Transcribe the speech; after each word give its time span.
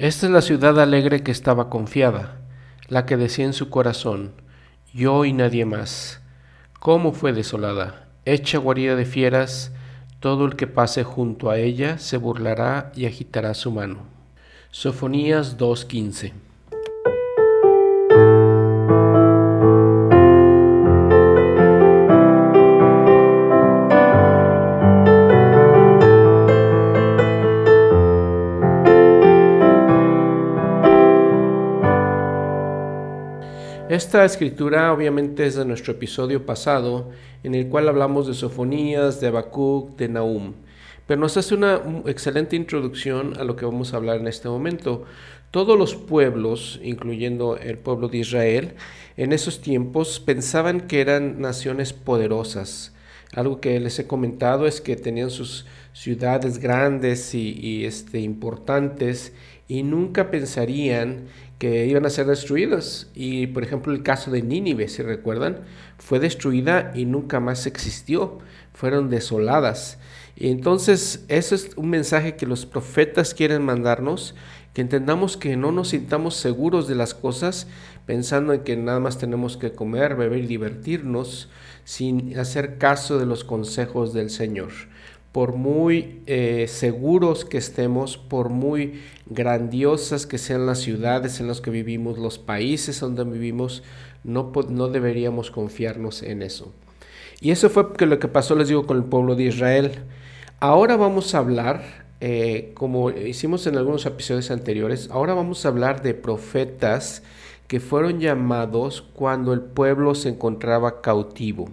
Esta 0.00 0.24
es 0.24 0.32
la 0.32 0.40
ciudad 0.40 0.80
alegre 0.80 1.22
que 1.22 1.30
estaba 1.30 1.68
confiada, 1.68 2.38
la 2.88 3.04
que 3.04 3.18
decía 3.18 3.44
en 3.44 3.52
su 3.52 3.68
corazón, 3.68 4.32
yo 4.94 5.26
y 5.26 5.34
nadie 5.34 5.66
más. 5.66 6.22
¿Cómo 6.78 7.12
fue 7.12 7.34
desolada? 7.34 8.08
Hecha 8.24 8.56
guarida 8.56 8.96
de 8.96 9.04
fieras, 9.04 9.72
todo 10.18 10.46
el 10.46 10.56
que 10.56 10.66
pase 10.66 11.04
junto 11.04 11.50
a 11.50 11.58
ella 11.58 11.98
se 11.98 12.16
burlará 12.16 12.92
y 12.96 13.04
agitará 13.04 13.52
su 13.52 13.72
mano. 13.72 13.98
Sofonías 14.70 15.58
2.15 15.58 16.32
Esta 34.00 34.24
escritura 34.24 34.94
obviamente 34.94 35.44
es 35.44 35.56
de 35.56 35.66
nuestro 35.66 35.92
episodio 35.92 36.46
pasado, 36.46 37.10
en 37.42 37.54
el 37.54 37.68
cual 37.68 37.86
hablamos 37.86 38.26
de 38.26 38.32
Sofonías, 38.32 39.20
de 39.20 39.26
Habacuc, 39.26 39.94
de 39.98 40.08
Nahum. 40.08 40.54
Pero 41.06 41.20
nos 41.20 41.36
hace 41.36 41.54
una 41.54 41.82
excelente 42.06 42.56
introducción 42.56 43.38
a 43.38 43.44
lo 43.44 43.56
que 43.56 43.66
vamos 43.66 43.92
a 43.92 43.98
hablar 43.98 44.16
en 44.16 44.26
este 44.26 44.48
momento. 44.48 45.04
Todos 45.50 45.78
los 45.78 45.96
pueblos, 45.96 46.80
incluyendo 46.82 47.58
el 47.58 47.76
pueblo 47.76 48.08
de 48.08 48.16
Israel, 48.16 48.72
en 49.18 49.34
esos 49.34 49.60
tiempos 49.60 50.18
pensaban 50.18 50.80
que 50.80 51.02
eran 51.02 51.38
naciones 51.38 51.92
poderosas. 51.92 52.94
Algo 53.34 53.60
que 53.60 53.78
les 53.80 53.98
he 53.98 54.06
comentado 54.06 54.66
es 54.66 54.80
que 54.80 54.96
tenían 54.96 55.28
sus 55.28 55.66
ciudades 55.92 56.58
grandes 56.58 57.34
y, 57.34 57.84
este, 57.84 58.20
importantes 58.20 59.34
y 59.68 59.82
nunca 59.82 60.30
pensarían 60.30 61.26
que 61.60 61.86
iban 61.86 62.06
a 62.06 62.10
ser 62.10 62.26
destruidas. 62.26 63.08
Y 63.14 63.46
por 63.48 63.62
ejemplo 63.62 63.92
el 63.92 64.02
caso 64.02 64.30
de 64.30 64.40
Nínive, 64.40 64.88
si 64.88 65.02
recuerdan, 65.02 65.60
fue 65.98 66.18
destruida 66.18 66.90
y 66.94 67.04
nunca 67.04 67.38
más 67.38 67.66
existió, 67.66 68.38
fueron 68.72 69.10
desoladas. 69.10 69.98
Y 70.34 70.48
entonces 70.48 71.26
ese 71.28 71.54
es 71.54 71.72
un 71.76 71.90
mensaje 71.90 72.34
que 72.34 72.46
los 72.46 72.64
profetas 72.64 73.34
quieren 73.34 73.62
mandarnos, 73.62 74.34
que 74.72 74.80
entendamos 74.80 75.36
que 75.36 75.54
no 75.58 75.70
nos 75.70 75.88
sintamos 75.88 76.34
seguros 76.34 76.88
de 76.88 76.94
las 76.94 77.12
cosas, 77.12 77.66
pensando 78.06 78.54
en 78.54 78.62
que 78.62 78.78
nada 78.78 78.98
más 78.98 79.18
tenemos 79.18 79.58
que 79.58 79.72
comer, 79.72 80.16
beber 80.16 80.44
y 80.44 80.46
divertirnos, 80.46 81.50
sin 81.84 82.38
hacer 82.38 82.78
caso 82.78 83.18
de 83.18 83.26
los 83.26 83.44
consejos 83.44 84.14
del 84.14 84.30
Señor 84.30 84.70
por 85.32 85.54
muy 85.54 86.22
eh, 86.26 86.66
seguros 86.68 87.44
que 87.44 87.58
estemos, 87.58 88.16
por 88.16 88.48
muy 88.48 89.00
grandiosas 89.26 90.26
que 90.26 90.38
sean 90.38 90.66
las 90.66 90.80
ciudades 90.80 91.40
en 91.40 91.46
las 91.46 91.60
que 91.60 91.70
vivimos, 91.70 92.18
los 92.18 92.38
países 92.38 92.98
donde 93.00 93.24
vivimos, 93.24 93.82
no, 94.24 94.52
no 94.68 94.88
deberíamos 94.88 95.50
confiarnos 95.50 96.22
en 96.22 96.42
eso. 96.42 96.72
Y 97.40 97.52
eso 97.52 97.70
fue 97.70 97.86
lo 98.06 98.18
que 98.18 98.28
pasó, 98.28 98.54
les 98.54 98.68
digo, 98.68 98.86
con 98.86 98.96
el 98.98 99.04
pueblo 99.04 99.34
de 99.34 99.44
Israel. 99.44 99.92
Ahora 100.58 100.96
vamos 100.96 101.34
a 101.34 101.38
hablar, 101.38 102.04
eh, 102.20 102.72
como 102.74 103.10
hicimos 103.10 103.66
en 103.66 103.78
algunos 103.78 104.04
episodios 104.04 104.50
anteriores, 104.50 105.08
ahora 105.10 105.32
vamos 105.32 105.64
a 105.64 105.68
hablar 105.68 106.02
de 106.02 106.12
profetas 106.12 107.22
que 107.66 107.78
fueron 107.80 108.18
llamados 108.18 109.00
cuando 109.14 109.52
el 109.52 109.60
pueblo 109.60 110.14
se 110.16 110.28
encontraba 110.28 111.00
cautivo. 111.00 111.70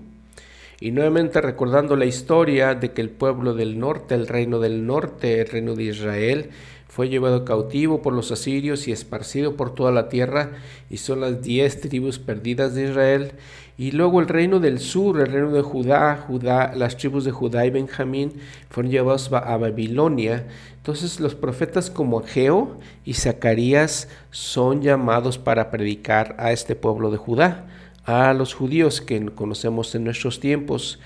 Y 0.79 0.91
nuevamente 0.91 1.41
recordando 1.41 1.95
la 1.95 2.05
historia 2.05 2.75
de 2.75 2.91
que 2.91 3.01
el 3.01 3.09
pueblo 3.09 3.55
del 3.55 3.79
norte, 3.79 4.13
el 4.13 4.27
reino 4.27 4.59
del 4.59 4.85
norte, 4.85 5.41
el 5.41 5.47
reino 5.47 5.73
de 5.73 5.85
Israel, 5.85 6.51
fue 6.87 7.09
llevado 7.09 7.45
cautivo 7.45 8.03
por 8.03 8.13
los 8.13 8.31
asirios 8.31 8.87
y 8.87 8.91
esparcido 8.91 9.55
por 9.55 9.73
toda 9.73 9.91
la 9.91 10.07
tierra, 10.07 10.51
y 10.89 10.97
son 10.97 11.21
las 11.21 11.41
diez 11.41 11.81
tribus 11.81 12.19
perdidas 12.19 12.75
de 12.75 12.89
Israel. 12.89 13.31
Y 13.75 13.91
luego 13.91 14.19
el 14.19 14.27
reino 14.27 14.59
del 14.59 14.79
sur, 14.79 15.19
el 15.19 15.31
reino 15.31 15.51
de 15.51 15.63
Judá, 15.63 16.25
Judá, 16.27 16.73
las 16.75 16.95
tribus 16.95 17.25
de 17.25 17.31
Judá 17.31 17.65
y 17.65 17.71
Benjamín 17.71 18.33
fueron 18.69 18.91
llevados 18.91 19.31
a 19.33 19.57
Babilonia. 19.57 20.47
Entonces 20.77 21.19
los 21.19 21.33
profetas 21.33 21.89
como 21.89 22.19
Ageo 22.19 22.77
y 23.03 23.13
Zacarías 23.13 24.09
son 24.29 24.81
llamados 24.81 25.39
para 25.39 25.71
predicar 25.71 26.35
a 26.37 26.51
este 26.51 26.75
pueblo 26.75 27.09
de 27.09 27.17
Judá 27.17 27.65
a 28.07 28.33
los 28.33 28.53
judíos 28.53 29.01
que 29.01 29.23
conocemos 29.27 29.93
en 29.93 30.05
nuestros 30.05 30.39
tiempos. 30.39 30.99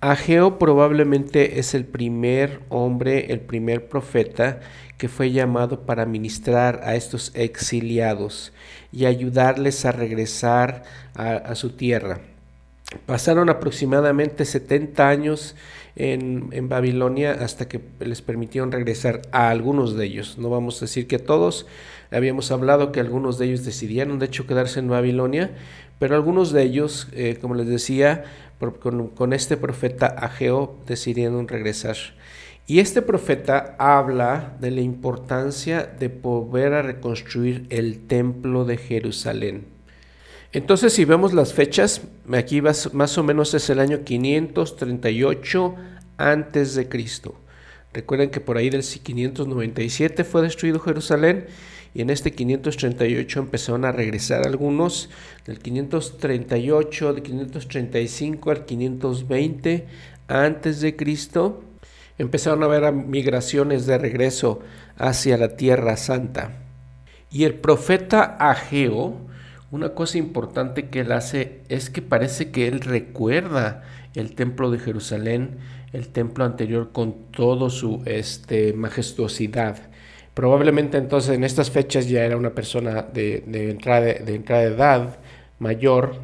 Ageo 0.00 0.58
probablemente 0.58 1.58
es 1.60 1.72
el 1.74 1.84
primer 1.84 2.60
hombre, 2.68 3.32
el 3.32 3.40
primer 3.40 3.88
profeta 3.88 4.60
que 4.98 5.08
fue 5.08 5.30
llamado 5.30 5.86
para 5.86 6.04
ministrar 6.04 6.80
a 6.82 6.96
estos 6.96 7.30
exiliados 7.34 8.52
y 8.92 9.06
ayudarles 9.06 9.84
a 9.84 9.92
regresar 9.92 10.82
a, 11.14 11.54
su 11.54 11.70
tierra. 11.70 12.20
Pasaron 13.06 13.50
aproximadamente 13.50 14.44
70 14.44 15.08
años 15.08 15.54
en, 15.94 16.48
en, 16.52 16.68
Babilonia 16.68 17.32
hasta 17.32 17.68
que 17.68 17.80
les 18.00 18.22
permitieron 18.22 18.72
regresar 18.72 19.22
a 19.30 19.50
algunos 19.50 19.96
de 19.96 20.06
ellos. 20.06 20.38
No 20.38 20.48
vamos 20.50 20.78
a 20.78 20.86
decir 20.86 21.06
que 21.06 21.16
a 21.16 21.24
todos. 21.24 21.66
Habíamos 22.10 22.50
hablado 22.50 22.90
que 22.90 23.00
algunos 23.00 23.38
de 23.38 23.46
ellos 23.46 23.64
decidieron 23.64 24.18
de 24.18 24.26
hecho 24.26 24.46
quedarse 24.46 24.80
en 24.80 24.88
Babilonia, 24.88 25.50
pero 25.98 26.14
algunos 26.14 26.52
de 26.52 26.62
ellos, 26.62 27.08
eh, 27.12 27.38
como 27.40 27.54
les 27.54 27.66
decía, 27.66 28.24
con, 28.80 29.32
este 29.32 29.56
profeta 29.56 30.06
Ageo 30.06 30.78
decidieron 30.86 31.48
regresar. 31.48 31.96
Y 32.66 32.80
este 32.80 33.02
profeta 33.02 33.76
habla 33.78 34.56
de 34.60 34.70
la 34.70 34.80
importancia 34.80 35.84
de 35.84 36.08
volver 36.08 36.74
a 36.74 36.82
reconstruir 36.82 37.66
el 37.70 38.06
templo 38.06 38.64
de 38.64 38.76
Jerusalén. 38.76 39.66
Entonces, 40.52 40.92
si 40.92 41.04
vemos 41.04 41.32
las 41.32 41.54
fechas, 41.54 42.02
aquí 42.32 42.60
más 42.60 43.18
o 43.18 43.22
menos 43.22 43.54
es 43.54 43.70
el 43.70 43.80
año 43.80 44.04
538 44.04 45.74
antes 46.18 46.74
de 46.74 46.88
Cristo. 46.88 47.34
Recuerden 47.92 48.30
que 48.30 48.40
por 48.40 48.58
ahí 48.58 48.68
del 48.70 48.82
597 48.82 50.24
fue 50.24 50.42
destruido 50.42 50.78
Jerusalén 50.78 51.46
y 51.98 52.02
en 52.02 52.10
este 52.10 52.30
538 52.30 53.40
empezaron 53.40 53.84
a 53.84 53.90
regresar 53.90 54.46
algunos, 54.46 55.10
del 55.44 55.58
538, 55.58 57.12
del 57.12 57.22
535 57.24 58.50
al 58.52 58.64
520 58.64 59.86
antes 60.28 60.80
de 60.80 60.94
Cristo, 60.94 61.60
empezaron 62.16 62.62
a 62.62 62.66
haber 62.66 62.92
migraciones 62.92 63.86
de 63.86 63.98
regreso 63.98 64.60
hacia 64.96 65.36
la 65.38 65.56
Tierra 65.56 65.96
Santa. 65.96 66.52
Y 67.32 67.42
el 67.42 67.54
profeta 67.54 68.22
Ageo, 68.22 69.16
una 69.72 69.88
cosa 69.94 70.18
importante 70.18 70.90
que 70.90 71.00
él 71.00 71.10
hace 71.10 71.62
es 71.68 71.90
que 71.90 72.00
parece 72.00 72.52
que 72.52 72.68
él 72.68 72.78
recuerda 72.78 73.82
el 74.14 74.36
templo 74.36 74.70
de 74.70 74.78
Jerusalén, 74.78 75.58
el 75.92 76.06
templo 76.10 76.44
anterior 76.44 76.92
con 76.92 77.14
toda 77.32 77.70
su 77.70 78.04
este, 78.06 78.72
majestuosidad. 78.72 79.88
Probablemente 80.38 80.98
entonces 80.98 81.34
en 81.34 81.42
estas 81.42 81.68
fechas 81.68 82.08
ya 82.08 82.24
era 82.24 82.36
una 82.36 82.50
persona 82.50 83.02
de, 83.02 83.42
entrada, 83.70 84.02
de, 84.02 84.34
entrada 84.36 84.62
de 84.62 84.68
edad 84.68 85.18
mayor, 85.58 86.14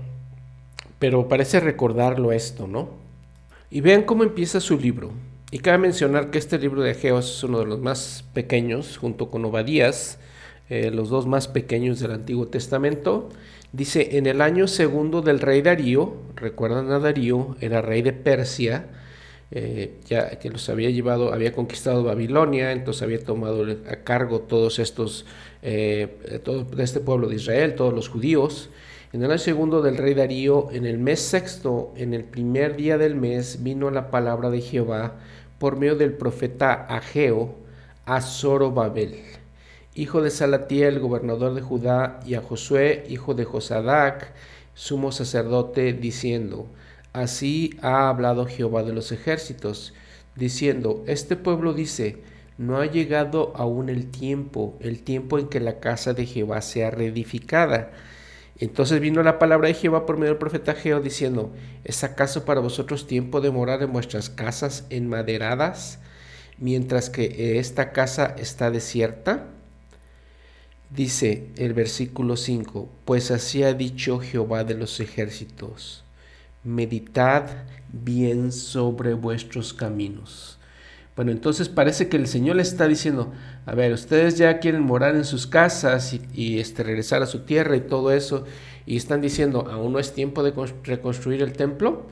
pero 1.01 1.27
parece 1.27 1.59
recordarlo 1.59 2.31
esto, 2.31 2.69
¿no? 2.69 2.91
Y 3.73 3.81
vean 3.81 4.05
cómo 4.05 4.23
empieza 4.23 4.61
su 4.61 4.79
libro. 4.79 5.11
Y 5.51 5.59
cabe 5.59 5.79
mencionar 5.79 6.31
que 6.31 6.39
este 6.39 6.61
libro 6.61 6.83
de 6.83 6.93
Ageo 6.93 7.19
es 7.19 7.43
uno 7.43 7.59
de 7.59 7.67
los 7.67 7.81
más 7.81 8.25
pequeños, 8.33 8.99
junto 8.99 9.33
con 9.33 9.45
Obadías, 9.47 10.21
eh, 10.71 10.93
los 10.93 11.09
dos 11.09 11.27
más 11.27 11.49
pequeños 11.49 11.99
del 11.99 12.13
Antiguo 12.13 12.47
Testamento. 12.47 13.31
Dice, 13.73 14.17
en 14.17 14.27
el 14.27 14.43
año 14.43 14.69
segundo 14.69 15.23
del 15.23 15.41
rey 15.41 15.61
Darío, 15.61 16.15
recuerdan 16.37 16.93
a 16.93 17.01
Darío, 17.01 17.57
era 17.61 17.83
rey 17.83 18.03
de 18.03 18.13
Persia, 18.13 18.87
eh, 19.57 19.95
ya 20.07 20.31
que 20.41 20.51
los 20.51 20.69
había 20.69 20.91
llevado, 20.91 21.33
había 21.33 21.53
conquistado 21.53 22.03
Babilonia, 22.03 22.73
entonces 22.73 23.03
había 23.05 23.23
tomado 23.23 23.65
a 23.89 23.97
cargo 24.03 24.41
todos 24.41 24.81
estos, 24.81 25.27
eh, 25.63 26.41
todo 26.43 26.67
este 26.83 26.99
pueblo 26.99 27.29
de 27.29 27.37
Israel, 27.37 27.77
todos 27.77 27.95
los 27.95 28.09
judíos. 28.09 28.71
En 29.13 29.23
el 29.23 29.31
año 29.31 29.39
segundo 29.39 29.81
del 29.81 29.97
rey 29.97 30.15
Darío, 30.15 30.73
en 30.73 30.87
el 30.87 30.99
mes 30.99 31.21
sexto, 31.21 31.93
en 31.97 32.15
el 32.15 32.25
primer 32.25 32.75
día 32.75 32.99
del 32.99 33.15
mes, 33.15 33.63
vino 33.63 33.93
la 33.93 34.11
palabra 34.11 34.51
de 34.51 34.61
Jehová 34.61 35.15
por 35.61 35.77
medio 35.77 35.95
del 35.95 36.15
profeta 36.15 36.73
Ageo 36.73 37.55
a 38.07 38.21
Zorobabel, 38.21 39.15
hijo 39.95 40.21
de 40.21 40.31
Salatiel, 40.31 40.99
gobernador 40.99 41.55
de 41.55 41.61
Judá, 41.61 42.19
y 42.27 42.35
a 42.35 42.43
Josué, 42.43 43.05
hijo 43.09 43.35
de 43.35 43.45
Josadac, 43.45 44.33
sumo 44.75 45.13
sacerdote, 45.13 45.93
diciendo, 45.93 46.67
Así 47.15 47.79
ha 47.81 48.09
hablado 48.09 48.45
Jehová 48.45 48.83
de 48.83 48.93
los 48.93 49.13
ejércitos, 49.13 49.95
diciendo, 50.35 51.05
Este 51.07 51.37
pueblo 51.37 51.73
dice, 51.73 52.19
no 52.59 52.79
ha 52.79 52.87
llegado 52.87 53.53
aún 53.55 53.89
el 53.89 54.11
tiempo, 54.11 54.77
el 54.81 55.03
tiempo 55.03 55.39
en 55.39 55.49
que 55.49 55.61
la 55.61 55.79
casa 55.79 56.13
de 56.13 56.27
Jehová 56.27 56.61
sea 56.61 56.91
reedificada. 56.91 57.93
Entonces 58.59 59.01
vino 59.01 59.23
la 59.23 59.39
palabra 59.39 59.69
de 59.69 59.75
Jehová 59.75 60.07
por 60.07 60.17
medio 60.17 60.31
del 60.33 60.39
profeta 60.39 60.75
Geo 60.75 61.01
diciendo, 61.01 61.53
¿es 61.85 62.03
acaso 62.03 62.45
para 62.45 62.61
vosotros 62.61 63.07
tiempo 63.07 63.41
de 63.41 63.53
morar 63.53 63.83
en 63.83 63.93
vuestras 63.93 64.29
casas 64.29 64.85
enmaderadas, 64.91 66.01
mientras 66.59 67.11
que 67.11 67.59
esta 67.61 67.93
casa 67.93 68.35
está 68.39 68.73
desierta? 68.73 69.47
Dice 70.91 71.49
el 71.57 71.75
versículo 71.75 72.37
5, 72.37 72.89
pues 73.05 73.31
así 73.31 73.63
ha 73.63 73.73
dicho 73.73 74.19
Jehová 74.21 74.63
de 74.63 74.75
los 74.75 74.99
ejércitos, 75.01 76.04
meditad 76.65 77.47
bien 77.93 78.51
sobre 78.53 79.15
vuestros 79.15 79.73
caminos. 79.73 80.59
Bueno, 81.17 81.31
entonces 81.31 81.69
parece 81.69 82.09
que 82.09 82.17
el 82.17 82.27
Señor 82.27 82.57
le 82.57 82.63
está 82.63 82.89
diciendo, 82.89 83.33
a 83.67 83.75
ver, 83.75 83.93
ustedes 83.93 84.37
ya 84.37 84.59
quieren 84.59 84.83
morar 84.83 85.15
en 85.15 85.25
sus 85.25 85.47
casas 85.47 86.19
y, 86.33 86.59
este, 86.59 86.83
regresar 86.83 87.23
a 87.23 87.27
su 87.27 87.41
tierra 87.41 87.77
y 87.77 87.83
todo 87.83 88.11
eso, 88.11 88.45
y 88.85 88.97
están 88.97 89.21
diciendo, 89.21 89.69
aún 89.71 89.93
no 89.93 90.01
es 90.01 90.13
tiempo 90.13 90.43
de 90.43 90.53
reconstruir 90.83 91.41
el 91.43 91.53
templo. 91.53 92.07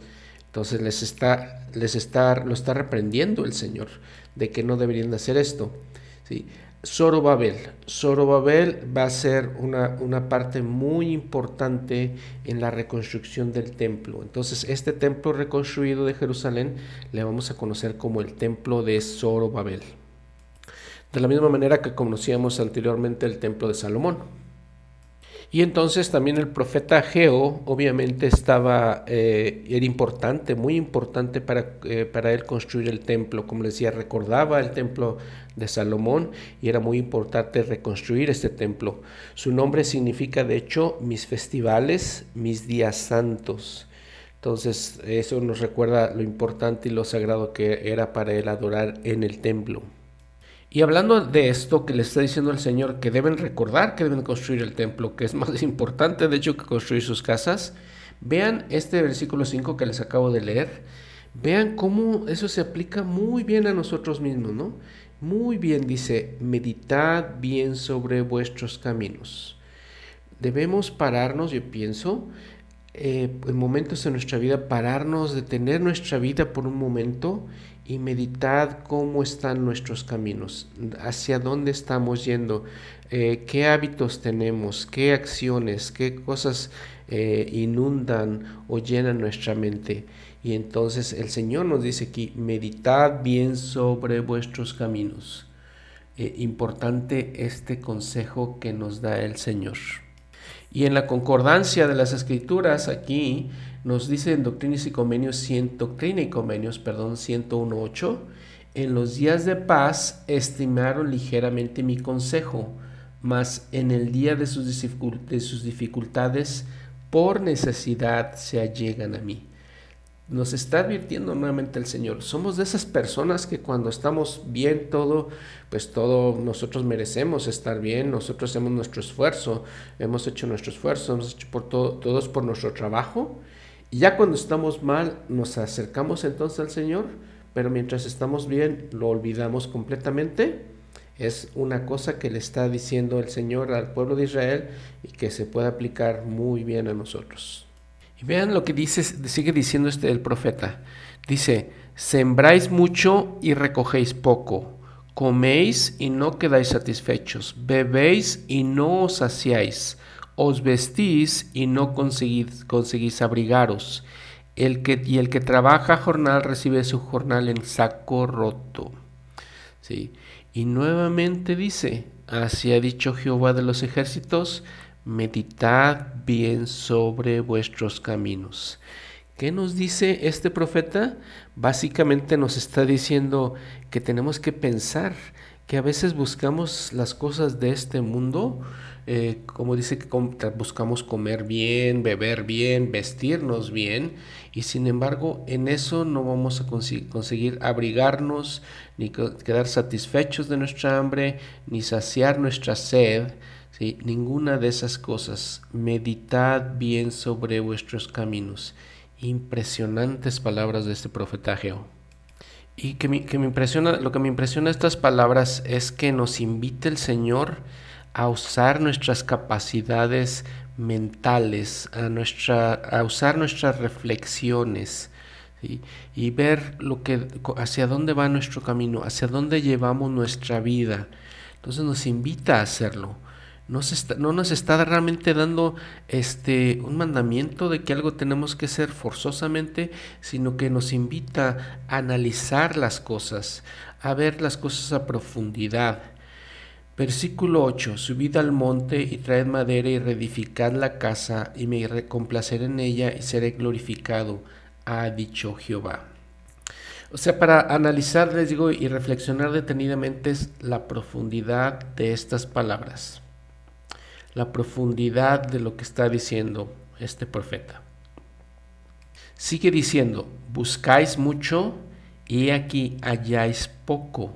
Entonces 0.47 0.81
les 0.83 1.03
está, 1.03 1.67
les 1.75 1.97
está, 1.97 2.45
lo 2.45 2.55
está 2.55 2.75
reprendiendo 2.75 3.45
el 3.45 3.55
Señor 3.55 3.89
de 4.37 4.51
que 4.51 4.63
no 4.63 4.77
deberían 4.77 5.11
de 5.11 5.17
hacer 5.17 5.37
esto. 5.37 5.73
¿sí? 6.29 6.47
Zorobabel. 6.85 7.55
Zorobabel 7.89 8.91
va 8.97 9.05
a 9.05 9.11
ser 9.11 9.51
una, 9.61 9.97
una, 10.01 10.29
parte 10.29 10.63
muy 10.63 11.13
importante 11.13 12.17
en 12.45 12.61
la 12.61 12.73
reconstrucción 12.73 13.53
del 13.53 13.71
templo. 13.73 14.21
Entonces, 14.23 14.65
este 14.65 14.93
templo 14.93 15.33
reconstruido 15.33 16.05
de 16.05 16.15
Jerusalén 16.15 16.77
le 17.13 17.23
vamos 17.23 17.53
a 17.53 17.57
conocer 17.57 17.97
como 17.97 18.21
el 18.21 18.35
templo 18.35 18.83
de 18.83 19.01
Zorobabel. 19.01 19.83
De 21.13 21.21
la 21.21 21.29
misma 21.29 21.49
manera 21.51 21.83
que 21.83 21.95
conocíamos 21.95 22.59
anteriormente 22.59 23.27
el 23.27 23.39
templo 23.39 23.69
de 23.69 23.75
Salomón. 23.75 24.42
Y 25.55 25.61
entonces 25.61 26.11
también 26.11 26.39
el 26.39 26.49
profeta 26.49 27.03
Geo 27.03 27.61
obviamente 27.67 28.27
estaba, 28.27 29.05
eh, 29.07 29.63
era 29.69 29.85
importante, 29.85 30.55
muy 30.55 30.77
importante 30.77 31.43
para, 31.43 31.75
eh, 31.85 32.07
para 32.07 32.33
él 32.33 32.47
construir 32.47 32.89
el 32.89 33.01
templo. 33.01 33.47
Como 33.47 33.63
decía, 33.63 33.91
recordaba 33.91 34.61
el 34.61 34.71
templo 34.71 35.19
de 35.55 35.69
Salomón 35.69 36.31
y 36.63 36.71
era 36.71 36.81
muy 36.81 36.97
importante 36.97 37.63
reconstruir 37.63 38.31
este 38.31 38.49
templo. 38.49 39.03
Su 39.35 39.53
nombre 39.53 39.85
significa 39.85 40.43
de 40.43 40.57
hecho 40.57 40.97
mis 41.03 41.27
festivales, 41.27 42.25
mis 42.35 42.67
días 42.67 42.97
santos. 42.97 43.87
Entonces 44.37 45.01
eso 45.07 45.39
nos 45.43 45.61
recuerda 45.61 46.15
lo 46.15 46.23
importante 46.23 46.89
y 46.89 46.93
lo 46.93 47.05
sagrado 47.05 47.53
que 47.53 47.93
era 47.93 48.15
para 48.15 48.33
él 48.33 48.49
adorar 48.49 49.01
en 49.05 49.23
el 49.23 49.41
templo. 49.41 49.83
Y 50.75 50.81
hablando 50.81 51.21
de 51.21 51.51
esto 51.51 51.85
que 51.85 51.93
le 51.93 52.01
está 52.01 52.23
diciendo 52.23 52.51
el 52.51 52.59
Señor, 52.59 52.99
que 52.99 53.11
deben 53.11 53.37
recordar 53.37 53.95
que 53.95 54.05
deben 54.05 54.23
construir 54.23 54.63
el 54.63 54.73
templo, 54.73 55.17
que 55.17 55.27
es 55.27 55.35
más 55.35 55.63
importante 55.63 56.29
de 56.29 56.37
hecho 56.37 56.57
que 56.57 56.65
construir 56.65 57.03
sus 57.03 57.23
casas, 57.23 57.75
vean 58.23 58.65
este 58.71 59.03
versículo 59.03 59.45
5 59.45 59.77
que 59.77 59.85
les 59.85 60.01
acabo 60.01 60.31
de 60.31 60.41
leer, 60.41 60.83
vean 61.35 61.77
cómo 61.77 62.27
eso 62.27 62.49
se 62.49 62.63
aplica 62.63 63.03
muy 63.03 63.45
bien 63.45 63.67
a 63.67 63.75
nosotros 63.75 64.23
mismos, 64.23 64.55
¿no? 64.55 64.73
Muy 65.21 65.59
bien 65.59 65.87
dice, 65.87 66.39
meditad 66.41 67.39
bien 67.39 67.77
sobre 67.77 68.23
vuestros 68.23 68.79
caminos. 68.79 69.59
Debemos 70.41 70.91
pararnos, 70.91 71.51
yo 71.51 71.63
pienso, 71.71 72.29
eh, 72.95 73.31
en 73.47 73.57
momentos 73.57 74.07
en 74.07 74.13
nuestra 74.13 74.39
vida, 74.39 74.69
pararnos, 74.69 75.35
detener 75.35 75.83
nuestra 75.83 76.17
vida 76.19 76.55
por 76.55 76.67
un 76.67 76.77
momento 76.77 77.47
y 77.85 77.99
meditad 77.99 78.79
cómo 78.85 79.23
están 79.23 79.65
nuestros 79.65 80.05
caminos, 80.05 80.69
hacia 81.01 81.39
dónde 81.39 81.71
estamos 81.71 82.25
yendo, 82.25 82.65
eh, 83.11 83.45
qué 83.47 83.67
hábitos 83.67 84.21
tenemos, 84.21 84.87
qué 84.87 85.13
acciones, 85.13 85.91
qué 85.91 86.15
cosas 86.15 86.71
eh, 87.09 87.49
inundan 87.53 88.65
o 88.69 88.79
llenan 88.79 89.19
nuestra 89.19 89.55
mente. 89.55 90.07
Y 90.45 90.55
entonces 90.55 91.13
el 91.13 91.29
Señor 91.29 91.67
nos 91.67 91.83
dice 91.83 92.05
aquí, 92.05 92.33
meditad 92.37 93.23
bien 93.23 93.57
sobre 93.57 94.21
vuestros 94.21 94.75
caminos. 94.75 95.47
Eh, 96.17 96.35
importante 96.39 97.45
este 97.45 97.81
consejo 97.81 98.59
que 98.61 98.73
nos 98.73 99.01
da 99.03 99.21
el 99.21 99.37
Señor. 99.37 99.79
Y 100.71 100.87
en 100.87 100.95
la 100.95 101.07
concordancia 101.07 101.87
de 101.87 101.95
las 101.95 102.13
escrituras 102.13 102.89
aquí 102.89 103.51
nos 103.85 104.09
dice 104.09 104.33
en 104.33 104.45
Doctrinas 104.45 104.87
y 104.87 104.93
Convenios, 104.93 105.49
Doctrina 105.77 106.21
y 106.21 106.31
Convenios, 106.31 106.79
perdón, 106.79 107.15
101.8, 107.15 108.19
en 108.75 108.95
los 108.95 109.17
días 109.17 109.45
de 109.45 109.57
paz 109.57 110.25
estimaron 110.29 111.11
ligeramente 111.11 111.83
mi 111.83 111.99
consejo, 111.99 112.73
mas 113.21 113.69
en 113.73 113.91
el 113.91 114.13
día 114.13 114.35
de 114.35 114.47
sus, 114.47 114.67
de 114.67 115.41
sus 115.41 115.63
dificultades 115.63 116.65
por 117.11 117.41
necesidad 117.41 118.37
se 118.37 118.61
allegan 118.61 119.15
a 119.15 119.19
mí. 119.19 119.47
Nos 120.29 120.55
está 120.55 120.79
advirtiendo 120.79 121.35
nuevamente 121.35 121.79
el 121.79 121.85
Señor. 121.85 122.23
Somos 122.23 122.57
de 122.57 122.63
esas 122.63 122.87
personas 122.87 123.47
que 123.47 123.61
cuando 123.61 123.91
estamos 123.91 124.45
bien 124.47 124.89
todo, 124.89 125.29
pues 125.69 125.93
todo 125.93 126.41
nosotros 126.41 126.85
merecemos 126.85 127.49
estar 127.49 127.81
bien, 127.81 128.11
nosotros 128.11 128.51
hacemos 128.51 128.73
nuestro 128.73 129.01
esfuerzo, 129.03 129.65
hemos 129.99 130.27
hecho 130.27 130.47
nuestro 130.47 130.73
esfuerzo, 130.73 131.13
hemos 131.13 131.35
hecho 131.35 131.49
por 131.51 131.69
todo, 131.69 131.99
todos 131.99 132.29
por 132.29 132.45
nuestro 132.45 132.73
trabajo. 132.73 133.43
Y 133.93 133.99
ya 133.99 134.17
cuando 134.17 134.37
estamos 134.37 134.83
mal, 134.83 135.19
nos 135.29 135.59
acercamos 135.59 136.25
entonces 136.25 136.59
al 136.61 136.71
Señor, 136.71 137.05
pero 137.53 137.69
mientras 137.69 138.07
estamos 138.07 138.49
bien, 138.49 138.89
lo 138.91 139.11
olvidamos 139.11 139.69
completamente. 139.69 140.65
Es 141.19 141.51
una 141.55 141.85
cosa 141.85 142.19
que 142.19 142.31
le 142.31 142.39
está 142.39 142.71
diciendo 142.71 143.19
el 143.19 143.29
Señor 143.29 143.71
al 143.75 143.93
pueblo 143.93 144.17
de 144.17 144.25
Israel 144.25 144.69
y 145.03 145.09
que 145.09 145.31
se 145.31 145.45
puede 145.45 145.69
aplicar 145.69 146.25
muy 146.25 146.65
bien 146.65 146.89
a 146.89 146.95
nosotros. 146.95 147.67
Y 148.19 148.25
vean 148.25 148.55
lo 148.55 148.65
que 148.65 148.73
dice, 148.73 149.03
sigue 149.03 149.53
diciendo 149.53 149.91
este 149.91 150.11
el 150.11 150.21
profeta. 150.21 150.81
Dice, 151.29 151.71
sembráis 151.95 152.71
mucho 152.71 153.37
y 153.43 153.53
recogéis 153.53 154.15
poco. 154.15 154.73
Coméis 155.13 155.97
y 155.99 156.09
no 156.09 156.39
quedáis 156.39 156.69
satisfechos. 156.69 157.57
Bebéis 157.59 158.47
y 158.49 158.65
no 158.65 159.03
os 159.03 159.17
saciáis. 159.17 159.99
Os 160.35 160.63
vestís 160.63 161.51
y 161.53 161.67
no 161.67 161.95
conseguís, 161.95 162.65
conseguís 162.65 163.23
abrigaros. 163.23 164.05
Y 164.55 164.65
el 165.19 165.29
que 165.31 165.41
trabaja 165.41 165.97
jornal 165.97 166.43
recibe 166.43 166.85
su 166.85 166.99
jornal 166.99 167.49
en 167.49 167.65
saco 167.65 168.27
roto. 168.27 168.93
¿Sí? 169.81 170.13
Y 170.53 170.67
nuevamente 170.67 171.57
dice, 171.57 172.07
así 172.27 172.73
ha 172.73 172.81
dicho 172.81 173.15
Jehová 173.15 173.53
de 173.53 173.63
los 173.63 173.83
ejércitos, 173.83 174.63
meditad 175.05 176.09
bien 176.27 176.67
sobre 176.67 177.41
vuestros 177.41 178.01
caminos. 178.01 178.79
¿Qué 179.37 179.51
nos 179.51 179.75
dice 179.75 180.29
este 180.29 180.51
profeta? 180.51 181.17
Básicamente 181.57 182.37
nos 182.37 182.57
está 182.57 182.85
diciendo 182.85 183.55
que 183.91 184.01
tenemos 184.01 184.39
que 184.39 184.53
pensar 184.53 185.15
que 185.67 185.79
a 185.79 185.83
veces 185.83 186.15
buscamos 186.15 186.93
las 186.93 187.15
cosas 187.15 187.59
de 187.59 187.71
este 187.71 188.03
mundo, 188.03 188.61
eh, 189.07 189.41
como 189.47 189.75
dice 189.77 189.99
que 189.99 190.09
buscamos 190.57 191.03
comer 191.03 191.45
bien, 191.45 192.03
beber 192.03 192.45
bien, 192.45 192.93
vestirnos 192.93 193.73
bien, 193.73 194.15
y 194.53 194.63
sin 194.63 194.87
embargo 194.87 195.45
en 195.49 195.69
eso 195.69 196.05
no 196.05 196.23
vamos 196.25 196.61
a 196.61 196.67
conseguir 196.67 197.59
abrigarnos, 197.63 198.63
ni 198.99 199.11
quedar 199.11 199.67
satisfechos 199.67 200.49
de 200.49 200.57
nuestra 200.57 200.99
hambre, 200.99 201.39
ni 201.67 201.83
saciar 201.83 202.39
nuestra 202.39 202.77
sed, 202.77 203.33
ninguna 204.05 204.59
de 204.59 204.69
esas 204.69 204.99
cosas. 204.99 205.63
Meditad 205.73 206.77
bien 206.77 207.11
sobre 207.11 207.61
vuestros 207.61 208.09
caminos. 208.09 208.75
Impresionantes 209.19 210.41
palabras 210.41 210.85
de 210.85 210.93
este 210.93 211.09
profeta 211.09 211.57
Geo. 211.57 211.87
Y 212.77 212.95
que 212.95 213.09
me, 213.09 213.25
que 213.25 213.39
me 213.39 213.47
impresiona, 213.47 213.99
lo 213.99 214.13
que 214.13 214.19
me 214.19 214.29
impresiona 214.29 214.71
estas 214.71 214.97
palabras 214.97 215.63
es 215.67 215.93
que 215.93 216.13
nos 216.13 216.41
invita 216.41 216.89
el 216.89 216.97
Señor 216.97 217.59
a 218.15 218.29
usar 218.29 218.81
nuestras 218.81 219.25
capacidades 219.25 220.45
mentales, 220.77 221.89
a, 221.93 222.09
nuestra, 222.09 222.75
a 222.75 223.03
usar 223.05 223.39
nuestras 223.39 223.79
reflexiones 223.79 225.11
y 226.15 226.31
ver 226.31 226.75
lo 226.81 227.05
que, 227.05 227.29
hacia 227.57 227.87
dónde 227.87 228.15
va 228.15 228.29
nuestro 228.29 228.63
camino, 228.63 229.03
hacia 229.05 229.29
dónde 229.29 229.63
llevamos 229.63 230.11
nuestra 230.11 230.61
vida. 230.61 231.07
Entonces 231.57 231.85
nos 231.85 232.07
invita 232.07 232.59
a 232.59 232.63
hacerlo 232.63 233.17
no, 233.69 234.33
nos 234.33 234.51
está 234.51 234.85
realmente 234.85 235.33
dando 235.35 235.77
este, 236.09 236.81
un 236.85 236.97
mandamiento 236.97 237.69
de 237.69 237.83
que 237.83 237.93
algo 237.93 238.13
tenemos 238.13 238.55
que 238.55 238.67
hacer 238.67 238.91
forzosamente, 238.91 239.91
sino 240.21 240.57
que 240.57 240.69
nos 240.69 240.93
invita 240.93 241.81
a 241.89 241.97
analizar 241.97 242.77
las 242.77 243.01
cosas, 243.01 243.63
a 244.01 244.15
ver 244.15 244.43
las 244.43 244.57
cosas 244.57 244.93
a 244.93 245.07
profundidad. 245.07 246.03
Versículo 246.97 247.65
8. 247.65 247.97
Subid 247.97 248.37
al 248.37 248.53
monte 248.53 249.03
y 249.03 249.19
traed 249.19 249.47
madera 249.47 249.89
y 249.89 249.99
reedificad 249.99 250.73
la 250.73 250.99
casa 250.99 251.53
y 251.57 251.67
me 251.67 251.87
recomplaceré 251.89 252.67
en 252.67 252.81
ella 252.81 253.13
y 253.13 253.23
seré 253.23 253.53
glorificado, 253.53 254.43
ha 254.85 255.09
dicho 255.11 255.55
Jehová. 255.55 256.05
O 257.11 257.19
sea, 257.19 257.39
para 257.39 257.61
analizar, 257.61 258.33
les 258.33 258.49
digo, 258.49 258.71
y 258.71 258.89
reflexionar 258.89 259.53
detenidamente 259.53 260.31
es 260.31 260.51
la 260.61 260.89
profundidad 260.89 261.85
de 261.95 262.13
estas 262.13 262.47
palabras 262.47 263.23
la 264.35 264.53
profundidad 264.53 265.47
de 265.47 265.61
lo 265.61 265.77
que 265.77 265.83
está 265.83 266.09
diciendo 266.09 266.73
este 266.99 267.27
profeta. 267.27 267.83
Sigue 269.37 269.71
diciendo, 269.71 270.27
buscáis 270.53 271.19
mucho 271.19 271.75
y 272.27 272.51
aquí 272.51 272.97
halláis 273.03 273.69
poco. 273.85 274.33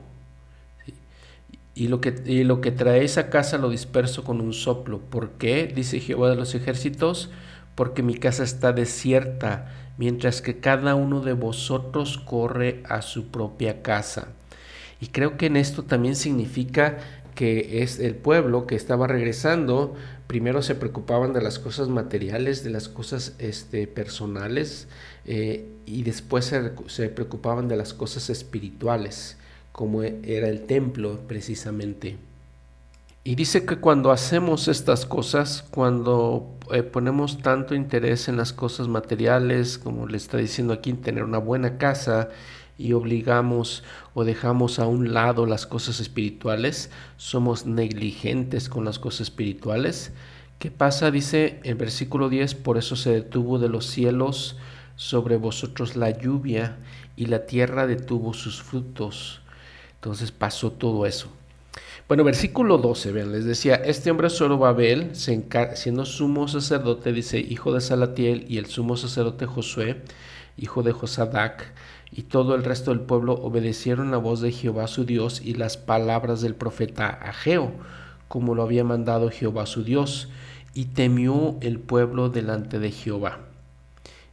Y 1.77 1.89
lo, 1.89 2.01
que, 2.01 2.15
y 2.25 2.43
lo 2.43 2.63
que 2.63 2.71
a 2.71 3.31
casa 3.31 3.59
lo 3.59 3.69
disperso 3.69 4.25
con 4.25 4.41
un 4.41 4.55
soplo. 4.55 4.99
¿Por 4.99 5.33
qué? 5.33 5.71
Dice 5.73 6.01
Jehová 6.01 6.31
de 6.31 6.37
los 6.37 6.55
ejércitos, 6.55 7.29
porque 7.75 8.03
mi 8.03 8.15
casa 8.15 8.45
está 8.45 8.73
desierta, 8.73 9.71
mientras 9.99 10.41
que 10.41 10.59
cada 10.59 10.95
uno 10.95 11.21
de 11.21 11.35
vosotros 11.35 12.17
corre 12.17 12.83
a 12.89 13.03
su 13.03 13.27
propia 13.27 13.83
casa. 13.83 14.29
Y 15.03 15.09
creo 15.09 15.37
que 15.37 15.47
en 15.47 15.59
esto 15.59 15.83
también 15.83 16.17
significa 16.17 16.97
que 17.35 17.83
es 17.83 18.01
el 18.01 18.15
pueblo 18.15 18.67
que 18.67 18.75
estaba 18.75 19.07
regresando, 19.07 19.95
primero 20.27 20.63
se 20.63 20.77
preocupaban 20.77 21.35
de 21.35 21.43
las 21.43 21.59
cosas 21.59 21.91
materiales, 21.91 22.65
de 22.65 22.71
las 22.71 22.89
cosas 22.89 23.35
este, 23.39 23.87
personales, 23.87 24.89
eh, 25.27 25.69
y 25.85 26.05
después 26.05 26.47
se, 26.47 26.73
se 26.87 27.11
preocupaban 27.11 27.69
de 27.69 27.77
las 27.77 27.93
cosas 27.93 28.31
espirituales 28.31 29.37
como 29.77 30.03
era 30.03 30.49
el 30.49 30.63
templo 30.63 31.21
precisamente. 31.29 32.17
Y 33.25 33.35
dice 33.35 33.67
que 33.67 33.77
cuando 33.77 34.11
hacemos 34.11 34.69
estas 34.69 35.05
cosas, 35.05 35.67
cuando 35.71 36.57
eh, 36.73 36.83
ponemos 36.83 37.43
tanto 37.43 37.75
interés 37.75 38.29
en 38.29 38.39
las 38.39 38.55
cosas 38.55 38.89
materiales, 38.89 39.77
como 39.77 40.07
le 40.07 40.17
está 40.17 40.39
diciendo 40.39 40.73
aquí, 40.73 40.95
tener 40.95 41.25
una 41.25 41.37
buena 41.37 41.77
casa, 41.77 42.31
y 42.79 42.95
obligamos 42.95 43.85
o 44.15 44.25
dejamos 44.25 44.79
a 44.79 44.87
un 44.87 45.13
lado 45.13 45.45
las 45.45 45.67
cosas 45.67 46.01
espirituales, 46.01 46.91
somos 47.19 47.67
negligentes 47.67 48.71
con 48.71 48.87
las 48.87 48.99
cosas 48.99 49.29
espirituales. 49.29 50.11
¿Qué 50.59 50.71
pasa? 50.71 51.11
Dice 51.11 51.61
en 51.65 51.77
versículo 51.77 52.31
10, 52.31 52.55
por 52.55 52.79
eso 52.79 52.97
se 52.97 53.11
detuvo 53.11 53.59
de 53.59 53.69
los 53.69 53.85
cielos 53.85 54.57
sobre 54.95 55.37
vosotros 55.37 55.97
la 55.97 56.09
lluvia 56.09 56.79
y 57.15 57.27
la 57.27 57.45
tierra 57.45 57.87
detuvo 57.87 58.33
sus 58.33 58.63
frutos. 58.63 59.43
Entonces 60.07 60.31
pasó 60.31 60.71
todo 60.71 61.05
eso. 61.05 61.27
Bueno, 62.07 62.23
versículo 62.23 62.79
12, 62.79 63.11
vean, 63.11 63.33
les 63.33 63.45
decía, 63.45 63.75
este 63.75 64.13
hombre 64.13 64.31
Zorobabel, 64.31 65.17
siendo 65.17 66.05
sumo 66.05 66.47
sacerdote, 66.47 67.13
dice, 67.13 67.41
hijo 67.41 67.73
de 67.73 67.81
Salatiel, 67.81 68.45
y 68.49 68.59
el 68.59 68.67
sumo 68.67 68.97
sacerdote 68.97 69.47
Josué, 69.47 70.05
hijo 70.57 70.85
de 70.85 70.93
Josadac, 70.93 71.73
y 72.13 72.23
todo 72.23 72.55
el 72.55 72.63
resto 72.63 72.93
del 72.93 73.01
pueblo 73.01 73.33
obedecieron 73.33 74.13
la 74.13 74.19
voz 74.19 74.41
de 74.41 74.53
Jehová 74.53 74.87
su 74.87 75.05
Dios 75.05 75.43
y 75.45 75.55
las 75.55 75.77
palabras 75.77 76.41
del 76.41 76.55
profeta 76.55 77.09
Ageo, 77.09 77.73
como 78.29 78.55
lo 78.55 78.63
había 78.63 78.85
mandado 78.85 79.29
Jehová 79.29 79.67
su 79.67 79.83
Dios, 79.83 80.29
y 80.73 80.85
temió 80.85 81.57
el 81.63 81.81
pueblo 81.81 82.29
delante 82.29 82.79
de 82.79 82.93
Jehová. 82.93 83.41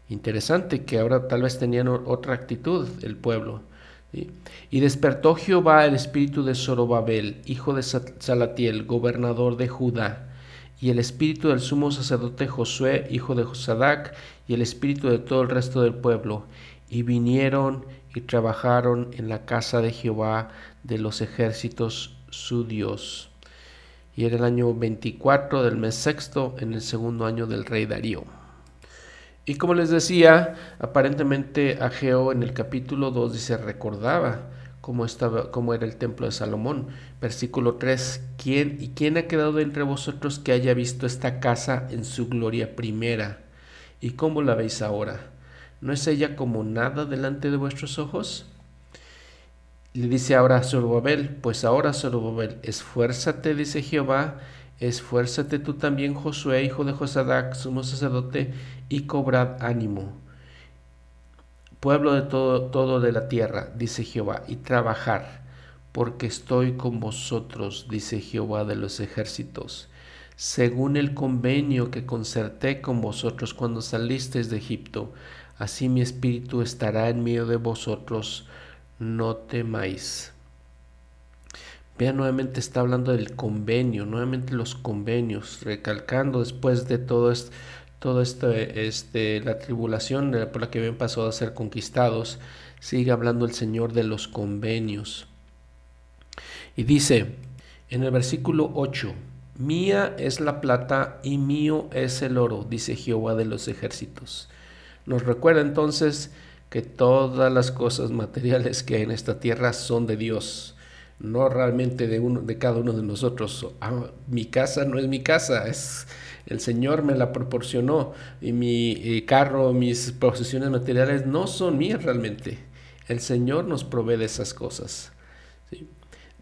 Interesante 0.07 0.85
que 0.85 0.99
ahora 0.99 1.27
tal 1.27 1.41
vez 1.41 1.57
tenían 1.57 1.87
otra 1.87 2.35
actitud 2.35 2.87
el 3.01 3.15
pueblo. 3.15 3.63
Y 4.69 4.79
despertó 4.79 5.35
Jehová 5.35 5.85
el 5.85 5.95
espíritu 5.95 6.43
de 6.43 6.55
Zorobabel, 6.55 7.41
hijo 7.45 7.73
de 7.73 7.83
Salatiel, 7.83 8.85
gobernador 8.85 9.57
de 9.57 9.67
Judá, 9.67 10.29
y 10.79 10.89
el 10.89 10.99
espíritu 10.99 11.49
del 11.49 11.61
sumo 11.61 11.91
sacerdote 11.91 12.47
Josué, 12.47 13.07
hijo 13.09 13.35
de 13.35 13.43
Josadac, 13.43 14.13
y 14.47 14.53
el 14.53 14.61
espíritu 14.61 15.09
de 15.09 15.19
todo 15.19 15.41
el 15.41 15.49
resto 15.49 15.81
del 15.81 15.95
pueblo, 15.95 16.45
y 16.89 17.01
vinieron 17.03 17.85
y 18.13 18.21
trabajaron 18.21 19.09
en 19.13 19.29
la 19.29 19.45
casa 19.45 19.81
de 19.81 19.91
Jehová 19.91 20.49
de 20.83 20.99
los 20.99 21.21
ejércitos 21.21 22.15
su 22.29 22.65
Dios. 22.65 23.29
Y 24.15 24.25
era 24.25 24.35
el 24.35 24.43
año 24.43 24.73
24 24.73 25.63
del 25.63 25.77
mes 25.77 25.95
sexto, 25.95 26.55
en 26.59 26.73
el 26.73 26.81
segundo 26.81 27.25
año 27.25 27.47
del 27.47 27.65
rey 27.65 27.85
Darío. 27.85 28.42
Y 29.45 29.55
como 29.55 29.73
les 29.73 29.89
decía, 29.89 30.55
aparentemente 30.79 31.77
Ageo 31.81 32.31
en 32.31 32.43
el 32.43 32.53
capítulo 32.53 33.11
2 33.11 33.33
dice, 33.33 33.57
recordaba 33.57 34.49
cómo, 34.79 35.03
estaba, 35.05 35.51
cómo 35.51 35.73
era 35.73 35.85
el 35.85 35.97
templo 35.97 36.25
de 36.25 36.31
Salomón. 36.31 36.87
Versículo 37.19 37.75
3, 37.75 38.21
¿quién 38.37 38.77
y 38.79 38.89
quién 38.89 39.17
ha 39.17 39.23
quedado 39.23 39.59
entre 39.59 39.83
vosotros 39.83 40.39
que 40.39 40.53
haya 40.53 40.73
visto 40.73 41.05
esta 41.05 41.41
casa 41.41 41.87
en 41.89 42.05
su 42.05 42.29
gloria 42.29 42.75
primera? 42.75 43.39
¿Y 43.99 44.11
cómo 44.11 44.41
la 44.41 44.55
veis 44.55 44.81
ahora? 44.81 45.31
¿No 45.81 45.91
es 45.91 46.07
ella 46.07 46.37
como 46.37 46.63
nada 46.63 47.03
delante 47.03 47.51
de 47.51 47.57
vuestros 47.57 47.99
ojos? 47.99 48.45
Le 49.93 50.07
dice 50.07 50.35
ahora 50.35 50.57
a 50.57 50.63
Zorobabel, 50.63 51.29
pues 51.29 51.65
ahora 51.65 51.93
Zorobabel, 51.93 52.57
esfuérzate, 52.63 53.55
dice 53.55 53.81
Jehová, 53.81 54.39
esfuérzate 54.79 55.59
tú 55.59 55.75
también, 55.75 56.13
Josué, 56.13 56.63
hijo 56.63 56.83
de 56.83 56.93
Josadac, 56.93 57.53
sumo 57.53 57.83
sacerdote, 57.83 58.53
y 58.93 59.07
cobrad 59.07 59.63
ánimo. 59.63 60.13
Pueblo 61.79 62.13
de 62.13 62.21
todo, 62.21 62.65
todo 62.65 62.99
de 62.99 63.11
la 63.11 63.27
tierra, 63.27 63.71
dice 63.75 64.03
Jehová, 64.03 64.43
y 64.47 64.57
trabajar, 64.57 65.41
porque 65.91 66.27
estoy 66.27 66.73
con 66.73 66.99
vosotros, 66.99 67.87
dice 67.89 68.21
Jehová 68.21 68.65
de 68.65 68.75
los 68.75 68.99
ejércitos, 68.99 69.89
según 70.35 70.95
el 70.95 71.15
convenio 71.15 71.89
que 71.89 72.05
concerté 72.05 72.81
con 72.81 73.01
vosotros 73.01 73.55
cuando 73.55 73.81
salisteis 73.81 74.51
de 74.51 74.57
Egipto, 74.57 75.11
así 75.57 75.89
mi 75.89 76.01
espíritu 76.01 76.61
estará 76.61 77.09
en 77.09 77.23
medio 77.23 77.47
de 77.47 77.57
vosotros, 77.57 78.47
no 78.99 79.37
temáis. 79.37 80.33
Vean, 81.97 82.17
nuevamente 82.17 82.59
está 82.59 82.81
hablando 82.81 83.11
del 83.11 83.35
convenio, 83.35 84.05
nuevamente 84.05 84.53
los 84.53 84.75
convenios, 84.75 85.61
recalcando 85.63 86.39
después 86.39 86.87
de 86.87 86.97
todo 86.99 87.31
esto, 87.31 87.51
todo 88.03 88.21
esto, 88.21 88.51
este, 88.51 89.39
la 89.39 89.59
tribulación 89.59 90.37
por 90.51 90.61
la 90.61 90.69
que 90.69 90.79
habían 90.79 90.97
pasado 90.97 91.25
a 91.25 91.31
ser 91.31 91.53
conquistados, 91.53 92.37
sigue 92.81 93.11
hablando 93.11 93.45
el 93.45 93.53
Señor 93.53 93.93
de 93.93 94.03
los 94.03 94.27
convenios. 94.27 95.25
Y 96.75 96.83
dice 96.83 97.27
en 97.89 98.03
el 98.03 98.11
versículo 98.11 98.69
8, 98.75 99.13
Mía 99.57 100.15
es 100.19 100.41
la 100.41 100.59
plata 100.59 101.21
y 101.23 101.37
mío 101.37 101.87
es 101.93 102.21
el 102.21 102.37
oro, 102.37 102.67
dice 102.69 102.97
Jehová 102.97 103.35
de 103.35 103.45
los 103.45 103.69
ejércitos. 103.69 104.49
Nos 105.05 105.23
recuerda 105.23 105.61
entonces 105.61 106.31
que 106.69 106.81
todas 106.81 107.53
las 107.53 107.71
cosas 107.71 108.11
materiales 108.11 108.83
que 108.83 108.97
hay 108.97 109.03
en 109.03 109.11
esta 109.11 109.39
tierra 109.39 109.71
son 109.71 110.07
de 110.07 110.17
Dios 110.17 110.75
no 111.19 111.47
realmente 111.47 112.07
de, 112.07 112.19
uno, 112.19 112.41
de 112.41 112.57
cada 112.57 112.77
uno 112.77 112.91
de 112.91 113.01
nosotros. 113.01 113.65
Ah, 113.79 114.07
mi 114.27 114.45
casa 114.45 114.83
no 114.83 114.99
es 114.99 115.07
mi 115.07 115.23
casa, 115.23 115.67
es 115.67 116.05
el 116.53 116.59
Señor 116.59 117.03
me 117.03 117.15
la 117.15 117.33
proporcionó 117.33 118.13
y 118.41 118.53
mi 118.53 118.91
eh, 118.91 119.25
carro, 119.25 119.73
mis 119.73 120.11
posesiones 120.11 120.69
materiales 120.69 121.25
no 121.25 121.47
son 121.47 121.77
mías 121.77 122.03
realmente. 122.03 122.59
El 123.07 123.19
Señor 123.19 123.65
nos 123.65 123.83
provee 123.83 124.17
de 124.17 124.25
esas 124.25 124.53
cosas. 124.53 125.11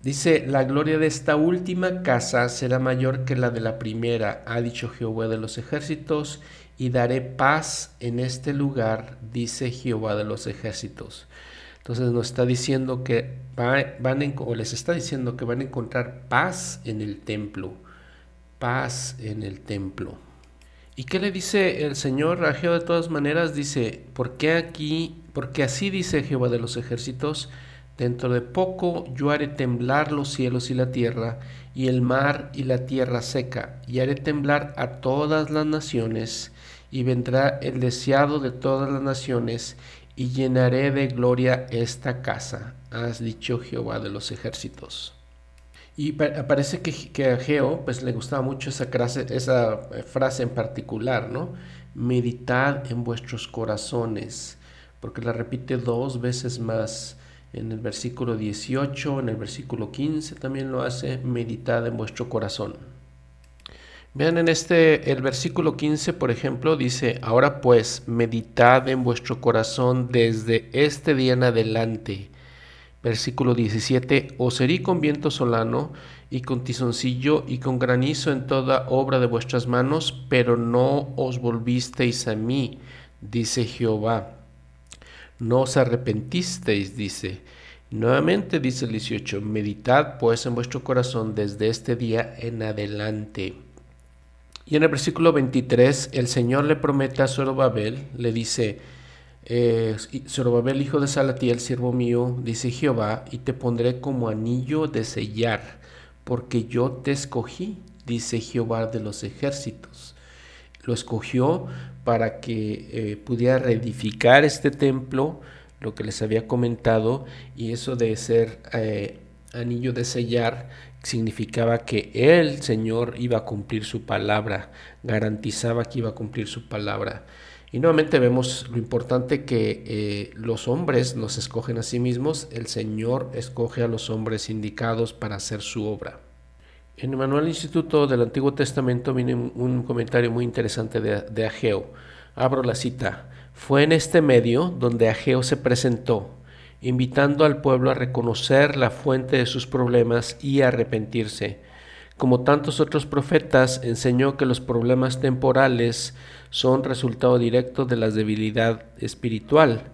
Dice, 0.01 0.46
la 0.48 0.63
gloria 0.63 0.98
de 0.98 1.06
esta 1.06 1.36
última 1.36 2.01
casa 2.01 2.50
será 2.50 2.80
mayor 2.80 3.24
que 3.24 3.36
la 3.36 3.51
de 3.51 3.62
la 3.62 3.77
primera, 3.77 4.44
ha 4.48 4.60
dicho 4.60 4.89
Jehová 4.89 5.27
de 5.27 5.38
los 5.38 5.58
ejércitos, 5.58 6.41
y 6.77 6.89
daré 6.89 7.22
paz 7.22 7.96
en 8.00 8.20
este 8.20 8.53
lugar, 8.53 9.18
dice 9.32 9.70
Jehová 9.70 10.15
de 10.15 10.24
los 10.24 10.48
ejércitos. 10.48 11.27
Entonces 11.77 12.12
nos 12.12 12.27
está 12.27 12.46
diciendo 12.46 13.03
que 13.03 13.38
van 13.56 14.34
o 14.38 14.56
les 14.56 14.74
está 14.74 14.94
diciendo 14.94 15.38
que 15.38 15.46
van 15.46 15.62
a 15.62 15.65
encontrar 15.65 16.27
paz 16.27 16.82
en 16.84 17.01
el 17.01 17.20
templo, 17.20 17.74
paz 18.62 19.18
en 19.20 19.44
el 19.44 19.60
templo. 19.60 20.18
¿Y 20.96 21.06
qué 21.06 21.20
le 21.20 21.32
dice 21.32 21.86
el 21.86 21.96
Señor 21.96 22.46
a 22.46 22.53
Jehová 22.53 22.80
de 22.80 22.86
todas 22.86 23.10
maneras? 23.10 23.56
Dice, 23.56 24.06
¿por 24.13 24.38
qué 24.38 24.53
aquí? 24.53 25.24
Porque 25.34 25.63
así 25.63 25.89
dice 25.89 26.24
Jehová 26.24 26.48
de 26.48 26.60
los 26.60 26.77
ejércitos, 26.77 27.50
dentro 27.98 28.30
de 28.30 28.41
poco 28.41 29.06
yo 29.15 29.32
haré 29.32 29.48
temblar 29.48 30.12
los 30.12 30.30
cielos 30.30 30.70
y 30.70 30.75
la 30.75 30.91
tierra, 30.91 31.39
y 31.74 31.88
el 31.88 32.01
mar 32.01 32.51
y 32.53 32.63
la 32.63 32.86
tierra 32.86 33.24
seca, 33.24 33.82
y 33.88 34.00
haré 34.00 34.13
temblar 34.15 34.74
a 34.77 35.01
todas 35.01 35.50
las 35.50 35.65
naciones, 35.65 36.51
y 36.91 37.01
vendrá 37.01 37.58
el 37.63 37.80
deseado 37.80 38.39
de 38.39 38.51
todas 38.51 38.91
las 38.91 39.01
naciones, 39.01 39.75
y 40.15 40.30
llenaré 40.30 40.91
de 40.91 41.08
gloria 41.08 41.65
esta 41.72 42.22
casa, 42.22 42.75
has 42.91 43.24
dicho 43.24 43.58
Jehová 43.58 44.00
de 44.00 44.10
los 44.10 44.32
ejércitos. 44.32 45.21
Y 45.98 46.14
parece 46.14 46.82
que, 46.82 46.92
que 47.12 47.32
a 47.32 47.38
Geo 47.38 47.84
pues, 47.84 48.02
le 48.02 48.12
gustaba 48.14 48.42
mucho 48.42 48.70
esa 48.70 48.86
esa 49.30 49.74
eh, 49.94 50.04
frase 50.04 50.44
en 50.44 50.50
particular, 50.50 51.30
¿no? 51.30 51.54
Meditad 51.94 52.90
en 52.92 53.04
vuestros 53.04 53.48
corazones, 53.48 54.58
porque 55.00 55.22
la 55.22 55.34
repite 55.34 55.78
dos 55.78 56.22
veces 56.22 56.60
más 56.60 57.18
en 57.54 57.72
el 57.72 57.80
versículo 57.80 58.38
18, 58.38 59.20
en 59.20 59.30
el 59.30 59.36
versículo 59.36 59.92
15 59.92 60.36
también 60.36 60.72
lo 60.72 60.84
hace, 60.84 61.18
meditad 61.18 61.86
en 61.86 61.98
vuestro 61.98 62.30
corazón. 62.30 62.76
Vean 64.14 64.38
en 64.38 64.50
este, 64.50 65.12
el 65.12 65.22
versículo 65.22 65.78
15, 65.78 66.14
por 66.14 66.32
ejemplo, 66.32 66.76
dice, 66.76 67.20
ahora 67.22 67.62
pues, 67.62 68.04
meditad 68.08 68.90
en 68.90 69.04
vuestro 69.04 69.40
corazón 69.40 70.10
desde 70.12 70.70
este 70.74 71.16
día 71.16 71.34
en 71.34 71.44
adelante. 71.44 72.30
Versículo 73.03 73.55
17, 73.55 74.36
os 74.38 74.62
herí 74.62 74.79
con 74.79 75.01
viento 75.01 75.31
solano 75.31 75.91
y 76.29 76.41
con 76.41 76.63
tizoncillo 76.63 77.43
y 77.48 77.58
con 77.58 77.79
granizo 77.79 78.31
en 78.31 78.46
toda 78.46 78.88
obra 78.89 79.20
de 79.20 79.25
vuestras 79.25 79.67
manos, 79.67 80.24
pero 80.29 80.55
no 80.55 81.10
os 81.15 81.39
volvisteis 81.39 82.27
a 82.27 82.36
mí, 82.36 82.77
dice 83.20 83.65
Jehová. 83.65 84.38
No 85.39 85.62
os 85.62 85.77
arrepentisteis, 85.77 86.96
dice, 86.96 87.41
Nuevamente 87.91 88.62
dice 88.62 88.86
el 88.86 88.91
18, 88.91 89.41
meditad 89.41 90.17
pues 90.17 90.46
en 90.46 90.55
vuestro 90.55 90.81
corazón 90.81 91.36
desde 91.36 91.67
este 91.67 91.98
día 91.98 92.36
en 92.38 92.63
adelante. 92.63 93.55
Y 94.65 94.77
en 94.77 94.84
el 94.84 94.89
versículo 94.89 95.34
23 95.34 96.12
el 96.13 96.29
Señor 96.29 96.63
le 96.63 96.77
promete 96.77 97.22
a 97.22 97.27
Zorobabel, 97.27 98.08
le 98.17 98.31
dice, 98.31 98.79
eh, 99.44 99.96
hijo 100.80 101.00
de 101.00 101.08
Salatiel, 101.08 101.60
siervo 101.60 101.94
mío, 101.94 102.38
dice 102.44 102.72
Jehová, 102.72 103.26
y 103.32 103.40
te 103.40 103.54
pondré 103.54 104.00
como 104.00 104.30
anillo 104.30 104.88
de 104.88 105.04
sellar, 105.04 105.80
porque 106.24 106.66
yo 106.66 106.92
te 106.92 107.12
escogí, 107.12 107.80
dice 108.06 108.40
Jehová 108.40 108.88
de 108.88 109.00
los 109.00 109.24
ejércitos. 109.24 110.16
Lo 110.84 110.94
escogió 110.94 111.68
para 112.04 112.40
que 112.40 112.90
eh, 112.92 113.18
pudiera 113.18 113.60
reedificar 113.60 114.46
este 114.46 114.72
templo, 114.72 115.42
lo 115.80 115.96
que 115.96 116.04
les 116.04 116.22
había 116.22 116.48
comentado, 116.48 117.26
y 117.56 117.72
eso 117.72 117.96
de 117.96 118.16
ser 118.16 118.60
eh, 118.74 119.20
anillo 119.54 119.94
de 119.94 120.06
sellar 120.06 120.70
significaba 121.04 121.80
que 121.80 122.12
el 122.14 122.62
Señor 122.62 123.16
iba 123.18 123.40
a 123.40 123.46
cumplir 123.46 123.86
su 123.86 124.04
palabra, 124.04 124.72
garantizaba 125.04 125.86
que 125.86 126.00
iba 126.00 126.10
a 126.10 126.16
cumplir 126.16 126.48
su 126.48 126.68
palabra. 126.68 127.26
Y 127.74 127.80
nuevamente 127.80 128.20
vemos 128.20 128.68
lo 128.70 128.78
importante 128.78 129.46
que 129.46 129.84
eh, 129.88 130.32
los 130.36 130.68
hombres 130.68 131.16
nos 131.16 131.38
escogen 131.38 131.78
a 131.78 131.84
sí 131.84 132.00
mismos, 132.00 132.50
el 132.51 132.68
Señor 132.68 133.30
escoge 133.34 133.82
a 133.82 133.88
los 133.88 134.10
hombres 134.10 134.50
indicados 134.50 135.13
para 135.13 135.38
hacer 135.38 135.62
su 135.62 135.86
obra. 135.86 136.20
En 136.98 137.12
el 137.12 137.18
Manual 137.18 137.48
Instituto 137.48 138.08
del 138.08 138.22
Antiguo 138.22 138.54
Testamento 138.54 139.13
viene 139.13 139.36
un 139.36 139.84
comentario 139.84 140.30
muy 140.32 140.44
interesante 140.44 141.00
de, 141.00 141.22
de 141.22 141.46
Ageo. 141.46 141.86
Abro 142.36 142.62
la 142.62 142.75
cita. 142.75 143.30
Fue 143.54 143.84
en 143.84 143.94
este 143.94 144.22
medio 144.22 144.66
donde 144.66 145.08
Ageo 145.08 145.42
se 145.42 145.56
presentó, 145.56 146.30
invitando 146.82 147.46
al 147.46 147.62
pueblo 147.62 147.90
a 147.90 147.94
reconocer 147.94 148.75
la 148.75 148.90
fuente 148.90 149.38
de 149.38 149.46
sus 149.46 149.66
problemas 149.66 150.38
y 150.42 150.62
a 150.62 150.68
arrepentirse. 150.68 151.60
Como 152.22 152.42
tantos 152.42 152.80
otros 152.80 153.08
profetas, 153.08 153.82
enseñó 153.84 154.38
que 154.38 154.46
los 154.46 154.62
problemas 154.62 155.22
temporales 155.22 156.13
son 156.51 156.84
resultado 156.84 157.40
directo 157.40 157.86
de 157.86 157.96
la 157.96 158.12
debilidad 158.12 158.84
espiritual. 159.00 159.86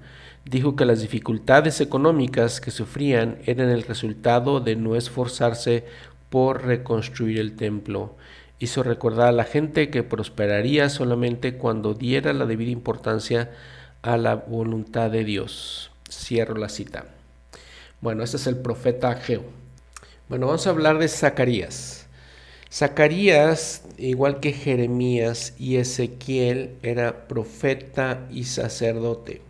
Dijo 0.44 0.76
que 0.76 0.84
las 0.84 1.00
dificultades 1.00 1.80
económicas 1.80 2.60
que 2.60 2.70
sufrían 2.70 3.38
eran 3.46 3.70
el 3.70 3.84
resultado 3.84 4.60
de 4.60 4.76
no 4.76 4.98
esforzarse 4.98 5.86
por 6.30 6.66
reconstruir 6.66 7.40
el 7.40 7.56
templo. 7.56 8.18
Hizo 8.60 8.84
recordar 8.84 9.30
a 9.30 9.32
la 9.32 9.46
gente 9.46 9.90
que 9.90 10.04
prosperaría 10.04 10.90
solamente 10.90 11.54
cuando 11.54 11.94
diera 11.94 12.34
la 12.34 12.46
debida 12.46 12.72
importancia 12.72 13.52
a 14.02 14.18
la 14.18 14.36
voluntad 14.36 15.12
de 15.12 15.24
Dios. 15.24 15.92
Cierro 16.12 16.58
la 16.58 16.68
cita. 16.68 17.06
Bueno, 18.02 18.22
este 18.22 18.36
es 18.36 18.48
el 18.48 18.58
profeta 18.58 19.12
Ageo. 19.12 19.46
Bueno, 20.28 20.48
vamos 20.48 20.68
a 20.68 20.72
hablar 20.72 20.98
de 20.98 21.08
Zacarías. 21.08 21.97
Zacarías, 22.72 23.84
igual 23.98 24.40
que 24.40 24.52
Jeremías 24.52 25.54
y 25.58 25.78
Ezequiel, 25.78 26.72
era 26.84 27.28
profeta 27.28 28.28
y 28.32 28.44
sacerdote. 28.44 29.42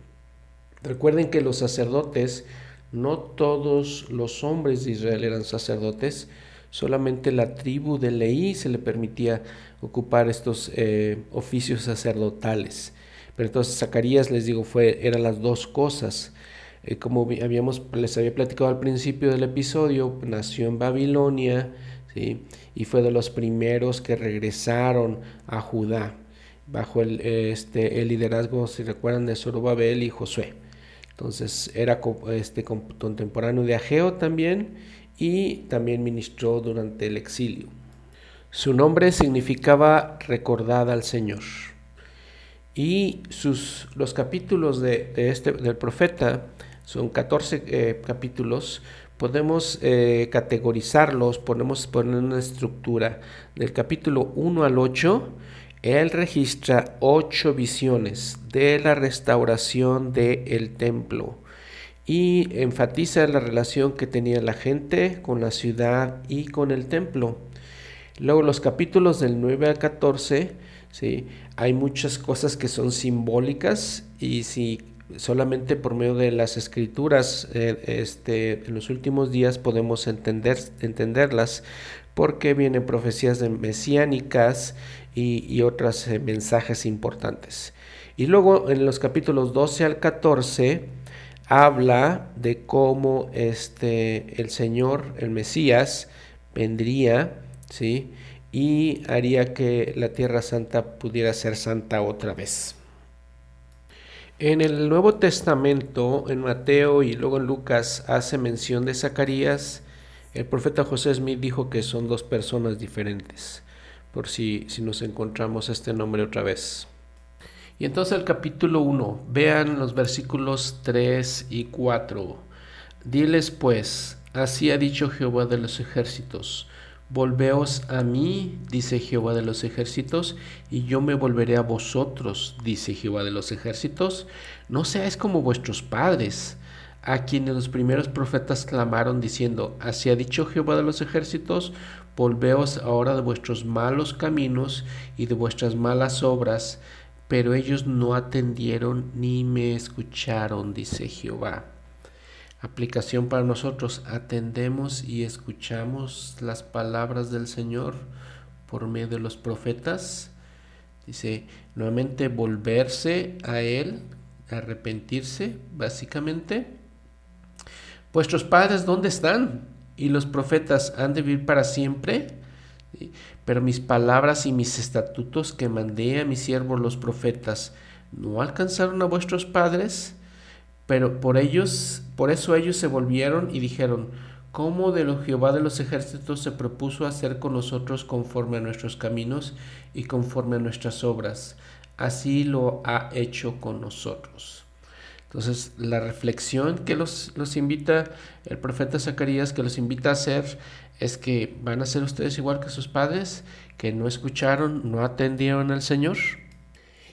Recuerden 0.82 1.30
que 1.30 1.40
los 1.40 1.58
sacerdotes, 1.58 2.44
no 2.92 3.18
todos 3.18 4.08
los 4.10 4.44
hombres 4.44 4.84
de 4.84 4.92
Israel 4.92 5.24
eran 5.24 5.44
sacerdotes, 5.44 6.28
solamente 6.70 7.32
la 7.32 7.56
tribu 7.56 7.98
de 7.98 8.12
Leí 8.12 8.54
se 8.54 8.68
le 8.68 8.78
permitía 8.78 9.42
ocupar 9.80 10.28
estos 10.28 10.70
eh, 10.76 11.18
oficios 11.32 11.82
sacerdotales. 11.82 12.92
Pero 13.34 13.48
entonces 13.48 13.78
Zacarías, 13.78 14.30
les 14.30 14.46
digo, 14.46 14.62
fue, 14.62 15.06
eran 15.06 15.24
las 15.24 15.40
dos 15.40 15.66
cosas. 15.66 16.32
Eh, 16.84 16.96
como 16.96 17.28
habíamos, 17.42 17.82
les 17.92 18.16
había 18.16 18.34
platicado 18.34 18.70
al 18.70 18.78
principio 18.78 19.30
del 19.30 19.42
episodio, 19.42 20.18
nació 20.22 20.68
en 20.68 20.78
Babilonia 20.78 21.72
y 22.74 22.84
fue 22.84 23.02
de 23.02 23.10
los 23.10 23.30
primeros 23.30 24.00
que 24.00 24.16
regresaron 24.16 25.20
a 25.46 25.60
Judá 25.60 26.14
bajo 26.66 27.02
el, 27.02 27.20
este, 27.20 28.00
el 28.00 28.08
liderazgo, 28.08 28.66
si 28.66 28.82
recuerdan, 28.82 29.26
de 29.26 29.36
Zorobabel 29.36 30.02
y 30.02 30.10
Josué. 30.10 30.54
Entonces 31.10 31.72
era 31.74 32.00
este, 32.30 32.62
contemporáneo 32.62 33.64
de 33.64 33.74
Ageo 33.74 34.14
también 34.14 34.76
y 35.18 35.56
también 35.68 36.04
ministró 36.04 36.60
durante 36.60 37.06
el 37.06 37.16
exilio. 37.16 37.68
Su 38.50 38.72
nombre 38.72 39.10
significaba 39.12 40.18
recordada 40.26 40.92
al 40.92 41.02
Señor. 41.02 41.42
Y 42.74 43.24
sus, 43.30 43.88
los 43.96 44.14
capítulos 44.14 44.80
de, 44.80 45.12
este, 45.16 45.52
del 45.52 45.76
profeta 45.76 46.46
son 46.84 47.08
14 47.08 47.64
eh, 47.66 48.02
capítulos. 48.06 48.82
Podemos 49.18 49.80
eh, 49.82 50.28
categorizarlos, 50.30 51.38
podemos 51.38 51.88
poner 51.88 52.16
una 52.16 52.38
estructura. 52.38 53.20
Del 53.56 53.72
capítulo 53.72 54.32
1 54.36 54.62
al 54.62 54.78
8, 54.78 55.28
él 55.82 56.10
registra 56.10 56.96
ocho 57.00 57.52
visiones 57.52 58.38
de 58.52 58.78
la 58.78 58.94
restauración 58.94 60.12
del 60.12 60.70
templo 60.76 61.38
y 62.06 62.48
enfatiza 62.60 63.26
la 63.26 63.40
relación 63.40 63.92
que 63.92 64.06
tenía 64.06 64.40
la 64.40 64.54
gente 64.54 65.20
con 65.20 65.40
la 65.40 65.50
ciudad 65.50 66.22
y 66.28 66.46
con 66.46 66.70
el 66.70 66.86
templo. 66.86 67.38
Luego 68.18 68.42
los 68.42 68.60
capítulos 68.60 69.20
del 69.20 69.40
9 69.40 69.66
al 69.66 69.78
14, 69.78 70.52
¿sí? 70.90 71.26
hay 71.56 71.72
muchas 71.74 72.18
cosas 72.18 72.56
que 72.56 72.68
son 72.68 72.92
simbólicas 72.92 74.04
y 74.18 74.44
si 74.44 74.80
solamente 75.16 75.76
por 75.76 75.94
medio 75.94 76.14
de 76.14 76.30
las 76.32 76.56
escrituras 76.56 77.48
eh, 77.54 77.82
este, 77.86 78.64
en 78.66 78.74
los 78.74 78.90
últimos 78.90 79.30
días 79.30 79.58
podemos 79.58 80.06
entender, 80.06 80.58
entenderlas 80.80 81.64
porque 82.14 82.54
vienen 82.54 82.84
profecías 82.84 83.40
mesiánicas 83.48 84.74
y, 85.14 85.44
y 85.52 85.62
otros 85.62 86.06
eh, 86.08 86.18
mensajes 86.18 86.84
importantes. 86.86 87.72
Y 88.16 88.26
luego 88.26 88.70
en 88.70 88.84
los 88.84 88.98
capítulos 88.98 89.52
12 89.52 89.84
al 89.84 90.00
14, 90.00 90.88
habla 91.48 92.30
de 92.36 92.66
cómo 92.66 93.30
este, 93.32 94.40
el 94.40 94.50
Señor, 94.50 95.14
el 95.18 95.30
Mesías, 95.30 96.08
vendría, 96.54 97.40
¿sí? 97.70 98.12
Y 98.52 99.02
haría 99.08 99.54
que 99.54 99.92
la 99.96 100.10
Tierra 100.12 100.42
Santa 100.42 100.98
pudiera 100.98 101.32
ser 101.32 101.56
santa 101.56 102.02
otra 102.02 102.34
vez. 102.34 102.77
En 104.40 104.60
el 104.60 104.88
Nuevo 104.88 105.16
Testamento, 105.16 106.26
en 106.28 106.42
Mateo 106.42 107.02
y 107.02 107.14
luego 107.14 107.38
en 107.38 107.46
Lucas, 107.46 108.04
hace 108.06 108.38
mención 108.38 108.84
de 108.84 108.94
Zacarías. 108.94 109.82
El 110.32 110.46
profeta 110.46 110.84
José 110.84 111.12
Smith 111.12 111.40
dijo 111.40 111.70
que 111.70 111.82
son 111.82 112.06
dos 112.06 112.22
personas 112.22 112.78
diferentes, 112.78 113.64
por 114.12 114.28
si, 114.28 114.64
si 114.68 114.80
nos 114.80 115.02
encontramos 115.02 115.68
este 115.70 115.92
nombre 115.92 116.22
otra 116.22 116.44
vez. 116.44 116.86
Y 117.80 117.84
entonces 117.84 118.16
el 118.16 118.22
capítulo 118.22 118.80
1, 118.82 119.22
vean 119.28 119.76
los 119.80 119.96
versículos 119.96 120.82
3 120.84 121.46
y 121.50 121.64
4. 121.64 122.38
Diles 123.04 123.50
pues, 123.50 124.18
así 124.34 124.70
ha 124.70 124.78
dicho 124.78 125.10
Jehová 125.10 125.46
de 125.46 125.58
los 125.58 125.80
ejércitos, 125.80 126.68
volveos 127.10 127.82
a 127.88 128.02
mí, 128.02 128.58
dice 128.70 128.98
Jehová 128.98 129.34
de 129.34 129.42
los 129.42 129.64
ejércitos, 129.64 130.36
y 130.70 130.84
yo 130.84 131.00
me 131.00 131.14
volveré 131.14 131.56
a 131.56 131.62
vosotros, 131.62 132.56
dice 132.62 132.94
Jehová 132.94 133.24
de 133.24 133.30
los 133.30 133.50
ejércitos. 133.52 134.26
No 134.68 134.84
seáis 134.84 135.16
como 135.16 135.42
vuestros 135.42 135.82
padres, 135.82 136.58
a 137.02 137.24
quienes 137.24 137.54
los 137.54 137.68
primeros 137.68 138.08
profetas 138.08 138.66
clamaron 138.66 139.20
diciendo, 139.20 139.76
así 139.80 140.10
ha 140.10 140.16
dicho 140.16 140.46
Jehová 140.46 140.76
de 140.76 140.82
los 140.82 141.00
ejércitos, 141.00 141.72
volveos 142.16 142.78
ahora 142.78 143.14
de 143.14 143.22
vuestros 143.22 143.64
malos 143.64 144.12
caminos 144.12 144.84
y 145.16 145.26
de 145.26 145.34
vuestras 145.34 145.74
malas 145.74 146.22
obras, 146.22 146.80
pero 147.28 147.54
ellos 147.54 147.86
no 147.86 148.14
atendieron 148.14 149.12
ni 149.14 149.44
me 149.44 149.74
escucharon, 149.74 150.74
dice 150.74 151.08
Jehová. 151.08 151.77
Aplicación 152.60 153.28
para 153.28 153.44
nosotros, 153.44 154.02
atendemos 154.06 155.04
y 155.04 155.22
escuchamos 155.22 156.36
las 156.40 156.64
palabras 156.64 157.30
del 157.30 157.46
Señor 157.46 157.94
por 158.66 158.88
medio 158.88 159.06
de 159.06 159.20
los 159.20 159.36
profetas. 159.36 160.32
Dice, 161.06 161.46
nuevamente 161.76 162.26
volverse 162.26 163.38
a 163.44 163.60
Él, 163.60 164.02
arrepentirse, 164.50 165.56
básicamente. 165.76 166.78
Vuestros 168.12 168.42
padres, 168.42 168.84
¿dónde 168.84 169.08
están? 169.08 169.68
¿Y 169.96 170.08
los 170.08 170.26
profetas 170.26 170.94
han 170.98 171.14
de 171.14 171.22
vivir 171.22 171.46
para 171.46 171.62
siempre? 171.62 172.38
Pero 173.44 173.60
mis 173.60 173.78
palabras 173.78 174.46
y 174.46 174.52
mis 174.52 174.80
estatutos 174.80 175.52
que 175.52 175.68
mandé 175.68 176.20
a 176.20 176.24
mis 176.24 176.40
siervos 176.40 176.80
los 176.80 176.96
profetas 176.96 177.74
no 178.10 178.42
alcanzaron 178.42 179.00
a 179.02 179.04
vuestros 179.04 179.44
padres, 179.44 180.16
pero 180.88 181.20
por 181.20 181.36
ellos, 181.36 182.02
por 182.16 182.30
eso 182.30 182.56
ellos 182.56 182.78
se 182.78 182.86
volvieron 182.86 183.54
y 183.54 183.60
dijeron, 183.60 184.08
¿cómo 184.52 184.90
de 184.90 185.04
lo 185.04 185.22
Jehová 185.22 185.52
de 185.52 185.60
los 185.60 185.80
ejércitos 185.80 186.40
se 186.40 186.50
propuso 186.50 187.06
hacer 187.06 187.38
con 187.38 187.52
nosotros 187.52 188.06
conforme 188.06 188.56
a 188.56 188.60
nuestros 188.60 188.96
caminos 188.96 189.54
y 189.92 190.04
conforme 190.04 190.56
a 190.56 190.60
nuestras 190.60 191.04
obras? 191.04 191.58
Así 191.98 192.42
lo 192.42 192.80
ha 192.86 193.10
hecho 193.12 193.60
con 193.60 193.82
nosotros. 193.82 194.64
Entonces, 195.24 195.72
la 195.76 196.00
reflexión 196.00 196.78
que 196.78 196.96
los, 196.96 197.32
los 197.36 197.58
invita 197.58 198.04
el 198.46 198.56
profeta 198.56 198.98
Zacarías, 198.98 199.52
que 199.52 199.62
los 199.62 199.76
invita 199.76 200.08
a 200.08 200.12
hacer, 200.12 200.58
es 201.00 201.18
que 201.18 201.54
van 201.62 201.82
a 201.82 201.86
ser 201.86 202.02
ustedes 202.02 202.38
igual 202.38 202.60
que 202.60 202.70
sus 202.70 202.88
padres, 202.88 203.44
que 203.76 203.92
no 203.92 204.08
escucharon, 204.08 204.90
no 204.90 205.04
atendieron 205.04 205.70
al 205.70 205.82
Señor. 205.82 206.16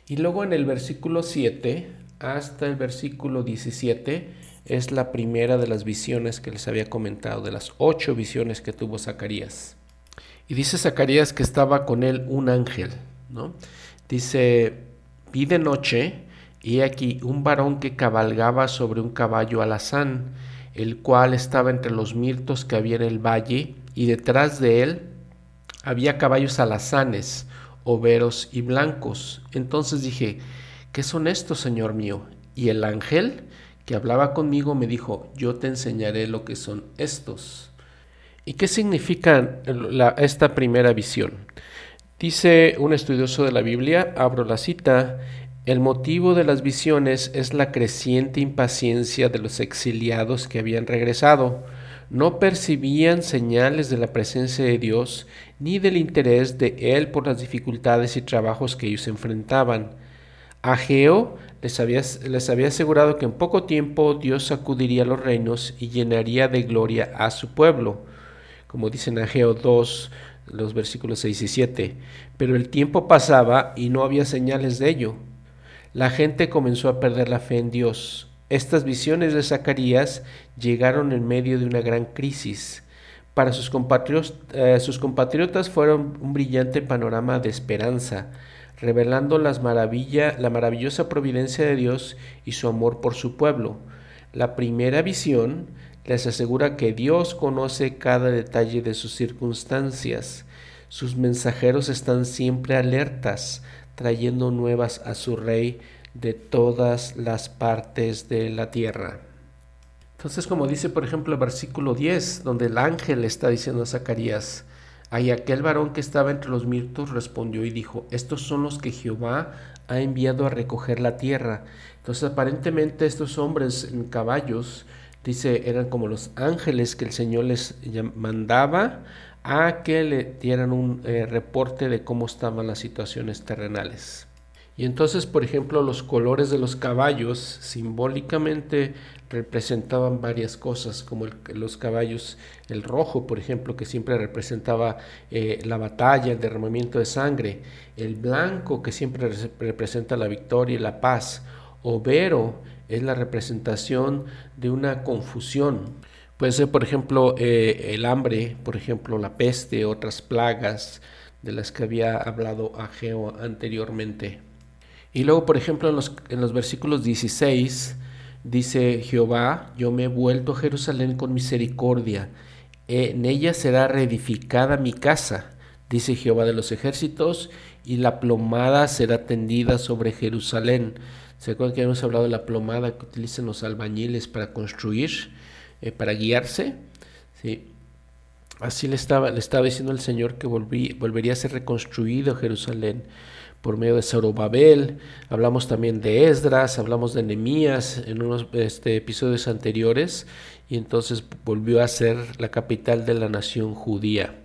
Y 0.07 0.15
luego 0.15 0.45
en 0.45 0.53
el 0.53 0.63
versículo 0.63 1.23
7 1.23 2.04
hasta 2.19 2.65
el 2.65 2.75
versículo 2.75 3.43
17 3.43 4.29
es 4.65 4.91
la 4.91 5.11
primera 5.11 5.57
de 5.57 5.67
las 5.67 5.83
visiones 5.83 6.39
que 6.39 6.51
les 6.51 6.67
había 6.67 6.89
comentado, 6.89 7.41
de 7.41 7.51
las 7.51 7.73
ocho 7.77 8.15
visiones 8.15 8.61
que 8.61 8.73
tuvo 8.73 8.97
Zacarías. 8.97 9.77
Y 10.47 10.53
dice 10.53 10.77
Zacarías 10.77 11.33
que 11.33 11.43
estaba 11.43 11.85
con 11.85 12.03
él 12.03 12.25
un 12.27 12.49
ángel, 12.49 12.91
¿no? 13.29 13.53
Dice, 14.09 14.73
vi 15.31 15.45
de 15.45 15.59
noche 15.59 16.25
y 16.61 16.81
aquí 16.81 17.19
un 17.23 17.43
varón 17.43 17.79
que 17.79 17.95
cabalgaba 17.95 18.67
sobre 18.67 19.01
un 19.01 19.11
caballo 19.11 19.61
alazán, 19.61 20.33
el 20.73 20.97
cual 20.97 21.33
estaba 21.33 21.69
entre 21.69 21.91
los 21.91 22.15
mirtos 22.15 22.65
que 22.65 22.75
había 22.75 22.95
en 22.97 23.03
el 23.03 23.19
valle, 23.19 23.75
y 23.93 24.07
detrás 24.07 24.59
de 24.59 24.83
él 24.83 25.01
había 25.83 26.17
caballos 26.17 26.59
alazanes, 26.59 27.47
overos 27.83 28.49
y 28.51 28.61
blancos. 28.61 29.41
Entonces 29.53 30.01
dije, 30.01 30.39
¿qué 30.95 31.03
son 31.03 31.27
estos, 31.27 31.59
Señor 31.59 31.93
mío? 31.93 32.21
Y 32.55 32.69
el 32.69 32.85
ángel 32.85 33.41
que 33.83 33.95
hablaba 33.95 34.33
conmigo 34.33 34.75
me 34.75 34.87
dijo, 34.87 35.29
yo 35.35 35.55
te 35.55 35.67
enseñaré 35.67 36.25
lo 36.25 36.45
que 36.45 36.55
son 36.55 36.85
estos. 36.97 37.69
¿Y 38.45 38.53
qué 38.53 38.69
significa 38.69 39.59
esta 40.15 40.55
primera 40.55 40.93
visión? 40.93 41.33
Dice 42.17 42.77
un 42.79 42.93
estudioso 42.93 43.43
de 43.43 43.51
la 43.51 43.61
Biblia, 43.61 44.13
abro 44.15 44.45
la 44.45 44.55
cita, 44.55 45.19
el 45.65 45.81
motivo 45.81 46.33
de 46.33 46.45
las 46.45 46.61
visiones 46.61 47.29
es 47.35 47.53
la 47.53 47.73
creciente 47.73 48.39
impaciencia 48.39 49.27
de 49.27 49.39
los 49.39 49.59
exiliados 49.59 50.47
que 50.47 50.59
habían 50.59 50.87
regresado. 50.87 51.65
No 52.09 52.39
percibían 52.39 53.21
señales 53.21 53.89
de 53.89 53.97
la 53.97 54.13
presencia 54.13 54.63
de 54.63 54.77
Dios 54.77 55.27
ni 55.59 55.77
del 55.77 55.97
interés 55.97 56.57
de 56.57 56.77
Él 56.79 57.09
por 57.09 57.27
las 57.27 57.41
dificultades 57.41 58.15
y 58.15 58.21
trabajos 58.21 58.77
que 58.77 58.87
ellos 58.87 59.09
enfrentaban. 59.09 60.04
Ageo 60.71 61.37
les 61.61 61.79
había, 61.79 62.01
les 62.27 62.49
había 62.49 62.67
asegurado 62.67 63.17
que 63.17 63.25
en 63.25 63.31
poco 63.31 63.63
tiempo 63.63 64.13
Dios 64.15 64.45
sacudiría 64.45 65.05
los 65.05 65.19
reinos 65.19 65.73
y 65.79 65.89
llenaría 65.89 66.47
de 66.47 66.63
gloria 66.63 67.11
a 67.17 67.31
su 67.31 67.53
pueblo, 67.53 68.01
como 68.67 68.89
dice 68.89 69.09
en 69.09 69.19
Ageo 69.19 69.53
2, 69.53 70.11
los 70.47 70.73
versículos 70.73 71.19
6 71.19 71.41
y 71.41 71.47
7. 71.47 71.95
Pero 72.37 72.55
el 72.55 72.69
tiempo 72.69 73.07
pasaba 73.07 73.73
y 73.75 73.89
no 73.89 74.03
había 74.03 74.25
señales 74.25 74.79
de 74.79 74.89
ello. 74.89 75.15
La 75.93 76.09
gente 76.09 76.49
comenzó 76.49 76.89
a 76.89 76.99
perder 76.99 77.29
la 77.29 77.39
fe 77.39 77.57
en 77.57 77.71
Dios. 77.71 78.29
Estas 78.49 78.83
visiones 78.83 79.33
de 79.33 79.43
Zacarías 79.43 80.23
llegaron 80.57 81.11
en 81.13 81.27
medio 81.27 81.57
de 81.57 81.65
una 81.65 81.81
gran 81.81 82.05
crisis. 82.05 82.83
Para 83.33 83.53
sus 83.53 83.69
compatriotas, 83.69 84.33
eh, 84.53 84.79
sus 84.79 84.99
compatriotas 84.99 85.69
fueron 85.69 86.17
un 86.21 86.33
brillante 86.33 86.81
panorama 86.81 87.39
de 87.39 87.49
esperanza, 87.49 88.31
revelando 88.85 89.39
las 89.39 89.63
la 89.63 90.49
maravillosa 90.51 91.09
providencia 91.09 91.65
de 91.65 91.75
Dios 91.75 92.17
y 92.45 92.51
su 92.51 92.67
amor 92.67 93.01
por 93.01 93.15
su 93.15 93.35
pueblo. 93.35 93.77
La 94.31 94.55
primera 94.55 95.01
visión 95.01 95.65
les 96.05 96.27
asegura 96.27 96.77
que 96.77 96.93
Dios 96.93 97.33
conoce 97.33 97.97
cada 97.97 98.29
detalle 98.29 98.83
de 98.83 98.93
sus 98.93 99.15
circunstancias. 99.15 100.45
Sus 100.87 101.15
mensajeros 101.15 101.89
están 101.89 102.25
siempre 102.25 102.75
alertas, 102.75 103.63
trayendo 103.95 104.51
nuevas 104.51 105.01
a 105.03 105.15
su 105.15 105.35
rey 105.35 105.79
de 106.13 106.33
todas 106.33 107.17
las 107.17 107.49
partes 107.49 108.29
de 108.29 108.51
la 108.51 108.69
tierra. 108.69 109.21
Entonces, 110.17 110.45
como 110.45 110.67
dice 110.67 110.89
por 110.89 111.03
ejemplo 111.03 111.33
el 111.33 111.39
versículo 111.39 111.95
10, 111.95 112.43
donde 112.43 112.67
el 112.67 112.77
ángel 112.77 113.25
está 113.25 113.49
diciendo 113.49 113.81
a 113.81 113.87
Zacarías, 113.87 114.63
hay 115.15 115.31
aquel 115.31 115.61
varón 115.61 115.93
que 115.93 116.01
estaba 116.01 116.29
entre 116.29 116.51
los 116.51 116.65
mirtos 116.65 117.11
respondió 117.11 117.63
y 117.63 117.69
dijo, 117.69 118.05
estos 118.11 118.41
son 118.41 118.63
los 118.63 118.79
que 118.79 118.91
Jehová 118.91 119.53
ha 119.87 120.01
enviado 120.01 120.45
a 120.45 120.49
recoger 120.49 120.99
la 120.99 121.15
tierra. 121.15 121.63
Entonces 121.99 122.25
aparentemente 122.25 123.05
estos 123.05 123.37
hombres 123.37 123.89
en 123.93 124.09
caballos, 124.09 124.85
dice, 125.23 125.69
eran 125.69 125.87
como 125.87 126.09
los 126.09 126.31
ángeles 126.35 126.97
que 126.97 127.05
el 127.05 127.13
Señor 127.13 127.45
les 127.45 127.75
mandaba 128.13 129.03
a 129.43 129.83
que 129.83 130.03
le 130.03 130.35
dieran 130.41 130.73
un 130.73 130.99
eh, 131.05 131.25
reporte 131.25 131.87
de 131.87 132.03
cómo 132.03 132.25
estaban 132.25 132.67
las 132.67 132.79
situaciones 132.79 133.45
terrenales. 133.45 134.27
Y 134.75 134.83
entonces, 134.83 135.25
por 135.25 135.45
ejemplo, 135.45 135.81
los 135.81 136.03
colores 136.03 136.49
de 136.49 136.57
los 136.57 136.75
caballos 136.75 137.39
simbólicamente 137.39 138.95
representaban 139.35 140.21
varias 140.21 140.57
cosas, 140.57 141.03
como 141.03 141.27
los 141.53 141.77
caballos, 141.77 142.37
el 142.69 142.83
rojo, 142.83 143.27
por 143.27 143.37
ejemplo, 143.37 143.75
que 143.75 143.85
siempre 143.85 144.17
representaba 144.17 144.97
eh, 145.29 145.59
la 145.65 145.77
batalla, 145.77 146.31
el 146.31 146.39
derramamiento 146.39 146.99
de 146.99 147.05
sangre, 147.05 147.61
el 147.97 148.15
blanco, 148.15 148.81
que 148.81 148.91
siempre 148.91 149.29
representa 149.59 150.17
la 150.17 150.27
victoria 150.27 150.75
y 150.75 150.79
la 150.79 151.01
paz, 151.01 151.43
overo 151.83 152.61
es 152.87 153.03
la 153.03 153.15
representación 153.15 154.25
de 154.57 154.69
una 154.69 155.03
confusión, 155.03 155.95
Puede 156.37 156.51
ser, 156.51 156.67
por 156.69 156.83
ejemplo, 156.83 157.35
eh, 157.37 157.93
el 157.93 158.03
hambre, 158.03 158.57
por 158.63 158.75
ejemplo, 158.75 159.17
la 159.17 159.37
peste, 159.37 159.85
otras 159.85 160.21
plagas 160.21 161.01
de 161.43 161.53
las 161.53 161.71
que 161.71 161.83
había 161.83 162.17
hablado 162.17 162.73
Ageo 162.77 163.33
anteriormente. 163.39 164.41
Y 165.13 165.23
luego, 165.23 165.45
por 165.45 165.55
ejemplo, 165.55 165.87
en 165.87 165.95
los, 165.95 166.13
en 166.27 166.41
los 166.41 166.51
versículos 166.51 167.05
16 167.05 167.95
dice 168.45 169.01
Jehová, 169.03 169.73
yo 169.77 169.91
me 169.91 170.03
he 170.03 170.07
vuelto 170.07 170.53
a 170.53 170.55
Jerusalén 170.55 171.17
con 171.17 171.33
misericordia, 171.33 172.29
en 172.87 173.25
ella 173.25 173.53
será 173.55 173.87
reedificada 173.87 174.77
mi 174.77 174.93
casa, 174.93 175.51
dice 175.89 176.15
Jehová 176.15 176.45
de 176.45 176.53
los 176.53 176.71
ejércitos, 176.71 177.49
y 177.83 177.97
la 177.97 178.19
plomada 178.19 178.87
será 178.87 179.25
tendida 179.25 179.79
sobre 179.79 180.11
Jerusalén. 180.11 180.93
¿Se 181.39 181.51
acuerdan 181.51 181.75
que 181.75 181.81
hemos 181.81 182.03
hablado 182.03 182.23
de 182.23 182.29
la 182.29 182.45
plomada 182.45 182.97
que 182.97 183.05
utilizan 183.05 183.45
los 183.45 183.63
albañiles 183.63 184.27
para 184.27 184.53
construir? 184.53 185.31
Eh, 185.81 185.91
para 185.91 186.13
guiarse. 186.13 186.75
¿sí? 187.41 187.65
Así 188.59 188.87
le 188.87 188.95
estaba, 188.95 189.31
le 189.31 189.39
estaba 189.39 189.65
diciendo 189.65 189.91
el 189.91 189.99
Señor 189.99 190.35
que 190.35 190.47
volvería 190.47 191.33
a 191.33 191.35
ser 191.35 191.51
reconstruido 191.51 192.35
Jerusalén 192.35 193.03
por 193.65 193.77
medio 193.77 193.95
de 193.95 194.03
Zorobabel. 194.03 194.99
Hablamos 195.27 195.67
también 195.67 195.99
de 195.99 196.27
Esdras, 196.27 196.77
hablamos 196.77 197.15
de 197.15 197.23
Nehemías 197.23 198.03
en 198.05 198.21
unos 198.21 198.45
este, 198.53 198.95
episodios 198.95 199.47
anteriores 199.47 200.27
y 200.69 200.77
entonces 200.77 201.23
volvió 201.43 201.81
a 201.81 201.87
ser 201.87 202.39
la 202.39 202.49
capital 202.49 203.07
de 203.07 203.15
la 203.15 203.27
nación 203.27 203.73
judía. 203.73 204.35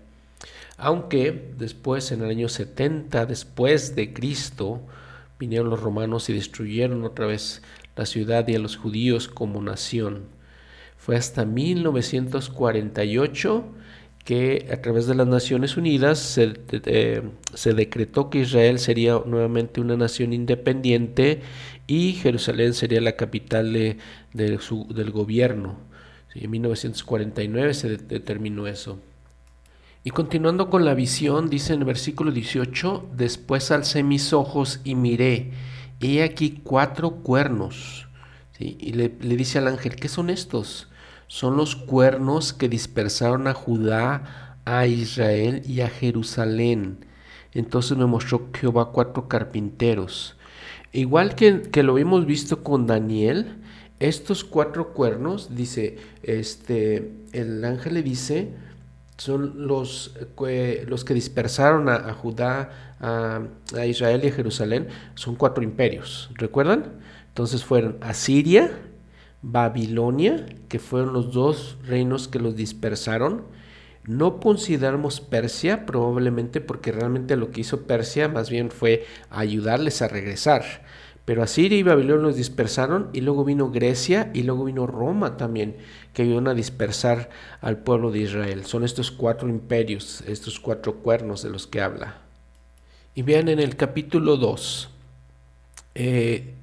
Aunque 0.78 1.52
después, 1.59 2.12
en 2.12 2.22
el 2.22 2.30
año 2.30 2.48
70 2.48 3.26
después 3.26 3.94
de 3.94 4.14
Cristo, 4.14 4.80
vinieron 5.38 5.68
los 5.68 5.83
romanos 5.83 6.30
y 6.30 6.33
destruyeron 6.33 7.04
otra 7.04 7.26
vez 7.26 7.61
la 7.96 8.06
ciudad 8.06 8.48
y 8.48 8.54
a 8.54 8.59
los 8.59 8.78
judíos 8.78 9.28
como 9.28 9.61
nación. 9.61 10.22
Fue 10.96 11.16
hasta 11.16 11.44
1948 11.44 13.64
que 14.24 14.68
a 14.72 14.80
través 14.80 15.06
de 15.06 15.14
las 15.14 15.26
Naciones 15.26 15.76
Unidas 15.76 16.18
se, 16.18 16.54
decretó 17.74 18.30
que 18.30 18.40
Israel 18.40 18.78
sería 18.78 19.20
nuevamente 19.24 19.80
una 19.80 19.96
nación 19.96 20.33
independiente 20.33 21.40
y 21.87 22.12
Jerusalén 22.12 22.74
sería 22.74 23.00
la 23.00 23.16
capital 23.16 23.72
de, 23.72 23.98
del 24.33 25.11
gobierno. 25.11 25.78
en 26.35 26.50
1949 26.50 27.74
se 27.74 27.96
determinó 27.96 28.66
eso. 28.66 29.00
Y 30.02 30.11
continuando 30.11 30.70
con 30.70 30.85
la 30.85 30.94
visión, 30.94 31.50
dice 31.50 31.74
en 31.74 31.80
el 31.80 31.85
versículo 31.85 32.30
18, 32.30 33.11
después 33.14 33.70
alcé 33.70 34.02
mis 34.02 34.33
ojos 34.33 34.80
y 34.85 34.94
miré, 34.94 35.50
he 36.00 36.22
aquí 36.22 36.61
cuatro 36.62 37.16
cuernos. 37.16 38.06
Y 38.59 38.92
le, 38.92 39.14
le 39.20 39.37
dice 39.37 39.59
al 39.59 39.68
ángel, 39.68 39.96
¿qué 39.96 40.09
son 40.09 40.28
estos? 40.28 40.89
Son 41.30 41.56
los 41.56 41.76
cuernos 41.76 42.52
que 42.52 42.68
dispersaron 42.68 43.46
a 43.46 43.54
Judá, 43.54 44.56
a 44.64 44.88
Israel 44.88 45.62
y 45.64 45.80
a 45.80 45.88
Jerusalén. 45.88 47.06
Entonces 47.52 47.96
me 47.96 48.06
mostró 48.06 48.48
Jehová 48.52 48.90
cuatro 48.90 49.28
carpinteros. 49.28 50.36
Igual 50.90 51.36
que, 51.36 51.62
que 51.62 51.84
lo 51.84 51.98
hemos 51.98 52.26
visto 52.26 52.64
con 52.64 52.88
Daniel, 52.88 53.60
estos 54.00 54.42
cuatro 54.42 54.92
cuernos, 54.92 55.54
dice, 55.54 55.98
este, 56.24 57.12
el 57.30 57.64
ángel 57.64 57.94
le 57.94 58.02
dice, 58.02 58.48
son 59.16 59.68
los, 59.68 60.18
los 60.88 61.04
que 61.04 61.14
dispersaron 61.14 61.88
a, 61.88 62.12
Judá, 62.12 62.96
a, 62.98 63.42
a, 63.76 63.86
Israel 63.86 64.22
y 64.24 64.28
a 64.28 64.32
Jerusalén, 64.32 64.88
son 65.14 65.36
cuatro 65.36 65.62
imperios, 65.62 66.28
¿recuerdan? 66.34 66.86
Entonces 67.28 67.64
fueron 67.64 67.98
Asiria, 68.00 68.72
Babilonia, 69.42 70.46
que 70.68 70.79
fueron 70.79 71.12
los 71.12 71.33
dos 71.33 71.76
reinos 71.87 72.29
que 72.29 72.38
los 72.38 72.57
dispersaron. 72.57 73.44
No 74.05 74.40
consideramos 74.40 75.20
Persia, 75.20 75.87
probablemente 75.87 76.61
porque 76.61 76.92
realmente 76.92 77.37
lo 77.37 77.50
que 77.50 77.62
hizo 77.62 77.83
Persia 77.83 78.29
más 78.29 78.50
bien 78.50 78.70
fue 78.70 79.07
ayudarles 79.31 80.03
a 80.03 80.09
regresar. 80.09 80.64
Pero 81.24 81.42
Asiria 81.42 81.79
y 81.79 81.83
Babilonia 81.83 82.22
los 82.22 82.37
dispersaron 82.37 83.11
y 83.12 83.20
luego 83.20 83.44
vino 83.44 83.70
Grecia 83.70 84.31
y 84.35 84.42
luego 84.42 84.64
vino 84.64 84.87
Roma 84.87 85.37
también, 85.37 85.76
que 86.12 86.22
ayudaron 86.22 86.48
a 86.48 86.55
dispersar 86.55 87.31
al 87.61 87.79
pueblo 87.79 88.11
de 88.11 88.20
Israel. 88.20 88.64
Son 88.64 88.85
estos 88.85 89.11
cuatro 89.11 89.48
imperios, 89.48 90.22
estos 90.26 90.59
cuatro 90.59 90.96
cuernos 90.96 91.42
de 91.42 91.50
los 91.50 91.66
que 91.66 91.81
habla. 91.81 92.18
Y 93.14 93.22
vean 93.22 93.48
en 93.48 93.61
el 93.61 93.76
capítulo 93.76 94.37
2, 94.37 94.90
eh, 95.94 96.55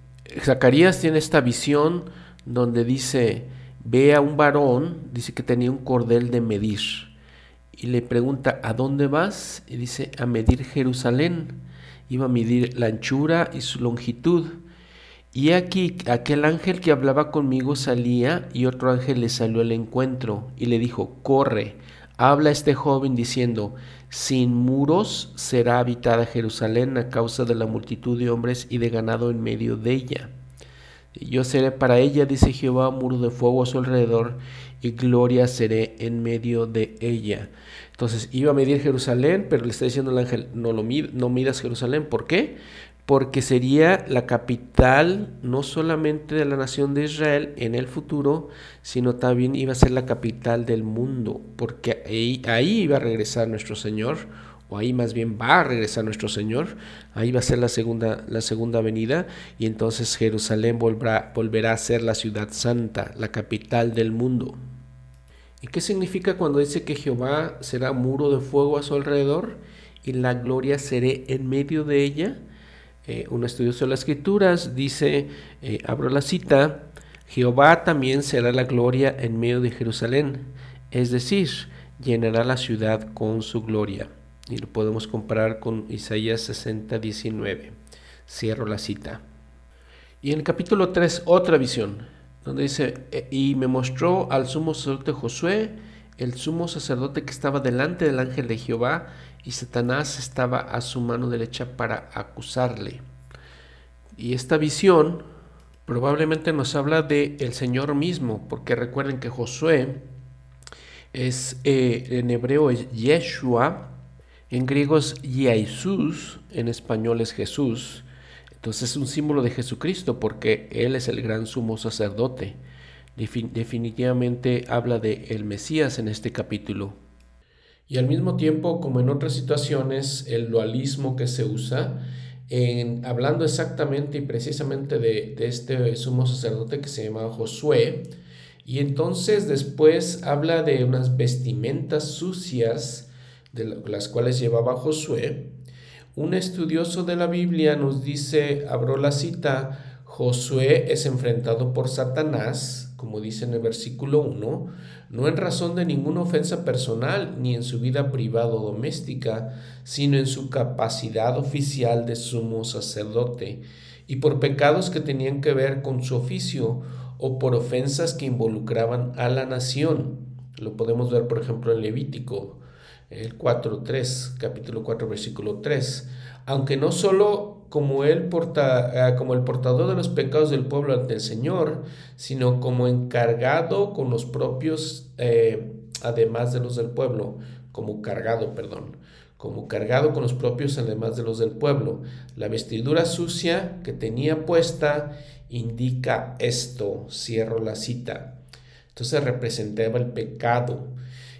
Zacarías 0.41 0.99
tiene 0.99 1.19
esta 1.19 1.41
visión 1.41 2.05
donde 2.47 2.83
dice, 2.83 3.45
ve 3.83 4.15
a 4.15 4.21
un 4.21 4.37
varón, 4.37 4.97
dice 5.13 5.33
que 5.33 5.43
tenía 5.43 5.69
un 5.69 5.79
cordel 5.79 6.31
de 6.31 6.41
medir, 6.41 6.79
y 7.71 7.87
le 7.87 8.01
pregunta, 8.01 8.59
¿a 8.63 8.73
dónde 8.73 9.05
vas? 9.05 9.63
Y 9.67 9.77
dice, 9.77 10.11
a 10.17 10.25
medir 10.25 10.63
Jerusalén 10.63 11.61
iba 12.09 12.25
a 12.25 12.29
medir 12.29 12.79
la 12.79 12.87
anchura 12.87 13.51
y 13.53 13.61
su 13.61 13.79
longitud. 13.79 14.47
Y 15.31 15.51
aquí 15.51 15.95
aquel 16.09 16.45
ángel 16.45 16.79
que 16.79 16.91
hablaba 16.91 17.29
conmigo 17.29 17.75
salía 17.75 18.49
y 18.51 18.65
otro 18.65 18.91
ángel 18.91 19.21
le 19.21 19.29
salió 19.29 19.61
al 19.61 19.71
encuentro 19.71 20.47
y 20.57 20.65
le 20.65 20.79
dijo, 20.79 21.17
corre, 21.21 21.75
habla 22.17 22.49
este 22.49 22.73
joven 22.73 23.15
diciendo, 23.15 23.75
sin 24.09 24.55
muros 24.55 25.33
será 25.35 25.77
habitada 25.77 26.25
Jerusalén 26.25 26.97
a 26.97 27.09
causa 27.09 27.45
de 27.45 27.53
la 27.53 27.67
multitud 27.67 28.17
de 28.17 28.31
hombres 28.31 28.65
y 28.71 28.79
de 28.79 28.89
ganado 28.89 29.29
en 29.29 29.43
medio 29.43 29.77
de 29.77 29.91
ella. 29.91 30.29
Yo 31.19 31.43
seré 31.43 31.71
para 31.71 31.99
ella, 31.99 32.25
dice 32.25 32.53
Jehová, 32.53 32.91
muro 32.91 33.17
de 33.19 33.29
fuego 33.29 33.63
a 33.63 33.65
su 33.65 33.77
alrededor, 33.77 34.37
y 34.81 34.91
gloria 34.91 35.47
seré 35.47 35.95
en 35.99 36.21
medio 36.23 36.65
de 36.65 36.95
ella. 36.99 37.49
Entonces 37.91 38.29
iba 38.31 38.51
a 38.51 38.53
medir 38.53 38.81
Jerusalén, 38.81 39.47
pero 39.49 39.65
le 39.65 39.71
está 39.71 39.85
diciendo 39.85 40.11
el 40.11 40.19
ángel, 40.19 40.49
no, 40.53 40.71
lo 40.71 40.83
midas 40.83 41.61
Jerusalén. 41.61 42.05
¿Por 42.05 42.27
qué? 42.27 42.57
Porque 43.07 43.41
sería 43.41 44.05
la 44.07 44.25
capital 44.25 45.33
no 45.41 45.63
solamente 45.63 46.35
de 46.35 46.45
la 46.45 46.57
nación 46.57 46.93
de 46.93 47.05
Israel 47.05 47.53
en 47.57 47.73
el 47.73 47.87
futuro, 47.87 48.49
sino 48.81 49.15
también 49.15 49.55
iba 49.55 49.71
a 49.71 49.75
ser 49.75 49.91
la 49.91 50.05
capital 50.05 50.65
del 50.65 50.83
mundo, 50.83 51.41
porque 51.55 52.03
ahí, 52.05 52.41
ahí 52.47 52.81
iba 52.81 52.97
a 52.97 52.99
regresar 52.99 53.47
nuestro 53.47 53.75
Señor, 53.75 54.17
o 54.69 54.77
ahí 54.77 54.93
más 54.93 55.13
bien 55.13 55.37
va 55.39 55.61
a 55.61 55.63
regresar 55.63 56.03
nuestro 56.03 56.29
Señor, 56.29 56.77
ahí 57.13 57.31
va 57.31 57.39
a 57.39 57.43
ser 57.43 57.59
la 57.59 57.69
segunda, 57.69 58.25
la 58.27 58.41
segunda 58.41 58.81
venida, 58.81 59.27
y 59.57 59.65
entonces 59.65 60.15
Jerusalén 60.17 60.77
volverá, 60.77 61.31
volverá 61.33 61.71
a 61.71 61.77
ser 61.77 62.01
la 62.01 62.15
ciudad 62.15 62.49
santa, 62.51 63.13
la 63.17 63.29
capital 63.29 63.93
del 63.93 64.11
mundo. 64.11 64.55
¿Y 65.61 65.67
qué 65.67 65.81
significa 65.81 66.37
cuando 66.37 66.59
dice 66.59 66.83
que 66.83 66.95
Jehová 66.95 67.57
será 67.61 67.91
muro 67.91 68.29
de 68.29 68.39
fuego 68.39 68.77
a 68.77 68.83
su 68.83 68.93
alrededor 68.93 69.57
y 70.03 70.13
la 70.13 70.33
gloria 70.33 70.77
seré 70.77 71.23
en 71.29 71.49
medio 71.49 71.83
de 71.83 72.03
ella? 72.03 72.37
Eh, 73.07 73.25
un 73.29 73.45
estudioso 73.45 73.85
de 73.85 73.89
las 73.89 73.99
escrituras 73.99 74.75
dice, 74.75 75.29
eh, 75.61 75.79
abro 75.85 76.09
la 76.09 76.21
cita, 76.21 76.83
Jehová 77.27 77.83
también 77.85 78.21
será 78.21 78.51
la 78.51 78.65
gloria 78.65 79.15
en 79.17 79.39
medio 79.39 79.61
de 79.61 79.71
Jerusalén, 79.71 80.41
es 80.91 81.09
decir, 81.09 81.49
llenará 82.03 82.43
la 82.43 82.57
ciudad 82.57 83.13
con 83.13 83.41
su 83.41 83.63
gloria. 83.63 84.09
Y 84.49 84.57
lo 84.57 84.67
podemos 84.67 85.07
comparar 85.07 85.59
con 85.59 85.85
Isaías 85.89 86.41
60, 86.41 86.99
19. 86.99 87.71
Cierro 88.27 88.65
la 88.65 88.77
cita. 88.77 89.21
Y 90.21 90.31
en 90.31 90.39
el 90.39 90.43
capítulo 90.43 90.89
3, 90.89 91.23
otra 91.25 91.57
visión 91.57 92.07
donde 92.47 92.63
dice, 92.63 93.05
e, 93.11 93.27
y 93.29 93.55
me 93.55 93.67
mostró 93.67 94.31
al 94.31 94.47
sumo 94.47 94.73
sacerdote 94.73 95.11
Josué, 95.11 95.75
el 96.17 96.33
sumo 96.35 96.69
sacerdote 96.69 97.23
que 97.23 97.31
estaba 97.31 97.59
delante 97.59 98.05
del 98.05 98.19
ángel 98.19 98.47
de 98.47 98.57
Jehová, 98.57 99.07
y 99.43 99.51
Satanás 99.51 100.17
estaba 100.17 100.59
a 100.59 100.79
su 100.81 101.01
mano 101.01 101.29
derecha 101.29 101.75
para 101.75 102.09
acusarle. 102.13 103.01
Y 104.15 104.33
esta 104.33 104.57
visión 104.57 105.23
probablemente 105.85 106.53
nos 106.53 106.75
habla 106.75 107.01
de 107.01 107.35
el 107.39 107.53
Señor 107.53 107.95
mismo, 107.95 108.47
porque 108.47 108.75
recuerden 108.75 109.19
que 109.19 109.29
Josué 109.29 110.01
es 111.13 111.59
eh, 111.65 112.07
en 112.11 112.29
hebreo 112.29 112.69
es 112.69 112.89
Yeshua, 112.91 113.96
en 114.49 114.65
griego 114.65 114.97
es 114.97 115.15
en 116.51 116.67
español 116.67 117.21
es 117.21 117.33
Jesús, 117.33 118.03
entonces 118.55 118.91
es 118.91 118.97
un 118.97 119.07
símbolo 119.07 119.43
de 119.43 119.51
Jesucristo 119.51 120.19
porque 120.19 120.69
Él 120.71 120.95
es 120.95 121.07
el 121.07 121.21
gran 121.21 121.47
sumo 121.47 121.77
sacerdote. 121.77 122.55
definitivamente 123.15 124.65
habla 124.67 124.99
de 124.99 125.25
el 125.29 125.43
Mesías 125.43 125.99
en 125.99 126.07
este 126.07 126.31
capítulo. 126.31 126.93
Y 127.89 127.97
al 127.97 128.07
mismo 128.07 128.35
tiempo, 128.35 128.81
como 128.81 128.99
en 128.99 129.09
otras 129.09 129.33
situaciones, 129.33 130.25
el 130.27 130.49
dualismo 130.49 131.15
que 131.15 131.27
se 131.27 131.45
usa, 131.45 132.05
en, 132.49 133.05
hablando 133.05 133.45
exactamente 133.45 134.17
y 134.17 134.21
precisamente 134.21 134.99
de, 134.99 135.35
de 135.37 135.47
este 135.47 135.95
sumo 135.95 136.25
sacerdote 136.25 136.79
que 136.79 136.89
se 136.89 137.05
llama 137.05 137.29
Josué, 137.29 138.03
y 138.65 138.79
entonces 138.79 139.47
después 139.47 140.23
habla 140.23 140.63
de 140.63 140.83
unas 140.83 141.15
vestimentas 141.15 142.11
sucias 142.11 143.06
de 143.57 143.89
las 143.89 144.07
cuales 144.07 144.39
llevaba 144.39 144.75
Josué, 144.75 145.51
un 146.15 146.33
estudioso 146.33 147.03
de 147.03 147.15
la 147.15 147.27
Biblia 147.27 147.75
nos 147.75 148.03
dice, 148.03 148.65
abro 148.69 148.97
la 148.97 149.11
cita, 149.11 150.01
Josué 150.03 150.91
es 150.91 151.05
enfrentado 151.05 151.73
por 151.73 151.89
Satanás, 151.89 152.93
como 152.95 153.21
dice 153.21 153.45
en 153.45 153.53
el 153.53 153.59
versículo 153.59 154.21
1, 154.21 154.67
no 155.11 155.27
en 155.27 155.37
razón 155.37 155.75
de 155.75 155.85
ninguna 155.85 156.21
ofensa 156.21 156.65
personal 156.65 157.35
ni 157.39 157.53
en 157.53 157.61
su 157.61 157.79
vida 157.79 158.11
privada 158.11 158.47
o 158.47 158.71
doméstica, 158.71 159.53
sino 159.83 160.17
en 160.17 160.25
su 160.25 160.49
capacidad 160.49 161.37
oficial 161.37 162.07
de 162.07 162.15
sumo 162.15 162.63
sacerdote, 162.63 163.61
y 164.07 164.15
por 164.15 164.39
pecados 164.39 164.89
que 164.89 165.01
tenían 165.01 165.41
que 165.41 165.53
ver 165.53 165.83
con 165.83 166.01
su 166.01 166.15
oficio 166.15 166.81
o 167.19 167.37
por 167.37 167.53
ofensas 167.53 168.13
que 168.13 168.25
involucraban 168.25 169.11
a 169.17 169.29
la 169.29 169.45
nación. 169.45 170.17
Lo 170.57 170.75
podemos 170.75 171.11
ver, 171.11 171.27
por 171.27 171.39
ejemplo, 171.39 171.73
en 171.73 171.81
Levítico 171.81 172.57
el 173.09 173.37
4.3, 173.37 174.37
capítulo 174.37 174.83
4, 174.83 175.07
versículo 175.07 175.59
3. 175.59 176.09
Aunque 176.45 176.77
no 176.77 176.91
solo 176.91 177.65
como, 177.69 178.03
él 178.03 178.27
porta, 178.29 179.09
eh, 179.09 179.15
como 179.15 179.33
el 179.33 179.41
portador 179.41 179.87
de 179.89 179.95
los 179.95 180.09
pecados 180.09 180.49
del 180.49 180.65
pueblo 180.65 180.93
ante 180.93 181.15
el 181.15 181.21
Señor, 181.21 181.83
sino 182.15 182.59
como 182.59 182.87
encargado 182.87 183.93
con 183.93 184.09
los 184.09 184.25
propios, 184.25 185.11
eh, 185.17 185.73
además 186.01 186.53
de 186.53 186.59
los 186.59 186.75
del 186.75 186.89
pueblo, 186.89 187.37
como 187.71 188.01
cargado, 188.01 188.55
perdón, 188.55 188.97
como 189.37 189.67
cargado 189.67 190.13
con 190.13 190.23
los 190.23 190.33
propios 190.33 190.77
además 190.77 191.15
de 191.15 191.23
los 191.23 191.37
del 191.37 191.51
pueblo. 191.51 192.01
La 192.35 192.47
vestidura 192.47 193.05
sucia 193.05 193.79
que 193.83 193.93
tenía 193.93 194.45
puesta 194.45 195.17
indica 195.49 196.35
esto, 196.39 197.07
cierro 197.09 197.59
la 197.59 197.75
cita. 197.75 198.39
Entonces 198.89 199.23
representaba 199.23 199.99
el 199.99 200.07
pecado 200.07 200.87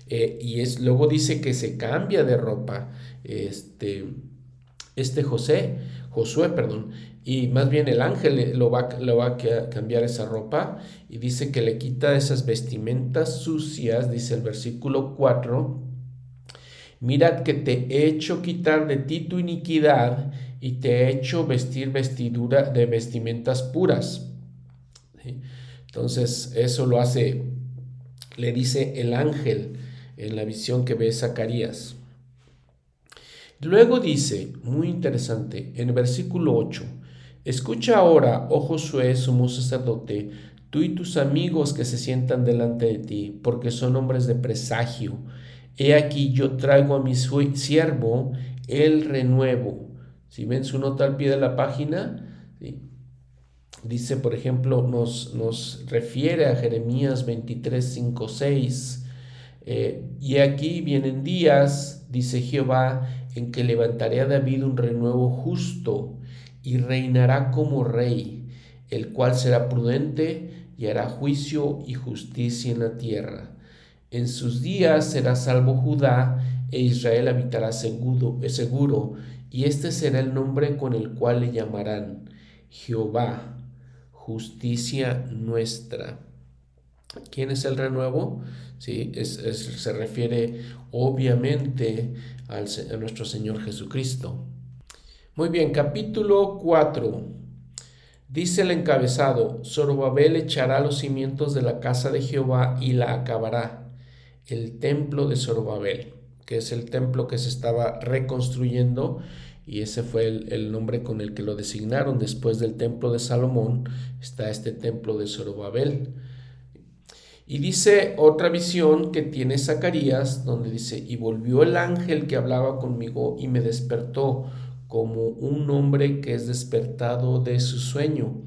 eh, 0.10 0.40
y 0.42 0.62
es, 0.62 0.80
luego 0.80 1.08
dice 1.08 1.42
que 1.42 1.54
se 1.54 1.78
cambia 1.78 2.24
de 2.24 2.38
ropa. 2.38 2.92
Este, 3.24 4.06
este 4.96 5.24
José, 5.24 5.78
Josué, 6.10 6.50
perdón, 6.50 6.92
y 7.24 7.48
más 7.48 7.70
bien 7.70 7.90
el 7.90 8.02
ángel 8.02 8.58
lo 8.58 8.72
va, 8.72 8.88
lo 9.02 9.18
va 9.18 9.26
a 9.26 9.70
cambiar 9.70 10.04
esa 10.04 10.26
ropa 10.26 10.80
y 11.10 11.18
dice 11.18 11.52
que 11.52 11.62
le 11.62 11.78
quita 11.78 12.16
esas 12.16 12.46
vestimentas 12.46 13.42
sucias, 13.42 14.10
dice 14.10 14.36
el 14.36 14.42
versículo 14.42 15.16
4, 15.18 15.84
mirad 17.02 17.44
que 17.44 17.54
te 17.54 17.86
he 17.90 18.08
hecho 18.08 18.42
quitar 18.42 18.88
de 18.88 18.96
ti 18.96 19.20
tu 19.20 19.40
iniquidad 19.40 20.32
y 20.62 20.80
te 20.80 21.04
he 21.04 21.10
hecho 21.10 21.46
vestir 21.46 21.92
vestidura 21.92 22.64
de 22.64 22.86
vestimentas 22.86 23.62
puras. 23.62 24.32
Entonces 25.86 26.54
eso 26.56 26.86
lo 26.86 27.02
hace, 27.02 27.44
le 28.38 28.54
dice 28.54 29.02
el 29.02 29.14
ángel 29.14 29.77
en 30.18 30.36
la 30.36 30.44
visión 30.44 30.84
que 30.84 30.96
ve 30.96 31.12
Zacarías. 31.12 31.96
Luego 33.62 34.00
dice, 34.00 34.54
muy 34.64 34.88
interesante, 34.88 35.74
en 35.76 35.90
el 35.90 35.96
versículo 35.96 36.56
8, 36.56 36.84
escucha 37.46 37.98
ahora, 37.98 38.48
oh 38.50 38.60
Josué, 38.60 39.16
sumo 39.16 39.48
sacerdote, 39.48 40.30
tú 40.70 40.82
y 40.82 40.90
tus 40.90 41.18
amigos 41.18 41.74
que 41.74 41.86
se 41.86 41.98
sientan 41.98 42.46
delante 42.46 42.86
de 42.86 43.00
ti, 43.00 43.40
porque 43.42 43.72
son 43.72 43.96
hombres 43.96 44.28
de 44.28 44.36
presagio. 44.36 45.18
He 45.76 45.96
aquí 45.96 46.34
yo 46.34 46.58
traigo 46.58 46.96
a 46.96 47.04
mi 47.04 47.16
siervo 47.16 48.34
el 48.68 49.06
renuevo. 49.06 49.90
Si 50.30 50.46
ven 50.46 50.66
su 50.66 50.78
nota 50.78 51.06
al 51.06 51.18
pie 51.18 51.30
de 51.30 51.38
la 51.38 51.56
página, 51.56 52.24
dice, 53.84 54.18
por 54.18 54.36
ejemplo, 54.36 54.82
nos, 54.88 55.34
nos 55.34 55.86
refiere 55.88 56.48
a 56.48 56.56
Jeremías 56.56 57.26
23, 57.26 57.84
5, 57.84 58.28
6 58.28 59.07
eh, 59.70 60.02
y 60.22 60.38
aquí 60.38 60.80
vienen 60.80 61.26
días, 61.26 62.06
dice 62.10 62.40
Jehová, 62.40 63.10
en 63.36 63.52
que 63.52 63.66
levantaré 63.66 64.22
a 64.22 64.26
David 64.26 64.64
un 64.64 64.78
renuevo 64.78 65.30
justo 65.30 66.18
y 66.64 66.78
reinará 66.78 67.52
como 67.52 67.84
rey, 67.84 68.48
el 68.90 69.10
cual 69.12 69.36
será 69.36 69.68
prudente 69.68 70.70
y 70.78 70.88
hará 70.88 71.10
juicio 71.10 71.80
y 71.86 71.96
justicia 71.96 72.72
en 72.72 72.80
la 72.80 72.98
tierra. 72.98 73.52
En 74.10 74.30
sus 74.30 74.62
días 74.62 75.04
será 75.04 75.36
salvo 75.36 75.76
Judá 75.76 76.42
e 76.72 76.80
Israel 76.80 77.28
habitará 77.28 77.74
seguro, 77.74 78.40
seguro 78.48 79.16
y 79.52 79.66
este 79.66 79.92
será 79.92 80.22
el 80.22 80.34
nombre 80.34 80.78
con 80.78 80.94
el 80.94 81.12
cual 81.12 81.42
le 81.42 81.52
llamarán 81.52 82.30
Jehová, 82.70 83.58
justicia 84.12 85.26
nuestra. 85.30 86.20
¿Quién 87.32 87.52
es 87.52 87.66
el 87.66 87.78
renuevo? 87.78 88.42
¿Sí? 88.80 89.12
se 89.24 89.94
refiere 89.94 90.62
obviamente 90.92 92.14
al, 92.48 92.68
a 92.92 92.98
nuestro 92.98 93.26
Señor 93.26 93.62
Jesucristo. 93.64 94.46
Muy 95.36 95.50
bien, 95.50 95.72
capítulo 95.72 96.60
4. 96.62 97.38
Dice 98.30 98.64
el 98.64 98.72
encabezado, 98.72 99.62
Zorobabel 99.64 100.36
echará 100.36 100.80
los 100.82 100.98
cimientos 100.98 101.54
de 101.54 101.62
la 101.62 101.80
casa 101.80 102.12
de 102.12 102.22
Jehová 102.22 102.78
y 102.82 102.94
la 102.94 103.14
acabará. 103.14 103.90
El 104.48 104.80
templo 104.80 105.28
de 105.28 105.36
Zorobabel, 105.36 106.14
que 106.46 106.58
es 106.58 106.72
el 106.72 106.90
templo 106.90 107.28
que 107.28 107.38
se 107.38 107.50
estaba 107.50 108.00
reconstruyendo 108.00 109.20
y 109.66 109.82
ese 109.82 110.04
fue 110.04 110.28
el, 110.28 110.52
el, 110.52 110.72
nombre 110.72 111.04
con 111.04 111.20
el 111.22 111.34
que 111.34 111.44
lo 111.44 111.56
designaron. 111.56 112.20
Después 112.20 112.58
del 112.60 112.76
templo 112.76 113.12
de 113.12 113.20
Salomón 113.20 113.84
está 114.22 114.50
este 114.50 114.72
templo 114.72 115.18
de 115.18 115.28
Zorobabel. 115.28 116.14
Y 117.48 117.60
dice 117.60 118.14
otra 118.18 118.50
visión 118.50 119.14
que 119.14 119.22
tiene 119.22 119.58
Zacarías, 119.58 120.44
donde 120.44 120.70
dice, 120.70 120.98
y 120.98 121.16
volvió 121.16 121.64
el 121.64 121.78
ángel 121.78 122.28
que 122.28 122.36
hablaba 122.36 122.78
conmigo 122.78 123.38
y 123.40 123.48
me 123.48 123.62
despertó 123.62 124.52
como 124.90 125.28
un 125.28 125.70
hombre 125.70 126.20
que 126.20 126.34
es 126.34 126.46
despertado 126.46 127.40
de 127.40 127.62
su 127.62 127.80
sueño. 127.80 128.42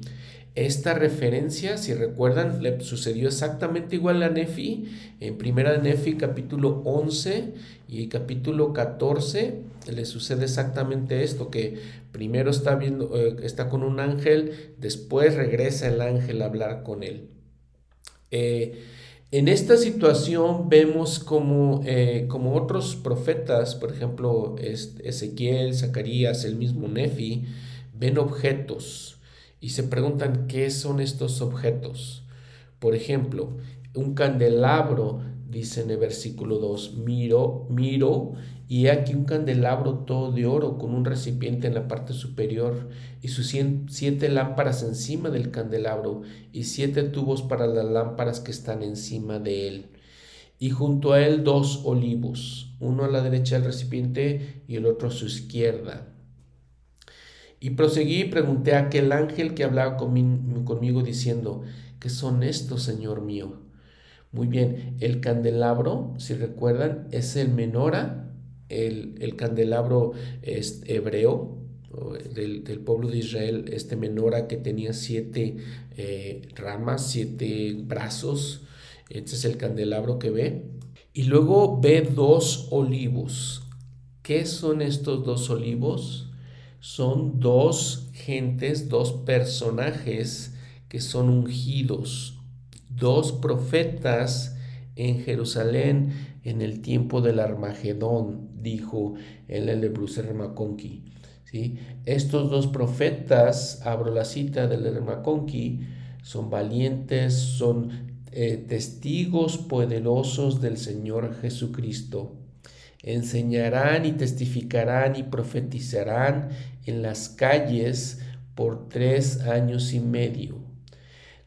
Esta 0.53 0.93
referencia, 0.93 1.77
si 1.77 1.93
recuerdan, 1.93 2.61
le 2.61 2.79
sucedió 2.81 3.27
exactamente 3.27 3.95
igual 3.95 4.21
a 4.21 4.29
Nefi, 4.29 4.85
en 5.19 5.37
primera 5.37 5.77
Nefi 5.77 6.15
capítulo 6.15 6.81
11 6.85 7.53
y 7.87 8.07
capítulo 8.07 8.71
14 8.71 9.61
le 9.89 10.05
sucede 10.05 10.43
exactamente 10.43 11.23
esto, 11.23 11.49
que 11.49 11.79
primero 12.11 12.51
está 12.51 12.75
viendo, 12.75 13.15
eh, 13.15 13.37
está 13.43 13.69
con 13.69 13.81
un 13.81 13.99
ángel, 13.99 14.73
después 14.77 15.35
regresa 15.35 15.87
el 15.87 16.01
ángel 16.01 16.41
a 16.41 16.45
hablar 16.45 16.83
con 16.83 17.01
él. 17.01 17.29
Eh, 18.31 18.83
en 19.31 19.47
esta 19.47 19.77
situación 19.77 20.67
vemos 20.67 21.19
como, 21.19 21.81
eh, 21.85 22.25
como 22.27 22.55
otros 22.55 22.97
profetas, 22.97 23.75
por 23.75 23.93
ejemplo, 23.93 24.55
Ezequiel, 24.59 25.73
Zacarías, 25.73 26.43
el 26.43 26.57
mismo 26.57 26.89
Nefi, 26.89 27.45
ven 27.93 28.17
objetos 28.17 29.19
y 29.61 29.69
se 29.69 29.83
preguntan 29.83 30.47
qué 30.47 30.69
son 30.69 30.99
estos 30.99 31.41
objetos. 31.41 32.23
Por 32.79 32.95
ejemplo, 32.95 33.57
un 33.93 34.15
candelabro, 34.15 35.21
dice 35.49 35.81
en 35.81 35.91
el 35.91 35.97
versículo 35.97 36.57
2, 36.57 36.97
miro, 36.97 37.67
miro 37.69 38.33
y 38.71 38.87
aquí 38.87 39.15
un 39.15 39.25
candelabro 39.25 39.95
todo 40.05 40.31
de 40.31 40.45
oro 40.45 40.77
con 40.77 40.95
un 40.95 41.03
recipiente 41.03 41.67
en 41.67 41.73
la 41.73 41.89
parte 41.89 42.13
superior 42.13 42.87
y 43.21 43.27
sus 43.27 43.53
siete 43.87 44.29
lámparas 44.29 44.81
encima 44.81 45.29
del 45.29 45.51
candelabro 45.51 46.21
y 46.53 46.63
siete 46.63 47.03
tubos 47.03 47.41
para 47.41 47.67
las 47.67 47.83
lámparas 47.83 48.39
que 48.39 48.51
están 48.51 48.81
encima 48.81 49.39
de 49.39 49.67
él. 49.67 49.85
Y 50.57 50.69
junto 50.69 51.11
a 51.11 51.21
él 51.21 51.43
dos 51.43 51.81
olivos, 51.83 52.73
uno 52.79 53.03
a 53.03 53.09
la 53.09 53.21
derecha 53.21 53.55
del 53.55 53.65
recipiente 53.65 54.63
y 54.69 54.77
el 54.77 54.85
otro 54.85 55.09
a 55.09 55.11
su 55.11 55.25
izquierda. 55.25 56.07
Y 57.59 57.71
proseguí 57.71 58.21
y 58.21 58.29
pregunté 58.29 58.75
a 58.75 58.83
aquel 58.83 59.11
ángel 59.11 59.53
que 59.53 59.65
hablaba 59.65 59.97
conmigo 59.97 61.01
diciendo, 61.03 61.63
¿qué 61.99 62.07
son 62.07 62.41
estos, 62.41 62.83
Señor 62.83 63.19
mío? 63.19 63.63
Muy 64.31 64.47
bien, 64.47 64.95
el 65.01 65.19
candelabro, 65.19 66.13
si 66.19 66.35
recuerdan, 66.35 67.09
es 67.11 67.35
el 67.35 67.49
menora 67.49 68.20
el, 68.71 69.35
candelabro 69.35 70.13
es 70.41 70.81
hebreo 70.85 71.57
del, 72.33 72.79
pueblo 72.79 73.09
de 73.09 73.17
Israel, 73.17 73.65
este 73.71 73.95
menora 73.95 74.47
que 74.47 74.57
tenía 74.57 74.93
siete 74.93 75.57
eh, 75.97 76.41
ramas, 76.55 77.09
siete 77.09 77.75
brazos. 77.77 78.61
Este 79.09 79.35
es 79.35 79.45
el 79.45 79.57
candelabro 79.57 80.19
que 80.19 80.29
ve. 80.29 80.63
Y 81.13 81.23
luego 81.23 81.81
ve 81.81 82.01
dos 82.01 82.69
olivos. 82.71 83.63
¿Qué 84.23 84.45
son 84.45 84.81
estos 84.81 85.25
dos 85.25 85.49
olivos? 85.49 86.29
Son 86.79 87.39
dos 87.39 88.09
gentes, 88.13 88.87
dos 88.87 89.11
personajes 89.11 90.53
que 90.87 91.01
son 91.01 91.29
ungidos, 91.29 92.39
dos 92.89 93.31
profetas 93.33 94.55
en 94.95 95.21
Jerusalén 95.21 96.13
en 96.43 96.61
el 96.61 96.81
tiempo 96.81 97.21
del 97.21 97.39
Armagedón, 97.39 98.49
dijo 98.61 99.13
el 99.47 99.69
Elebrucer 99.69 100.33
McConkie. 100.33 101.03
¿sí? 101.45 101.77
Estos 102.05 102.49
dos 102.49 102.67
profetas, 102.67 103.81
abro 103.85 104.13
la 104.13 104.25
cita 104.25 104.67
del 104.67 105.01
McConkie, 105.01 105.81
son 106.23 106.49
valientes, 106.49 107.33
son 107.33 108.11
eh, 108.31 108.63
testigos 108.67 109.57
poderosos 109.57 110.61
del 110.61 110.77
Señor 110.77 111.35
Jesucristo. 111.41 112.37
Enseñarán 113.03 114.05
y 114.05 114.11
testificarán 114.11 115.15
y 115.15 115.23
profetizarán 115.23 116.49
en 116.85 117.01
las 117.01 117.29
calles 117.29 118.19
por 118.55 118.89
tres 118.89 119.41
años 119.41 119.93
y 119.93 119.99
medio. 119.99 120.59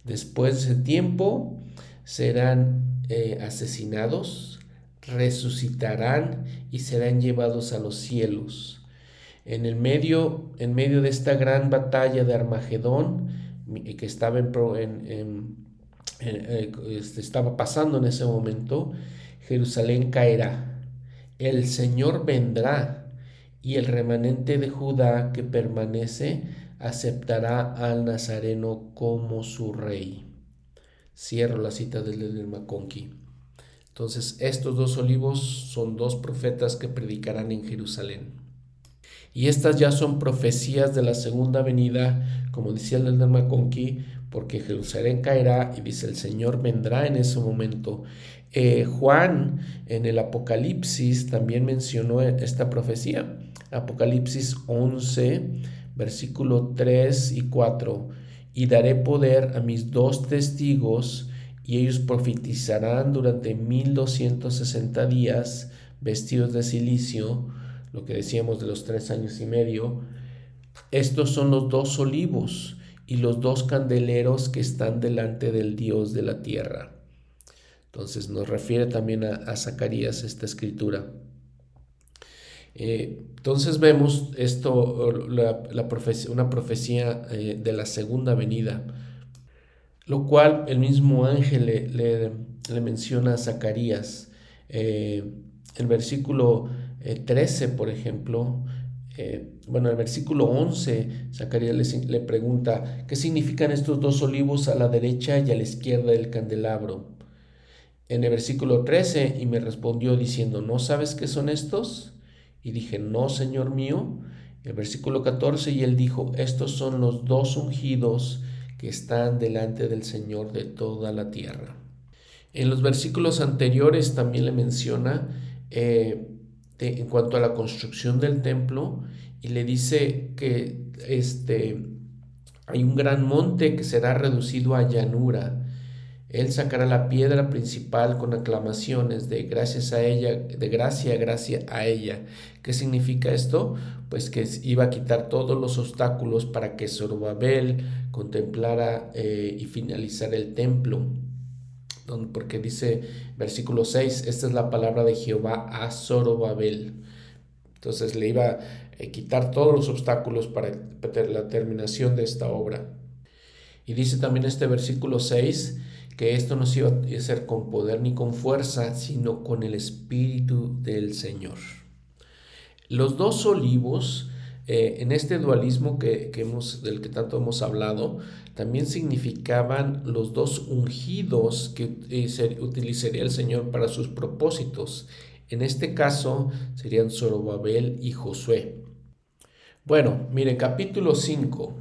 Después 0.03 0.55
de 0.55 0.73
ese 0.73 0.83
tiempo 0.83 1.61
serán 2.05 2.94
eh, 3.09 3.39
asesinados, 3.43 4.61
resucitarán 5.03 6.45
y 6.71 6.81
serán 6.81 7.21
llevados 7.21 7.73
a 7.73 7.79
los 7.79 7.97
cielos. 7.97 8.83
En 9.45 9.67
el 9.67 9.77
medio, 9.77 10.51
en 10.59 10.75
medio 10.75 11.03
de 11.03 11.11
esta 11.11 11.35
gran 11.35 11.69
batalla 11.69 12.25
de 12.25 12.35
Armagedón, 12.35 13.29
que 13.99 14.07
estaba, 14.07 14.39
en, 14.39 15.57
eh, 16.21 16.73
este, 16.89 17.21
estaba 17.21 17.57
pasando 17.57 17.99
en 17.99 18.05
ese 18.05 18.25
momento, 18.25 18.93
Jerusalén 19.41 20.11
caerá. 20.11 20.81
El 21.39 21.67
Señor 21.67 22.25
vendrá 22.25 23.13
y 23.61 23.77
el 23.77 23.87
remanente 23.87 24.59
de 24.59 24.69
Judá 24.71 25.33
que 25.33 25.43
permanece 25.43 26.43
aceptará 26.79 27.75
al 27.75 28.05
Nazareno 28.05 28.91
como 28.95 29.43
su 29.43 29.73
rey. 29.73 30.34
Cierro 31.17 31.61
la 31.61 31.71
cita 31.71 32.03
del 32.03 32.47
Maconqui. 32.47 33.11
Entonces, 33.89 34.37
estos 34.41 34.77
dos 34.77 34.97
olivos 34.97 35.41
son 35.41 35.97
dos 35.97 36.17
profetas 36.17 36.75
que 36.75 36.89
predicarán 36.89 37.53
en 37.53 37.65
Jerusalén. 37.65 38.33
Y 39.33 39.47
estas 39.47 39.77
ya 39.77 39.93
son 39.93 40.19
profecías 40.19 40.95
de 40.95 41.03
la 41.03 41.15
segunda 41.15 41.63
venida, 41.63 42.49
como 42.51 42.73
decía 42.73 42.99
el 42.99 43.19
del 43.19 43.29
Maconqui, 43.29 44.05
porque 44.31 44.59
Jerusalén 44.59 45.23
caerá 45.23 45.73
y 45.77 45.81
dice 45.81 46.07
el 46.07 46.17
Señor 46.17 46.61
vendrá 46.61 47.07
en 47.07 47.15
ese 47.15 47.39
momento. 47.39 48.03
Eh, 48.51 48.85
Juan 48.85 49.61
en 49.87 50.07
el 50.07 50.19
Apocalipsis 50.19 51.29
también 51.29 51.65
mencionó 51.65 52.21
esta 52.21 52.69
profecía. 52.71 53.39
Apocalipsis 53.71 54.57
11, 54.67 55.43
versículo 55.95 56.73
3 56.75 57.33
y 57.33 57.43
4 57.43 58.24
y 58.55 58.67
daré 58.67 58.95
poder 58.95 59.57
a 59.57 59.61
mis 59.61 59.91
dos 59.91 60.29
testigos, 60.29 61.29
y 61.65 61.79
ellos 61.79 61.99
profetizarán 61.99 63.13
durante 63.13 63.55
mil 63.55 63.95
doscientos 63.95 64.55
sesenta 64.55 65.07
días, 65.07 65.71
vestidos 66.01 66.53
de 66.53 66.63
silicio, 66.63 67.49
lo 67.93 68.05
que 68.05 68.15
decíamos 68.15 68.61
de 68.61 68.67
los 68.67 68.85
tres 68.85 69.11
años 69.11 69.41
y 69.41 69.47
medio. 69.47 70.03
Estos 70.91 71.31
son 71.31 71.51
los 71.51 71.69
dos 71.69 71.99
olivos 71.99 72.77
y 73.07 73.17
los 73.17 73.41
dos 73.41 73.65
candeleros 73.65 74.49
que 74.49 74.61
están 74.61 75.01
delante 75.01 75.53
del 75.53 75.75
Dios 75.75 76.13
de 76.13 76.23
la 76.23 76.43
tierra. 76.43 76.93
Entonces 77.87 78.29
nos 78.29 78.49
refiere 78.49 78.87
también 78.87 79.25
a, 79.25 79.35
a 79.35 79.57
Zacarías 79.57 80.25
esta 80.25 80.47
escritura. 80.47 81.07
Eh, 82.75 83.27
entonces 83.37 83.79
vemos 83.79 84.31
esto, 84.37 85.13
una 86.31 86.51
profecía 86.51 87.23
eh, 87.31 87.61
de 87.63 87.73
la 87.73 87.87
segunda 87.87 88.35
venida, 88.35 88.85
lo 90.07 90.27
cual 90.27 90.65
el 90.69 90.79
mismo 90.79 91.27
ángel 91.27 91.67
le, 91.67 92.81
menciona 92.81 93.35
a 93.35 93.39
Zacarías. 93.39 94.31
Eh, 94.69 95.25
el 95.77 95.87
versículo 95.87 96.69
13, 97.27 97.69
por 97.69 97.91
ejemplo, 97.91 98.65
bueno, 99.69 99.91
el 99.91 99.97
versículo 99.97 100.47
11, 100.47 101.29
Zacarías 101.33 101.75
le, 101.77 102.07
le, 102.07 102.21
pregunta, 102.21 103.05
¿qué 103.07 103.17
significan 103.17 103.71
estos 103.71 104.01
dos 104.01 104.23
olivos 104.23 104.69
a 104.69 104.75
la 104.75 104.89
derecha 104.89 105.39
y 105.39 105.51
a 105.51 105.57
la 105.57 105.63
izquierda 105.63 106.13
del 106.13 106.31
candelabro? 106.31 107.11
En 108.09 108.25
el 108.25 108.31
versículo 108.31 108.85
13, 108.85 109.39
y 109.41 109.47
me 109.47 109.61
respondió 109.61 110.17
diciendo, 110.17 110.63
¿no 110.63 110.79
sabes 110.79 111.15
qué 111.15 111.29
son 111.29 111.49
estos? 111.49 112.14
Y 112.65 112.73
dije, 112.73 112.99
no, 112.99 113.29
Señor 113.29 113.73
mío. 113.73 114.19
El 114.65 114.73
versículo 114.73 115.23
14, 115.23 115.71
y 115.71 115.85
él 115.85 115.95
dijo, 115.95 116.33
estos 116.37 116.73
son 116.73 117.01
los 117.01 117.27
dos 117.27 117.57
ungidos 117.59 118.43
que 118.79 118.89
están 118.89 119.39
delante 119.39 119.89
del 119.89 120.03
Señor 120.03 120.53
de 120.53 120.65
toda 120.65 121.13
la 121.13 121.31
tierra. 121.31 121.77
En 122.55 122.71
los 122.71 122.83
versículos 122.83 123.41
anteriores 123.41 124.15
también 124.15 124.47
le 124.47 124.53
menciona 124.53 125.29
eh, 125.71 126.29
en 126.79 127.07
cuanto 127.07 127.37
a 127.37 127.41
la 127.41 127.53
construcción 127.53 128.21
del 128.21 128.43
templo 128.43 129.03
y 129.43 129.49
le 129.49 129.65
dice 129.65 130.31
que 130.37 130.91
este, 131.07 131.85
Hay 132.67 132.83
un 132.83 132.95
gran 132.95 133.27
monte 133.27 133.77
que 133.77 133.85
será 133.85 134.15
reducido 134.15 134.75
a 134.75 134.89
llanura. 134.89 135.64
Él 136.35 136.51
sacará 136.51 136.85
la 136.85 137.09
piedra 137.09 137.49
principal 137.49 138.19
con 138.19 138.35
aclamaciones 138.35 139.29
de 139.29 139.45
gracias 139.45 139.93
a 139.93 140.05
ella, 140.05 140.35
de 140.35 140.69
gracia, 140.69 141.15
gracia 141.17 141.65
a 141.69 141.87
ella. 141.87 142.23
¿Qué 142.61 142.73
significa 142.73 143.33
esto? 143.33 143.77
Pues 144.09 144.31
que 144.31 144.45
iba 144.65 144.83
a 144.83 144.91
quitar 144.91 145.29
todos 145.29 145.61
los 145.61 145.79
obstáculos 145.79 146.45
para 146.45 146.75
que 146.75 146.89
Zorobabel 146.89 147.85
contemplara 148.11 149.13
eh, 149.15 149.57
y 149.61 149.67
finalizara 149.67 150.35
el 150.35 150.55
templo. 150.55 151.07
Porque 152.33 152.59
dice 152.59 153.03
versículo 153.37 153.85
6, 153.85 154.27
esta 154.27 154.49
es 154.49 154.53
la 154.53 154.71
palabra 154.71 155.05
de 155.05 155.15
Jehová 155.15 155.69
a 155.71 155.93
Zorobabel. 155.93 157.05
Entonces 157.77 158.17
le 158.17 158.31
iba 158.31 158.45
a 158.49 159.07
quitar 159.13 159.53
todos 159.53 159.73
los 159.73 159.89
obstáculos 159.89 160.49
para 160.49 160.73
la 161.29 161.47
terminación 161.47 162.17
de 162.17 162.25
esta 162.25 162.49
obra. 162.49 162.93
Y 163.87 163.95
dice 163.95 164.17
también 164.17 164.47
este 164.47 164.67
versículo 164.67 165.21
6 165.21 165.79
que 166.17 166.35
esto 166.35 166.57
no 166.57 166.67
se 166.67 166.81
iba 166.81 166.89
a 166.89 167.17
hacer 167.17 167.47
con 167.47 167.71
poder 167.71 168.01
ni 168.01 168.15
con 168.15 168.35
fuerza, 168.35 168.95
sino 168.95 169.43
con 169.43 169.63
el 169.63 169.75
Espíritu 169.75 170.81
del 170.83 171.15
Señor. 171.15 171.59
Los 172.89 173.17
dos 173.17 173.45
olivos, 173.47 174.31
eh, 174.67 174.97
en 174.99 175.11
este 175.11 175.39
dualismo 175.39 175.99
que, 175.99 176.31
hemos, 176.37 176.83
del 176.83 177.01
que 177.01 177.09
tanto 177.09 177.39
hemos 177.39 177.63
hablado, 177.63 178.19
también 178.55 178.87
significaban 178.87 180.03
los 180.05 180.33
dos 180.33 180.61
ungidos 180.69 181.73
que 181.75 181.99
eh, 182.11 182.59
utilizaría 182.61 183.23
el 183.23 183.31
Señor 183.31 183.71
para 183.71 183.89
sus 183.89 184.09
propósitos. 184.09 185.09
En 185.49 185.63
este 185.63 185.95
caso 185.95 186.51
serían 186.75 187.11
Zorobabel 187.11 187.99
y 188.01 188.13
Josué. 188.13 188.85
Bueno, 189.85 190.29
miren, 190.31 190.57
capítulo 190.57 191.15
5, 191.15 191.75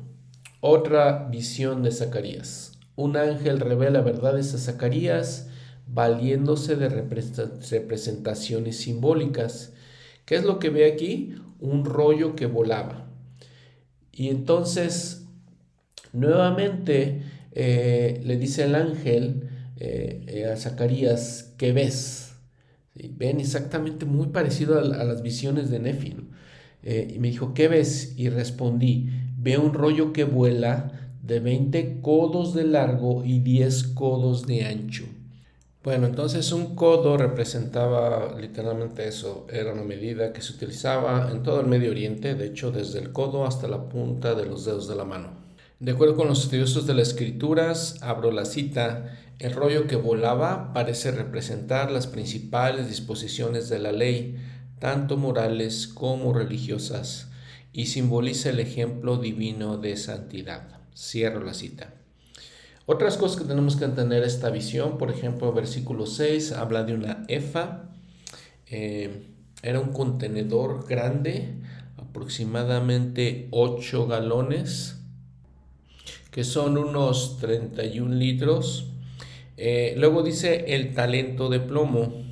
otra 0.60 1.30
visión 1.30 1.84
de 1.84 1.92
Zacarías. 1.92 2.73
Un 2.96 3.18
ángel 3.18 3.60
revela 3.60 4.02
verdades 4.02 4.54
a 4.54 4.58
Zacarías 4.58 5.48
valiéndose 5.88 6.76
de 6.76 6.90
representaciones 6.90 8.78
simbólicas. 8.78 9.74
¿Qué 10.26 10.36
es 10.36 10.44
lo 10.44 10.60
que 10.60 10.70
ve 10.70 10.92
aquí? 10.92 11.36
Un 11.60 11.86
rollo 11.86 12.36
que 12.36 12.46
volaba. 12.46 13.08
Y 14.12 14.30
entonces, 14.30 15.26
nuevamente, 16.14 17.24
eh, 17.52 18.22
le 18.24 18.38
dice 18.38 18.64
el 18.66 18.76
ángel 18.76 19.50
eh, 19.78 20.24
eh, 20.28 20.46
a 20.46 20.56
Zacarías, 20.56 21.54
¿qué 21.58 21.74
ves? 21.74 22.36
Ven 22.96 23.40
exactamente 23.40 24.06
muy 24.06 24.28
parecido 24.28 24.78
a, 24.78 24.84
las 24.84 25.24
visiones 25.24 25.72
de 25.72 25.80
Nefi. 25.80 26.16
Y 26.86 27.18
me 27.20 27.30
dijo, 27.30 27.54
¿qué 27.54 27.70
ves? 27.70 28.14
Y 28.18 28.30
respondí, 28.30 29.10
veo 29.38 29.62
un 29.62 29.74
rollo 29.74 30.12
que 30.12 30.26
vuela 30.26 31.03
de 31.24 31.40
20 31.40 32.02
codos 32.02 32.54
de 32.54 32.66
largo 32.66 33.24
y 33.24 33.40
10 33.40 33.84
codos 33.96 34.46
de 34.46 34.66
ancho. 34.66 35.06
Bueno, 35.82 36.08
entonces 36.08 36.52
un 36.52 36.76
codo 36.76 37.16
representaba 37.16 38.38
literalmente 38.38 39.08
eso, 39.08 39.48
era 39.50 39.72
una 39.72 39.84
medida 39.84 40.34
que 40.34 40.42
se 40.42 40.52
utilizaba 40.52 41.32
en 41.32 41.42
todo 41.42 41.62
el 41.62 41.68
Medio 41.68 41.92
Oriente, 41.92 42.36
de 42.36 42.48
hecho 42.48 42.72
desde 42.72 43.00
el 43.00 43.14
codo 43.14 43.46
hasta 43.46 43.70
la 43.70 43.88
punta 43.88 44.36
de 44.36 44.46
los 44.46 44.66
dedos 44.66 44.90
de 44.90 44.96
la 44.96 45.06
mano. 45.06 45.30
De 45.80 45.94
acuerdo 45.94 46.18
con 46.18 46.28
los 46.28 46.44
estudiosos 46.44 46.88
de 46.88 46.94
las 46.94 47.10
escrituras, 47.10 48.00
abro 48.02 48.32
la 48.32 48.44
cita, 48.44 49.18
el 49.40 49.54
rollo 49.54 49.88
que 49.88 49.96
volaba 49.96 50.74
parece 50.74 51.12
representar 51.12 51.90
las 51.90 52.08
principales 52.08 52.90
disposiciones 52.90 53.70
de 53.70 53.80
la 53.80 53.94
ley, 53.94 54.38
tanto 54.80 55.16
morales 55.16 55.88
como 55.88 56.34
religiosas, 56.34 57.30
y 57.72 57.86
simboliza 57.86 58.50
el 58.50 58.60
ejemplo 58.60 59.18
divino 59.18 59.78
de 59.78 59.96
santidad. 59.96 60.83
Cierro 60.96 61.44
la 61.44 61.54
cita. 61.54 61.94
Otras 62.86 63.18
cosas 63.18 63.42
que 63.42 63.48
tenemos 63.48 63.76
que 63.76 63.86
entender 63.86 64.24
esta 64.24 64.50
visión, 64.50 64.98
por 64.98 65.10
ejemplo, 65.10 65.54
versículo 65.54 66.06
6 66.06 66.52
habla 66.52 66.84
de 66.84 66.94
una 66.94 67.24
efa. 67.28 67.90
Eh, 68.68 69.28
era 69.62 69.80
un 69.80 69.94
contenedor 69.94 70.88
grande, 70.88 71.56
aproximadamente 71.98 73.48
8 73.52 74.08
galones, 74.08 75.00
que 76.32 76.44
son 76.44 76.78
unos 76.78 77.38
31 77.40 78.16
litros 78.16 78.90
eh, 79.58 79.94
luego 79.98 80.24
dice 80.24 80.76
el 80.76 80.94
talento 80.94 81.50
de 81.50 81.60
plomo, 81.60 82.23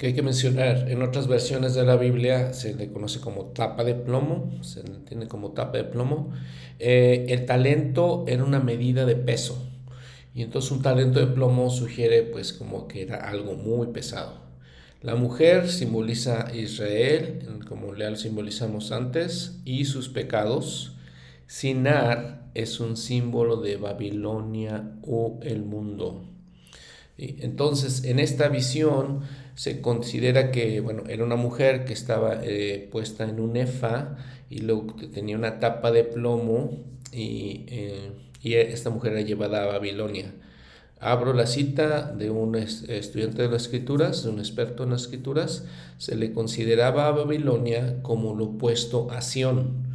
que 0.00 0.06
hay 0.06 0.14
que 0.14 0.22
mencionar. 0.22 0.90
En 0.90 1.02
otras 1.02 1.28
versiones 1.28 1.74
de 1.74 1.84
la 1.84 1.96
Biblia 1.96 2.54
se 2.54 2.74
le 2.74 2.90
conoce 2.90 3.20
como 3.20 3.48
tapa 3.48 3.84
de 3.84 3.94
plomo, 3.94 4.50
se 4.62 4.80
entiende 4.80 5.28
como 5.28 5.50
tapa 5.50 5.76
de 5.76 5.84
plomo. 5.84 6.32
Eh, 6.78 7.26
el 7.28 7.44
talento 7.44 8.24
era 8.26 8.42
una 8.42 8.60
medida 8.60 9.04
de 9.04 9.14
peso. 9.14 9.62
Y 10.34 10.40
entonces 10.40 10.70
un 10.70 10.80
talento 10.80 11.20
de 11.20 11.26
plomo 11.26 11.68
sugiere 11.68 12.22
pues 12.22 12.54
como 12.54 12.88
que 12.88 13.02
era 13.02 13.28
algo 13.28 13.56
muy 13.56 13.88
pesado. 13.88 14.40
La 15.02 15.16
mujer 15.16 15.68
simboliza 15.68 16.50
Israel, 16.54 17.60
como 17.68 17.94
ya 17.94 18.08
lo 18.08 18.16
simbolizamos 18.16 18.92
antes, 18.92 19.60
y 19.66 19.84
sus 19.84 20.08
pecados. 20.08 20.96
Sinar 21.46 22.48
es 22.54 22.80
un 22.80 22.96
símbolo 22.96 23.56
de 23.56 23.76
Babilonia 23.76 24.94
o 25.02 25.40
el 25.42 25.62
mundo. 25.62 26.24
Entonces, 27.18 28.04
en 28.04 28.18
esta 28.18 28.48
visión 28.48 29.20
se 29.54 29.80
considera 29.80 30.50
que, 30.50 30.80
bueno, 30.80 31.04
era 31.08 31.24
una 31.24 31.36
mujer 31.36 31.84
que 31.84 31.92
estaba 31.92 32.40
eh, 32.42 32.88
puesta 32.90 33.28
en 33.28 33.40
un 33.40 33.56
efa 33.56 34.16
y 34.48 34.58
luego 34.58 34.94
tenía 35.12 35.36
una 35.36 35.60
tapa 35.60 35.90
de 35.90 36.04
plomo 36.04 36.84
y, 37.12 37.64
eh, 37.68 38.10
y 38.42 38.54
esta 38.54 38.90
mujer 38.90 39.12
era 39.12 39.22
llevada 39.22 39.62
a 39.62 39.66
Babilonia. 39.66 40.32
Abro 40.98 41.32
la 41.32 41.46
cita 41.46 42.12
de 42.12 42.30
un 42.30 42.56
estudiante 42.56 43.42
de 43.42 43.48
las 43.48 43.62
escrituras, 43.62 44.22
de 44.22 44.30
un 44.30 44.38
experto 44.38 44.84
en 44.84 44.90
las 44.90 45.02
escrituras, 45.02 45.64
se 45.96 46.14
le 46.14 46.32
consideraba 46.32 47.06
a 47.06 47.12
Babilonia 47.12 48.02
como 48.02 48.34
lo 48.34 48.44
opuesto 48.44 49.10
a 49.10 49.22
Sión 49.22 49.88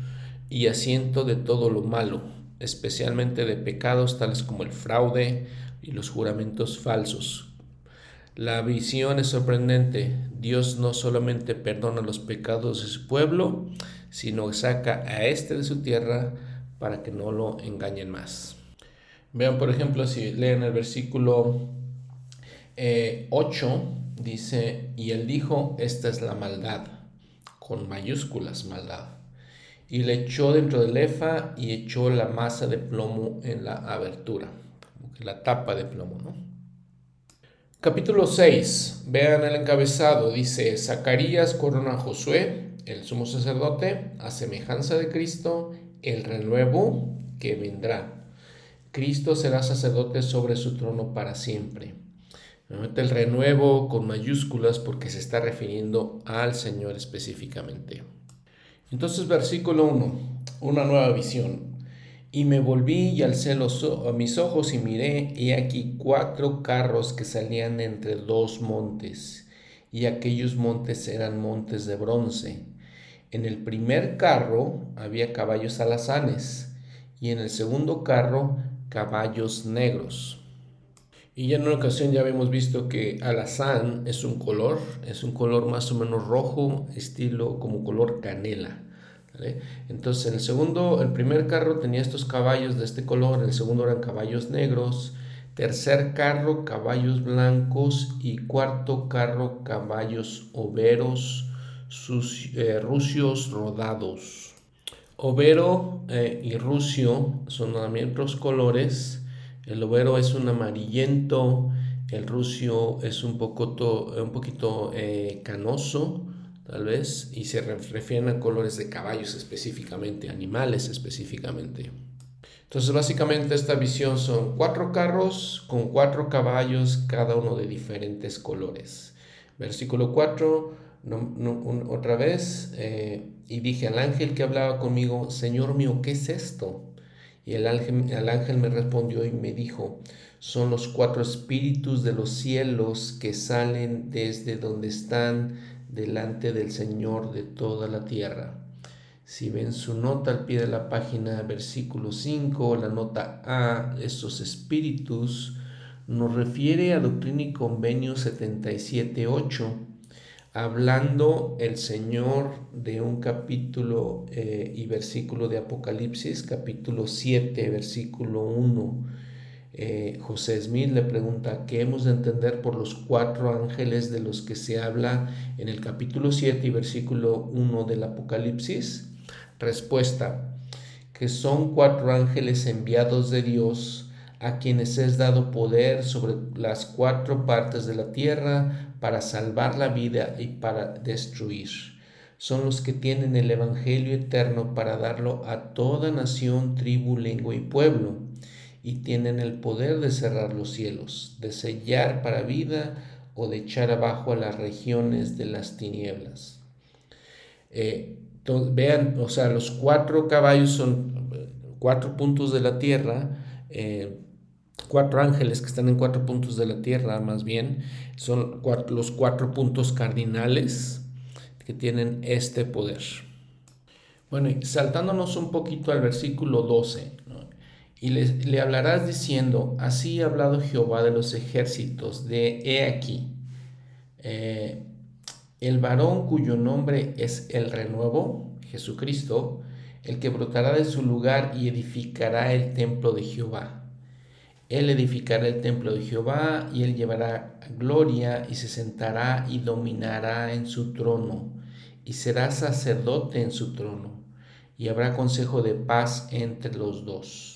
y 0.49 0.67
asiento 0.67 1.23
de 1.23 1.35
todo 1.35 1.69
lo 1.69 1.83
malo, 1.83 2.23
especialmente 2.59 3.45
de 3.45 3.55
pecados 3.55 4.17
tales 4.17 4.41
como 4.41 4.63
el 4.63 4.71
fraude, 4.71 5.47
y 5.85 5.91
los 5.91 6.09
juramentos 6.09 6.79
falsos. 6.79 7.54
La 8.35 8.61
visión 8.61 9.19
es 9.19 9.27
sorprendente. 9.27 10.15
Dios 10.39 10.77
no 10.77 10.93
solamente 10.93 11.55
perdona 11.55 12.01
los 12.01 12.19
pecados 12.19 12.81
de 12.81 12.87
su 12.87 13.07
pueblo, 13.07 13.65
sino 14.09 14.51
saca 14.53 15.03
a 15.07 15.25
este 15.25 15.55
de 15.55 15.63
su 15.63 15.81
tierra 15.81 16.33
para 16.77 17.01
que 17.01 17.11
no 17.11 17.31
lo 17.31 17.57
engañen 17.59 18.09
más. 18.09 18.57
Vean, 19.33 19.57
por 19.57 19.69
ejemplo, 19.69 20.05
si 20.05 20.33
leen 20.33 20.63
el 20.63 20.73
versículo 20.73 21.69
8, 22.75 22.77
eh, 22.77 23.29
dice, 24.21 24.89
y 24.97 25.11
él 25.11 25.27
dijo, 25.27 25.75
esta 25.79 26.09
es 26.09 26.21
la 26.21 26.35
maldad, 26.35 26.87
con 27.59 27.87
mayúsculas 27.87 28.65
maldad. 28.65 29.17
Y 29.87 30.03
le 30.03 30.13
echó 30.25 30.51
dentro 30.51 30.81
del 30.81 30.97
efa 30.97 31.53
y 31.57 31.71
echó 31.71 32.09
la 32.09 32.27
masa 32.27 32.67
de 32.67 32.77
plomo 32.77 33.39
en 33.43 33.63
la 33.63 33.75
abertura 33.75 34.51
la 35.19 35.43
tapa 35.43 35.75
de 35.75 35.85
plomo, 35.85 36.17
¿no? 36.23 36.54
Capítulo 37.85 38.25
6. 38.25 39.03
Vean 39.09 39.43
el 39.43 39.57
encabezado. 39.57 40.31
Dice, 40.31 40.75
Zacarías 40.75 41.53
corona 41.53 41.91
a 41.91 41.97
Josué, 41.99 42.71
el 42.87 43.03
sumo 43.03 43.27
sacerdote, 43.27 44.09
a 44.17 44.31
semejanza 44.31 44.97
de 44.97 45.09
Cristo, 45.09 45.71
el 46.01 46.23
renuevo 46.23 47.15
que 47.39 47.53
vendrá. 47.53 48.25
Cristo 48.91 49.35
será 49.35 49.61
sacerdote 49.61 50.23
sobre 50.23 50.55
su 50.55 50.77
trono 50.77 51.13
para 51.13 51.35
siempre. 51.35 51.93
Mete 52.69 53.01
el 53.01 53.11
renuevo 53.11 53.87
con 53.87 54.07
mayúsculas 54.07 54.79
porque 54.79 55.11
se 55.11 55.19
está 55.19 55.39
refiriendo 55.39 56.23
al 56.25 56.55
Señor 56.55 56.95
específicamente. 56.95 58.01
Entonces, 58.89 59.27
versículo 59.27 59.85
1, 59.85 60.41
una 60.61 60.85
nueva 60.85 61.11
visión. 61.11 61.74
Y 62.35 62.43
me 62.43 62.59
volví 62.59 63.11
y 63.11 63.23
alcé 63.23 63.55
los, 63.55 63.89
mis 64.13 64.37
ojos 64.37 64.73
y 64.73 64.77
miré, 64.77 65.31
y 65.37 65.53
aquí 65.53 65.95
cuatro 65.97 66.63
carros 66.63 67.13
que 67.13 67.23
salían 67.23 67.79
entre 67.79 68.15
dos 68.15 68.59
montes, 68.59 69.47
y 69.89 70.05
aquellos 70.05 70.57
montes 70.57 71.07
eran 71.07 71.39
montes 71.39 71.85
de 71.85 71.95
bronce. 71.95 72.65
En 73.31 73.45
el 73.45 73.63
primer 73.63 74.17
carro 74.17 74.81
había 74.97 75.31
caballos 75.31 75.79
alazanes, 75.79 76.75
y 77.21 77.29
en 77.29 77.39
el 77.39 77.49
segundo 77.49 78.03
carro 78.03 78.57
caballos 78.89 79.65
negros. 79.65 80.41
Y 81.35 81.47
ya 81.47 81.55
en 81.55 81.61
una 81.61 81.75
ocasión 81.75 82.11
ya 82.11 82.19
habíamos 82.19 82.49
visto 82.49 82.89
que 82.89 83.17
alazán 83.21 84.03
es 84.07 84.25
un 84.25 84.39
color, 84.39 84.81
es 85.07 85.23
un 85.23 85.31
color 85.31 85.67
más 85.67 85.89
o 85.93 85.95
menos 85.95 86.27
rojo, 86.27 86.85
estilo 86.97 87.61
como 87.61 87.85
color 87.85 88.19
canela. 88.19 88.84
Entonces, 89.89 90.27
en 90.27 90.33
el 90.35 90.39
segundo, 90.39 91.01
el 91.01 91.11
primer 91.11 91.47
carro 91.47 91.79
tenía 91.79 92.01
estos 92.01 92.25
caballos 92.25 92.77
de 92.77 92.85
este 92.85 93.05
color, 93.05 93.43
el 93.43 93.53
segundo 93.53 93.83
eran 93.83 94.01
caballos 94.01 94.49
negros, 94.49 95.13
tercer 95.55 96.13
carro 96.13 96.65
caballos 96.65 97.23
blancos 97.23 98.15
y 98.21 98.37
cuarto 98.37 99.07
carro 99.07 99.63
caballos 99.63 100.49
overos, 100.53 101.49
sus, 101.87 102.49
eh, 102.55 102.79
rucios 102.79 103.51
rodados. 103.51 104.53
Overo 105.17 106.01
eh, 106.09 106.41
y 106.43 106.57
rucio 106.57 107.39
son 107.47 107.73
también 107.73 108.11
otros 108.11 108.35
colores. 108.35 109.23
El 109.65 109.81
overo 109.81 110.17
es 110.17 110.33
un 110.33 110.49
amarillento, 110.49 111.71
el 112.11 112.27
rucio 112.27 112.99
es 113.01 113.23
un, 113.23 113.37
poco 113.37 113.75
un 114.21 114.31
poquito 114.31 114.91
eh, 114.93 115.41
canoso, 115.43 116.24
tal 116.67 116.85
vez, 116.85 117.29
y 117.33 117.45
se 117.45 117.61
refieren 117.61 118.29
a 118.29 118.39
colores 118.39 118.77
de 118.77 118.89
caballos 118.89 119.35
específicamente, 119.35 120.29
animales 120.29 120.89
específicamente. 120.89 121.91
Entonces, 122.63 122.91
básicamente 122.91 123.55
esta 123.55 123.75
visión 123.75 124.17
son 124.17 124.57
cuatro 124.57 124.91
carros 124.91 125.63
con 125.67 125.89
cuatro 125.89 126.29
caballos, 126.29 127.05
cada 127.07 127.35
uno 127.35 127.55
de 127.55 127.67
diferentes 127.67 128.39
colores. 128.39 129.13
Versículo 129.57 130.11
4, 130.11 130.75
otra 131.87 132.15
vez, 132.15 132.73
eh, 132.77 133.29
y 133.47 133.59
dije 133.59 133.87
al 133.87 133.99
ángel 133.99 134.33
que 134.33 134.43
hablaba 134.43 134.79
conmigo, 134.79 135.29
Señor 135.29 135.75
mío, 135.75 136.01
¿qué 136.01 136.11
es 136.11 136.29
esto? 136.29 136.83
Y 137.45 137.53
el 137.53 137.67
ángel, 137.67 138.09
el 138.11 138.27
ángel 138.27 138.57
me 138.57 138.69
respondió 138.69 139.23
y 139.23 139.31
me 139.31 139.53
dijo, 139.53 140.01
son 140.39 140.71
los 140.71 140.87
cuatro 140.87 141.21
espíritus 141.21 142.03
de 142.03 142.13
los 142.13 142.31
cielos 142.31 143.17
que 143.21 143.33
salen 143.33 144.09
desde 144.09 144.57
donde 144.57 144.87
están 144.87 145.59
delante 145.95 146.53
del 146.53 146.71
Señor 146.71 147.33
de 147.33 147.43
toda 147.43 147.87
la 147.87 148.05
tierra. 148.05 148.59
Si 149.23 149.49
ven 149.49 149.73
su 149.73 149.99
nota 149.99 150.29
al 150.29 150.45
pie 150.45 150.59
de 150.59 150.67
la 150.67 150.89
página, 150.89 151.41
versículo 151.41 152.11
5, 152.11 152.75
la 152.75 152.89
nota 152.89 153.41
A, 153.43 153.95
estos 153.99 154.41
espíritus, 154.41 155.57
nos 156.07 156.35
refiere 156.35 156.93
a 156.93 156.99
Doctrina 156.99 157.41
y 157.41 157.53
Convenio 157.53 158.13
77.8 158.13 159.95
hablando 160.55 161.57
el 161.59 161.75
Señor 161.75 162.51
de 162.71 163.01
un 163.01 163.19
capítulo 163.19 164.25
eh, 164.31 164.71
y 164.73 164.85
versículo 164.85 165.49
de 165.49 165.57
Apocalipsis, 165.57 166.43
capítulo 166.43 167.07
7, 167.07 167.69
versículo 167.69 168.45
1. 168.45 169.05
Eh, 169.77 170.19
José 170.21 170.61
Smith 170.61 170.93
le 170.93 171.01
pregunta, 171.01 171.65
¿qué 171.67 171.81
hemos 171.81 172.05
de 172.05 172.11
entender 172.11 172.61
por 172.61 172.75
los 172.75 172.95
cuatro 172.95 173.61
ángeles 173.61 174.09
de 174.09 174.21
los 174.21 174.41
que 174.41 174.55
se 174.55 174.79
habla 174.79 175.35
en 175.57 175.67
el 175.67 175.81
capítulo 175.81 176.31
7 176.31 176.65
y 176.65 176.69
versículo 176.69 177.51
1 177.53 177.83
del 177.83 178.03
Apocalipsis? 178.03 179.09
Respuesta, 179.59 180.55
que 181.11 181.27
son 181.27 181.75
cuatro 181.75 182.13
ángeles 182.13 182.65
enviados 182.67 183.31
de 183.31 183.41
Dios 183.41 184.11
a 184.39 184.59
quienes 184.59 184.97
es 184.97 185.17
dado 185.17 185.51
poder 185.51 186.05
sobre 186.05 186.35
las 186.57 186.85
cuatro 186.85 187.45
partes 187.45 187.85
de 187.85 187.95
la 187.95 188.13
tierra 188.13 188.93
para 189.01 189.19
salvar 189.19 189.77
la 189.77 189.89
vida 189.89 190.37
y 190.39 190.47
para 190.47 190.93
destruir. 190.93 191.69
Son 192.37 192.63
los 192.63 192.79
que 192.79 192.93
tienen 192.93 193.35
el 193.35 193.51
Evangelio 193.51 194.13
eterno 194.13 194.73
para 194.73 194.95
darlo 194.95 195.43
a 195.45 195.73
toda 195.73 196.11
nación, 196.11 196.75
tribu, 196.75 197.17
lengua 197.17 197.55
y 197.55 197.59
pueblo, 197.59 198.24
y 198.85 198.97
tienen 198.97 199.39
el 199.39 199.53
poder 199.53 199.99
de 199.99 200.11
cerrar 200.11 200.53
los 200.53 200.69
cielos, 200.69 201.37
de 201.39 201.51
sellar 201.51 202.21
para 202.21 202.43
vida 202.43 202.93
o 203.33 203.47
de 203.47 203.57
echar 203.57 203.89
abajo 203.89 204.31
a 204.31 204.35
las 204.35 204.59
regiones 204.59 205.39
de 205.39 205.45
las 205.45 205.75
tinieblas. 205.75 206.59
Eh, 207.71 208.19
vean, 208.73 209.15
o 209.19 209.27
sea, 209.27 209.49
los 209.49 209.71
cuatro 209.71 210.27
caballos 210.27 210.69
son 210.69 211.29
eh, 211.33 211.49
cuatro 211.79 212.15
puntos 212.15 212.53
de 212.53 212.59
la 212.59 212.77
tierra, 212.77 213.65
eh, 213.71 214.19
cuatro 214.87 215.19
ángeles 215.19 215.61
que 215.61 215.67
están 215.67 215.89
en 215.89 215.97
cuatro 215.97 216.23
puntos 216.27 216.55
de 216.55 216.67
la 216.67 216.83
tierra, 216.83 217.19
más 217.19 217.43
bien, 217.43 217.79
son 218.17 218.61
los 218.89 219.09
cuatro 219.09 219.51
puntos 219.51 219.93
cardinales 219.93 221.01
que 221.65 221.73
tienen 221.73 222.19
este 222.23 222.65
poder. 222.65 223.01
Bueno, 224.29 224.47
y 224.47 224.63
saltándonos 224.63 225.37
un 225.37 225.49
poquito 225.49 225.91
al 225.91 226.01
versículo 226.01 226.61
12, 226.61 227.24
y 228.05 228.09
le, 228.09 228.61
hablarás 228.61 229.07
diciendo, 229.07 229.75
así 229.79 230.21
ha 230.21 230.25
hablado 230.25 230.61
Jehová 230.61 231.03
de 231.03 231.11
los 231.11 231.33
ejércitos, 231.33 232.27
de 232.27 232.61
he 232.65 232.87
aquí, 232.87 233.33
eh, 234.19 234.83
el 235.59 235.79
varón 235.79 236.27
cuyo 236.27 236.55
nombre 236.55 237.13
es 237.17 237.47
el 237.51 237.71
renuevo, 237.71 238.57
Jesucristo, 238.67 239.61
el 240.03 240.19
que 240.19 240.29
brotará 240.29 240.73
de 240.73 240.85
su 240.85 241.01
lugar 241.01 241.53
y 241.57 241.69
edificará 241.69 242.53
el 242.53 242.73
templo 242.73 243.11
de 243.11 243.23
Jehová 243.23 243.85
él 244.69 244.89
edificará 244.89 245.47
el 245.47 245.61
templo 245.61 245.93
de 245.93 246.01
Jehová 246.01 246.69
y 246.73 246.83
él 246.83 246.95
llevará 246.95 247.59
gloria 247.77 248.47
y 248.49 248.55
se 248.55 248.67
sentará 248.67 249.45
y 249.47 249.59
dominará 249.59 250.53
en 250.53 250.65
su 250.65 250.91
trono 250.93 251.51
y 252.03 252.13
será 252.13 252.49
sacerdote 252.49 253.41
en 253.41 253.51
su 253.51 253.73
trono 253.73 254.23
y 254.77 254.87
habrá 254.87 255.15
consejo 255.15 255.61
de 255.61 255.75
paz 255.75 256.27
entre 256.31 256.75
los 256.75 257.05
dos. 257.05 257.54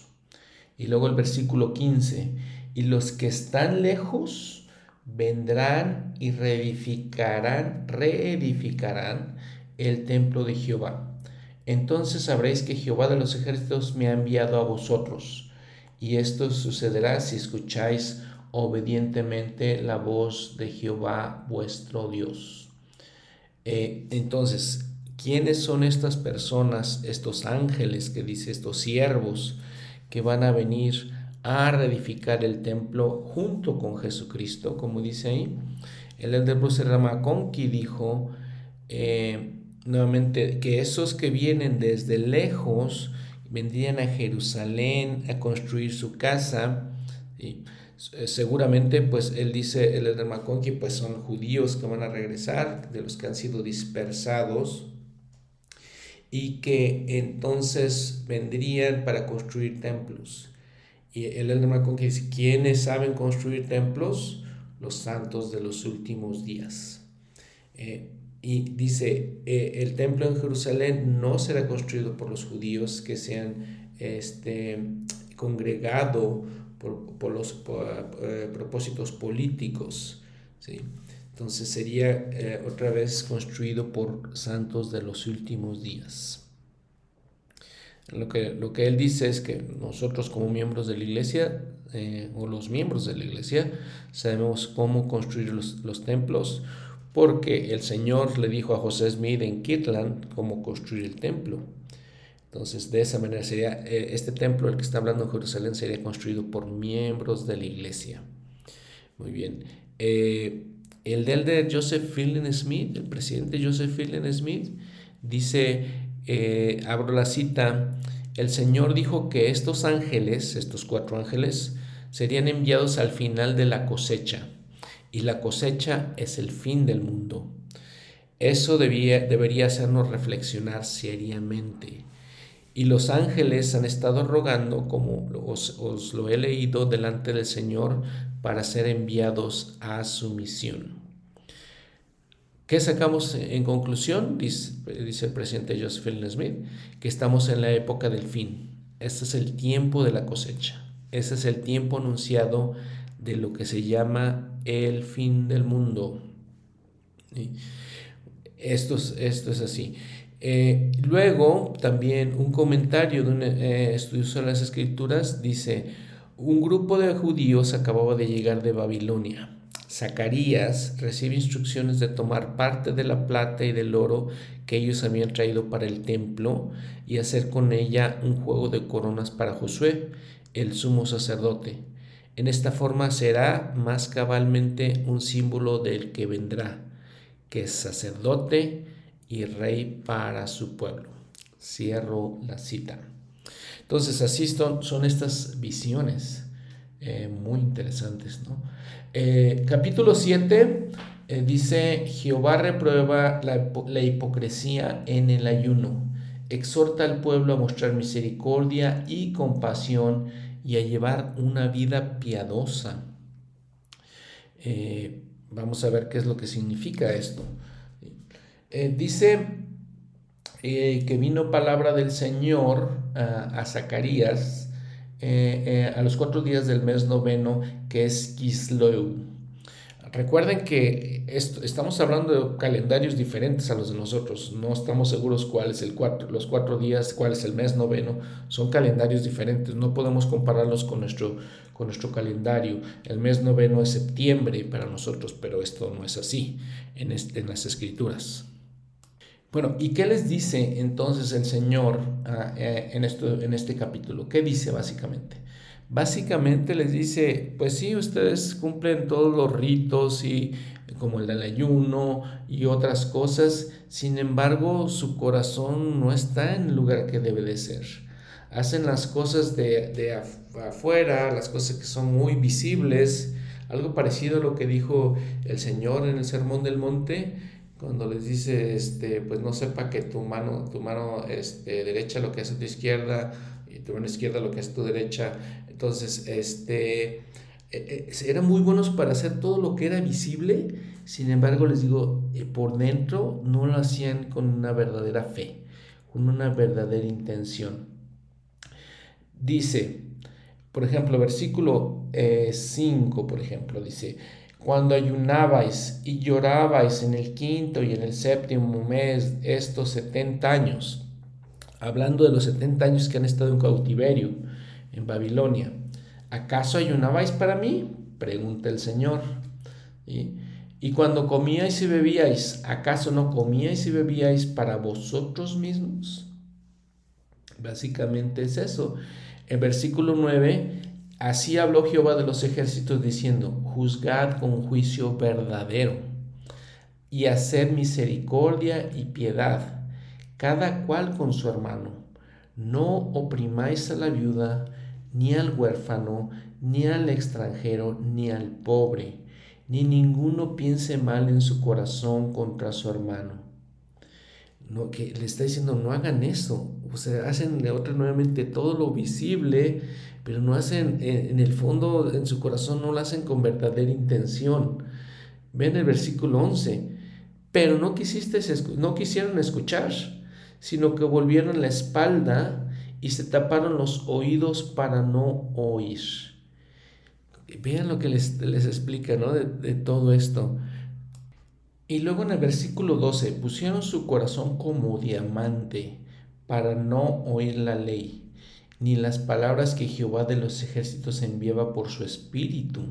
Y 0.80 0.88
luego 0.88 1.08
el 1.08 1.14
versículo 1.14 1.74
15, 1.74 2.32
y 2.74 2.84
los 2.84 3.12
que 3.12 3.28
están 3.28 3.84
lejos 3.84 4.68
vendrán 5.06 6.14
y 6.20 6.32
reedificarán, 6.32 7.88
reedificarán 7.88 9.36
el 9.78 10.06
templo 10.06 10.46
de 10.46 10.56
Jehová. 10.56 11.20
Entonces 11.66 12.24
sabréis 12.24 12.64
que 12.64 12.76
Jehová 12.76 13.10
de 13.10 13.18
los 13.18 13.36
ejércitos 13.36 13.96
me 13.96 14.08
ha 14.08 14.14
enviado 14.14 14.58
a 14.58 14.64
vosotros 14.64 15.52
y 16.00 16.16
esto 16.16 16.50
sucederá 16.50 17.20
si 17.20 17.36
escucháis 17.36 18.24
obedientemente 18.52 19.82
la 19.82 19.98
voz 19.98 20.56
de 20.58 20.70
Jehová 20.70 21.46
vuestro 21.50 22.08
Dios. 22.08 22.70
Eh, 23.66 24.08
entonces, 24.12 24.86
¿quiénes 25.22 25.62
son 25.62 25.84
estas 25.84 26.16
personas, 26.16 27.04
estos 27.04 27.46
ángeles 27.46 28.10
que 28.10 28.24
dice, 28.24 28.50
estos 28.50 28.78
siervos 28.78 29.60
que 30.10 30.22
van 30.22 30.44
a 30.44 30.52
venir 30.52 31.12
a 31.44 31.72
reedificar 31.72 32.44
el 32.44 32.62
templo 32.62 33.22
junto 33.26 33.78
con 33.78 33.98
Jesucristo, 33.98 34.78
como 34.78 35.02
dice 35.02 35.30
ahí? 35.30 35.56
El 36.18 36.34
elder 36.36 36.58
Bruce 36.58 36.84
Ramaconqui 36.84 37.68
dijo 37.68 38.32
eh, 38.90 39.54
nuevamente 39.86 40.60
que 40.60 40.80
esos 40.80 41.14
que 41.14 41.30
vienen 41.30 41.80
desde 41.80 42.18
lejos, 42.18 43.12
vendrían 43.50 44.00
a 44.00 44.08
Jerusalén 44.08 45.24
a 45.30 45.40
construir 45.40 45.94
su 45.94 46.18
casa. 46.18 46.92
Y 47.38 47.64
eh, 48.14 48.28
seguramente, 48.28 49.02
pues 49.02 49.34
él 49.36 49.52
dice, 49.52 49.98
el 49.98 50.08
que 50.62 50.72
pues 50.74 50.94
son 50.94 51.24
judíos 51.24 51.78
que 51.78 51.88
van 51.88 52.04
a 52.04 52.10
regresar, 52.10 52.92
de 52.92 53.02
los 53.02 53.18
que 53.18 53.28
han 53.28 53.36
sido 53.36 53.64
dispersados, 53.64 54.89
y 56.32 56.62
que 56.62 57.06
entonces 57.20 58.24
vendrían 58.28 59.04
para 59.06 59.26
construir 59.26 59.82
templos. 59.82 60.52
Y 61.14 61.26
el 61.26 61.50
que 61.96 62.06
dice, 62.06 62.30
¿quiénes 62.30 62.84
saben 62.84 63.14
construir 63.14 63.68
templos? 63.68 64.44
Los 64.80 64.96
santos 64.96 65.52
de 65.52 65.60
los 65.60 65.86
últimos 65.86 66.46
días. 66.46 67.06
Eh, 67.76 68.12
y 68.42 68.62
dice, 68.62 69.42
eh, 69.46 69.82
el 69.82 69.96
templo 69.96 70.28
en 70.28 70.38
Jerusalén 70.38 71.20
no 71.20 71.40
será 71.40 71.68
construido 71.68 72.16
por 72.16 72.30
los 72.30 72.46
judíos 72.46 73.02
que 73.02 73.18
se 73.18 73.40
han 73.40 73.90
este, 74.00 74.80
congregado 75.36 76.46
por, 76.78 77.32
los 77.32 77.64
eh, 78.22 78.50
propósitos 78.54 79.12
políticos. 79.12 80.24
¿sí? 80.60 80.80
Entonces 81.40 81.70
sería 81.70 82.30
eh, 82.34 82.62
otra 82.68 82.92
vez 82.92 83.24
construido 83.24 83.94
por 83.94 84.30
santos 84.34 84.92
de 84.92 85.02
los 85.02 85.26
últimos 85.26 85.82
días. 85.82 86.50
Lo 88.12 88.28
que, 88.28 88.54
lo 88.54 88.74
que 88.74 88.88
él 88.88 88.98
dice 88.98 89.30
es 89.30 89.40
que 89.40 89.56
nosotros 89.80 90.30
como 90.30 90.50
miembros 90.50 90.86
de 90.88 90.98
la 90.98 91.06
iglesia, 91.06 91.64
o 92.36 92.46
los 92.46 92.70
miembros 92.70 93.06
de 93.06 93.16
la 93.16 93.24
iglesia, 93.24 93.72
sabemos 94.12 94.68
cómo 94.68 95.08
construir 95.08 95.54
los, 95.54 95.80
los 95.86 96.04
templos, 96.04 96.64
porque 97.14 97.72
el 97.72 97.84
Señor 97.84 98.38
le 98.38 98.50
dijo 98.50 98.74
a 98.74 98.80
José 98.80 99.10
Smith 99.10 99.42
en 99.42 99.64
Kirtland 99.64 100.34
cómo 100.36 100.62
construir 100.62 101.06
el 101.06 101.16
templo. 101.16 101.62
Entonces, 102.52 102.92
de 102.92 103.00
esa 103.00 103.18
manera 103.18 103.44
sería, 103.46 103.82
eh, 103.86 104.10
este 104.12 104.34
templo, 104.34 104.68
el 104.68 104.76
que 104.76 104.82
está 104.82 104.98
hablando 104.98 105.24
en 105.24 105.32
Jerusalén, 105.32 105.74
sería 105.74 106.04
construido 106.04 106.52
por 106.52 106.66
miembros 106.66 107.48
de 107.48 107.56
la 107.56 107.66
iglesia. 107.66 108.24
Muy 109.18 109.32
bien. 109.32 109.64
Eh, 110.00 110.66
el 111.04 111.26
del 111.26 111.46
de 111.46 111.68
Joseph 111.72 112.14
Fielding 112.14 112.52
Smith, 112.54 112.96
el 112.98 113.04
presidente 113.04 113.64
Joseph 113.64 113.96
Fielding 113.96 114.32
Smith, 114.34 114.70
dice, 115.22 115.86
eh, 116.28 116.82
abro 116.88 117.14
la 117.14 117.26
cita, 117.26 117.98
el 118.38 118.50
Señor 118.50 118.94
dijo 118.94 119.30
que 119.30 119.50
estos 119.50 119.86
ángeles, 119.86 120.56
estos 120.56 120.86
cuatro 120.86 121.18
ángeles, 121.18 121.76
serían 122.12 122.48
enviados 122.48 122.98
al 122.98 123.10
final 123.10 123.56
de 123.56 123.66
la 123.66 123.86
cosecha 123.86 124.48
y 125.12 125.22
la 125.22 125.42
cosecha 125.42 126.14
es 126.18 126.38
el 126.38 126.52
fin 126.52 126.86
del 126.86 127.02
mundo. 127.02 127.48
Eso 128.40 128.78
debía, 128.78 129.20
debería 129.20 129.66
hacernos 129.66 130.10
reflexionar 130.10 130.86
seriamente. 130.86 132.06
Y 132.74 132.86
los 132.86 133.10
ángeles 133.10 133.76
han 133.76 133.84
estado 133.84 134.24
rogando, 134.24 134.88
como 134.88 135.28
os, 135.46 136.14
lo 136.14 136.30
he 136.30 136.38
leído, 136.38 136.86
delante 136.86 137.34
del 137.34 137.46
Señor 137.46 138.04
para 138.42 138.64
ser 138.64 138.88
enviados 138.88 139.78
a 139.80 140.04
su 140.04 140.34
misión. 140.36 141.00
¿Qué 142.70 142.80
sacamos 142.80 143.34
en 143.34 143.64
conclusión? 143.64 144.38
Dice, 144.38 145.26
el 145.26 145.34
presidente 145.34 145.82
Joseph 145.82 146.14
Smith, 146.30 146.54
que 147.00 147.08
estamos 147.08 147.50
en 147.50 147.62
la 147.62 147.72
época 147.72 148.10
del 148.10 148.22
fin. 148.22 148.70
Este 149.00 149.26
es 149.26 149.34
el 149.34 149.56
tiempo 149.56 150.04
de 150.04 150.12
la 150.12 150.28
cosecha. 150.28 150.86
Ese 151.12 151.34
es 151.34 151.46
el 151.46 151.62
tiempo 151.62 151.98
anunciado 151.98 152.76
de 153.18 153.38
lo 153.38 153.54
que 153.54 153.66
se 153.66 153.82
llama 153.82 154.52
el 154.66 155.04
fin 155.04 155.48
del 155.48 155.64
mundo. 155.64 156.22
Esto 158.58 158.96
es, 158.96 159.16
esto 159.18 159.52
es 159.52 159.62
así. 159.62 159.96
Eh, 160.42 160.92
luego, 161.08 161.74
también 161.82 162.36
un 162.38 162.52
comentario 162.52 163.24
de 163.24 163.32
un 163.32 163.42
eh, 163.42 163.96
estudio 163.96 164.26
sobre 164.26 164.48
las 164.48 164.62
escrituras 164.62 165.42
dice, 165.42 165.96
un 166.40 166.62
grupo 166.62 166.98
de 166.98 167.14
judíos 167.16 167.74
acababa 167.74 168.16
de 168.16 168.26
llegar 168.26 168.64
de 168.64 168.72
Babilonia. 168.72 169.58
Zacarías 169.90 170.96
recibe 171.02 171.36
instrucciones 171.36 172.00
de 172.00 172.08
tomar 172.08 172.56
parte 172.56 172.94
de 172.94 173.04
la 173.04 173.28
plata 173.28 173.66
y 173.66 173.74
del 173.74 173.94
oro 173.94 174.30
que 174.66 174.78
ellos 174.78 175.04
habían 175.04 175.34
traído 175.34 175.70
para 175.70 175.86
el 175.86 176.02
templo 176.04 176.72
y 177.06 177.18
hacer 177.18 177.50
con 177.50 177.74
ella 177.74 178.22
un 178.24 178.38
juego 178.38 178.70
de 178.70 178.88
coronas 178.88 179.32
para 179.32 179.56
Josué, 179.56 180.12
el 180.54 180.74
sumo 180.74 181.06
sacerdote. 181.06 181.80
En 182.38 182.48
esta 182.48 182.72
forma 182.72 183.12
será 183.12 183.74
más 183.76 184.08
cabalmente 184.08 185.04
un 185.08 185.20
símbolo 185.20 185.80
del 185.80 186.14
que 186.14 186.26
vendrá, 186.26 186.86
que 187.50 187.64
es 187.64 187.74
sacerdote 187.74 188.86
y 189.28 189.44
rey 189.44 190.02
para 190.06 190.48
su 190.48 190.78
pueblo. 190.78 191.10
Cierro 191.60 192.40
la 192.48 192.58
cita. 192.58 193.09
Entonces, 193.90 194.22
así 194.22 194.48
son, 194.48 194.84
son 194.84 195.04
estas 195.04 195.60
visiones 195.60 196.46
eh, 197.02 197.28
muy 197.28 197.60
interesantes. 197.60 198.42
¿no? 198.48 198.62
Eh, 199.14 199.66
capítulo 199.66 200.14
7 200.14 200.92
eh, 201.28 201.44
dice, 201.44 202.06
Jehová 202.06 202.58
reprueba 202.58 203.42
la, 203.44 203.72
la 203.88 204.02
hipocresía 204.02 205.02
en 205.08 205.32
el 205.32 205.48
ayuno, 205.48 206.08
exhorta 206.50 207.04
al 207.04 207.20
pueblo 207.22 207.54
a 207.54 207.56
mostrar 207.56 207.94
misericordia 207.94 209.06
y 209.08 209.34
compasión 209.34 210.28
y 210.64 210.78
a 210.78 210.82
llevar 210.82 211.34
una 211.38 211.68
vida 211.70 212.20
piadosa. 212.20 213.06
vamos 215.50 215.84
a 215.84 215.90
ver 215.90 216.10
qué 216.10 216.20
es 216.20 216.28
lo 216.28 216.38
que 216.38 216.46
significa 216.46 217.12
esto. 217.12 217.42
dice 218.70 219.48
que 220.62 221.18
vino 221.20 221.50
palabra 221.50 221.94
del 221.94 222.12
Señor 222.12 222.99
a 223.16 223.66
Zacarías 223.66 224.70
eh, 225.22 225.64
eh, 225.66 225.94
a 225.94 226.02
los 226.02 226.16
cuatro 226.16 226.42
días 226.42 226.66
del 226.66 226.82
mes 226.82 227.06
noveno, 227.06 227.62
que 227.90 228.06
es 228.06 228.36
Kislev. 228.38 229.28
Recuerden 230.14 230.64
que 230.64 231.26
estamos 231.28 232.00
hablando 232.00 232.34
de 232.34 232.58
calendarios 232.58 233.18
diferentes 233.18 233.70
a 233.70 233.76
los 233.76 233.92
de 233.92 233.98
nosotros. 233.98 234.54
No 234.54 234.72
estamos 234.72 235.10
seguros 235.10 235.46
cuál 235.46 235.72
es 235.72 235.82
el 235.82 235.94
cuatro, 235.94 236.32
los 236.32 236.48
cuatro 236.48 236.80
días, 236.80 237.14
cuál 237.14 237.34
es 237.34 237.44
el 237.44 237.54
mes 237.54 237.76
noveno. 237.76 238.18
Son 238.48 238.72
calendarios 238.72 239.24
diferentes. 239.24 239.76
No 239.76 239.94
podemos 239.94 240.26
compararlos 240.26 240.86
con 240.86 241.02
nuestro, 241.02 241.36
con 241.74 241.88
nuestro 241.88 242.12
calendario. 242.12 242.80
El 243.04 243.20
mes 243.20 243.44
noveno 243.44 243.84
es 243.84 243.90
septiembre 243.90 244.64
para 244.64 244.86
nosotros, 244.86 245.34
pero 245.34 245.62
esto 245.62 245.94
no 245.96 246.06
es 246.06 246.18
así 246.18 246.60
en 246.96 247.48
las 247.48 247.66
escrituras. 247.66 248.49
Bueno, 249.52 249.78
¿y 249.80 249.96
qué 249.96 250.06
les 250.06 250.30
dice 250.30 250.80
entonces 250.80 251.32
el 251.32 251.44
Señor 251.44 252.02
ah, 252.26 252.54
eh, 252.56 252.92
en, 252.94 253.04
esto, 253.04 253.42
en 253.42 253.56
este 253.56 253.76
capítulo? 253.76 254.30
¿Qué 254.30 254.44
dice 254.44 254.70
básicamente? 254.70 255.38
Básicamente 255.90 256.76
les 256.76 256.92
dice, 256.92 257.56
pues 257.58 257.76
sí, 257.76 257.96
ustedes 257.96 258.54
cumplen 258.54 259.08
todos 259.08 259.36
los 259.36 259.52
ritos 259.52 260.24
y 260.24 260.52
como 261.00 261.20
el 261.20 261.26
del 261.26 261.42
ayuno 261.42 262.22
y 262.48 262.66
otras 262.66 263.08
cosas, 263.08 263.70
sin 263.88 264.20
embargo 264.20 264.88
su 264.88 265.18
corazón 265.18 266.00
no 266.00 266.12
está 266.14 266.56
en 266.56 266.70
el 266.70 266.76
lugar 266.76 267.08
que 267.08 267.20
debe 267.20 267.42
de 267.42 267.58
ser. 267.58 267.84
Hacen 268.52 268.86
las 268.86 269.08
cosas 269.08 269.56
de, 269.56 269.88
de 269.88 270.14
afuera, 270.14 271.34
las 271.34 271.50
cosas 271.50 271.78
que 271.78 271.86
son 271.86 272.14
muy 272.14 272.36
visibles, 272.36 273.34
algo 273.68 273.96
parecido 273.96 274.38
a 274.38 274.44
lo 274.44 274.54
que 274.54 274.68
dijo 274.68 275.16
el 275.46 275.58
Señor 275.58 276.08
en 276.08 276.20
el 276.20 276.26
Sermón 276.26 276.62
del 276.62 276.78
Monte, 276.78 277.36
cuando 277.80 278.12
les 278.12 278.26
dice, 278.26 278.76
este, 278.76 279.22
pues 279.22 279.40
no 279.40 279.54
sepa 279.54 279.90
que 279.90 280.02
tu 280.02 280.22
mano, 280.22 280.66
tu 280.66 280.82
mano 280.82 281.24
este, 281.30 281.86
derecha 281.86 282.20
lo 282.20 282.32
que 282.32 282.42
hace 282.42 282.56
tu 282.56 282.66
izquierda 282.66 283.34
y 283.68 283.80
tu 283.80 283.94
mano 283.94 284.06
izquierda 284.06 284.42
lo 284.42 284.52
que 284.52 284.60
hace 284.60 284.74
tu 284.74 284.84
derecha. 284.84 285.32
Entonces, 285.70 286.28
este, 286.28 287.24
e, 287.72 287.72
e, 287.72 288.10
eran 288.28 288.46
muy 288.46 288.62
buenos 288.62 288.90
para 288.90 289.12
hacer 289.12 289.40
todo 289.40 289.62
lo 289.62 289.76
que 289.78 289.86
era 289.86 290.02
visible, 290.02 290.76
sin 291.06 291.32
embargo, 291.32 291.66
les 291.66 291.82
digo, 291.82 292.30
eh, 292.34 292.44
por 292.44 292.78
dentro 292.78 293.42
no 293.46 293.66
lo 293.66 293.76
hacían 293.76 294.26
con 294.26 294.50
una 294.50 294.74
verdadera 294.74 295.24
fe, 295.24 295.64
con 296.12 296.28
una 296.28 296.50
verdadera 296.50 297.06
intención. 297.06 297.88
Dice, 299.40 300.02
por 300.74 300.84
ejemplo, 300.84 301.18
versículo 301.18 302.10
5, 302.12 303.22
eh, 303.22 303.26
por 303.28 303.40
ejemplo, 303.40 303.82
dice, 303.82 304.18
cuando 304.64 304.94
ayunabais 304.94 306.02
y 306.04 306.20
llorabais 306.20 307.02
en 307.04 307.14
el 307.14 307.34
quinto 307.34 307.82
y 307.82 307.94
en 307.94 308.04
el 308.04 308.14
séptimo 308.14 308.84
mes 308.84 309.38
estos 309.42 309.90
setenta 309.90 310.52
años, 310.52 311.08
hablando 311.80 312.26
de 312.26 312.32
los 312.32 312.44
setenta 312.44 312.86
años 312.86 313.08
que 313.10 313.18
han 313.18 313.26
estado 313.26 313.52
en 313.54 313.60
cautiverio 313.60 314.32
en 314.92 315.08
Babilonia, 315.08 315.72
¿acaso 316.30 316.78
ayunabais 316.78 317.32
para 317.32 317.56
mí? 317.56 317.96
Pregunta 318.18 318.70
el 318.70 318.80
Señor. 318.80 319.22
Y 320.06 320.92
cuando 320.92 321.28
comíais 321.28 321.82
y 321.82 321.88
bebíais, 321.88 322.64
¿acaso 322.66 323.12
no 323.12 323.30
comíais 323.32 323.86
y 323.86 323.92
bebíais 323.92 324.46
para 324.46 324.76
vosotros 324.76 325.58
mismos? 325.58 326.28
Básicamente 327.60 328.42
es 328.42 328.58
eso. 328.58 328.96
En 329.48 329.60
versículo 329.60 330.16
9 330.16 330.82
Así 331.20 331.58
habló 331.58 331.84
Jehová 331.84 332.16
de 332.16 332.26
los 332.26 332.46
ejércitos 332.46 333.02
diciendo, 333.02 333.52
juzgad 333.66 334.40
con 334.40 334.64
juicio 334.64 335.18
verdadero 335.18 335.98
y 337.10 337.26
haced 337.26 337.74
misericordia 337.74 338.90
y 338.96 339.04
piedad, 339.04 339.84
cada 340.38 340.86
cual 340.86 341.18
con 341.18 341.34
su 341.34 341.50
hermano. 341.50 341.92
No 342.56 342.96
oprimáis 342.96 343.92
a 343.92 343.96
la 343.96 344.08
viuda, 344.08 344.64
ni 345.12 345.34
al 345.34 345.60
huérfano, 345.60 346.30
ni 346.62 346.86
al 346.86 347.10
extranjero, 347.10 348.00
ni 348.02 348.32
al 348.32 348.52
pobre, 348.52 349.20
ni 349.68 349.84
ninguno 349.84 350.56
piense 350.56 350.98
mal 350.98 351.28
en 351.28 351.42
su 351.42 351.60
corazón 351.60 352.32
contra 352.32 352.72
su 352.72 352.90
hermano. 352.90 353.49
No, 354.70 354.92
que 354.92 355.14
le 355.18 355.26
está 355.26 355.44
diciendo, 355.44 355.76
no 355.76 355.92
hagan 355.92 356.24
eso. 356.24 356.76
O 356.94 356.98
sea, 356.98 357.28
hacen 357.28 357.58
de 357.58 357.72
otra 357.72 357.94
nuevamente 357.94 358.46
todo 358.46 358.78
lo 358.78 358.92
visible 358.92 359.82
pero 360.30 360.42
no 360.42 360.54
hacen, 360.54 361.00
en 361.02 361.40
el 361.40 361.54
fondo, 361.54 362.12
en 362.14 362.28
su 362.28 362.40
corazón, 362.40 362.82
no 362.84 362.92
lo 362.92 363.00
hacen 363.00 363.24
con 363.24 363.42
verdadera 363.42 363.90
intención. 363.90 364.84
Ven 365.54 365.76
el 365.76 365.86
versículo 365.86 366.40
11, 366.40 366.98
pero 367.52 367.80
no, 367.80 367.96
quisiste, 367.96 368.40
no 368.78 368.94
quisieron 368.94 369.40
escuchar, 369.40 369.92
sino 370.60 370.94
que 370.94 371.04
volvieron 371.04 371.62
la 371.62 371.68
espalda 371.68 372.70
y 373.02 373.10
se 373.10 373.24
taparon 373.24 373.78
los 373.78 374.04
oídos 374.08 374.62
para 374.62 375.02
no 375.02 375.52
oír. 375.56 376.02
Vean 377.62 377.88
lo 377.88 377.98
que 377.98 378.10
les, 378.10 378.40
explica 378.42 379.16
¿no? 379.16 379.34
de, 379.34 379.46
de 379.46 379.74
todo 379.74 380.14
esto. 380.14 380.60
Y 381.90 382.00
luego 382.00 382.24
en 382.24 382.32
el 382.32 382.38
versículo 382.38 382.96
12, 382.96 383.34
pusieron 383.34 383.82
su 383.82 384.08
corazón 384.08 384.58
como 384.58 384.98
diamante 385.00 385.98
para 386.48 386.74
no 386.74 387.26
oír 387.26 387.58
la 387.58 387.76
ley 387.76 388.30
ni 388.80 388.96
las 388.96 389.20
palabras 389.20 389.76
que 389.76 389.88
Jehová 389.88 390.24
de 390.24 390.38
los 390.38 390.64
ejércitos 390.64 391.22
enviaba 391.22 391.74
por 391.74 391.90
su 391.90 392.04
espíritu. 392.04 392.82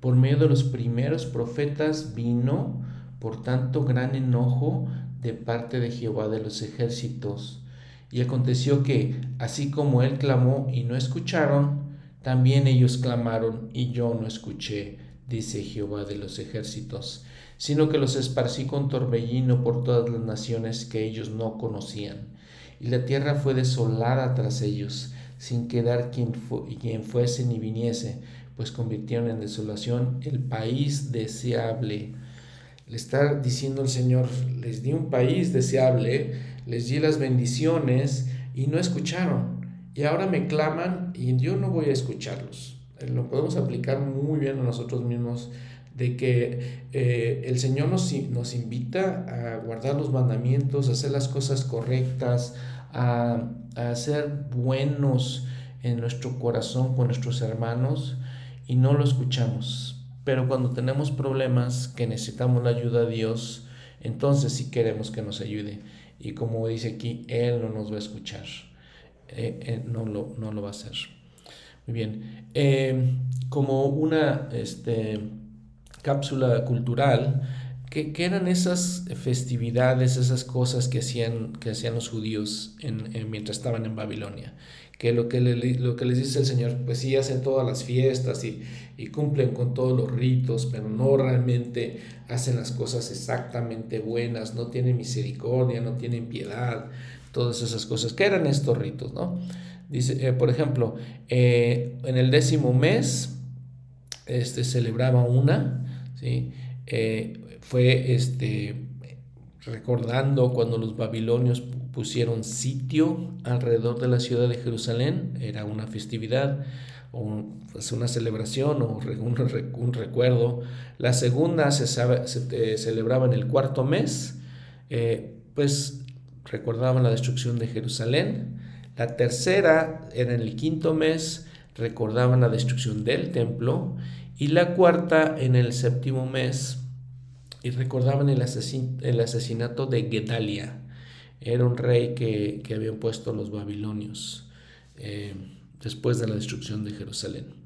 Por 0.00 0.16
medio 0.16 0.36
de 0.36 0.48
los 0.48 0.64
primeros 0.64 1.24
profetas 1.24 2.14
vino, 2.14 2.82
por 3.18 3.42
tanto, 3.42 3.84
gran 3.84 4.14
enojo 4.14 4.86
de 5.22 5.32
parte 5.32 5.80
de 5.80 5.90
Jehová 5.90 6.28
de 6.28 6.40
los 6.40 6.60
ejércitos. 6.60 7.62
Y 8.10 8.20
aconteció 8.20 8.82
que, 8.82 9.18
así 9.38 9.70
como 9.70 10.02
él 10.02 10.18
clamó 10.18 10.68
y 10.70 10.84
no 10.84 10.94
escucharon, 10.94 11.94
también 12.20 12.66
ellos 12.66 12.98
clamaron 12.98 13.70
y 13.72 13.92
yo 13.92 14.16
no 14.18 14.26
escuché, 14.26 14.98
dice 15.26 15.62
Jehová 15.62 16.04
de 16.04 16.16
los 16.16 16.38
ejércitos, 16.38 17.23
sino 17.56 17.88
que 17.88 17.98
los 17.98 18.16
esparcí 18.16 18.66
con 18.66 18.88
torbellino 18.88 19.62
por 19.62 19.84
todas 19.84 20.08
las 20.08 20.20
naciones 20.20 20.84
que 20.84 21.04
ellos 21.04 21.30
no 21.30 21.58
conocían 21.58 22.34
y 22.80 22.88
la 22.88 23.04
tierra 23.04 23.34
fue 23.36 23.54
desolada 23.54 24.34
tras 24.34 24.62
ellos, 24.62 25.12
sin 25.38 25.68
quedar 25.68 26.10
quien, 26.10 26.32
quien 26.80 27.02
fuese 27.02 27.46
ni 27.46 27.58
viniese, 27.58 28.18
pues 28.56 28.70
convirtieron 28.70 29.30
en 29.30 29.40
desolación 29.40 30.20
el 30.22 30.38
país 30.38 31.12
deseable. 31.12 32.12
Le 32.86 32.96
está 32.96 33.36
diciendo 33.36 33.82
el 33.82 33.88
Señor, 33.88 34.28
les 34.60 34.82
di 34.82 34.92
un 34.92 35.10
país 35.10 35.52
deseable, 35.52 36.34
les 36.66 36.88
di 36.88 36.98
las 36.98 37.18
bendiciones 37.18 38.26
y 38.54 38.66
no 38.66 38.78
escucharon. 38.78 39.64
Y 39.94 40.02
ahora 40.02 40.26
me 40.26 40.46
claman 40.46 41.12
y 41.14 41.36
yo 41.38 41.56
no 41.56 41.70
voy 41.70 41.86
a 41.86 41.92
escucharlos. 41.92 42.83
Lo 43.08 43.28
podemos 43.28 43.56
aplicar 43.56 44.00
muy 44.00 44.38
bien 44.38 44.60
a 44.60 44.62
nosotros 44.62 45.02
mismos 45.02 45.50
de 45.94 46.16
que 46.16 46.82
eh, 46.92 47.44
el 47.46 47.58
Señor 47.58 47.88
nos, 47.88 48.12
nos, 48.12 48.54
invita 48.54 49.26
a 49.28 49.56
guardar 49.58 49.94
los 49.94 50.10
mandamientos, 50.10 50.88
a 50.88 50.92
hacer 50.92 51.12
las 51.12 51.28
cosas 51.28 51.64
correctas, 51.64 52.54
a, 52.92 53.50
a 53.76 53.94
ser 53.94 54.46
buenos 54.50 55.46
en 55.82 56.00
nuestro 56.00 56.38
corazón 56.38 56.96
con 56.96 57.06
nuestros 57.06 57.40
hermanos 57.42 58.16
y 58.66 58.76
no 58.76 58.92
lo 58.94 59.04
escuchamos. 59.04 60.04
Pero 60.24 60.48
cuando 60.48 60.70
tenemos 60.70 61.10
problemas 61.10 61.88
que 61.88 62.06
necesitamos 62.06 62.64
la 62.64 62.70
ayuda 62.70 63.04
de 63.04 63.12
Dios, 63.12 63.68
entonces 64.00 64.52
sí 64.52 64.70
queremos 64.70 65.10
que 65.10 65.22
nos 65.22 65.40
ayude. 65.40 65.80
Y 66.18 66.32
como 66.32 66.66
dice 66.66 66.94
aquí, 66.94 67.24
Él 67.28 67.60
no 67.60 67.68
nos 67.68 67.90
va 67.90 67.96
a 67.96 67.98
escuchar. 67.98 68.46
Eh, 69.28 69.60
eh, 69.62 69.84
no, 69.86 70.06
lo, 70.06 70.34
no 70.38 70.52
lo 70.52 70.62
va 70.62 70.68
a 70.68 70.70
hacer. 70.70 70.92
Muy 71.86 71.94
bien. 71.94 72.46
Eh, 72.54 73.16
como 73.48 73.84
una 73.86 74.48
este, 74.52 75.20
cápsula 76.02 76.64
cultural, 76.64 77.42
¿qué, 77.90 78.12
eran 78.18 78.48
esas 78.48 79.04
festividades, 79.14 80.16
esas 80.16 80.44
cosas 80.44 80.88
que 80.88 81.00
hacían, 81.00 81.52
que 81.54 81.70
hacían 81.70 81.94
los 81.94 82.08
judíos 82.08 82.76
en, 82.80 83.30
mientras 83.30 83.58
estaban 83.58 83.84
en 83.86 83.96
Babilonia? 83.96 84.54
Que 84.98 85.12
lo 85.12 85.28
que, 85.28 85.40
lo 85.40 85.96
que 85.96 86.04
les 86.04 86.18
dice 86.18 86.38
el 86.38 86.46
Señor, 86.46 86.76
pues 86.86 86.98
sí 86.98 87.16
hacen 87.16 87.42
todas 87.42 87.66
las 87.66 87.84
fiestas 87.84 88.44
y, 88.44 88.62
y 88.96 89.08
cumplen 89.08 89.50
con 89.50 89.74
todos 89.74 89.96
los 89.96 90.10
ritos, 90.10 90.66
pero 90.66 90.88
no 90.88 91.16
realmente 91.16 92.00
hacen 92.28 92.56
las 92.56 92.72
cosas 92.72 93.10
exactamente 93.10 93.98
buenas, 93.98 94.54
no 94.54 94.68
tienen 94.68 94.96
misericordia, 94.96 95.80
no 95.80 95.92
tienen 95.96 96.26
piedad, 96.26 96.86
todas 97.32 97.60
esas 97.62 97.86
cosas. 97.86 98.12
¿Qué 98.12 98.24
eran 98.24 98.46
estos 98.46 98.78
ritos? 98.78 99.12
No? 99.12 99.40
Dice, 99.88 100.26
eh, 100.26 100.32
por 100.32 100.50
ejemplo, 100.50 100.96
eh, 101.28 101.98
en 102.04 102.16
el 102.16 102.30
décimo 102.30 102.72
mes 102.72 103.36
este, 104.26 104.64
celebraba 104.64 105.22
una, 105.24 105.84
¿sí? 106.18 106.52
Eh, 106.86 107.58
fue 107.60 108.14
este, 108.14 108.86
recordando 109.64 110.52
cuando 110.52 110.78
los 110.78 110.96
babilonios 110.96 111.60
pusieron 111.92 112.44
sitio 112.44 113.34
alrededor 113.44 114.00
de 114.00 114.08
la 114.08 114.20
ciudad 114.20 114.48
de 114.48 114.56
Jerusalén, 114.56 115.38
era 115.40 115.64
una 115.64 115.86
festividad 115.86 116.64
o 117.12 117.44
pues, 117.72 117.92
una 117.92 118.08
celebración 118.08 118.82
o 118.82 118.98
un, 118.98 119.72
un, 119.74 119.92
recuerdo. 119.92 120.62
La 120.98 121.12
segunda 121.12 121.70
se, 121.70 121.86
se 121.86 122.78
celebraba 122.78 123.26
en 123.26 123.32
el 123.32 123.46
cuarto 123.46 123.84
mes, 123.84 124.38
pues 125.54 126.00
recordaban 126.44 127.02
la 127.02 127.10
destrucción 127.10 127.58
de 127.58 127.68
Jerusalén. 127.68 128.63
La 128.96 129.16
tercera, 129.16 130.08
era 130.14 130.34
en 130.34 130.40
el 130.40 130.56
quinto 130.56 130.94
mes, 130.94 131.46
recordaban 131.74 132.40
la 132.40 132.48
destrucción 132.48 133.04
del 133.04 133.32
templo. 133.32 133.96
Y 134.38 134.48
la 134.48 134.74
cuarta, 134.74 135.36
en 135.38 135.56
el 135.56 135.72
séptimo 135.72 136.26
mes, 136.26 136.78
y 137.62 137.70
recordaban 137.70 138.28
el, 138.28 138.42
el 139.02 139.20
asesinato 139.20 139.86
de 139.86 140.08
Gedalia. 140.10 140.80
Era 141.40 141.64
un 141.64 141.76
rey 141.76 142.14
que, 142.14 142.62
habían 142.74 142.96
puesto 142.96 143.32
los 143.32 143.50
babilonios 143.50 144.48
eh, 144.96 145.34
después 145.82 146.18
de 146.18 146.28
la 146.28 146.34
destrucción 146.34 146.84
de 146.84 146.92
Jerusalén. 146.92 147.64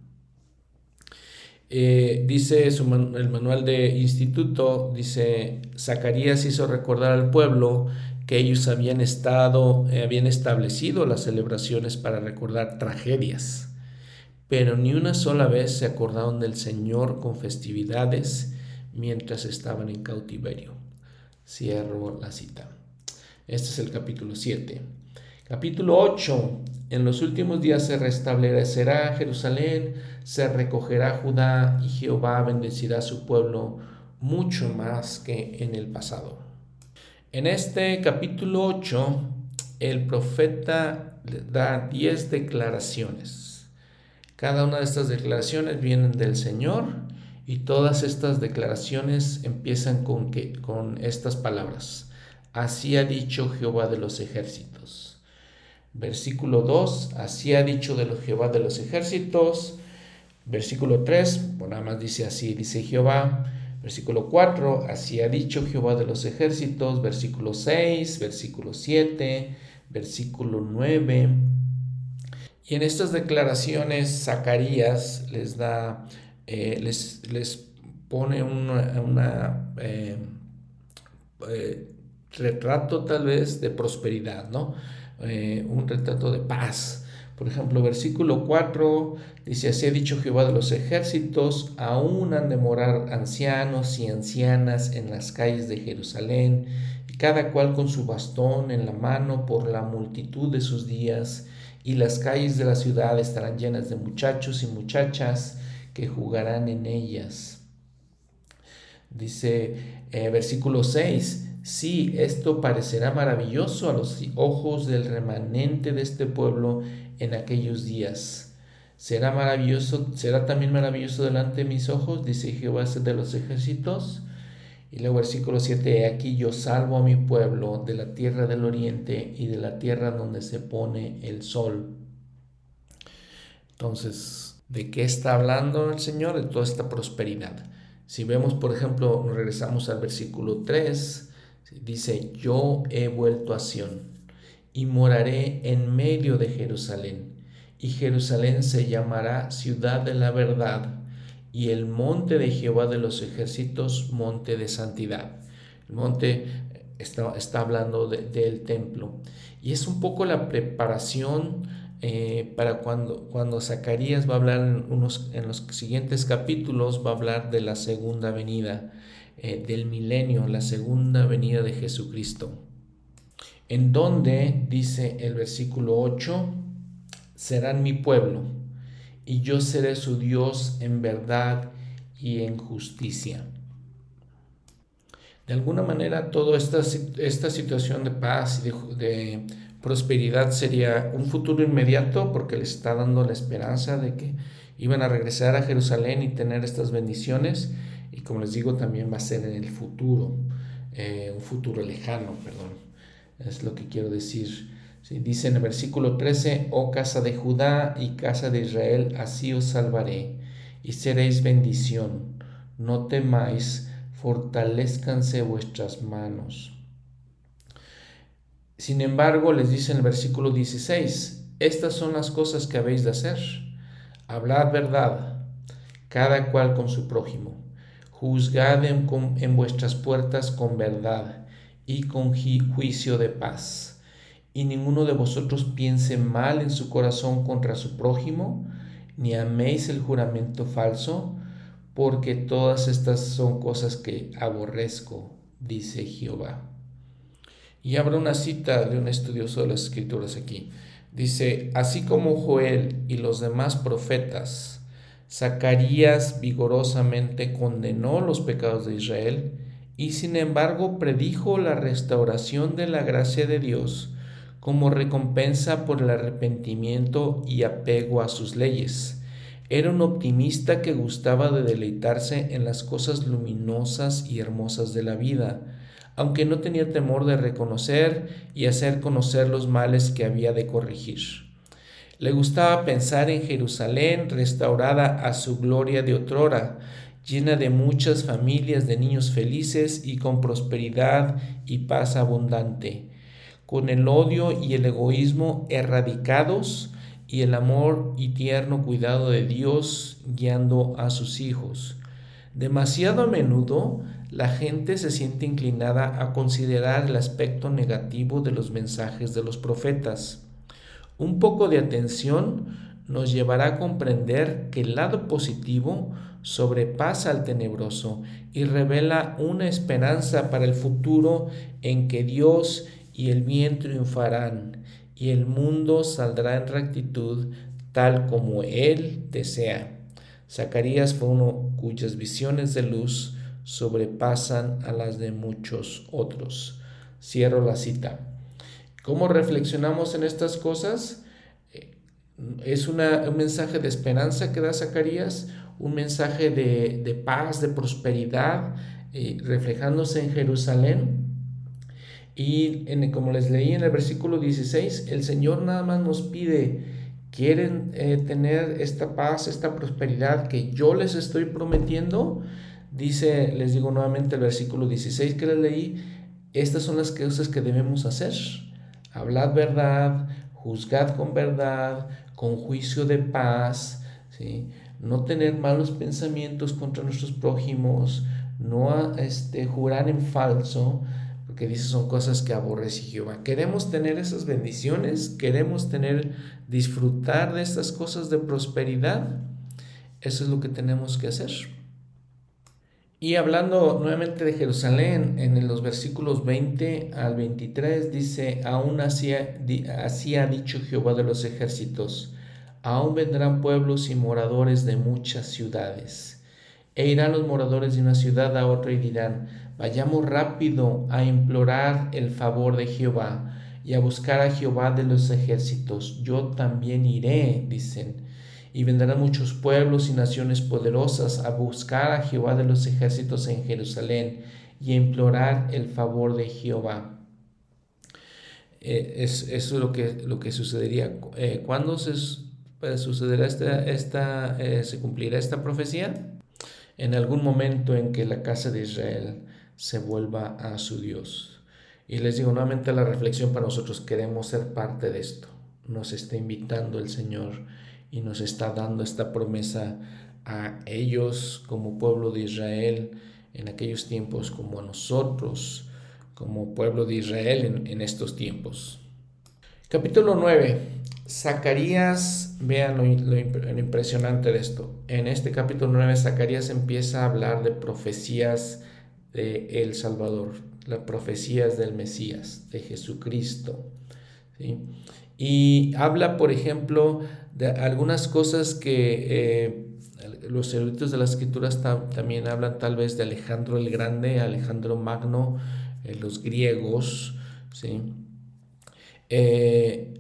Eh, 1.71 2.25
dice 2.27 2.67
el 2.67 3.29
manual 3.29 3.65
de 3.65 3.89
instituto, 3.99 4.93
dice, 4.95 5.61
Zacarías 5.77 6.45
hizo 6.47 6.67
recordar 6.67 7.13
al 7.13 7.31
pueblo 7.31 7.89
que 8.29 8.37
ellos 8.37 8.69
habían 8.69 9.01
estado, 9.01 9.87
eh, 9.91 10.03
habían 10.03 10.27
establecido 10.27 11.07
las 11.07 11.23
celebraciones 11.23 11.97
para 11.97 12.21
recordar 12.21 12.79
tragedias, 12.79 13.71
pero 14.49 14.77
ni 14.77 14.93
una 14.93 15.15
sola 15.15 15.47
vez 15.47 15.79
se 15.79 15.87
acordaron 15.87 16.39
del 16.39 16.55
Señor 16.55 17.21
con 17.21 17.37
festividades 17.37 18.53
mientras 18.93 19.47
estaban 19.47 19.89
en 19.89 20.03
cautiverio. 20.03 20.75
Cierro 21.47 22.21
la 22.21 22.31
cita. 22.31 22.69
Este 23.47 23.71
es 23.71 23.79
el 23.79 23.91
capítulo 23.91 24.37
7. 24.37 24.83
Capítulo 25.45 25.99
8. 25.99 26.61
En 26.91 27.07
los 27.07 27.23
últimos 27.23 27.63
días 27.63 27.87
se 27.87 27.97
restablecerá 27.97 29.17
Jerusalén, 29.17 29.95
se 30.23 30.49
recogerá 30.49 31.23
Judá 31.23 31.81
y 31.83 31.89
Jehová 31.89 32.43
bendecirá 32.43 32.99
a 32.99 33.03
su 33.03 33.25
pueblo 33.25 33.79
mucho 34.21 34.69
más 34.69 35.19
que 35.19 35.57
en 35.61 35.75
el 35.75 35.87
pasado. 35.87 36.48
En 37.31 37.47
este 37.47 38.01
capítulo 38.01 38.65
8, 38.65 39.21
el 39.81 40.07
profeta 40.07 41.21
da 41.53 41.87
10 41.93 42.31
declaraciones. 42.31 43.67
Cada 44.37 44.65
una 44.65 44.79
de 44.79 44.85
estas 44.85 45.09
declaraciones 45.09 45.79
vienen 45.79 46.13
del 46.13 46.37
Señor 46.37 46.87
y 47.47 47.59
todas 47.59 48.03
estas 48.03 48.41
declaraciones 48.41 49.45
empiezan 49.45 50.05
con, 50.05 50.31
que, 50.31 50.55
con 50.55 51.05
estas 51.05 51.37
palabras. 51.37 52.09
Así 52.55 52.97
ha 52.97 53.05
dicho 53.05 53.51
Jehová 53.51 53.89
de 53.89 53.99
los 53.99 54.21
ejércitos. 54.21 55.21
Versículo 55.93 56.63
2, 56.63 57.13
así 57.19 57.55
ha 57.55 57.63
dicho 57.63 57.95
de 57.95 58.07
los 58.07 58.23
Jehová 58.23 58.49
de 58.49 58.61
los 58.61 58.79
ejércitos. 58.79 59.79
Versículo 60.47 61.05
3, 61.05 61.59
bueno, 61.59 61.75
nada 61.75 61.93
más 61.93 62.01
dice 62.01 62.25
así, 62.25 62.55
dice 62.55 62.83
Jehová. 62.83 63.53
Versículo 63.89 64.29
4, 64.29 64.85
así 64.91 65.23
ha 65.23 65.31
dicho 65.31 65.67
Jehová 65.67 65.95
de 65.95 66.05
los 66.05 66.27
ejércitos. 66.27 67.01
Versículo 67.01 67.55
6, 67.55 68.19
versículo 68.19 68.75
7, 68.75 69.57
versículo 69.89 70.61
9. 70.61 71.31
Y 72.67 72.75
en 72.75 72.83
estas 72.83 73.13
declaraciones 73.13 74.25
Zacarías 74.25 75.31
les 75.33 75.57
da, 75.57 76.07
eh, 76.47 76.79
les, 76.83 77.23
les, 77.33 77.65
pone 78.09 78.43
una, 78.43 79.73
eh, 79.81 80.19
eh, 81.49 81.89
retrato 82.33 83.07
tal 83.07 83.25
vez 83.25 83.59
de 83.63 83.71
prosperidad, 83.71 84.51
¿no? 84.51 84.75
un 85.19 85.89
retrato 85.89 86.31
de 86.31 86.41
paz. 86.41 87.07
Por 87.39 87.47
ejemplo, 87.47 87.81
versículo 87.83 88.45
4 88.45 89.15
dice, 89.47 89.69
así 89.69 89.87
ha 89.87 89.93
dicho 89.93 90.21
Jehová 90.21 90.45
de 90.45 90.53
los 90.53 90.73
ejércitos, 90.73 91.73
aún 91.77 92.35
han 92.35 92.49
de 92.49 92.57
morar 92.57 93.13
ancianos 93.13 93.97
y 94.01 94.09
ancianas 94.09 94.93
en 94.97 95.11
las 95.11 95.31
calles 95.31 95.69
de 95.69 95.77
Jerusalén, 95.77 96.67
y 97.09 97.17
cada 97.17 97.53
cual 97.53 97.75
con 97.75 97.89
su 97.89 98.07
bastón 98.07 98.73
en 98.73 98.87
la 98.87 98.93
mano 98.93 99.47
por 99.47 99.71
la 99.71 99.83
multitud 99.83 100.51
de 100.51 100.61
sus 100.61 100.89
días, 100.89 101.47
y 101.85 101.95
las 101.95 102.19
calles 102.19 102.59
de 102.59 102.65
la 102.65 102.75
ciudad 102.75 103.17
estarán 103.21 103.57
llenas 103.57 103.89
de 103.89 103.95
muchachos 103.95 104.65
y 104.65 104.67
muchachas 104.67 105.59
que 105.95 106.09
jugarán 106.09 106.69
en 106.69 106.87
ellas. 106.87 107.61
Dice 109.11 109.77
eh, 110.11 110.29
versículo 110.31 110.83
6, 110.83 111.49
Sí, 111.69 112.15
esto 112.17 112.63
parecerá 112.63 113.13
maravilloso 113.13 113.91
a 113.91 113.93
los 113.93 114.23
ojos 114.37 114.87
del 114.87 115.05
remanente 115.05 115.93
de 115.93 116.01
este 116.01 116.25
pueblo 116.25 116.83
en 117.19 117.35
aquellos 117.35 117.85
días. 117.85 118.55
Será 118.97 119.31
maravilloso, 119.31 120.11
será 120.17 120.45
también 120.45 120.73
maravilloso 120.73 121.23
delante 121.23 121.63
de 121.63 121.69
mis 121.69 121.89
ojos, 121.89 122.25
dice 122.25 122.53
Jehová 122.53 122.85
de 122.85 123.15
los 123.15 123.33
ejércitos. 123.35 124.23
Y 124.91 124.99
luego 124.99 125.17
versículo 125.17 125.61
7, 125.61 126.07
aquí 126.07 126.37
yo 126.37 126.53
salvo 126.53 126.97
a 126.97 127.03
mi 127.03 127.15
pueblo 127.15 127.85
de 127.87 127.95
la 127.95 128.15
tierra 128.15 128.47
del 128.47 128.65
oriente 128.65 129.35
y 129.37 129.47
de 129.47 129.59
la 129.59 129.79
tierra 129.79 130.11
donde 130.11 130.43
se 130.43 130.59
pone 130.59 131.21
el 131.23 131.43
sol. 131.43 131.95
Entonces, 133.71 134.63
¿de 134.69 134.91
qué 134.91 135.05
está 135.05 135.35
hablando 135.35 135.93
el 135.93 136.01
Señor? 136.01 136.41
De 136.41 136.49
toda 136.49 136.65
esta 136.65 136.89
prosperidad. 136.89 137.67
Si 138.07 138.25
vemos, 138.25 138.55
por 138.55 138.75
ejemplo, 138.75 139.23
regresamos 139.31 139.89
al 139.91 140.01
versículo 140.01 140.63
3, 140.65 141.29
dice, 141.83 142.33
yo 142.33 142.83
he 142.91 143.09
vuelto 143.09 143.55
a 143.55 143.61
Sión 143.61 144.08
y 144.79 144.87
moraré 144.87 145.61
en 145.65 145.97
medio 145.97 146.39
de 146.39 146.51
Jerusalén. 146.51 147.33
Y 147.81 147.89
Jerusalén 147.89 148.63
se 148.63 148.89
llamará 148.89 149.51
ciudad 149.51 150.03
de 150.03 150.15
la 150.15 150.31
verdad, 150.31 151.01
y 151.53 151.71
el 151.71 151.85
monte 151.85 152.39
de 152.39 152.53
Jehová 152.53 152.87
de 152.87 152.99
los 152.99 153.21
ejércitos, 153.21 154.13
monte 154.13 154.57
de 154.57 154.69
santidad. 154.69 155.33
El 155.89 155.97
monte 155.97 156.47
está, 157.01 157.35
está 157.37 157.59
hablando 157.59 158.07
del 158.07 158.61
templo. 158.61 159.15
Y 159.61 159.73
es 159.73 159.89
un 159.89 159.99
poco 159.99 160.25
la 160.25 160.49
preparación 160.49 161.67
eh, 162.01 162.55
para 162.57 162.79
cuando, 162.79 163.27
cuando 163.33 163.61
Zacarías 163.61 164.31
va 164.31 164.35
a 164.35 164.37
hablar 164.37 164.61
en, 164.61 164.93
unos, 164.93 165.29
en 165.33 165.49
los 165.49 165.67
siguientes 165.73 166.25
capítulos, 166.25 167.05
va 167.05 167.11
a 167.11 167.15
hablar 167.15 167.51
de 167.51 167.63
la 167.63 167.75
segunda 167.75 168.31
venida, 168.31 168.93
eh, 169.39 169.61
del 169.67 169.87
milenio, 169.87 170.47
la 170.47 170.61
segunda 170.61 171.27
venida 171.27 171.63
de 171.63 171.73
Jesucristo 171.73 172.68
en 173.69 173.93
donde 173.93 174.65
dice 174.69 175.17
el 175.21 175.35
versículo 175.35 175.99
8, 175.99 176.55
serán 177.35 177.83
mi 177.83 177.93
pueblo, 177.93 178.45
y 179.27 179.41
yo 179.43 179.61
seré 179.61 179.95
su 179.95 180.19
Dios 180.19 180.79
en 180.81 181.03
verdad 181.03 181.71
y 182.19 182.43
en 182.43 182.57
justicia. 182.57 183.45
De 185.47 185.55
alguna 185.55 185.83
manera, 185.83 186.31
toda 186.31 186.59
esta, 186.59 186.81
esta 187.19 187.51
situación 187.51 188.05
de 188.05 188.11
paz 188.11 188.63
y 188.65 188.71
de, 188.97 189.47
prosperidad 189.83 190.51
sería 190.51 191.13
un 191.15 191.27
futuro 191.27 191.63
inmediato 191.63 192.33
porque 192.33 192.57
les 192.57 192.71
está 192.75 192.95
dando 192.95 193.25
la 193.25 193.33
esperanza 193.33 193.97
de 193.97 194.15
que 194.17 194.35
iban 194.77 195.03
a 195.03 195.09
regresar 195.09 195.55
a 195.57 195.63
Jerusalén 195.63 196.23
y 196.23 196.31
tener 196.31 196.65
estas 196.65 196.91
bendiciones 196.91 197.73
y 198.11 198.23
como 198.23 198.41
les 198.41 198.53
digo 198.53 198.75
también 198.75 199.11
va 199.13 199.19
a 199.19 199.21
ser 199.21 199.45
en 199.45 199.55
el 199.55 199.71
futuro, 199.71 200.37
eh, 200.95 201.33
un 201.35 201.41
futuro 201.41 201.81
lejano, 201.81 202.33
perdón, 202.45 202.88
es 203.39 203.63
lo 203.63 203.75
que 203.75 203.89
quiero 203.89 204.11
decir. 204.11 204.77
dice 205.11 205.49
en 205.49 205.57
el 205.57 205.63
versículo 205.63 206.17
13, 206.17 206.69
oh 206.71 206.91
casa 206.91 207.21
de 207.21 207.35
Judá 207.35 207.95
y 207.99 208.11
casa 208.11 208.51
de 208.51 208.61
Israel, 208.61 209.15
así 209.19 209.53
os 209.53 209.65
salvaré 209.65 210.37
y 210.83 210.93
seréis 210.93 211.43
bendición, 211.43 212.43
no 212.79 213.07
temáis, 213.07 213.91
fortalezcanse 214.15 215.43
vuestras 215.43 216.03
manos. 216.03 216.73
Sin 218.77 219.01
embargo, 219.01 219.53
les 219.53 219.71
dice 219.71 219.93
en 219.93 219.99
el 219.99 220.05
versículo 220.05 220.51
16, 220.51 221.45
estas 221.59 221.95
son 221.95 222.13
las 222.13 222.31
cosas 222.31 222.67
que 222.67 222.79
habéis 222.79 223.03
de 223.03 223.11
hacer. 223.11 223.39
Hablad 224.29 224.73
verdad, 224.73 225.47
cada 226.09 226.53
cual 226.53 226.75
con 226.75 226.89
su 226.89 227.09
prójimo. 227.09 227.57
Juzgad 228.13 228.85
en, 228.85 229.57
vuestras 229.57 229.95
puertas 229.95 230.51
con 230.51 230.77
verdad 230.77 231.48
y 231.89 232.03
con 232.03 232.35
juicio 232.75 233.17
de 233.17 233.31
paz. 233.31 234.03
Y 234.53 234.65
ninguno 234.65 235.07
de 235.07 235.15
vosotros 235.15 235.65
piense 235.65 236.19
mal 236.19 236.61
en 236.61 236.71
su 236.71 236.91
corazón 236.91 237.45
contra 237.45 237.77
su 237.77 237.97
prójimo, 237.97 238.71
ni 239.17 239.35
améis 239.35 239.89
el 239.89 240.01
juramento 240.01 240.67
falso, 240.67 241.35
porque 241.95 242.35
todas 242.35 242.89
estas 242.89 243.21
son 243.21 243.59
cosas 243.59 243.97
que 243.97 244.31
aborrezco, 244.39 245.35
dice 245.61 246.05
Jehová. 246.05 246.61
Y 247.83 247.97
habrá 247.97 248.19
una 248.19 248.35
cita 248.35 248.85
de 248.85 248.99
un 248.99 249.09
estudioso 249.09 249.63
de 249.63 249.69
las 249.69 249.85
escrituras 249.85 250.37
aquí. 250.37 250.71
Dice, 251.13 251.71
así 251.73 252.03
como 252.03 252.37
Joel 252.37 252.97
y 253.09 253.17
los 253.17 253.41
demás 253.41 253.77
profetas, 253.77 254.83
Zacarías 255.31 256.43
vigorosamente 256.43 257.55
condenó 257.55 258.21
los 258.21 258.43
pecados 258.43 258.85
de 258.85 258.97
Israel 258.97 259.53
y 259.99 260.13
sin 260.13 260.37
embargo 260.37 260.99
predijo 260.99 261.59
la 261.59 261.75
restauración 261.75 262.77
de 262.77 262.87
la 262.87 263.03
gracia 263.03 263.47
de 263.47 263.59
Dios 263.59 264.15
como 264.61 264.91
recompensa 264.91 265.85
por 265.85 266.01
el 266.01 266.11
arrepentimiento 266.11 267.43
y 267.47 267.65
apego 267.65 268.23
a 268.23 268.29
sus 268.29 268.55
leyes. 268.55 269.21
Era 269.71 269.91
un 269.91 270.01
optimista 270.01 270.83
que 270.83 270.93
gustaba 270.93 271.51
de 271.51 271.63
deleitarse 271.63 272.55
en 272.55 272.65
las 272.65 272.85
cosas 272.85 273.27
luminosas 273.27 274.31
y 274.31 274.39
hermosas 274.39 274.95
de 274.95 275.03
la 275.03 275.17
vida, 275.17 275.61
aunque 276.17 276.45
no 276.45 276.61
tenía 276.61 276.93
temor 276.93 277.25
de 277.25 277.37
reconocer 277.37 278.29
y 278.55 278.67
hacer 278.67 279.01
conocer 279.01 279.49
los 279.49 279.67
males 279.67 280.11
que 280.11 280.25
había 280.25 280.53
de 280.53 280.67
corregir. 280.67 281.19
Le 282.19 282.33
gustaba 282.33 282.85
pensar 282.85 283.31
en 283.31 283.43
Jerusalén 283.43 284.29
restaurada 284.29 285.25
a 285.25 285.35
su 285.35 285.59
gloria 285.59 286.03
de 286.03 286.15
otrora, 286.15 286.79
llena 287.29 287.57
de 287.57 287.69
muchas 287.69 288.25
familias 288.25 288.87
de 288.87 288.97
niños 288.97 289.31
felices 289.31 290.03
y 290.05 290.17
con 290.17 290.41
prosperidad 290.41 291.37
y 291.67 291.81
paz 291.81 292.17
abundante, 292.17 293.11
con 293.67 293.91
el 293.91 294.09
odio 294.09 294.63
y 294.63 294.73
el 294.73 294.87
egoísmo 294.87 295.67
erradicados 295.69 296.95
y 297.27 297.43
el 297.43 297.55
amor 297.55 298.15
y 298.17 298.31
tierno 298.31 298.83
cuidado 298.83 299.29
de 299.31 299.47
Dios 299.47 300.23
guiando 300.27 300.95
a 300.99 301.11
sus 301.11 301.41
hijos. 301.41 301.99
Demasiado 302.55 303.23
a 303.23 303.27
menudo 303.27 304.01
la 304.31 304.49
gente 304.49 304.97
se 304.97 305.11
siente 305.11 305.45
inclinada 305.45 306.23
a 306.23 306.33
considerar 306.33 307.11
el 307.11 307.17
aspecto 307.17 307.69
negativo 307.69 308.41
de 308.41 308.53
los 308.53 308.71
mensajes 308.71 309.35
de 309.35 309.43
los 309.43 309.59
profetas. 309.59 310.47
Un 311.19 311.39
poco 311.39 311.69
de 311.69 311.79
atención 311.79 312.77
nos 313.07 313.33
llevará 313.33 313.67
a 313.67 313.79
comprender 313.79 314.69
que 314.71 314.83
el 314.83 314.95
lado 314.95 315.29
positivo 315.29 316.15
sobrepasa 316.43 317.31
al 317.31 317.45
tenebroso 317.45 318.23
y 318.53 318.65
revela 318.65 319.37
una 319.39 319.69
esperanza 319.69 320.51
para 320.51 320.65
el 320.65 320.75
futuro 320.75 321.49
en 321.83 322.09
que 322.09 322.25
Dios 322.25 322.87
y 323.13 323.31
el 323.31 323.43
bien 323.43 323.79
triunfarán 323.79 324.85
y 325.15 325.31
el 325.31 325.47
mundo 325.47 326.05
saldrá 326.05 326.57
en 326.57 326.69
rectitud 326.69 327.53
tal 327.93 328.27
como 328.27 328.63
Él 328.63 329.27
desea. 329.31 329.99
Zacarías 330.51 331.15
fue 331.15 331.29
uno 331.29 331.73
cuyas 331.77 332.17
visiones 332.17 332.75
de 332.75 332.83
luz 332.83 333.35
sobrepasan 333.65 334.79
a 334.85 334.93
las 334.93 335.19
de 335.19 335.33
muchos 335.33 336.07
otros. 336.11 336.81
Cierro 337.21 337.65
la 337.65 337.77
cita. 337.77 338.21
¿Cómo 339.03 339.29
reflexionamos 339.29 340.15
en 340.15 340.23
estas 340.23 340.57
cosas? 340.57 341.25
Eh, 341.73 341.97
es 342.65 342.89
un 342.89 342.97
mensaje 343.37 343.79
de 343.79 343.89
esperanza 343.89 344.53
que 344.53 344.61
da 344.61 344.73
Zacarías, 344.73 345.49
un 345.79 345.95
mensaje 345.95 346.51
de, 346.51 347.23
paz, 347.25 347.61
de 347.61 347.69
prosperidad, 347.69 348.75
eh, 349.13 349.39
reflejándose 349.43 350.25
en 350.25 350.33
Jerusalén. 350.33 351.27
Y 352.35 352.87
como 353.11 353.33
les 353.33 353.51
leí 353.51 353.73
en 353.73 353.83
el 353.83 353.91
versículo 353.91 354.39
16, 354.39 355.09
el 355.09 355.25
Señor 355.25 355.63
nada 355.63 355.83
más 355.83 356.01
nos 356.01 356.23
pide, 356.23 356.85
quieren 357.31 357.91
eh, 357.95 358.23
tener 358.27 358.81
esta 358.81 359.17
paz, 359.17 359.49
esta 359.49 359.75
prosperidad 359.75 360.47
que 360.47 360.71
yo 360.71 360.95
les 360.95 361.15
estoy 361.15 361.47
prometiendo, 361.47 362.45
Dice, 362.91 363.53
les 363.53 363.75
digo 363.75 363.91
nuevamente 363.91 364.37
el 364.37 364.41
versículo 364.41 364.89
16 364.89 365.35
que 365.35 365.47
les 365.47 365.59
leí, 365.59 366.05
estas 366.55 366.83
son 366.83 366.97
las 366.97 367.11
cosas 367.11 367.49
que 367.49 367.61
debemos 367.61 368.07
hacer. 368.07 368.33
Hablad 369.13 369.55
verdad, 369.55 370.29
juzgad 370.55 371.15
con 371.15 371.35
verdad, 371.35 372.09
con 372.35 372.57
juicio 372.57 373.05
de 373.05 373.19
paz, 373.19 374.03
¿sí? 374.31 374.71
No 375.01 375.25
tener 375.25 375.57
malos 375.57 375.91
pensamientos 375.91 376.73
contra 376.73 377.05
nuestros 377.05 377.33
prójimos, 377.33 378.25
no 378.59 379.15
este, 379.17 379.67
jurar 379.67 380.09
en 380.09 380.21
falso, 380.21 381.03
porque 381.47 381.69
dice 381.69 381.85
son 381.85 382.09
cosas 382.09 382.43
que 382.43 382.55
aborrece 382.55 383.03
Jehová. 383.03 383.43
Queremos 383.45 383.91
tener 383.91 384.19
esas 384.19 384.45
bendiciones, 384.45 385.31
queremos 385.31 385.89
tener, 385.89 386.33
disfrutar 386.67 387.55
de 387.55 387.63
estas 387.63 387.93
cosas 387.93 388.31
de 388.31 388.39
prosperidad. 388.39 389.41
Eso 390.21 390.45
es 390.45 390.51
lo 390.51 390.61
que 390.61 390.69
tenemos 390.69 391.19
que 391.19 391.29
hacer. 391.29 391.51
Y 393.21 393.35
hablando 393.35 393.99
nuevamente 394.01 394.45
de 394.45 394.53
Jerusalén, 394.53 395.41
en 395.41 395.67
los 395.67 395.83
versículos 395.83 396.45
20 396.45 397.11
al 397.15 397.35
23 397.35 398.13
dice, 398.13 398.61
aún 398.65 399.01
así, 399.01 399.33
así 399.33 400.37
ha 400.37 400.47
dicho 400.47 400.81
Jehová 400.81 401.15
de 401.15 401.25
los 401.25 401.45
ejércitos, 401.45 402.35
aún 402.83 403.15
vendrán 403.15 403.61
pueblos 403.61 404.11
y 404.11 404.15
moradores 404.15 404.85
de 404.85 404.97
muchas 404.97 405.47
ciudades. 405.47 406.43
E 406.95 407.07
irán 407.07 407.33
los 407.33 407.47
moradores 407.47 407.95
de 407.95 408.03
una 408.03 408.15
ciudad 408.15 408.57
a 408.57 408.67
otra 408.67 408.93
y 408.93 408.99
dirán, 408.99 409.49
vayamos 409.77 410.25
rápido 410.27 411.07
a 411.11 411.25
implorar 411.25 412.11
el 412.13 412.31
favor 412.31 412.77
de 412.77 412.87
Jehová 412.87 413.57
y 413.85 413.95
a 413.95 414.01
buscar 414.01 414.41
a 414.41 414.51
Jehová 414.51 414.91
de 414.91 415.05
los 415.05 415.31
ejércitos. 415.31 416.23
Yo 416.23 416.49
también 416.49 417.07
iré, 417.07 417.65
dicen 417.69 418.29
y 418.73 418.85
vendrán 418.85 419.19
muchos 419.19 419.55
pueblos 419.55 420.09
y 420.09 420.13
naciones 420.13 420.61
poderosas 420.61 421.45
a 421.45 421.51
buscar 421.51 422.13
a 422.13 422.23
Jehová 422.23 422.55
de 422.55 422.65
los 422.65 422.87
ejércitos 422.87 423.49
en 423.49 423.65
Jerusalén 423.65 424.45
y 424.81 424.93
a 424.93 424.97
implorar 424.97 425.75
el 425.75 425.87
favor 425.87 426.37
de 426.37 426.45
Jehová. 426.45 427.19
Eh, 428.81 429.15
es, 429.17 429.49
eso 429.49 429.75
es 429.75 429.81
lo 429.81 429.91
que, 429.91 430.23
lo 430.25 430.39
que 430.39 430.53
sucedería. 430.53 431.19
Eh, 431.37 431.63
¿Cuándo 431.67 431.99
se, 431.99 432.13
pues, 432.81 433.01
sucederá 433.01 433.47
esta, 433.47 433.85
esta 433.85 434.57
eh, 434.59 434.85
se 434.85 435.01
cumplirá 435.01 435.39
esta 435.39 435.63
profecía? 435.63 436.39
En 436.97 437.15
algún 437.15 437.45
momento 437.45 437.95
en 437.95 438.13
que 438.13 438.25
la 438.25 438.43
casa 438.43 438.71
de 438.71 438.83
Israel 438.83 439.43
se 439.77 439.99
vuelva 439.99 440.57
a 440.57 440.79
su 440.79 441.01
Dios. 441.01 441.61
Y 442.09 442.19
les 442.19 442.37
digo 442.37 442.53
nuevamente 442.53 442.93
la 442.93 443.05
reflexión 443.05 443.53
para 443.53 443.67
nosotros, 443.67 444.01
queremos 444.01 444.49
ser 444.49 444.73
parte 444.73 445.11
de 445.11 445.21
esto. 445.21 445.49
Nos 445.87 446.13
está 446.13 446.37
invitando 446.37 446.99
el 446.99 447.09
Señor 447.09 447.67
y 448.11 448.23
nos 448.23 448.41
está 448.41 448.73
dando 448.73 449.05
esta 449.05 449.33
promesa 449.33 449.99
a 450.45 450.81
ellos 450.87 451.63
como 451.67 451.99
pueblo 451.99 452.31
de 452.31 452.41
Israel 452.41 453.11
en 453.55 453.69
aquellos 453.69 454.07
tiempos, 454.07 454.51
como 454.51 454.81
a 454.81 454.83
nosotros 454.83 455.89
como 456.39 456.73
pueblo 456.73 457.05
de 457.05 457.17
Israel 457.17 457.83
en, 457.85 458.01
estos 458.01 458.37
tiempos. 458.37 459.01
Capítulo 459.89 460.37
9. 460.37 460.79
Zacarías, 461.29 462.57
vean 462.61 462.97
lo, 462.97 463.05
impresionante 463.05 464.51
de 464.51 464.59
esto. 464.59 465.03
En 465.09 465.27
este 465.27 465.51
capítulo 465.51 465.93
9, 465.93 466.17
Zacarías 466.17 466.71
empieza 466.71 467.23
a 467.23 467.27
hablar 467.27 467.63
de 467.63 467.71
profecías 467.71 468.83
de 469.35 469.83
El 469.83 469.95
Salvador, 469.95 470.55
las 470.87 471.01
profecías 471.01 471.77
del 471.77 471.93
Mesías, 471.95 472.71
de 472.71 472.81
Jesucristo. 472.81 473.85
Y 475.37 475.95
habla, 475.97 476.39
por 476.39 476.51
ejemplo, 476.51 477.21
de 477.55 477.67
algunas 477.67 478.27
cosas 478.27 478.75
que 478.75 479.27
eh, 479.29 479.87
los 480.49 480.73
eruditos 480.73 481.11
de 481.11 481.19
las 481.19 481.33
escrituras 481.33 481.83
también 481.83 482.49
hablan 482.49 482.79
tal 482.79 482.97
vez 482.97 483.19
de 483.19 483.25
Alejandro 483.25 483.77
el 483.77 483.91
Grande, 483.91 484.41
Alejandro 484.41 484.97
Magno, 484.97 485.59
eh, 486.05 486.15
los 486.15 486.43
griegos, 486.43 487.37
¿sí? 487.75 488.01
Eh, 489.29 490.18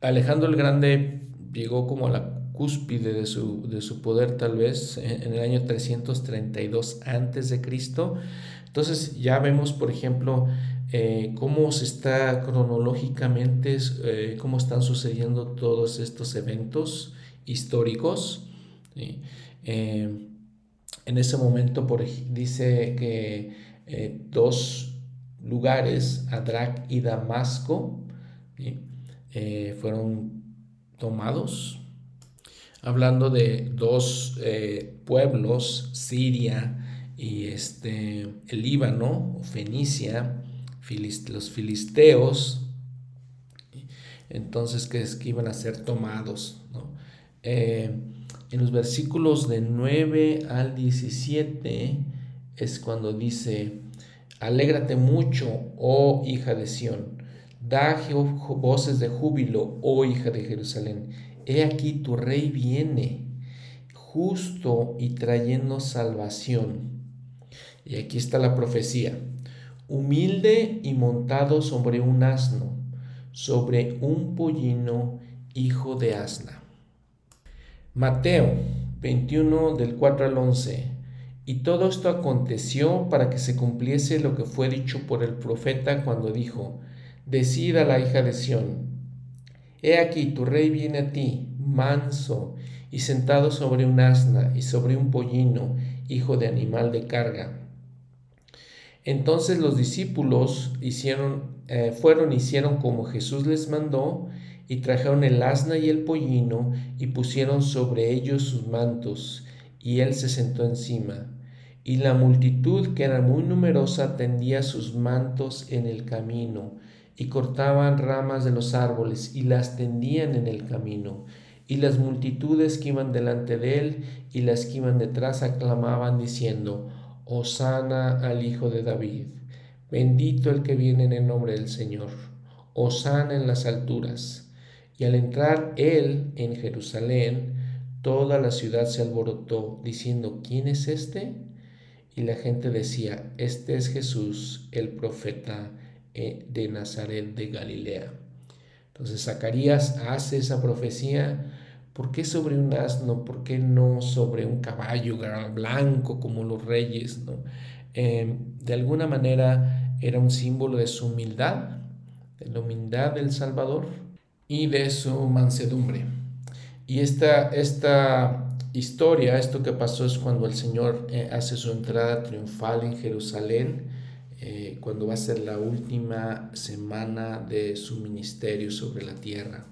Alejandro 0.00 0.48
el 0.48 0.56
Grande 0.56 1.22
llegó 1.52 1.86
como 1.86 2.06
a 2.06 2.10
la 2.10 2.38
cúspide 2.52 3.12
de 3.12 3.26
su, 3.26 3.68
de 3.68 3.80
su 3.80 4.02
poder 4.02 4.36
tal 4.36 4.56
vez 4.56 4.98
en, 4.98 5.32
el 5.32 5.40
año 5.40 5.62
332 5.64 7.00
antes 7.04 7.50
de 7.50 7.60
Cristo. 7.60 8.16
Entonces 8.66 9.18
ya 9.18 9.38
vemos, 9.38 9.72
por 9.72 9.90
ejemplo, 9.90 10.48
eh, 10.92 11.32
cómo 11.36 11.70
se 11.72 11.84
está 11.84 12.40
cronológicamente, 12.40 13.76
eh, 14.04 14.36
cómo 14.40 14.56
están 14.56 14.82
sucediendo 14.82 15.48
todos 15.48 16.00
estos 16.00 16.34
eventos 16.34 17.14
históricos. 17.46 18.48
Eh, 18.96 19.20
en 19.62 21.18
ese 21.18 21.36
momento 21.36 21.86
por, 21.86 22.04
dice 22.04 22.96
que 22.98 23.68
dos 24.30 24.96
lugares, 25.42 26.26
Adrak 26.30 26.90
y 26.90 27.00
Damasco, 27.00 28.04
fueron 29.80 30.42
tomados. 30.98 31.80
Hablando 32.82 33.30
de 33.30 33.70
dos 33.74 34.38
pueblos, 35.04 35.90
Siria 35.92 37.12
y 37.16 37.46
este, 37.46 38.28
el 38.48 38.62
Líbano, 38.62 39.40
Fenicia, 39.42 40.42
los 41.28 41.50
filisteos, 41.50 42.62
entonces 44.30 44.86
que, 44.86 45.00
es 45.00 45.16
que 45.16 45.30
iban 45.30 45.48
a 45.48 45.54
ser 45.54 45.84
tomados. 45.84 46.62
Eh, 47.42 47.90
en 48.50 48.60
los 48.60 48.70
versículos 48.72 49.48
de 49.48 49.60
9 49.60 50.46
al 50.48 50.74
17 50.74 51.98
es 52.56 52.80
cuando 52.80 53.12
dice, 53.12 53.80
alégrate 54.40 54.96
mucho, 54.96 55.72
oh 55.76 56.24
hija 56.26 56.54
de 56.54 56.66
Sión, 56.66 57.17
da 57.68 58.00
voces 58.56 58.98
de 58.98 59.08
júbilo, 59.08 59.78
oh 59.82 60.04
hija 60.04 60.30
de 60.30 60.44
Jerusalén, 60.44 61.10
he 61.46 61.64
aquí 61.64 61.94
tu 61.94 62.16
rey 62.16 62.50
viene, 62.50 63.26
justo 63.92 64.96
y 64.98 65.10
trayendo 65.10 65.80
salvación. 65.80 66.98
Y 67.84 67.96
aquí 67.96 68.18
está 68.18 68.38
la 68.38 68.54
profecía 68.54 69.18
humilde 69.88 70.80
y 70.82 70.92
montado 70.92 71.62
sobre 71.62 72.00
un 72.00 72.22
asno, 72.22 72.76
sobre 73.32 73.98
un 74.02 74.34
pollino, 74.34 75.20
hijo 75.54 75.96
de 75.96 76.14
asna. 76.14 76.62
Mateo 77.94 78.52
21 79.00 79.76
del 79.76 79.96
4 79.96 80.26
al 80.26 80.36
11. 80.36 80.92
Y 81.46 81.54
todo 81.62 81.88
esto 81.88 82.10
aconteció 82.10 83.08
para 83.08 83.30
que 83.30 83.38
se 83.38 83.56
cumpliese 83.56 84.20
lo 84.20 84.36
que 84.36 84.44
fue 84.44 84.68
dicho 84.68 85.06
por 85.06 85.22
el 85.22 85.32
profeta 85.34 86.04
cuando 86.04 86.30
dijo, 86.30 86.80
Decida 87.30 87.84
la 87.84 87.98
hija 87.98 88.22
de 88.22 88.32
Sión, 88.32 88.88
He 89.82 89.98
aquí 89.98 90.26
tu 90.26 90.44
rey 90.44 90.70
viene 90.70 90.98
a 90.98 91.12
ti, 91.12 91.54
manso, 91.58 92.56
y 92.90 93.00
sentado 93.00 93.50
sobre 93.50 93.84
un 93.84 94.00
asna 94.00 94.52
y 94.56 94.62
sobre 94.62 94.96
un 94.96 95.10
pollino, 95.10 95.76
hijo 96.08 96.36
de 96.36 96.48
animal 96.48 96.90
de 96.90 97.06
carga 97.06 97.58
entonces 99.08 99.58
los 99.58 99.78
discípulos 99.78 100.74
hicieron, 100.82 101.62
eh, 101.68 101.92
fueron, 101.98 102.30
hicieron 102.30 102.76
como 102.76 103.04
Jesús 103.04 103.46
les 103.46 103.70
mandó, 103.70 104.28
y 104.68 104.82
trajeron 104.82 105.24
el 105.24 105.42
asna 105.42 105.78
y 105.78 105.88
el 105.88 106.00
pollino, 106.00 106.72
y 106.98 107.06
pusieron 107.06 107.62
sobre 107.62 108.12
ellos 108.12 108.42
sus 108.42 108.66
mantos, 108.66 109.46
y 109.80 110.00
él 110.00 110.12
se 110.12 110.28
sentó 110.28 110.66
encima. 110.66 111.26
Y 111.84 111.96
la 111.96 112.12
multitud, 112.12 112.92
que 112.92 113.04
era 113.04 113.22
muy 113.22 113.44
numerosa, 113.44 114.18
tendía 114.18 114.62
sus 114.62 114.94
mantos 114.94 115.72
en 115.72 115.86
el 115.86 116.04
camino, 116.04 116.74
y 117.20 117.28
cortaban 117.28 117.98
ramas 117.98 118.44
de 118.44 118.52
los 118.52 118.74
árboles, 118.74 119.34
y 119.34 119.42
las 119.42 119.76
tendían 119.76 120.36
en 120.36 120.46
el 120.46 120.66
camino. 120.66 121.26
Y 121.66 121.78
las 121.78 121.98
multitudes 121.98 122.78
que 122.78 122.90
iban 122.90 123.10
delante 123.10 123.58
de 123.58 123.78
él 123.80 124.04
y 124.32 124.42
las 124.42 124.66
que 124.66 124.76
iban 124.76 124.98
detrás 124.98 125.42
aclamaban 125.42 126.16
diciendo, 126.16 126.88
Osana 127.24 128.20
al 128.20 128.46
Hijo 128.46 128.70
de 128.70 128.84
David. 128.84 129.26
Bendito 129.90 130.50
el 130.50 130.62
que 130.62 130.76
viene 130.76 131.04
en 131.04 131.12
el 131.12 131.26
nombre 131.26 131.54
del 131.54 131.68
Señor. 131.68 132.10
Osana 132.72 133.34
en 133.34 133.48
las 133.48 133.66
alturas. 133.66 134.52
Y 134.96 135.02
al 135.02 135.16
entrar 135.16 135.74
él 135.76 136.32
en 136.36 136.54
Jerusalén, 136.54 137.54
toda 138.00 138.38
la 138.38 138.52
ciudad 138.52 138.86
se 138.86 139.02
alborotó, 139.02 139.80
diciendo, 139.82 140.40
¿quién 140.46 140.68
es 140.68 140.86
este? 140.86 141.34
Y 142.14 142.22
la 142.22 142.36
gente 142.36 142.70
decía, 142.70 143.32
este 143.38 143.74
es 143.74 143.88
Jesús, 143.88 144.68
el 144.70 144.90
profeta 144.90 145.72
de 146.14 146.68
Nazaret 146.68 147.34
de 147.34 147.46
Galilea. 147.48 148.12
Entonces 148.88 149.24
Zacarías 149.24 149.98
hace 149.98 150.38
esa 150.38 150.60
profecía 150.60 151.52
¿Por 151.98 152.12
qué 152.12 152.24
sobre 152.24 152.56
un 152.56 152.72
asno? 152.74 153.24
¿Por 153.24 153.42
qué 153.42 153.58
no 153.58 154.00
sobre 154.00 154.46
un 154.46 154.60
caballo 154.60 155.18
blanco 155.52 156.20
como 156.20 156.44
los 156.44 156.64
reyes? 156.64 157.18
Em, 157.92 158.56
de 158.60 158.74
alguna 158.74 159.08
manera 159.08 159.96
era 160.00 160.20
un 160.20 160.30
símbolo 160.30 160.76
de 160.76 160.86
su 160.86 161.08
humildad, 161.08 161.78
de 162.38 162.50
la 162.52 162.60
humildad 162.60 163.14
del 163.14 163.32
Salvador 163.32 163.86
y 164.46 164.68
de 164.68 164.90
su 164.90 165.28
mansedumbre. 165.28 166.04
Y 166.86 167.00
esta, 167.00 167.48
esta 167.48 168.56
historia, 168.72 169.36
esto 169.36 169.64
que 169.64 169.72
pasó 169.72 170.06
es 170.06 170.18
cuando 170.18 170.46
el 170.46 170.54
Señor 170.54 171.08
eh, 171.10 171.28
hace 171.32 171.56
su 171.56 171.72
entrada 171.72 172.22
triunfal 172.22 172.84
en 172.84 172.96
Jerusalén, 172.96 173.88
eh, 174.40 174.78
cuando 174.80 175.06
va 175.06 175.14
a 175.14 175.16
ser 175.16 175.40
la 175.40 175.58
última 175.58 176.50
semana 176.54 177.38
de 177.40 177.74
su 177.76 178.00
ministerio 178.00 178.70
sobre 178.70 179.04
la 179.04 179.14
tierra. 179.14 179.66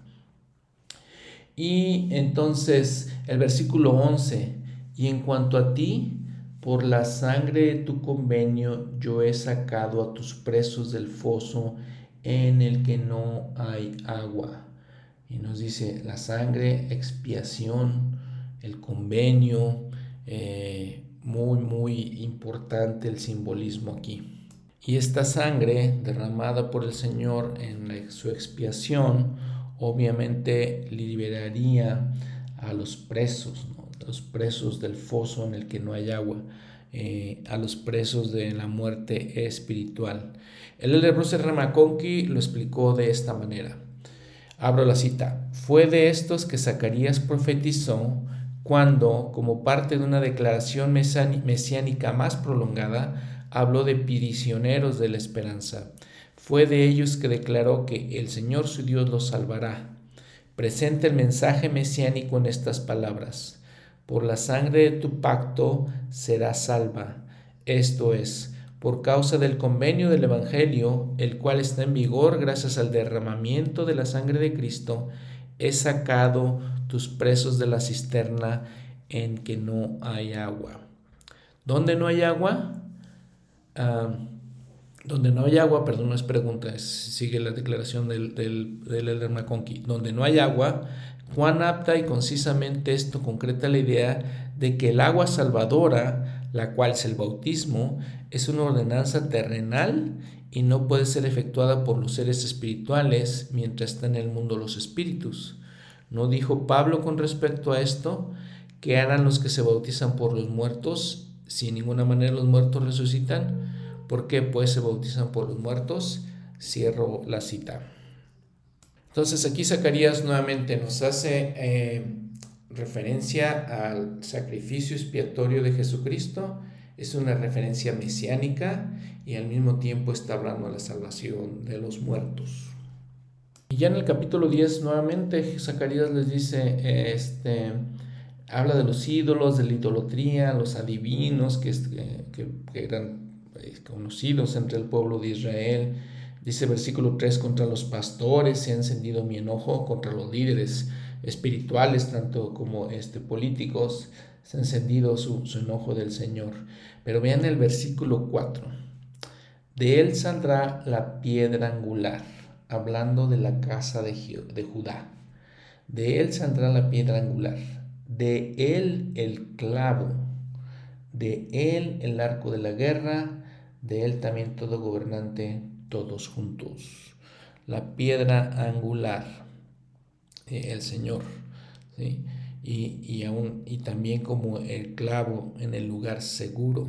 Y 1.55 2.09
entonces 2.11 3.13
el 3.27 3.39
versículo 3.39 3.93
11, 3.93 4.57
y 4.97 5.07
en 5.07 5.21
cuanto 5.21 5.57
a 5.57 5.73
ti, 5.73 6.21
por 6.61 6.83
la 6.83 7.05
sangre 7.05 7.67
de 7.67 7.75
tu 7.85 8.03
convenio 8.03 8.99
yo 8.99 9.23
he 9.23 9.33
sacado 9.33 10.03
a 10.03 10.15
tus 10.15 10.35
presos 10.35 10.91
del 10.91 11.07
foso 11.07 11.77
en 12.25 12.61
el 12.61 12.83
que 12.83 12.99
no 12.99 13.55
hay 13.57 13.97
agua. 14.05 14.67
Y 15.29 15.39
nos 15.39 15.61
dice 15.61 16.03
la 16.05 16.17
sangre, 16.17 16.93
expiación, 16.93 18.19
el 18.63 18.81
convenio, 18.81 19.91
eh, 20.27 21.05
muy, 21.23 21.61
muy 21.61 22.23
importante 22.23 23.09
el 23.09 23.19
simbolismo 23.19 23.93
aquí. 23.93 24.36
Y 24.87 24.97
esta 24.99 25.25
sangre 25.25 25.99
derramada 26.05 26.71
por 26.71 26.85
el 26.85 26.93
Señor 26.93 27.55
en 27.61 28.09
su 28.13 28.31
expiación, 28.31 29.35
obviamente 29.81 30.87
liberaría 30.93 32.15
a 32.59 32.73
los 32.73 32.97
presos, 32.97 33.67
los 34.07 34.21
presos 34.21 34.79
del 34.79 34.95
foso 34.95 35.45
en 35.45 35.55
el 35.55 35.67
que 35.67 35.81
no 35.81 35.93
hay 35.93 36.13
agua, 36.13 36.37
eh, 36.93 37.43
a 37.49 37.57
los 37.57 37.75
presos 37.75 38.31
de 38.31 38.53
la 38.53 38.69
muerte 38.69 39.45
espiritual. 39.45 40.35
El 40.79 40.95
elder 40.95 41.15
Bruce 41.15 41.37
Ramaconqui 41.37 42.27
lo 42.27 42.39
explicó 42.39 42.95
de 42.95 43.11
esta 43.11 43.35
manera. 43.35 43.79
Abro 44.57 44.85
la 44.85 44.95
cita. 44.95 45.49
Fue 45.51 45.87
de 45.89 46.11
estos 46.11 46.47
que 46.47 46.59
Zacarías 46.59 47.19
profetizó 47.19 48.23
cuando, 48.63 49.33
como 49.35 49.65
parte 49.65 49.99
de 49.99 50.05
una 50.05 50.21
declaración 50.21 50.93
mesiánica 50.93 52.13
más 52.13 52.37
prolongada, 52.37 53.36
habló 53.57 53.85
de 53.85 53.97
prisioneros 53.97 54.99
de 54.99 55.09
la 55.09 55.17
esperanza. 55.17 55.91
Fue 56.37 56.67
de 56.67 56.85
ellos 56.85 57.17
que 57.17 57.27
declaró 57.27 57.87
que 57.87 58.19
el 58.19 58.29
Señor 58.29 58.69
su 58.69 58.83
Dios 58.83 59.09
los 59.09 59.29
salvará. 59.29 59.97
Presenta 60.57 61.07
el 61.07 61.15
mensaje 61.15 61.71
mesiánico 61.71 62.37
en 62.37 62.45
estas 62.45 62.81
palabras. 62.81 63.61
Por 64.05 64.25
la 64.25 64.37
sangre 64.37 64.91
de 64.91 64.99
tu 64.99 65.23
pacto 65.23 65.87
será 66.11 66.53
salva. 66.53 67.25
Esto 67.65 68.13
es, 68.13 68.55
por 68.79 69.01
causa 69.01 69.39
del 69.39 69.57
convenio 69.57 70.11
del 70.11 70.25
Evangelio, 70.25 71.15
el 71.17 71.39
cual 71.39 71.59
está 71.59 71.83
en 71.83 71.95
vigor 71.95 72.39
gracias 72.39 72.77
al 72.77 72.93
derramamiento 72.93 73.87
de 73.87 73.95
la 73.95 74.05
sangre 74.05 74.39
de 74.39 74.53
Cristo, 74.53 75.09
he 75.59 75.73
sacado 75.73 76.61
tus 76.89 77.09
presos 77.09 77.59
de 77.59 77.67
la 77.67 77.81
cisterna 77.81 78.65
en 79.09 79.39
que 79.39 79.57
no 79.57 79.97
hay 80.03 80.35
agua. 80.35 80.83
¿Dónde 81.65 81.97
no 81.97 82.07
hay 82.07 82.21
agua? 82.21 82.83
Donde 85.05 85.31
no 85.31 85.45
hay 85.45 85.59
agua, 85.59 85.85
perdón, 85.85 86.09
no 86.09 86.15
es 86.15 86.23
pregunta, 86.23 86.77
sigue 86.79 87.39
la 87.39 87.51
declaración 87.51 88.09
del, 88.09 88.35
del, 88.35 88.83
del 88.85 89.09
Elder. 89.09 89.31
Donde 89.87 90.13
no 90.13 90.25
hay 90.25 90.39
agua, 90.39 90.89
Juan 91.35 91.63
apta 91.63 91.97
y 91.97 92.05
concisamente 92.05 92.95
esto 92.95 93.23
concreta 93.23 93.69
la 93.69 93.79
idea 93.79 94.53
de 94.57 94.77
que 94.77 94.91
el 94.91 95.01
agua 95.01 95.27
salvadora, 95.27 96.49
la 96.53 96.73
cual 96.75 96.93
es 96.93 97.05
el 97.05 97.15
bautismo, 97.15 97.99
es 98.31 98.49
una 98.49 98.63
ordenanza 98.63 99.29
terrenal 99.29 100.19
y 100.51 100.63
no 100.63 100.89
puede 100.89 101.07
ser 101.07 101.27
efectuada 101.27 101.85
por 101.85 101.99
los 101.99 102.15
seres 102.15 102.45
espirituales 102.45 103.51
mientras 103.53 103.95
está 103.95 104.07
en 104.07 104.17
el 104.17 104.29
mundo 104.29 104.57
los 104.57 104.77
espíritus. 104.77 105.59
¿No 106.11 106.29
dijo 106.29 106.67
Pablo 106.67 107.03
con 107.03 107.19
respecto 107.19 107.73
a 107.73 107.81
esto? 107.81 108.33
que 108.81 108.99
harán 108.99 109.25
los 109.25 109.39
que 109.39 109.49
se 109.49 109.63
bautizan 109.63 110.17
por 110.17 110.33
los 110.33 110.49
muertos 110.49 111.26
si 111.47 111.69
en 111.69 111.75
ninguna 111.75 112.05
manera 112.05 112.33
los 112.33 112.45
muertos 112.45 112.85
resucitan? 112.85 113.75
¿Por 114.09 114.27
qué? 114.27 114.43
Pues 114.43 114.71
se 114.73 114.81
bautizan 114.81 115.33
por 115.33 115.49
los 115.49 115.59
muertos. 115.59 116.25
Cierro 116.61 117.23
la 117.27 117.41
cita. 117.41 117.93
Entonces 119.09 119.51
aquí 119.51 119.65
Zacarías 119.65 120.25
nuevamente 120.25 120.77
nos 120.77 121.01
hace 121.03 121.55
eh, 121.57 122.05
referencia 122.77 123.91
al 123.91 124.23
sacrificio 124.23 124.97
expiatorio 124.97 125.63
de 125.63 125.73
Jesucristo, 125.73 126.61
es 126.97 127.15
una 127.15 127.35
referencia 127.35 127.93
mesiánica 127.93 128.93
y 129.25 129.35
al 129.35 129.47
mismo 129.47 129.79
tiempo 129.79 130.13
está 130.13 130.35
hablando 130.35 130.67
de 130.67 130.75
la 130.75 130.79
salvación 130.79 131.65
de 131.65 131.79
los 131.79 132.01
muertos. 132.01 132.69
Y 133.69 133.77
ya 133.77 133.89
en 133.89 133.97
el 133.97 134.05
capítulo 134.05 134.49
10 134.49 134.83
nuevamente 134.83 135.59
Zacarías 135.59 136.11
les 136.11 136.31
dice, 136.31 137.13
este, 137.13 137.73
habla 138.49 138.77
de 138.77 138.85
los 138.85 139.07
ídolos, 139.09 139.59
de 139.59 139.65
la 139.65 139.73
idolatría, 139.73 140.53
los 140.53 140.77
adivinos 140.77 141.59
que, 141.59 141.73
que, 142.33 142.49
que 142.73 142.85
eran 142.85 143.27
eh, 143.61 143.75
conocidos 143.87 144.57
entre 144.57 144.79
el 144.79 144.85
pueblo 144.85 145.19
de 145.19 145.29
Israel. 145.29 145.97
Dice 146.45 146.67
versículo 146.67 147.17
3, 147.17 147.39
contra 147.39 147.67
los 147.67 147.85
pastores 147.85 148.59
se 148.61 148.73
ha 148.73 148.77
encendido 148.77 149.25
mi 149.25 149.39
enojo, 149.39 149.85
contra 149.85 150.13
los 150.13 150.31
líderes 150.31 150.91
espirituales, 151.23 152.13
tanto 152.13 152.55
como 152.55 152.91
este, 152.91 153.19
políticos, 153.21 154.11
se 154.45 154.57
ha 154.57 154.61
encendido 154.61 155.17
su, 155.17 155.43
enojo 155.61 155.95
del 155.95 156.13
Señor. 156.13 156.53
Pero 157.03 157.21
vean 157.21 157.45
el 157.45 157.57
versículo 157.57 158.29
4. 158.31 158.65
De 159.75 160.01
él 160.01 160.15
saldrá 160.15 160.83
la 160.87 161.21
piedra 161.21 161.69
angular, 161.69 162.23
hablando 162.69 163.27
de 163.27 163.39
la 163.39 163.61
casa 163.61 164.03
de, 164.03 164.13
de 164.13 164.63
Judá. 164.63 165.09
De 165.89 166.21
él 166.21 166.33
saldrá 166.33 166.73
la 166.73 166.91
piedra 166.91 167.19
angular, 167.19 167.59
de 168.09 168.55
él 168.77 169.13
el 169.15 169.57
clavo, 169.57 170.09
de 171.13 171.49
él 171.53 171.99
el 172.03 172.21
arco 172.21 172.51
de 172.51 172.59
la 172.59 172.73
guerra, 172.73 173.45
de 173.83 174.05
él 174.05 174.21
también 174.21 174.57
todo 174.57 174.81
gobernante, 174.81 175.63
todos 175.89 176.29
juntos. 176.29 177.15
La 177.67 177.97
piedra 177.97 178.67
angular, 178.69 179.47
eh, 180.47 180.69
el 180.73 180.83
Señor, 180.83 181.23
¿sí? 181.97 182.25
y, 182.63 183.23
aún, 183.23 183.63
y 183.65 183.79
también 183.79 184.23
como 184.23 184.59
el 184.59 184.95
clavo 184.97 185.55
en 185.61 185.75
el 185.75 185.87
lugar 185.87 186.21
seguro, 186.21 186.89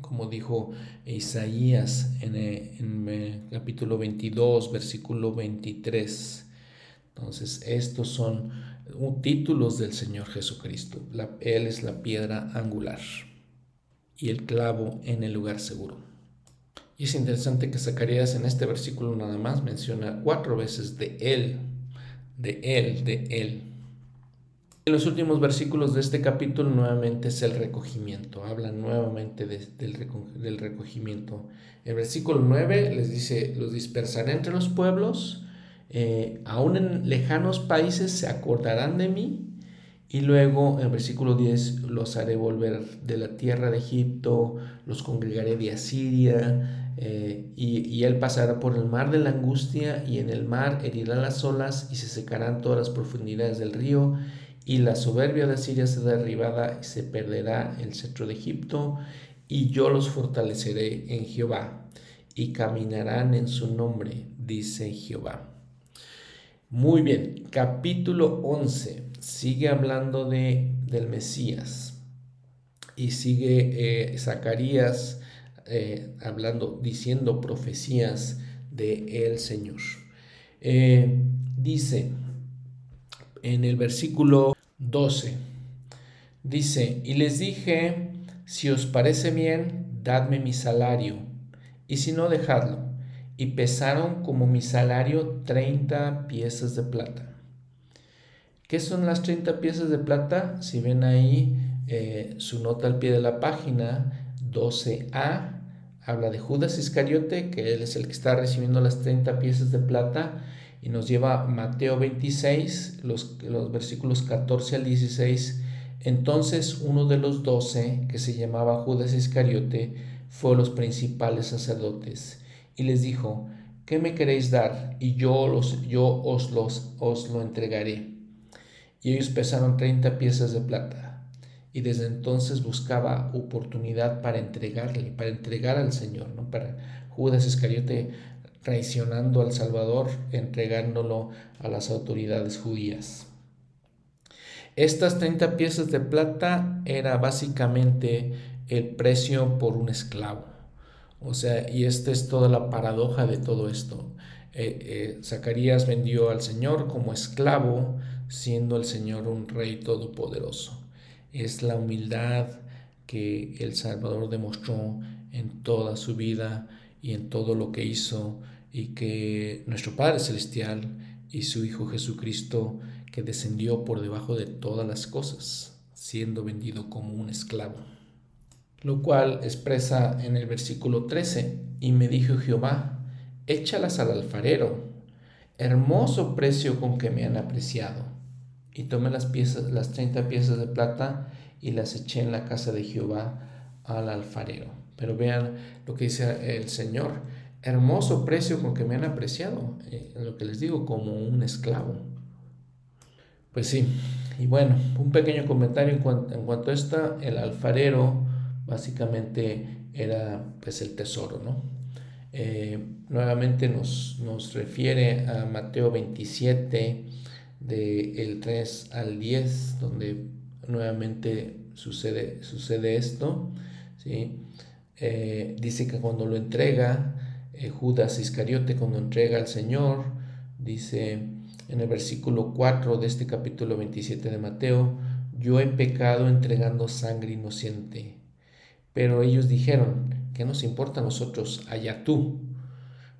como 0.00 0.26
dijo 0.26 0.72
Isaías 1.06 2.12
en, 2.20 2.36
eh, 2.36 2.76
en, 2.78 3.08
eh, 3.08 3.40
capítulo 3.50 3.96
22, 3.96 4.70
versículo 4.70 5.34
23. 5.34 6.46
Entonces, 7.14 7.62
estos 7.66 8.08
son 8.08 8.50
títulos 9.20 9.78
del 9.78 9.92
Señor 9.92 10.26
Jesucristo. 10.26 10.98
él 11.40 11.66
es 11.66 11.82
la 11.82 12.02
piedra 12.02 12.50
angular 12.54 13.00
y 14.16 14.30
el 14.30 14.44
clavo 14.44 15.00
en 15.04 15.24
el 15.24 15.32
lugar 15.32 15.60
seguro. 15.60 15.96
Y 16.96 17.04
es 17.04 17.14
interesante 17.14 17.70
que 17.70 17.78
Zacarías 17.78 18.34
en 18.34 18.44
este 18.44 18.66
versículo 18.66 19.16
nada 19.16 19.36
más 19.36 19.64
menciona 19.64 20.20
cuatro 20.22 20.56
veces 20.56 20.96
de 20.98 21.16
Él, 21.20 21.58
de 22.38 22.60
Él, 22.62 23.04
de 23.04 23.24
Él. 23.30 23.62
En 24.84 24.92
los 24.92 25.06
últimos 25.06 25.40
versículos 25.40 25.94
de 25.94 26.00
este 26.00 26.20
capítulo 26.20 26.68
nuevamente 26.70 27.28
es 27.28 27.42
el 27.42 27.52
recogimiento, 27.52 28.44
habla 28.44 28.72
nuevamente 28.72 29.46
del, 29.46 30.58
recogimiento. 30.58 31.48
El 31.84 31.94
versículo 31.94 32.40
9 32.40 32.94
les 32.94 33.10
dice, 33.10 33.54
los 33.56 33.72
dispersaré 33.72 34.32
entre 34.32 34.52
los 34.52 34.68
pueblos, 34.68 35.41
eh, 35.94 36.40
aún 36.46 36.78
en 36.78 37.08
lejanos 37.08 37.60
países 37.60 38.12
se 38.12 38.26
acordarán 38.26 38.96
de 38.96 39.08
mí, 39.10 39.48
y 40.08 40.20
luego 40.20 40.80
en 40.80 40.90
versículo 40.90 41.34
10 41.34 41.82
los 41.82 42.16
haré 42.16 42.34
volver 42.36 42.80
de 43.02 43.18
la 43.18 43.36
tierra 43.36 43.70
de 43.70 43.78
Egipto, 43.78 44.56
los 44.86 45.02
congregaré 45.02 45.56
de 45.56 45.72
Asiria, 45.72 46.94
eh, 46.96 47.52
y, 47.56 47.86
y, 47.88 48.04
él 48.04 48.18
pasará 48.18 48.58
por 48.58 48.76
el 48.76 48.86
mar 48.86 49.10
de 49.10 49.18
la 49.18 49.30
angustia, 49.30 50.02
y 50.06 50.18
en 50.18 50.30
el 50.30 50.44
mar 50.44 50.80
herirá 50.82 51.14
las 51.16 51.44
olas, 51.44 51.88
y 51.90 51.96
se 51.96 52.08
secarán 52.08 52.62
todas 52.62 52.78
las 52.78 52.90
profundidades 52.90 53.58
del 53.58 53.72
río, 53.72 54.16
y 54.64 54.78
la 54.78 54.96
soberbia 54.96 55.46
de 55.46 55.54
Asiria 55.54 55.86
será 55.86 56.16
derribada, 56.16 56.78
y 56.80 56.84
se 56.84 57.02
perderá 57.02 57.76
el 57.80 57.94
cetro 57.94 58.26
de 58.26 58.34
Egipto, 58.34 58.98
y 59.46 59.68
yo 59.68 59.90
los 59.90 60.08
fortaleceré 60.08 61.16
en 61.16 61.26
Jehová, 61.26 61.86
y 62.34 62.52
caminarán 62.52 63.34
en 63.34 63.48
su 63.48 63.74
nombre, 63.74 64.28
dice 64.38 64.90
Jehová. 64.90 65.51
Muy 66.72 67.02
bien, 67.02 67.48
capítulo 67.50 68.40
11 68.44 69.02
sigue 69.20 69.68
hablando 69.68 70.30
de, 70.30 70.72
del 70.86 71.06
Mesías. 71.06 72.00
Y 72.96 73.10
sigue 73.10 74.14
eh, 74.14 74.18
Zacarías 74.18 75.20
eh, 75.66 76.14
hablando, 76.22 76.80
diciendo 76.82 77.42
profecías 77.42 78.40
de 78.70 79.26
el 79.26 79.38
Señor. 79.38 79.82
Eh, 80.62 81.14
dice 81.58 82.10
en 83.42 83.64
el 83.64 83.76
versículo 83.76 84.56
12, 84.78 85.34
dice, 86.42 87.02
y 87.04 87.12
les 87.14 87.38
dije, 87.38 88.12
si 88.46 88.70
os 88.70 88.86
parece 88.86 89.30
bien, 89.30 90.00
dadme 90.02 90.40
mi 90.40 90.54
salario, 90.54 91.18
y 91.86 91.98
si 91.98 92.12
no, 92.12 92.30
dejadlo 92.30 92.91
y 93.36 93.46
pesaron 93.46 94.22
como 94.22 94.46
mi 94.46 94.60
salario 94.60 95.42
30 95.44 96.26
piezas 96.28 96.74
de 96.74 96.82
plata. 96.82 97.36
¿Qué 98.68 98.80
son 98.80 99.06
las 99.06 99.22
30 99.22 99.60
piezas 99.60 99.90
de 99.90 99.98
plata? 99.98 100.62
Si 100.62 100.80
ven 100.80 101.04
ahí 101.04 101.56
eh, 101.88 102.34
su 102.38 102.62
nota 102.62 102.86
al 102.86 102.98
pie 102.98 103.12
de 103.12 103.20
la 103.20 103.40
página 103.40 104.34
12a, 104.50 105.60
habla 106.04 106.30
de 106.30 106.38
Judas 106.38 106.78
Iscariote, 106.78 107.50
que 107.50 107.74
él 107.74 107.82
es 107.82 107.96
el 107.96 108.06
que 108.06 108.12
está 108.12 108.34
recibiendo 108.34 108.80
las 108.80 109.02
30 109.02 109.38
piezas 109.38 109.70
de 109.70 109.78
plata, 109.78 110.44
y 110.80 110.88
nos 110.88 111.06
lleva 111.06 111.44
Mateo 111.44 111.98
26, 111.98 113.00
los, 113.04 113.42
los 113.42 113.70
versículos 113.70 114.22
14 114.22 114.76
al 114.76 114.84
16. 114.84 115.62
Entonces 116.00 116.80
uno 116.80 117.06
de 117.06 117.18
los 117.18 117.44
doce, 117.44 118.06
que 118.08 118.18
se 118.18 118.34
llamaba 118.34 118.82
Judas 118.82 119.14
Iscariote, 119.14 119.94
fue 120.28 120.56
los 120.56 120.70
principales 120.70 121.46
sacerdotes 121.46 122.41
y 122.76 122.84
les 122.84 123.02
dijo, 123.02 123.48
¿qué 123.86 123.98
me 123.98 124.14
queréis 124.14 124.50
dar? 124.50 124.96
Y 125.00 125.14
yo, 125.14 125.48
los, 125.48 125.86
yo 125.86 126.06
os, 126.06 126.50
los, 126.50 126.94
os 126.98 127.30
lo 127.30 127.42
entregaré. 127.42 128.10
Y 129.02 129.14
ellos 129.14 129.30
pesaron 129.30 129.76
30 129.76 130.18
piezas 130.18 130.52
de 130.52 130.60
plata. 130.60 131.26
Y 131.72 131.80
desde 131.80 132.06
entonces 132.06 132.62
buscaba 132.62 133.30
oportunidad 133.34 134.20
para 134.20 134.38
entregarle, 134.38 135.10
para 135.10 135.30
entregar 135.30 135.78
al 135.78 135.92
Señor, 135.92 136.28
¿no? 136.36 136.50
Para 136.50 137.06
Judas 137.10 137.46
Iscariote 137.46 138.10
traicionando 138.62 139.42
al 139.42 139.52
Salvador, 139.52 140.08
entregándolo 140.30 141.30
a 141.58 141.68
las 141.68 141.90
autoridades 141.90 142.58
judías. 142.58 143.26
Estas 144.76 145.18
30 145.18 145.56
piezas 145.56 145.90
de 145.90 146.00
plata 146.00 146.80
era 146.84 147.16
básicamente 147.18 148.32
el 148.68 148.86
precio 148.94 149.58
por 149.58 149.76
un 149.76 149.88
esclavo. 149.88 150.51
O 151.24 151.34
sea, 151.34 151.70
y 151.70 151.84
esta 151.84 152.10
es 152.10 152.28
toda 152.28 152.48
la 152.48 152.70
paradoja 152.70 153.26
de 153.26 153.38
todo 153.38 153.68
esto. 153.68 154.12
Eh, 154.52 154.78
eh, 154.80 155.20
Zacarías 155.22 155.86
vendió 155.86 156.30
al 156.30 156.42
Señor 156.42 156.88
como 156.88 157.12
esclavo, 157.12 157.98
siendo 158.28 158.76
el 158.76 158.84
Señor 158.84 159.28
un 159.28 159.48
rey 159.48 159.76
todopoderoso. 159.76 160.80
Es 161.32 161.62
la 161.62 161.76
humildad 161.76 162.48
que 163.06 163.56
el 163.60 163.74
Salvador 163.74 164.28
demostró 164.28 165.00
en 165.32 165.62
toda 165.62 165.96
su 165.96 166.16
vida 166.16 166.68
y 167.00 167.12
en 167.12 167.30
todo 167.30 167.54
lo 167.54 167.72
que 167.72 167.84
hizo 167.84 168.40
y 168.72 168.88
que 168.88 169.64
nuestro 169.66 169.96
Padre 169.96 170.18
Celestial 170.18 170.88
y 171.30 171.42
su 171.42 171.64
Hijo 171.64 171.86
Jesucristo 171.86 172.80
que 173.10 173.22
descendió 173.22 173.84
por 173.84 174.00
debajo 174.00 174.36
de 174.36 174.46
todas 174.46 174.86
las 174.86 175.06
cosas, 175.06 175.78
siendo 175.94 176.44
vendido 176.44 176.88
como 176.88 177.14
un 177.14 177.28
esclavo 177.28 177.91
lo 178.82 179.02
cual 179.02 179.40
expresa 179.42 180.18
en 180.22 180.36
el 180.36 180.46
versículo 180.46 181.06
13, 181.06 181.58
y 181.80 181.92
me 181.92 182.08
dijo 182.08 182.36
Jehová, 182.36 183.00
échalas 183.46 183.98
al 183.98 184.10
alfarero, 184.10 184.92
hermoso 185.58 186.34
precio 186.34 186.80
con 186.80 186.98
que 186.98 187.10
me 187.10 187.24
han 187.24 187.36
apreciado. 187.36 188.04
Y 188.74 188.84
tomé 188.84 189.10
las 189.10 189.26
piezas, 189.26 189.70
las 189.70 189.92
30 189.92 190.28
piezas 190.28 190.58
de 190.58 190.66
plata 190.66 191.28
y 191.60 191.72
las 191.72 191.94
eché 191.94 192.20
en 192.20 192.32
la 192.32 192.44
casa 192.44 192.72
de 192.72 192.84
Jehová 192.84 193.48
al 193.84 194.08
alfarero. 194.08 194.66
Pero 194.96 195.16
vean 195.16 195.56
lo 195.86 195.94
que 195.94 196.04
dice 196.04 196.56
el 196.56 196.68
Señor, 196.68 197.22
hermoso 197.62 198.24
precio 198.24 198.60
con 198.60 198.74
que 198.74 198.84
me 198.84 198.94
han 198.96 199.04
apreciado, 199.04 199.78
eh, 199.90 200.12
lo 200.16 200.36
que 200.36 200.44
les 200.44 200.58
digo, 200.58 200.86
como 200.86 201.12
un 201.12 201.42
esclavo. 201.42 201.96
Pues 203.52 203.66
sí, 203.66 203.86
y 204.38 204.46
bueno, 204.46 204.76
un 204.98 205.12
pequeño 205.12 205.44
comentario 205.46 205.92
en 205.92 206.00
cuanto, 206.00 206.34
en 206.34 206.46
cuanto 206.46 206.70
a 206.70 207.18
el 207.20 207.36
alfarero 207.36 208.31
básicamente 208.66 209.86
era 209.92 210.54
pues 210.60 210.82
el 210.82 210.94
tesoro, 210.94 211.40
¿no? 211.44 211.62
Eh, 212.32 212.78
nuevamente 213.10 213.68
nos, 213.68 214.18
nos, 214.20 214.54
refiere 214.54 215.26
a 215.28 215.44
Mateo 215.44 215.90
27, 215.90 217.04
del 217.60 218.40
3 218.40 218.90
al 218.92 219.20
10, 219.20 219.80
donde 219.80 220.24
nuevamente 220.66 221.56
sucede, 221.74 222.42
sucede 222.42 222.96
esto. 222.96 223.50
¿sí? 223.98 224.38
Eh, 224.96 225.56
dice 225.60 225.86
que 225.86 226.00
cuando 226.00 226.26
lo 226.26 226.36
entrega, 226.36 227.16
eh, 227.54 227.70
Judas 227.70 228.18
Iscariote, 228.18 228.76
cuando 228.76 228.98
entrega 228.98 229.38
al 229.38 229.48
Señor, 229.48 230.04
dice 230.58 231.12
en 231.68 231.80
el 231.80 231.88
versículo 231.88 232.52
4 232.54 232.98
de 232.98 233.06
este 233.06 233.26
capítulo 233.26 233.76
27 233.76 234.30
de 234.30 234.38
Mateo, 234.38 234.98
yo 235.38 235.60
he 235.60 235.66
pecado 235.66 236.28
entregando 236.28 236.88
sangre 236.88 237.32
inocente. 237.32 238.21
Pero 238.92 239.22
ellos 239.22 239.48
dijeron, 239.48 240.30
¿qué 240.34 240.44
nos 240.44 240.62
importa 240.62 241.00
a 241.00 241.04
nosotros? 241.04 241.64
Allá 241.68 242.04
tú, 242.04 242.40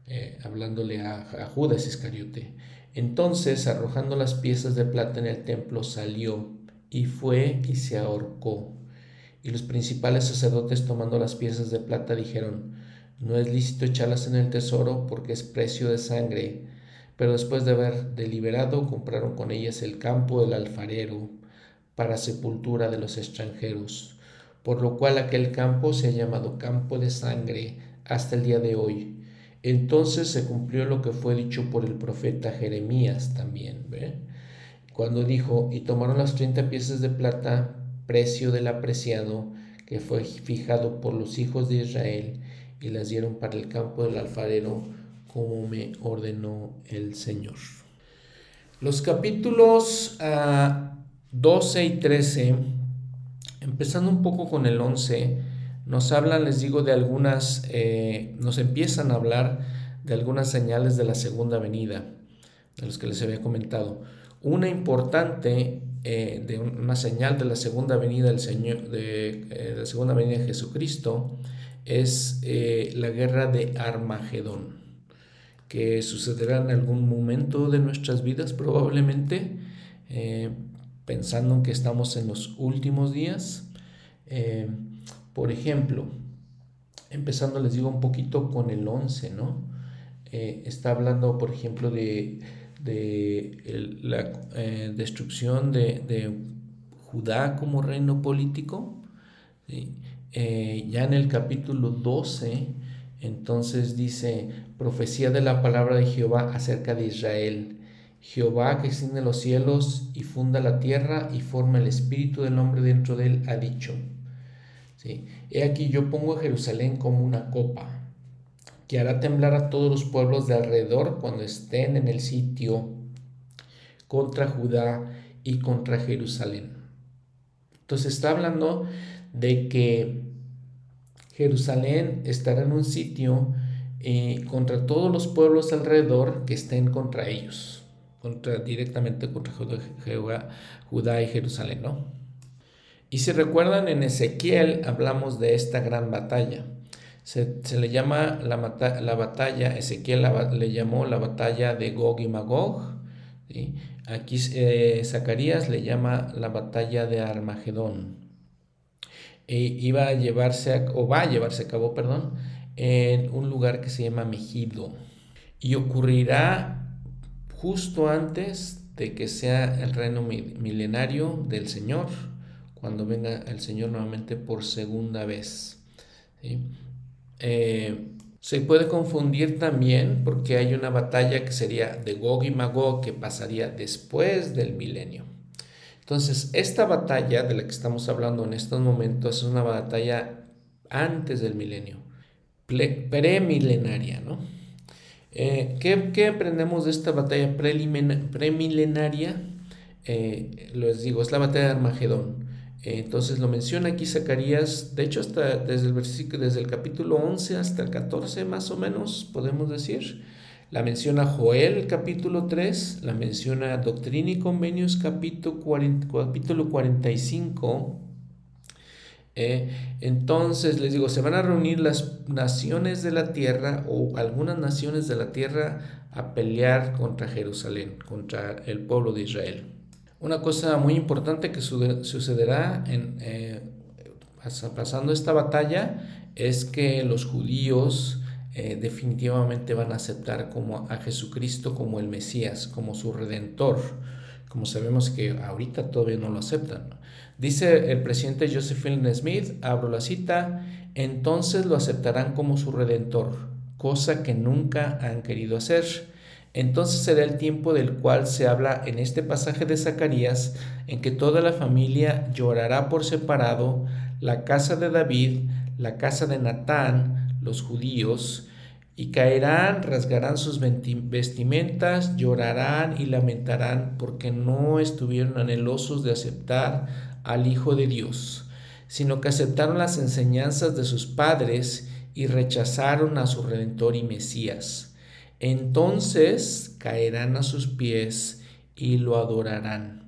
eh, 0.07 0.39
hablándole 0.45 1.01
a, 1.01 1.23
a 1.43 1.47
Judas 1.47 1.87
Iscariote. 1.87 2.55
Entonces, 2.95 3.67
arrojando 3.67 4.17
las 4.17 4.35
piezas 4.35 4.75
de 4.75 4.85
plata 4.85 5.21
en 5.21 5.27
el 5.27 5.45
templo, 5.45 5.83
salió 5.83 6.51
y 6.91 7.07
fue 7.07 7.63
y 7.67 7.77
se 7.77 7.99
ahorcó. 7.99 8.77
Y 9.43 9.51
los 9.51 9.63
principales 9.63 10.25
sacerdotes 10.25 10.87
tomando 10.87 11.19
las 11.19 11.35
piezas 11.35 11.71
de 11.71 11.81
plata 11.81 12.15
dijeron, 12.15 12.75
no 13.19 13.37
es 13.37 13.49
lícito 13.49 13.85
echarlas 13.85 14.27
en 14.27 14.37
el 14.37 14.51
tesoro 14.51 15.07
porque 15.07 15.33
es 15.33 15.43
precio 15.43 15.89
de 15.89 15.99
sangre. 15.99 16.67
Pero 17.17 17.33
después 17.33 17.65
de 17.65 17.71
haber 17.71 18.15
deliberado, 18.15 18.89
compraron 18.89 19.37
con 19.37 19.51
ellas 19.51 19.83
el 19.83 19.99
campo 19.99 20.43
del 20.43 20.55
alfarero 20.55 21.31
para 21.95 22.17
sepultura 22.17 22.91
de 22.91 22.99
los 22.99 23.19
extranjeros, 23.19 24.19
por 24.63 24.83
lo 24.83 24.97
cual 24.97 25.19
aquel 25.19 25.53
campo 25.53 25.93
se 25.93 26.09
ha 26.09 26.11
llamado 26.11 26.59
campo 26.59 26.99
de 26.99 27.11
sangre 27.11 27.79
hasta 28.05 28.37
el 28.37 28.45
día 28.45 28.59
de 28.59 28.75
hoy. 28.77 29.17
Entonces 29.63 30.29
se 30.29 30.45
cumplió 30.45 30.85
lo 30.85 31.03
que 31.03 31.13
fue 31.13 31.35
dicho 31.35 31.71
por 31.71 31.85
el 31.85 31.95
profeta 31.95 32.51
Jeremías 32.51 33.35
también, 33.35 33.87
cuando 34.93 35.25
dijo, 35.25 35.71
y 35.73 35.81
tomaron 35.81 36.19
las 36.19 36.35
treinta 36.35 36.69
piezas 36.69 37.01
de 37.01 37.09
plata 37.09 37.77
precio 38.07 38.51
del 38.51 38.67
apreciado 38.67 39.53
que 39.87 40.01
fue 40.01 40.25
fijado 40.25 41.01
por 41.01 41.15
los 41.15 41.39
hijos 41.39 41.69
de 41.69 41.77
Israel 41.77 42.41
y 42.81 42.89
las 42.89 43.09
dieron 43.09 43.37
para 43.37 43.57
el 43.57 43.69
campo 43.69 44.05
del 44.05 44.19
alfarero 44.19 44.83
como 45.33 45.67
me 45.67 45.93
ordenó 46.03 46.71
el 46.89 47.15
Señor. 47.15 47.57
Los 48.81 49.01
capítulos 49.01 50.19
12 50.19 50.21
ah, 50.21 51.85
y 51.85 51.91
13, 52.01 52.55
empezando 53.63 54.11
un 54.11 54.23
poco 54.23 54.49
con 54.49 54.67
el 54.67 54.81
11, 54.81 55.39
nos 55.87 56.13
hablan, 56.13 56.45
les 56.45 56.61
digo, 56.61 56.83
de 56.83 56.93
algunas, 56.93 57.65
eh, 57.71 58.37
nos 58.39 58.59
empiezan 58.59 59.11
a 59.11 59.15
hablar 59.15 59.61
de 60.05 60.15
algunas 60.15 60.51
señales 60.51 60.97
de 60.97 61.05
la 61.05 61.15
segunda 61.15 61.59
venida, 61.59 62.05
de 62.77 62.87
los 62.87 62.99
que 62.99 63.07
les 63.07 63.23
había 63.23 63.41
comentado. 63.41 64.03
Una 64.43 64.69
importante 64.69 65.83
eh, 66.05 66.43
de 66.47 66.59
una 66.59 66.97
señal 66.97 67.39
de 67.39 67.45
la 67.45 67.57
segunda 67.57 67.97
venida 67.97 68.29
del 68.29 68.41
Señor, 68.41 68.89
de, 68.89 69.47
eh, 69.51 69.75
la 69.79 69.87
segunda 69.87 70.15
venida 70.15 70.39
de 70.39 70.47
Jesucristo, 70.47 71.39
es 71.85 72.41
la 72.95 73.11
guerra 73.11 73.49
de 73.49 73.75
Armagedón, 73.77 74.77
que 75.67 76.01
sucederá 76.03 76.59
en 76.59 76.71
algún 76.71 77.09
momento 77.09 77.71
de 77.71 77.81
nuestras 77.81 78.23
vidas 78.23 78.53
probablemente, 78.53 79.59
pensando 81.13 81.55
en 81.55 81.63
que 81.63 81.73
estamos 81.73 82.17
en 82.17 82.29
los 82.29 82.55
últimos 82.59 83.13
días. 83.13 83.69
por 85.35 85.53
ejemplo, 85.53 86.07
empezando 87.11 87.61
les 87.61 87.75
digo 87.75 87.89
un 87.89 88.01
poquito 88.01 88.51
con 88.51 88.71
el 88.71 88.87
11, 88.89 89.31
¿no? 89.31 89.71
está 90.31 90.93
hablando, 90.93 91.37
por 91.37 91.51
ejemplo, 91.53 91.91
de 91.91 92.41
de 92.83 93.99
la 94.03 94.33
eh, 94.57 94.93
destrucción 94.95 95.73
de, 95.73 96.33
Judá 97.07 97.57
como 97.57 97.83
reino 97.83 98.23
político. 98.23 98.95
Eh, 99.69 100.87
ya 100.89 101.05
en 101.05 101.13
el 101.13 101.29
capítulo 101.29 101.91
12, 101.91 102.69
entonces 103.21 103.97
dice, 103.99 104.49
profecía 104.79 105.31
de 105.31 105.43
la 105.43 105.61
palabra 105.61 105.97
de 105.97 106.07
Jehová 106.07 106.53
acerca 106.55 106.95
de 106.95 107.07
Israel. 107.07 107.77
Jehová 108.23 108.81
que 108.81 108.87
extiende 108.87 109.21
los 109.21 109.41
cielos 109.41 110.11
y 110.15 110.23
funda 110.23 110.61
la 110.61 110.81
tierra 110.81 111.29
y 111.35 111.41
forma 111.41 111.79
el 111.79 111.87
espíritu 111.87 112.43
del 112.43 112.59
hombre 112.59 112.81
dentro 112.81 113.17
de 113.17 113.27
él, 113.27 113.43
ha 113.49 113.57
dicho. 113.57 113.95
¿Sí? 114.97 115.27
He 115.51 115.65
aquí 115.65 115.89
yo 115.91 116.09
pongo 116.09 116.37
a 116.37 116.41
Jerusalén 116.41 116.97
como 116.97 117.25
una 117.25 117.51
copa 117.51 118.03
que 118.87 119.01
hará 119.01 119.21
temblar 119.21 119.55
a 119.55 119.71
todos 119.71 119.91
los 119.91 120.05
pueblos 120.05 120.47
de 120.47 120.55
alrededor 120.55 121.19
cuando 121.21 121.43
estén 121.43 121.97
en 121.97 122.09
el 122.09 122.21
sitio 122.21 122.91
contra 124.07 124.47
Judá 124.47 125.11
y 125.43 125.59
contra 125.59 125.99
Jerusalén. 125.99 126.77
Entonces 127.81 128.15
está 128.15 128.31
hablando 128.31 128.87
de 129.33 129.69
que 129.69 130.23
Jerusalén 131.35 132.23
estará 132.27 132.63
en 132.63 132.73
un 132.73 132.85
sitio 132.85 133.55
eh, 134.01 134.45
contra 134.49 134.87
todos 134.87 135.11
los 135.11 135.27
pueblos 135.27 135.73
alrededor 135.73 136.45
que 136.45 136.55
estén 136.55 136.91
contra 136.91 137.29
ellos, 137.29 137.82
contra, 138.23 138.59
directamente 138.59 139.31
contra 139.33 139.53
Judá, 139.53 140.49
Judá 140.89 141.21
y 141.21 141.27
Jerusalén, 141.27 141.83
¿no? 141.83 142.07
Y 143.11 143.19
si 143.19 143.33
recuerdan 143.33 143.89
en 143.89 144.05
Ezequiel 144.05 144.83
hablamos 144.87 145.41
de 145.41 145.55
esta 145.55 145.81
gran 145.81 146.11
batalla. 146.11 146.65
Se, 147.25 147.61
le 147.79 147.91
llama 147.91 148.41
la, 148.43 148.57
la 149.01 149.15
batalla, 149.17 149.77
Ezequiel 149.77 150.25
le 150.53 150.73
llamó 150.73 151.05
la 151.05 151.19
batalla 151.19 151.75
de 151.75 151.91
Gog 151.91 152.21
y 152.21 152.29
Magog. 152.29 153.01
Aquí 154.07 154.39
eh, 154.55 155.03
Zacarías 155.05 155.69
le 155.69 155.83
llama 155.83 156.33
la 156.35 156.49
batalla 156.49 157.07
de 157.07 157.21
Armagedón. 157.21 158.17
E 159.47 159.59
iba 159.59 160.07
a 160.07 160.15
llevarse, 160.15 160.87
o 160.95 161.07
va 161.07 161.23
a 161.23 161.31
llevarse 161.31 161.65
a 161.65 161.69
cabo, 161.69 161.95
perdón, 161.95 162.35
en 162.77 163.31
un 163.33 163.51
lugar 163.51 163.81
que 163.81 163.91
se 163.91 164.05
llama 164.05 164.25
Megido. 164.25 164.95
Y 165.61 165.75
ocurrirá 165.75 166.82
justo 167.63 168.09
antes 168.09 168.81
de 168.97 169.15
que 169.15 169.29
sea 169.29 169.81
el 169.85 169.95
reino 169.95 170.21
milenario 170.21 171.47
del 171.49 171.69
Señor, 171.69 172.09
cuando 172.75 173.07
venga 173.07 173.37
el 173.47 173.61
Señor 173.61 173.91
nuevamente 173.91 174.35
por 174.35 174.65
segunda 174.65 175.25
vez. 175.25 175.81
Eh, 177.39 178.09
se 178.41 178.61
puede 178.63 178.89
confundir 178.89 179.61
también 179.61 180.23
porque 180.25 180.57
hay 180.57 180.75
una 180.75 180.91
batalla 180.91 181.45
que 181.45 181.53
sería 181.53 181.95
de 181.95 182.15
Gog 182.15 182.45
y 182.45 182.51
Magog 182.51 183.01
que 183.01 183.13
pasaría 183.13 183.69
después 183.69 184.57
del 184.57 184.73
milenio. 184.73 185.25
Entonces, 186.01 186.51
esta 186.55 186.85
batalla 186.85 187.45
de 187.45 187.55
la 187.55 187.63
que 187.63 187.69
estamos 187.69 188.09
hablando 188.09 188.45
en 188.45 188.55
estos 188.55 188.81
momentos 188.81 189.37
es 189.37 189.43
una 189.45 189.63
batalla 189.63 190.47
antes 190.91 191.41
del 191.41 191.55
milenio, 191.55 191.99
premilenaria, 192.67 194.21
¿no? 194.21 194.41
Eh, 195.35 195.79
¿qué, 195.81 196.27
aprendemos 196.27 196.85
de 196.85 196.91
esta 196.91 197.13
batalla 197.13 197.57
premilenaria? 197.57 199.43
Eh, 200.05 200.71
les 200.75 201.03
digo, 201.03 201.23
es 201.23 201.33
la 201.33 201.39
batalla 201.39 201.67
de 201.67 201.73
Armagedón. 201.73 202.53
Entonces 202.85 203.39
lo 203.39 203.47
menciona 203.47 203.91
aquí 203.91 204.07
Zacarías, 204.07 204.97
de 204.97 205.05
hecho 205.05 205.21
hasta 205.21 205.57
desde 205.57 205.87
el 205.87 205.93
versículo, 205.93 206.43
desde 206.43 206.61
el 206.61 206.67
capítulo 206.67 207.15
11 207.15 207.57
hasta 207.57 207.83
el 207.83 207.91
14 207.91 208.45
más 208.45 208.73
o 208.73 208.77
menos, 208.77 209.31
podemos 209.33 209.71
decir. 209.71 210.25
La 210.73 210.83
menciona 210.83 211.27
Joel 211.27 211.87
capítulo 211.87 212.47
3, 212.47 213.03
la 213.03 213.13
menciona 213.13 213.77
Doctrina 213.77 214.31
y 214.31 214.39
Convenios 214.39 214.97
capítulo, 214.97 215.61
capítulo 216.11 216.71
45. 216.71 218.01
Eh, 219.35 219.97
entonces 220.01 220.81
les 220.81 220.93
digo, 220.93 221.09
se 221.09 221.23
van 221.23 221.35
a 221.35 221.43
reunir 221.43 221.81
las 221.81 222.29
naciones 222.29 223.03
de 223.03 223.13
la 223.13 223.33
tierra 223.33 223.85
o 223.89 224.17
algunas 224.17 224.59
naciones 224.59 225.09
de 225.09 225.17
la 225.17 225.33
tierra 225.33 226.07
a 226.11 226.35
pelear 226.35 226.93
contra 226.93 227.29
Jerusalén, 227.29 227.97
contra 228.07 228.57
el 228.67 228.81
pueblo 228.81 229.13
de 229.13 229.23
Israel. 229.23 229.67
Una 230.21 230.41
cosa 230.41 230.77
muy 230.77 230.95
importante 230.95 231.51
que 231.51 231.61
sucederá 231.61 232.85
en, 232.87 233.17
eh, 233.21 233.61
pasando 234.77 235.13
esta 235.13 235.33
batalla 235.33 236.31
es 236.37 236.65
que 236.65 237.03
los 237.03 237.25
judíos 237.25 238.21
eh, 238.55 238.79
definitivamente 238.81 239.73
van 239.73 239.93
a 239.93 239.97
aceptar 239.97 240.51
como 240.51 240.87
a 240.91 240.97
Jesucristo 240.99 241.75
como 241.75 242.01
el 242.01 242.09
Mesías, 242.09 242.69
como 242.69 242.95
su 242.95 243.13
redentor, 243.13 243.81
como 244.49 244.67
sabemos 244.67 245.09
que 245.09 245.31
ahorita 245.31 245.91
todavía 245.91 246.19
no 246.19 246.29
lo 246.29 246.41
aceptan. 246.41 246.91
Dice 247.43 247.91
el 247.91 248.05
presidente 248.05 248.49
Josephine 248.49 249.13
Smith, 249.13 249.55
abro 249.63 249.89
la 249.89 250.01
cita, 250.01 250.65
entonces 250.95 251.67
lo 251.67 251.75
aceptarán 251.75 252.35
como 252.35 252.57
su 252.57 252.71
redentor, 252.71 253.37
cosa 253.79 254.23
que 254.23 254.33
nunca 254.33 255.01
han 255.03 255.23
querido 255.23 255.57
hacer. 255.57 255.85
Entonces 256.55 257.01
será 257.01 257.25
el 257.25 257.39
tiempo 257.39 257.73
del 257.73 257.95
cual 257.95 258.29
se 258.29 258.47
habla 258.47 258.83
en 258.87 259.01
este 259.01 259.25
pasaje 259.25 259.65
de 259.65 259.77
Zacarías, 259.77 260.55
en 260.87 261.01
que 261.01 261.11
toda 261.11 261.41
la 261.41 261.53
familia 261.53 262.31
llorará 262.33 262.89
por 262.89 263.05
separado, 263.05 263.87
la 264.21 264.45
casa 264.45 264.77
de 264.77 264.91
David, 264.91 265.41
la 265.79 265.97
casa 265.97 266.27
de 266.27 266.39
Natán, 266.39 267.39
los 267.43 267.61
judíos, 267.61 268.47
y 268.95 269.11
caerán, 269.11 269.83
rasgarán 269.83 270.37
sus 270.37 270.61
vestimentas, 270.61 272.15
llorarán 272.17 273.01
y 273.01 273.07
lamentarán 273.07 273.97
porque 273.99 274.31
no 274.31 274.79
estuvieron 274.79 275.39
anhelosos 275.39 276.05
de 276.05 276.13
aceptar 276.13 277.12
al 277.25 277.47
Hijo 277.47 277.75
de 277.77 277.87
Dios, 277.87 278.47
sino 278.87 279.21
que 279.21 279.29
aceptaron 279.29 279.79
las 279.79 279.99
enseñanzas 279.99 280.77
de 280.77 280.85
sus 280.85 281.07
padres 281.07 281.89
y 282.15 282.27
rechazaron 282.27 283.19
a 283.19 283.27
su 283.27 283.43
Redentor 283.43 283.97
y 283.97 284.03
Mesías. 284.03 284.95
Entonces 285.41 286.77
caerán 286.79 287.37
a 287.37 287.43
sus 287.43 287.67
pies 287.67 288.43
y 288.77 288.99
lo 288.99 289.17
adorarán. 289.17 290.03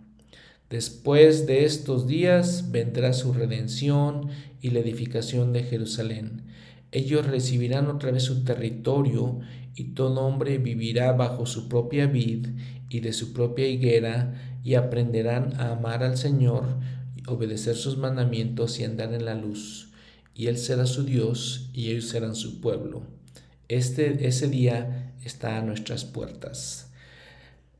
Después 0.70 1.46
de 1.46 1.64
estos 1.64 2.06
días 2.06 2.70
vendrá 2.70 3.12
su 3.12 3.32
redención 3.32 4.28
y 4.60 4.70
la 4.70 4.80
edificación 4.80 5.52
de 5.52 5.62
Jerusalén. 5.62 6.42
Ellos 6.90 7.26
recibirán 7.26 7.88
otra 7.88 8.10
vez 8.10 8.22
su 8.22 8.44
territorio 8.44 9.40
y 9.74 9.94
todo 9.94 10.20
hombre 10.22 10.58
vivirá 10.58 11.12
bajo 11.12 11.46
su 11.46 11.68
propia 11.68 12.06
vid 12.06 12.48
y 12.88 13.00
de 13.00 13.12
su 13.12 13.32
propia 13.32 13.66
higuera 13.66 14.60
y 14.62 14.74
aprenderán 14.74 15.60
a 15.60 15.72
amar 15.72 16.02
al 16.02 16.16
Señor, 16.16 16.64
obedecer 17.26 17.76
sus 17.76 17.96
mandamientos 17.96 18.78
y 18.80 18.84
andar 18.84 19.12
en 19.12 19.24
la 19.24 19.34
luz. 19.34 19.90
Y 20.34 20.48
Él 20.48 20.58
será 20.58 20.86
su 20.86 21.04
Dios 21.04 21.70
y 21.72 21.90
ellos 21.90 22.08
serán 22.08 22.34
su 22.34 22.60
pueblo. 22.60 23.02
Este, 23.68 24.26
ese 24.26 24.48
día 24.48 25.14
está 25.24 25.58
a 25.58 25.62
nuestras 25.62 26.04
puertas. 26.04 26.90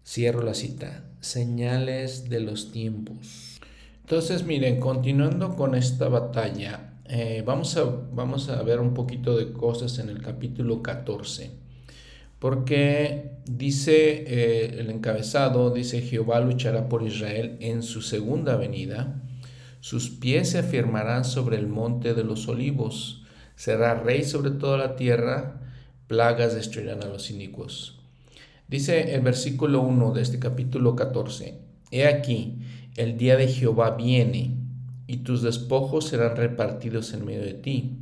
Cierro 0.06 0.42
la 0.42 0.54
cita. 0.54 1.04
Señales 1.20 2.28
de 2.28 2.40
los 2.40 2.72
tiempos. 2.72 3.58
Entonces, 4.02 4.44
miren, 4.44 4.80
continuando 4.80 5.56
con 5.56 5.74
esta 5.74 6.08
batalla, 6.08 6.94
eh, 7.06 7.42
vamos, 7.46 7.76
a, 7.76 7.84
vamos 7.84 8.48
a 8.48 8.62
ver 8.62 8.80
un 8.80 8.94
poquito 8.94 9.36
de 9.36 9.52
cosas 9.52 9.98
en 9.98 10.10
el 10.10 10.22
capítulo 10.22 10.82
14. 10.82 11.50
Porque 12.38 13.30
dice 13.46 14.24
eh, 14.26 14.76
el 14.78 14.90
encabezado, 14.90 15.70
dice 15.70 16.02
Jehová 16.02 16.40
luchará 16.40 16.88
por 16.88 17.02
Israel 17.02 17.56
en 17.60 17.82
su 17.82 18.02
segunda 18.02 18.56
venida. 18.56 19.22
Sus 19.84 20.08
pies 20.08 20.48
se 20.48 20.60
afirmarán 20.60 21.26
sobre 21.26 21.58
el 21.58 21.66
monte 21.66 22.14
de 22.14 22.24
los 22.24 22.48
olivos. 22.48 23.22
Será 23.54 23.92
rey 23.92 24.24
sobre 24.24 24.50
toda 24.50 24.78
la 24.78 24.96
tierra. 24.96 25.60
Plagas 26.06 26.54
destruirán 26.54 27.02
a 27.02 27.06
los 27.08 27.30
inicuos. 27.30 28.00
Dice 28.66 29.14
el 29.14 29.20
versículo 29.20 29.82
1 29.82 30.14
de 30.14 30.22
este 30.22 30.38
capítulo 30.38 30.96
14. 30.96 31.58
He 31.90 32.06
aquí, 32.06 32.60
el 32.96 33.18
día 33.18 33.36
de 33.36 33.46
Jehová 33.46 33.90
viene, 33.90 34.56
y 35.06 35.18
tus 35.18 35.42
despojos 35.42 36.06
serán 36.06 36.34
repartidos 36.34 37.12
en 37.12 37.26
medio 37.26 37.42
de 37.42 37.52
ti. 37.52 37.98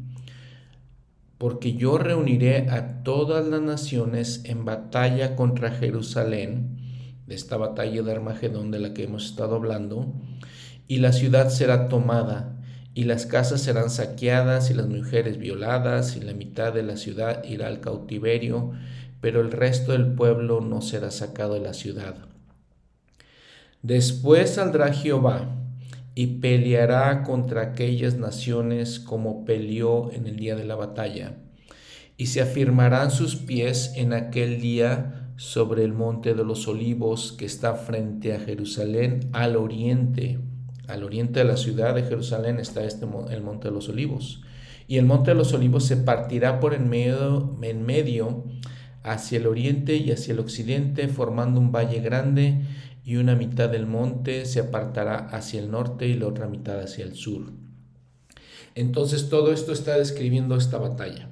Porque 1.37 1.75
yo 1.75 1.99
reuniré 1.99 2.71
a 2.71 3.03
todas 3.03 3.45
las 3.49 3.61
naciones 3.61 4.43
en 4.45 4.65
batalla 4.65 5.35
contra 5.35 5.73
Jerusalén, 5.73 6.79
de 7.27 7.35
esta 7.35 7.57
batalla 7.57 8.03
de 8.03 8.13
Armagedón 8.13 8.71
de 8.71 8.79
la 8.79 8.95
que 8.95 9.03
hemos 9.03 9.25
estado 9.25 9.57
hablando, 9.57 10.15
y 10.89 10.99
la 10.99 11.13
ciudad 11.13 11.49
será 11.49 11.89
tomada, 11.89 12.57
y 12.95 13.05
las 13.05 13.27
casas 13.27 13.63
serán 13.63 13.91
saqueadas, 13.91 14.71
y 14.71 14.75
las 14.75 14.89
mujeres 14.89 15.39
violadas, 15.39 16.17
y 16.17 16.21
la 16.21 16.35
mitad 16.35 16.73
de 16.73 16.83
la 16.83 16.97
ciudad 16.97 17.45
irá 17.45 17.69
al 17.69 17.81
cautiverio, 17.81 18.73
pero 19.21 19.41
el 19.41 19.51
resto 19.53 19.93
del 19.93 20.15
pueblo 20.15 20.61
no 20.61 20.83
será 20.83 21.11
sacado 21.11 21.55
de 21.55 21.61
la 21.61 21.73
ciudad. 21.73 22.17
Después 23.83 24.51
saldrá 24.51 24.93
Jehová 24.93 25.57
y 26.15 26.39
peleará 26.39 27.23
contra 27.23 27.63
aquellas 27.63 28.17
naciones 28.17 29.01
como 29.01 29.45
peleó 29.45 30.13
en 30.13 30.27
el 30.27 30.37
día 30.37 30.57
de 30.57 30.65
la 30.65 30.75
batalla, 30.75 31.37
y 32.17 32.27
se 32.27 32.43
afirmarán 32.43 33.11
sus 33.11 33.37
pies 33.37 33.93
en 33.97 34.13
aquel 34.13 34.61
día 34.61 35.31
sobre 35.37 35.83
el 35.83 35.93
monte 35.93 36.35
de 36.35 36.45
los 36.45 36.69
olivos 36.69 37.33
que 37.33 37.47
está 37.47 37.75
frente 37.75 38.35
a 38.35 38.41
Jerusalén 38.41 39.31
al 39.33 39.57
oriente. 39.57 40.39
Al 40.93 41.05
oriente 41.05 41.41
de 41.41 41.47
la 41.47 41.57
ciudad 41.57 41.95
de 41.95 42.03
Jerusalén 42.03 42.61
está 42.61 42.85
este, 42.85 43.07
el 43.31 43.43
monte 43.43 43.69
de 43.69 43.75
los 43.75 43.89
olivos. 43.89 44.43
Y 44.87 44.99
el 44.99 45.07
monte 45.07 45.31
de 45.31 45.35
los 45.35 45.55
olivos 45.55 45.87
se 45.87 45.97
partirá 45.97 46.61
por 46.61 46.75
en 46.75 46.91
medio, 46.91 47.57
en 47.63 47.83
medio 47.87 48.45
hacia 49.03 49.39
el 49.39 49.47
oriente 49.47 49.97
y 49.97 50.13
hacia 50.13 50.35
el 50.35 50.41
occidente, 50.41 51.09
formando 51.09 51.61
un 51.61 51.73
valle 51.73 52.01
grande, 52.01 52.61
y 53.05 53.17
una 53.17 53.35
mitad 53.35 53.71
del 53.71 53.87
monte 53.87 54.45
se 54.45 54.61
apartará 54.61 55.17
hacia 55.17 55.61
el 55.61 55.71
norte 55.71 56.07
y 56.07 56.15
la 56.15 56.27
otra 56.27 56.47
mitad 56.47 56.79
hacia 56.79 57.05
el 57.05 57.15
sur. 57.15 57.53
Entonces 58.75 59.31
todo 59.31 59.51
esto 59.51 59.73
está 59.73 59.97
describiendo 59.97 60.57
esta 60.57 60.77
batalla. 60.77 61.31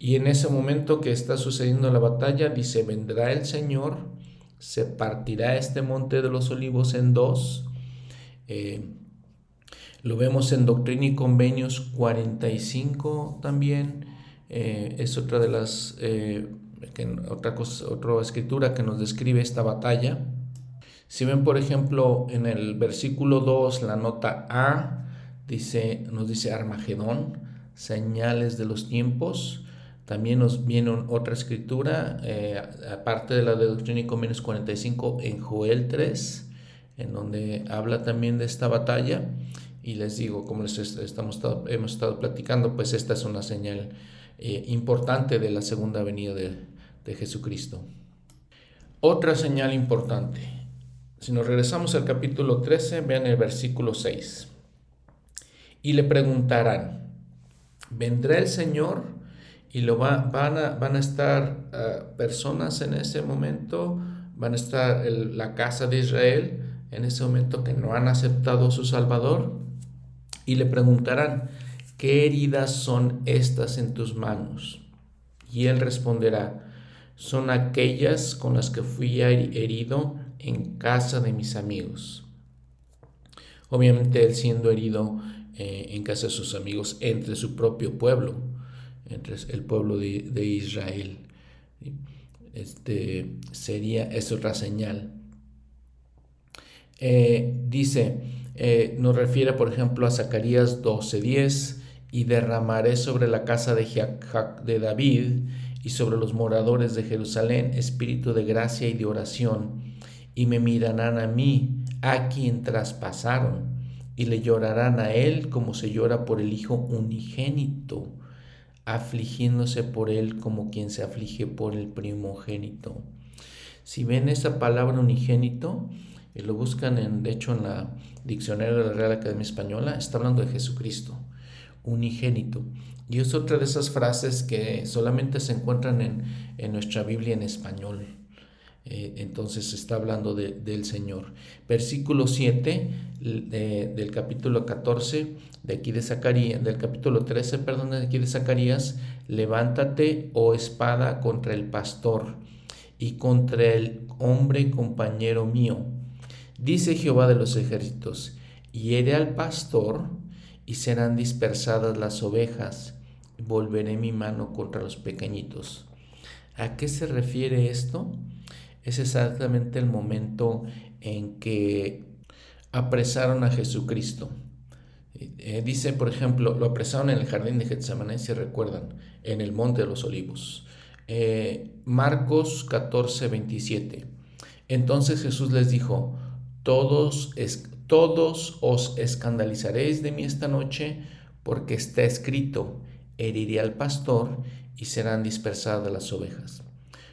Y 0.00 0.16
en 0.16 0.26
ese 0.26 0.48
momento 0.48 1.00
que 1.00 1.12
está 1.12 1.36
sucediendo 1.36 1.88
la 1.92 2.00
batalla, 2.00 2.48
dice, 2.48 2.82
vendrá 2.82 3.30
el 3.30 3.46
Señor, 3.46 3.98
se 4.58 4.86
partirá 4.86 5.56
este 5.56 5.82
monte 5.82 6.20
de 6.20 6.30
los 6.30 6.50
olivos 6.50 6.94
en 6.94 7.14
dos. 7.14 7.68
Eh, 8.52 8.80
lo 10.02 10.18
vemos 10.18 10.52
en 10.52 10.66
Doctrina 10.66 11.06
y 11.06 11.14
Convenios 11.14 11.80
45 11.96 13.38
también. 13.40 14.04
Eh, 14.50 14.96
es 14.98 15.16
otra 15.16 15.38
de 15.38 15.48
las 15.48 15.96
eh, 16.00 16.48
otra, 17.30 17.54
cosa, 17.54 17.86
otra 17.88 18.20
escritura 18.20 18.74
que 18.74 18.82
nos 18.82 18.98
describe 18.98 19.40
esta 19.40 19.62
batalla. 19.62 20.18
Si 21.08 21.24
ven, 21.24 21.44
por 21.44 21.56
ejemplo, 21.56 22.26
en 22.28 22.44
el 22.44 22.74
versículo 22.74 23.40
2, 23.40 23.84
la 23.84 23.96
nota 23.96 24.46
A, 24.50 25.06
dice, 25.48 26.04
nos 26.10 26.28
dice 26.28 26.52
Armagedón, 26.52 27.38
señales 27.74 28.58
de 28.58 28.66
los 28.66 28.88
tiempos. 28.88 29.64
También 30.04 30.40
nos 30.40 30.66
viene 30.66 30.90
otra 31.08 31.32
escritura, 31.32 32.20
aparte 32.90 33.34
de 33.34 33.42
la 33.44 33.54
de 33.54 33.66
Doctrina 33.66 34.00
y 34.00 34.04
45, 34.04 35.18
en 35.22 35.40
Joel 35.40 35.88
3, 35.88 36.51
en 36.96 37.12
donde 37.12 37.64
habla 37.68 38.02
también 38.02 38.38
de 38.38 38.44
esta 38.44 38.68
batalla. 38.68 39.22
Y 39.82 39.94
les 39.94 40.16
digo, 40.16 40.44
como 40.44 40.62
les 40.62 40.78
estamos, 40.78 41.40
hemos 41.68 41.92
estado 41.92 42.20
platicando, 42.20 42.74
pues 42.76 42.92
esta 42.92 43.14
es 43.14 43.24
una 43.24 43.42
señal 43.42 43.90
eh, 44.38 44.64
importante 44.68 45.38
de 45.38 45.50
la 45.50 45.62
segunda 45.62 46.02
venida 46.02 46.34
de, 46.34 46.56
de 47.04 47.14
Jesucristo. 47.14 47.82
Otra 49.00 49.34
señal 49.34 49.72
importante. 49.72 50.40
Si 51.18 51.32
nos 51.32 51.46
regresamos 51.46 51.94
al 51.94 52.04
capítulo 52.04 52.60
13, 52.60 53.00
vean 53.00 53.26
el 53.26 53.36
versículo 53.36 53.94
6. 53.94 54.48
Y 55.82 55.94
le 55.94 56.04
preguntarán, 56.04 57.08
¿vendrá 57.90 58.38
el 58.38 58.46
Señor? 58.46 59.04
Y 59.72 59.80
lo 59.80 59.96
van, 59.96 60.32
a, 60.34 60.76
van 60.78 60.96
a 60.96 60.98
estar 60.98 61.56
ah, 61.72 62.04
personas 62.16 62.80
en 62.82 62.94
ese 62.94 63.22
momento, 63.22 64.00
van 64.36 64.52
a 64.52 64.56
estar 64.56 65.04
la 65.06 65.54
casa 65.54 65.86
de 65.86 65.98
Israel 65.98 66.71
en 66.92 67.04
ese 67.04 67.24
momento 67.24 67.64
que 67.64 67.72
no 67.72 67.94
han 67.94 68.06
aceptado 68.06 68.68
a 68.68 68.70
su 68.70 68.84
Salvador. 68.84 69.58
Y 70.46 70.54
le 70.54 70.66
preguntarán, 70.66 71.50
¿qué 71.96 72.26
heridas 72.26 72.70
son 72.70 73.22
estas 73.24 73.78
en 73.78 73.94
tus 73.94 74.14
manos? 74.14 74.82
Y 75.50 75.66
él 75.66 75.80
responderá, 75.80 76.70
son 77.16 77.50
aquellas 77.50 78.34
con 78.34 78.54
las 78.54 78.70
que 78.70 78.82
fui 78.82 79.20
herido 79.20 80.16
en 80.38 80.76
casa 80.76 81.20
de 81.20 81.32
mis 81.32 81.56
amigos. 81.56 82.24
Obviamente 83.68 84.24
él 84.24 84.34
siendo 84.34 84.70
herido 84.70 85.20
eh, 85.56 85.86
en 85.90 86.02
casa 86.02 86.26
de 86.26 86.32
sus 86.32 86.54
amigos 86.54 86.96
entre 87.00 87.36
su 87.36 87.54
propio 87.54 87.96
pueblo, 87.98 88.34
entre 89.08 89.36
el 89.48 89.64
pueblo 89.64 89.96
de, 89.96 90.44
Israel. 90.44 91.18
Este 92.54 93.36
sería, 93.52 94.04
es 94.04 94.32
otra 94.32 94.54
señal. 94.54 95.11
Eh, 97.04 97.52
dice, 97.66 98.20
eh, 98.54 98.94
nos 99.00 99.16
refiere 99.16 99.54
por 99.54 99.72
ejemplo 99.72 100.06
a 100.06 100.12
Zacarías 100.12 100.82
12:10, 100.82 101.80
y 102.12 102.24
derramaré 102.24 102.94
sobre 102.94 103.26
la 103.26 103.44
casa 103.44 103.74
de, 103.74 103.88
de 104.64 104.78
David 104.78 105.48
y 105.82 105.90
sobre 105.90 106.16
los 106.16 106.32
moradores 106.32 106.94
de 106.94 107.02
Jerusalén 107.02 107.72
espíritu 107.74 108.34
de 108.34 108.44
gracia 108.44 108.86
y 108.88 108.92
de 108.92 109.04
oración, 109.04 109.82
y 110.36 110.46
me 110.46 110.60
mirarán 110.60 111.18
a 111.18 111.26
mí, 111.26 111.82
a 112.02 112.28
quien 112.28 112.62
traspasaron, 112.62 113.72
y 114.14 114.26
le 114.26 114.40
llorarán 114.40 115.00
a 115.00 115.12
él 115.12 115.48
como 115.48 115.74
se 115.74 115.90
llora 115.90 116.24
por 116.24 116.40
el 116.40 116.52
Hijo 116.52 116.74
unigénito, 116.74 118.12
afligiéndose 118.84 119.82
por 119.82 120.08
él 120.08 120.36
como 120.36 120.70
quien 120.70 120.88
se 120.88 121.02
aflige 121.02 121.48
por 121.48 121.74
el 121.74 121.88
primogénito. 121.88 123.02
Si 123.82 124.04
ven 124.04 124.28
esa 124.28 124.60
palabra 124.60 125.00
unigénito, 125.00 125.88
y 126.34 126.42
lo 126.42 126.54
buscan 126.54 126.98
en, 126.98 127.22
de 127.22 127.30
hecho 127.30 127.54
en 127.54 127.64
la 127.64 127.94
diccionario 128.24 128.78
de 128.78 128.84
la 128.86 128.92
Real 128.92 129.12
Academia 129.12 129.42
Española, 129.42 129.94
está 129.94 130.18
hablando 130.18 130.42
de 130.42 130.52
Jesucristo, 130.52 131.18
unigénito. 131.84 132.62
Y 133.08 133.18
es 133.18 133.34
otra 133.34 133.58
de 133.58 133.64
esas 133.64 133.90
frases 133.90 134.42
que 134.42 134.86
solamente 134.86 135.40
se 135.40 135.52
encuentran 135.52 136.00
en, 136.00 136.72
nuestra 136.72 137.02
Biblia 137.02 137.34
en 137.34 137.42
español. 137.42 138.06
Eh, 138.84 139.14
entonces 139.18 139.72
está 139.74 139.96
hablando 139.96 140.34
del 140.34 140.84
Señor. 140.84 141.32
Versículo 141.68 142.26
7 142.26 142.90
del 143.20 144.10
capítulo 144.10 144.64
14 144.64 145.36
de 145.62 145.74
aquí 145.74 145.92
de 145.92 146.02
Zacarías, 146.02 146.62
del 146.62 146.78
capítulo 146.78 147.24
13, 147.24 147.58
perdón, 147.58 147.90
de 147.90 147.98
aquí 147.98 148.18
de 148.18 148.26
Zacarías, 148.26 148.98
levántate, 149.28 150.30
oh 150.32 150.54
espada, 150.54 151.20
contra 151.20 151.54
el 151.54 151.64
pastor 151.64 152.36
y 152.98 153.12
contra 153.12 153.64
el 153.64 154.06
hombre 154.18 154.70
compañero 154.70 155.46
mío. 155.46 155.84
Dice 156.62 156.94
Jehová 156.94 157.26
de 157.26 157.34
los 157.34 157.56
ejércitos, 157.56 158.36
hiere 158.70 159.16
al 159.16 159.34
pastor 159.34 160.10
y 160.64 160.76
serán 160.76 161.16
dispersadas 161.16 161.98
las 161.98 162.22
ovejas 162.22 162.94
volveré 163.44 163.96
mi 163.96 164.12
mano 164.12 164.52
contra 164.52 164.80
los 164.80 164.94
pequeñitos. 164.94 165.86
¿A 166.56 166.76
qué 166.76 166.86
se 166.86 167.06
refiere 167.06 167.68
esto? 167.68 168.12
Es 168.84 169.00
exactamente 169.00 169.80
el 169.80 169.86
momento 169.86 170.62
en 171.00 171.40
que 171.40 172.04
apresaron 172.70 173.42
a 173.42 173.50
Jesucristo. 173.50 174.30
Eh, 175.18 175.62
dice, 175.64 175.92
por 175.92 176.08
ejemplo, 176.08 176.56
lo 176.56 176.66
apresaron 176.66 177.10
en 177.10 177.18
el 177.18 177.26
jardín 177.26 177.58
de 177.58 177.66
Getsemaní, 177.66 178.20
si 178.20 178.34
recuerdan, 178.34 178.94
en 179.24 179.40
el 179.40 179.50
monte 179.50 179.82
de 179.82 179.88
los 179.88 180.04
olivos. 180.04 180.64
Eh, 181.08 181.72
Marcos 181.84 182.62
14, 182.70 183.26
27. 183.26 184.06
Entonces 184.68 185.24
Jesús 185.24 185.50
les 185.50 185.68
dijo, 185.68 186.16
todos, 186.62 187.34
todos 187.86 188.58
os 188.60 188.96
escandalizaréis 188.98 190.02
de 190.02 190.12
mí 190.12 190.24
esta 190.24 190.48
noche, 190.48 191.02
porque 191.42 191.74
está 191.74 192.02
escrito, 192.02 192.80
heriré 193.18 193.60
al 193.60 193.74
pastor 193.74 194.38
y 194.76 194.86
serán 194.86 195.22
dispersadas 195.22 195.92
las 195.92 196.12
ovejas. 196.12 196.62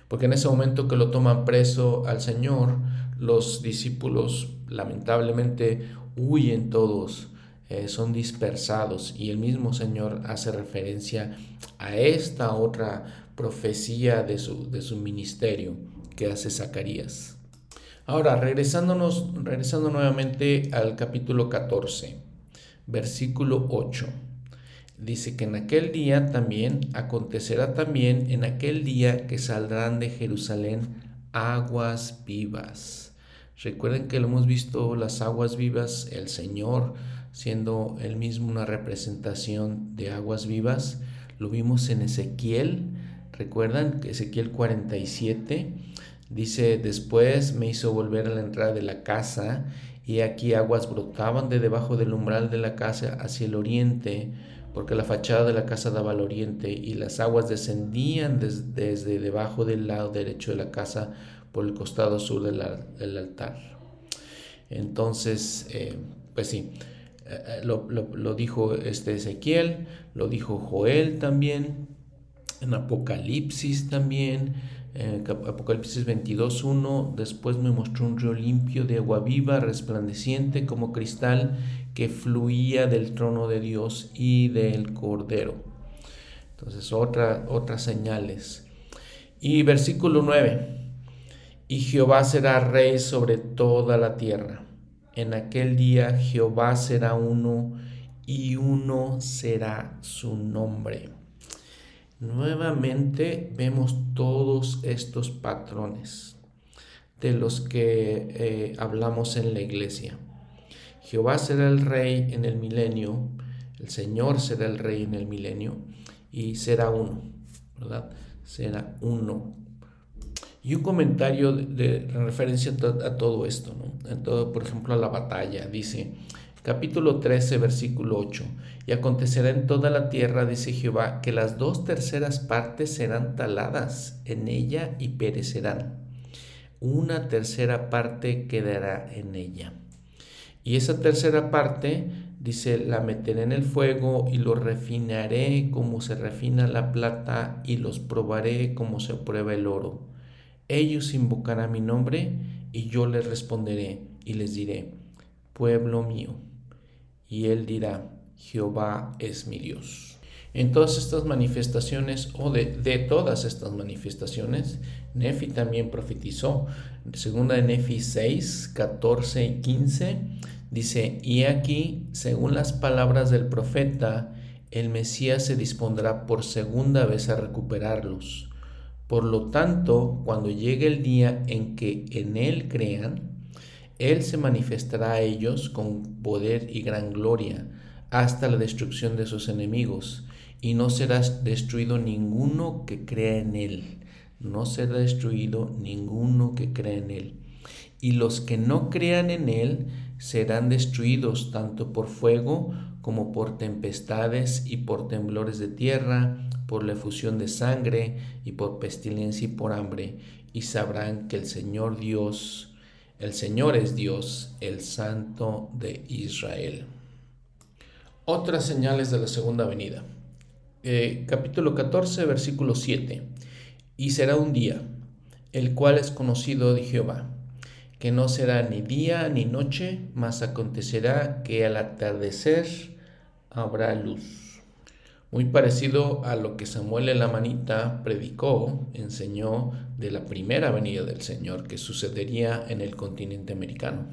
Porque 0.07 0.25
en 0.25 0.33
ese 0.33 0.47
momento 0.47 0.87
que 0.87 0.95
lo 0.95 1.11
toman 1.11 1.45
preso 1.45 2.05
al 2.07 2.21
Señor, 2.21 2.77
los 3.19 3.61
discípulos 3.61 4.49
lamentablemente 4.67 5.89
huyen 6.15 6.69
todos, 6.69 7.27
eh, 7.69 7.87
son 7.87 8.13
dispersados 8.13 9.13
y 9.17 9.29
el 9.29 9.37
mismo 9.37 9.73
Señor 9.73 10.21
hace 10.25 10.51
referencia 10.51 11.37
a 11.77 11.95
esta 11.95 12.55
otra 12.55 13.27
profecía 13.35 14.23
de 14.23 14.39
su, 14.39 14.69
de 14.71 14.81
su 14.81 14.97
ministerio 14.97 15.75
que 16.15 16.27
hace 16.27 16.49
Zacarías. 16.49 17.38
Ahora, 18.09 18.37
regresándonos, 18.37 19.35
regresando 19.43 19.91
nuevamente 19.91 20.71
al 20.71 20.95
capítulo 20.95 21.47
14, 21.47 22.15
versículo 22.87 23.67
8. 23.69 24.07
Dice 24.97 25.35
que 25.35 25.43
en 25.43 25.53
aquel 25.53 25.91
día 25.91 26.31
también 26.31 26.89
acontecerá 26.93 27.75
también 27.75 28.31
en 28.31 28.45
aquel 28.45 28.83
día 28.83 29.27
que 29.27 29.37
saldrán 29.37 29.99
de 29.99 30.09
Jerusalén 30.09 30.87
aguas 31.33 32.23
vivas. 32.25 33.13
Recuerden 33.61 34.07
que 34.07 34.19
lo 34.19 34.25
hemos 34.25 34.47
visto 34.47 34.95
las 34.95 35.21
aguas 35.21 35.55
vivas, 35.55 36.07
el 36.11 36.29
Señor 36.29 36.95
siendo 37.31 37.95
él 38.01 38.15
mismo 38.15 38.49
una 38.49 38.65
representación 38.65 39.95
de 39.95 40.09
aguas 40.09 40.47
vivas. 40.47 40.99
Lo 41.37 41.51
vimos 41.51 41.89
en 41.89 42.01
Ezequiel. 42.01 42.87
Recuerdan 43.33 44.01
Ezequiel 44.03 44.49
47 44.49 45.89
Dice, 46.29 46.77
después 46.77 47.53
me 47.55 47.67
hizo 47.67 47.91
volver 47.91 48.27
a 48.27 48.35
la 48.35 48.41
entrada 48.41 48.73
de 48.73 48.83
la 48.83 49.01
casa 49.01 49.65
y 50.05 50.21
aquí 50.21 50.53
aguas 50.53 50.89
brotaban 50.89 51.49
de 51.49 51.59
debajo 51.59 51.97
del 51.97 52.13
umbral 52.13 52.49
de 52.49 52.57
la 52.57 52.75
casa 52.75 53.17
hacia 53.19 53.47
el 53.47 53.55
oriente, 53.55 54.31
porque 54.73 54.95
la 54.95 55.03
fachada 55.03 55.45
de 55.45 55.53
la 55.53 55.65
casa 55.65 55.89
daba 55.89 56.11
al 56.11 56.21
oriente 56.21 56.71
y 56.71 56.93
las 56.93 57.19
aguas 57.19 57.49
descendían 57.49 58.39
desde 58.39 59.19
debajo 59.19 59.65
del 59.65 59.87
lado 59.87 60.11
derecho 60.11 60.51
de 60.51 60.57
la 60.57 60.71
casa 60.71 61.13
por 61.51 61.65
el 61.65 61.73
costado 61.73 62.19
sur 62.19 62.43
del, 62.43 63.17
altar. 63.17 63.79
Entonces, 64.69 65.67
eh, 65.71 65.97
pues 66.35 66.47
sí, 66.47 66.71
eh, 67.25 67.43
eh, 67.47 67.61
lo, 67.63 67.87
lo, 67.89 68.35
dijo 68.35 68.75
este 68.75 69.15
Ezequiel, 69.15 69.87
lo 70.13 70.27
dijo 70.27 70.59
Joel 70.59 71.17
también, 71.17 71.87
en 72.61 72.73
Apocalipsis 72.73 73.89
también, 73.89 74.55
Apocalipsis 74.95 76.05
22.1, 76.05 77.15
después 77.15 77.57
me 77.57 77.71
mostró 77.71 78.07
un 78.07 78.17
río 78.17 78.33
limpio 78.33 78.85
de 78.85 78.97
agua 78.97 79.19
viva, 79.19 79.59
resplandeciente 79.59 80.65
como 80.65 80.91
cristal, 80.91 81.57
que 81.93 82.09
fluía 82.09 82.87
del 82.87 83.13
trono 83.13 83.47
de 83.47 83.59
Dios 83.59 84.11
y 84.13 84.47
del 84.49 84.93
Cordero. 84.93 85.55
Entonces, 86.51 86.91
otra, 86.91 87.45
otras 87.49 87.83
señales. 87.83 88.67
Y 89.39 89.63
versículo 89.63 90.21
9, 90.21 90.79
y 91.67 91.81
Jehová 91.81 92.23
será 92.23 92.59
rey 92.59 92.97
sobre 92.97 93.37
toda 93.37 93.97
la 93.97 94.17
tierra. 94.17 94.63
En 95.15 95.33
aquel 95.33 95.75
día 95.75 96.17
Jehová 96.17 96.75
será 96.75 97.13
uno 97.13 97.73
y 98.25 98.55
uno 98.55 99.21
será 99.21 99.97
su 100.01 100.35
nombre. 100.35 101.18
Nuevamente 102.19 103.49
vemos 103.55 103.95
todos 104.13 104.81
estos 104.83 105.31
patrones 105.31 106.35
de 107.21 107.31
los 107.31 107.61
que 107.61 108.27
eh, 108.29 108.75
hablamos 108.77 109.37
en 109.37 109.53
la 109.53 109.61
iglesia. 109.61 110.17
Jehová 111.01 111.37
será 111.37 111.69
el 111.69 111.79
rey 111.79 112.27
en 112.31 112.43
el 112.43 112.57
milenio, 112.57 113.29
el 113.79 113.89
Señor 113.89 114.41
será 114.41 114.65
el 114.65 114.79
rey 114.79 115.03
en 115.03 115.13
el 115.13 115.27
milenio 115.27 115.77
y 116.29 116.55
será 116.55 116.89
uno, 116.89 117.21
¿verdad? 117.79 118.11
Será 118.43 118.97
uno. 118.99 119.55
Y 120.61 120.75
un 120.75 120.83
comentario 120.83 121.53
de, 121.53 121.99
referencia 121.99 122.73
a 122.73 123.15
todo 123.15 123.45
esto, 123.45 123.73
¿no? 123.73 124.09
En 124.11 124.23
todo, 124.23 124.51
por 124.51 124.63
ejemplo, 124.63 124.93
a 124.93 124.97
la 124.97 125.07
batalla, 125.07 125.67
dice, 125.67 126.15
Capítulo 126.69 127.19
13, 127.19 127.57
versículo 127.57 128.19
8. 128.19 128.43
Y 128.85 128.91
acontecerá 128.91 129.49
en 129.49 129.65
toda 129.65 129.89
la 129.89 130.11
tierra, 130.11 130.45
dice 130.45 130.71
Jehová, 130.71 131.19
que 131.19 131.31
las 131.31 131.57
dos 131.57 131.83
terceras 131.83 132.37
partes 132.41 132.93
serán 132.93 133.35
taladas 133.35 134.21
en 134.25 134.47
ella 134.47 134.95
y 134.99 135.07
perecerán. 135.07 135.97
Una 136.79 137.27
tercera 137.27 137.89
parte 137.89 138.45
quedará 138.45 139.11
en 139.11 139.33
ella. 139.33 139.73
Y 140.63 140.75
esa 140.75 141.01
tercera 141.01 141.49
parte, 141.49 142.11
dice, 142.39 142.77
la 142.77 142.99
meteré 142.99 143.41
en 143.41 143.51
el 143.51 143.63
fuego 143.63 144.27
y 144.31 144.37
lo 144.37 144.53
refinaré 144.53 145.71
como 145.71 146.01
se 146.01 146.13
refina 146.13 146.67
la 146.67 146.91
plata 146.91 147.63
y 147.65 147.77
los 147.77 147.97
probaré 147.97 148.75
como 148.75 148.99
se 148.99 149.15
prueba 149.15 149.55
el 149.55 149.65
oro. 149.65 150.01
Ellos 150.67 151.15
invocarán 151.15 151.71
mi 151.71 151.81
nombre 151.81 152.37
y 152.71 152.89
yo 152.89 153.07
les 153.07 153.25
responderé 153.25 154.01
y 154.23 154.35
les 154.35 154.53
diré, 154.53 154.93
pueblo 155.53 156.03
mío 156.03 156.47
y 157.29 157.45
él 157.45 157.65
dirá, 157.65 158.09
Jehová 158.37 159.15
es 159.19 159.47
mi 159.47 159.59
Dios. 159.59 160.17
En 160.53 160.71
todas 160.71 160.97
estas 160.97 161.25
manifestaciones, 161.25 162.29
o 162.33 162.49
de, 162.49 162.65
todas 163.07 163.45
estas 163.45 163.71
manifestaciones, 163.71 164.79
Nefi 165.13 165.47
también 165.47 165.91
profetizó. 165.91 166.65
Segunda 167.13 167.55
de 167.55 167.61
Nefi 167.61 167.99
6, 167.99 168.71
14 168.73 169.45
y 169.45 169.61
15, 169.61 170.17
dice, 170.71 171.19
y 171.21 171.43
aquí, 171.43 172.07
según 172.13 172.55
las 172.55 172.73
palabras 172.73 173.29
del 173.29 173.45
profeta, 173.45 174.33
el 174.71 174.89
Mesías 174.89 175.45
se 175.45 175.55
dispondrá 175.55 176.25
por 176.25 176.43
segunda 176.43 177.05
vez 177.05 177.29
a 177.29 177.35
recuperarlos. 177.35 178.49
Por 179.05 179.23
lo 179.23 179.49
tanto, 179.49 180.21
cuando 180.25 180.49
llegue 180.49 180.87
el 180.87 181.03
día 181.03 181.43
en 181.47 181.75
que 181.75 182.05
en 182.11 182.37
Él 182.37 182.67
crean, 182.69 183.28
él 183.99 184.23
se 184.23 184.37
manifestará 184.37 185.11
a 185.11 185.21
ellos 185.21 185.69
con 185.69 186.21
poder 186.23 186.69
y 186.73 186.81
gran 186.81 187.11
gloria 187.11 187.67
hasta 188.11 188.47
la 188.47 188.57
destrucción 188.57 189.17
de 189.17 189.25
sus 189.25 189.49
enemigos, 189.49 190.25
y 190.61 190.73
no 190.73 190.89
será 190.89 191.19
destruido 191.19 191.97
ninguno 191.97 192.85
que 192.85 193.05
crea 193.05 193.37
en 193.37 193.55
Él. 193.55 193.99
No 194.39 194.65
será 194.65 194.97
destruido 194.97 195.69
ninguno 195.79 196.55
que 196.55 196.73
crea 196.73 196.97
en 196.97 197.11
Él. 197.11 197.33
Y 198.01 198.13
los 198.13 198.41
que 198.41 198.57
no 198.57 198.89
crean 198.89 199.29
en 199.29 199.49
Él 199.49 199.87
serán 200.17 200.69
destruidos 200.69 201.51
tanto 201.51 201.93
por 201.93 202.07
fuego 202.07 202.73
como 203.01 203.31
por 203.31 203.57
tempestades 203.57 204.63
y 204.65 204.77
por 204.77 205.07
temblores 205.07 205.59
de 205.59 205.67
tierra, 205.67 206.49
por 206.67 206.83
la 206.83 206.93
efusión 206.93 207.37
de 207.37 207.47
sangre 207.47 208.17
y 208.43 208.53
por 208.53 208.79
pestilencia 208.79 209.45
y 209.45 209.51
por 209.51 209.71
hambre, 209.71 210.19
y 210.51 210.63
sabrán 210.63 211.27
que 211.27 211.37
el 211.37 211.45
Señor 211.45 211.99
Dios 211.99 212.68
el 213.19 213.33
Señor 213.33 213.75
es 213.75 213.95
Dios, 213.95 214.55
el 214.61 214.79
Santo 214.79 215.69
de 215.73 216.03
Israel. 216.07 216.85
Otras 218.23 218.65
señales 218.65 219.11
de 219.11 219.19
la 219.19 219.27
segunda 219.27 219.65
venida. 219.65 220.03
Eh, 220.83 221.25
capítulo 221.27 221.75
14, 221.75 222.25
versículo 222.25 222.75
7. 222.75 223.21
Y 223.97 224.11
será 224.11 224.37
un 224.37 224.53
día, 224.53 224.81
el 225.51 225.75
cual 225.75 225.97
es 225.97 226.11
conocido 226.11 226.73
de 226.73 226.83
Jehová, 226.83 227.29
que 227.99 228.11
no 228.11 228.29
será 228.29 228.63
ni 228.63 228.81
día 228.81 229.27
ni 229.27 229.43
noche, 229.43 229.99
mas 230.13 230.41
acontecerá 230.41 231.43
que 231.43 231.65
al 231.65 231.75
atardecer 231.75 232.65
habrá 233.49 233.93
luz 233.95 234.49
muy 235.31 235.45
parecido 235.45 236.25
a 236.25 236.35
lo 236.35 236.57
que 236.57 236.65
Samuel 236.65 237.09
en 237.09 237.19
la 237.19 237.27
manita 237.27 238.01
predicó, 238.03 238.87
enseñó 238.93 239.71
de 239.99 240.11
la 240.11 240.25
primera 240.25 240.71
venida 240.71 241.03
del 241.03 241.21
Señor 241.21 241.67
que 241.67 241.77
sucedería 241.77 242.65
en 242.69 242.81
el 242.81 242.95
continente 242.95 243.53
americano. 243.53 244.07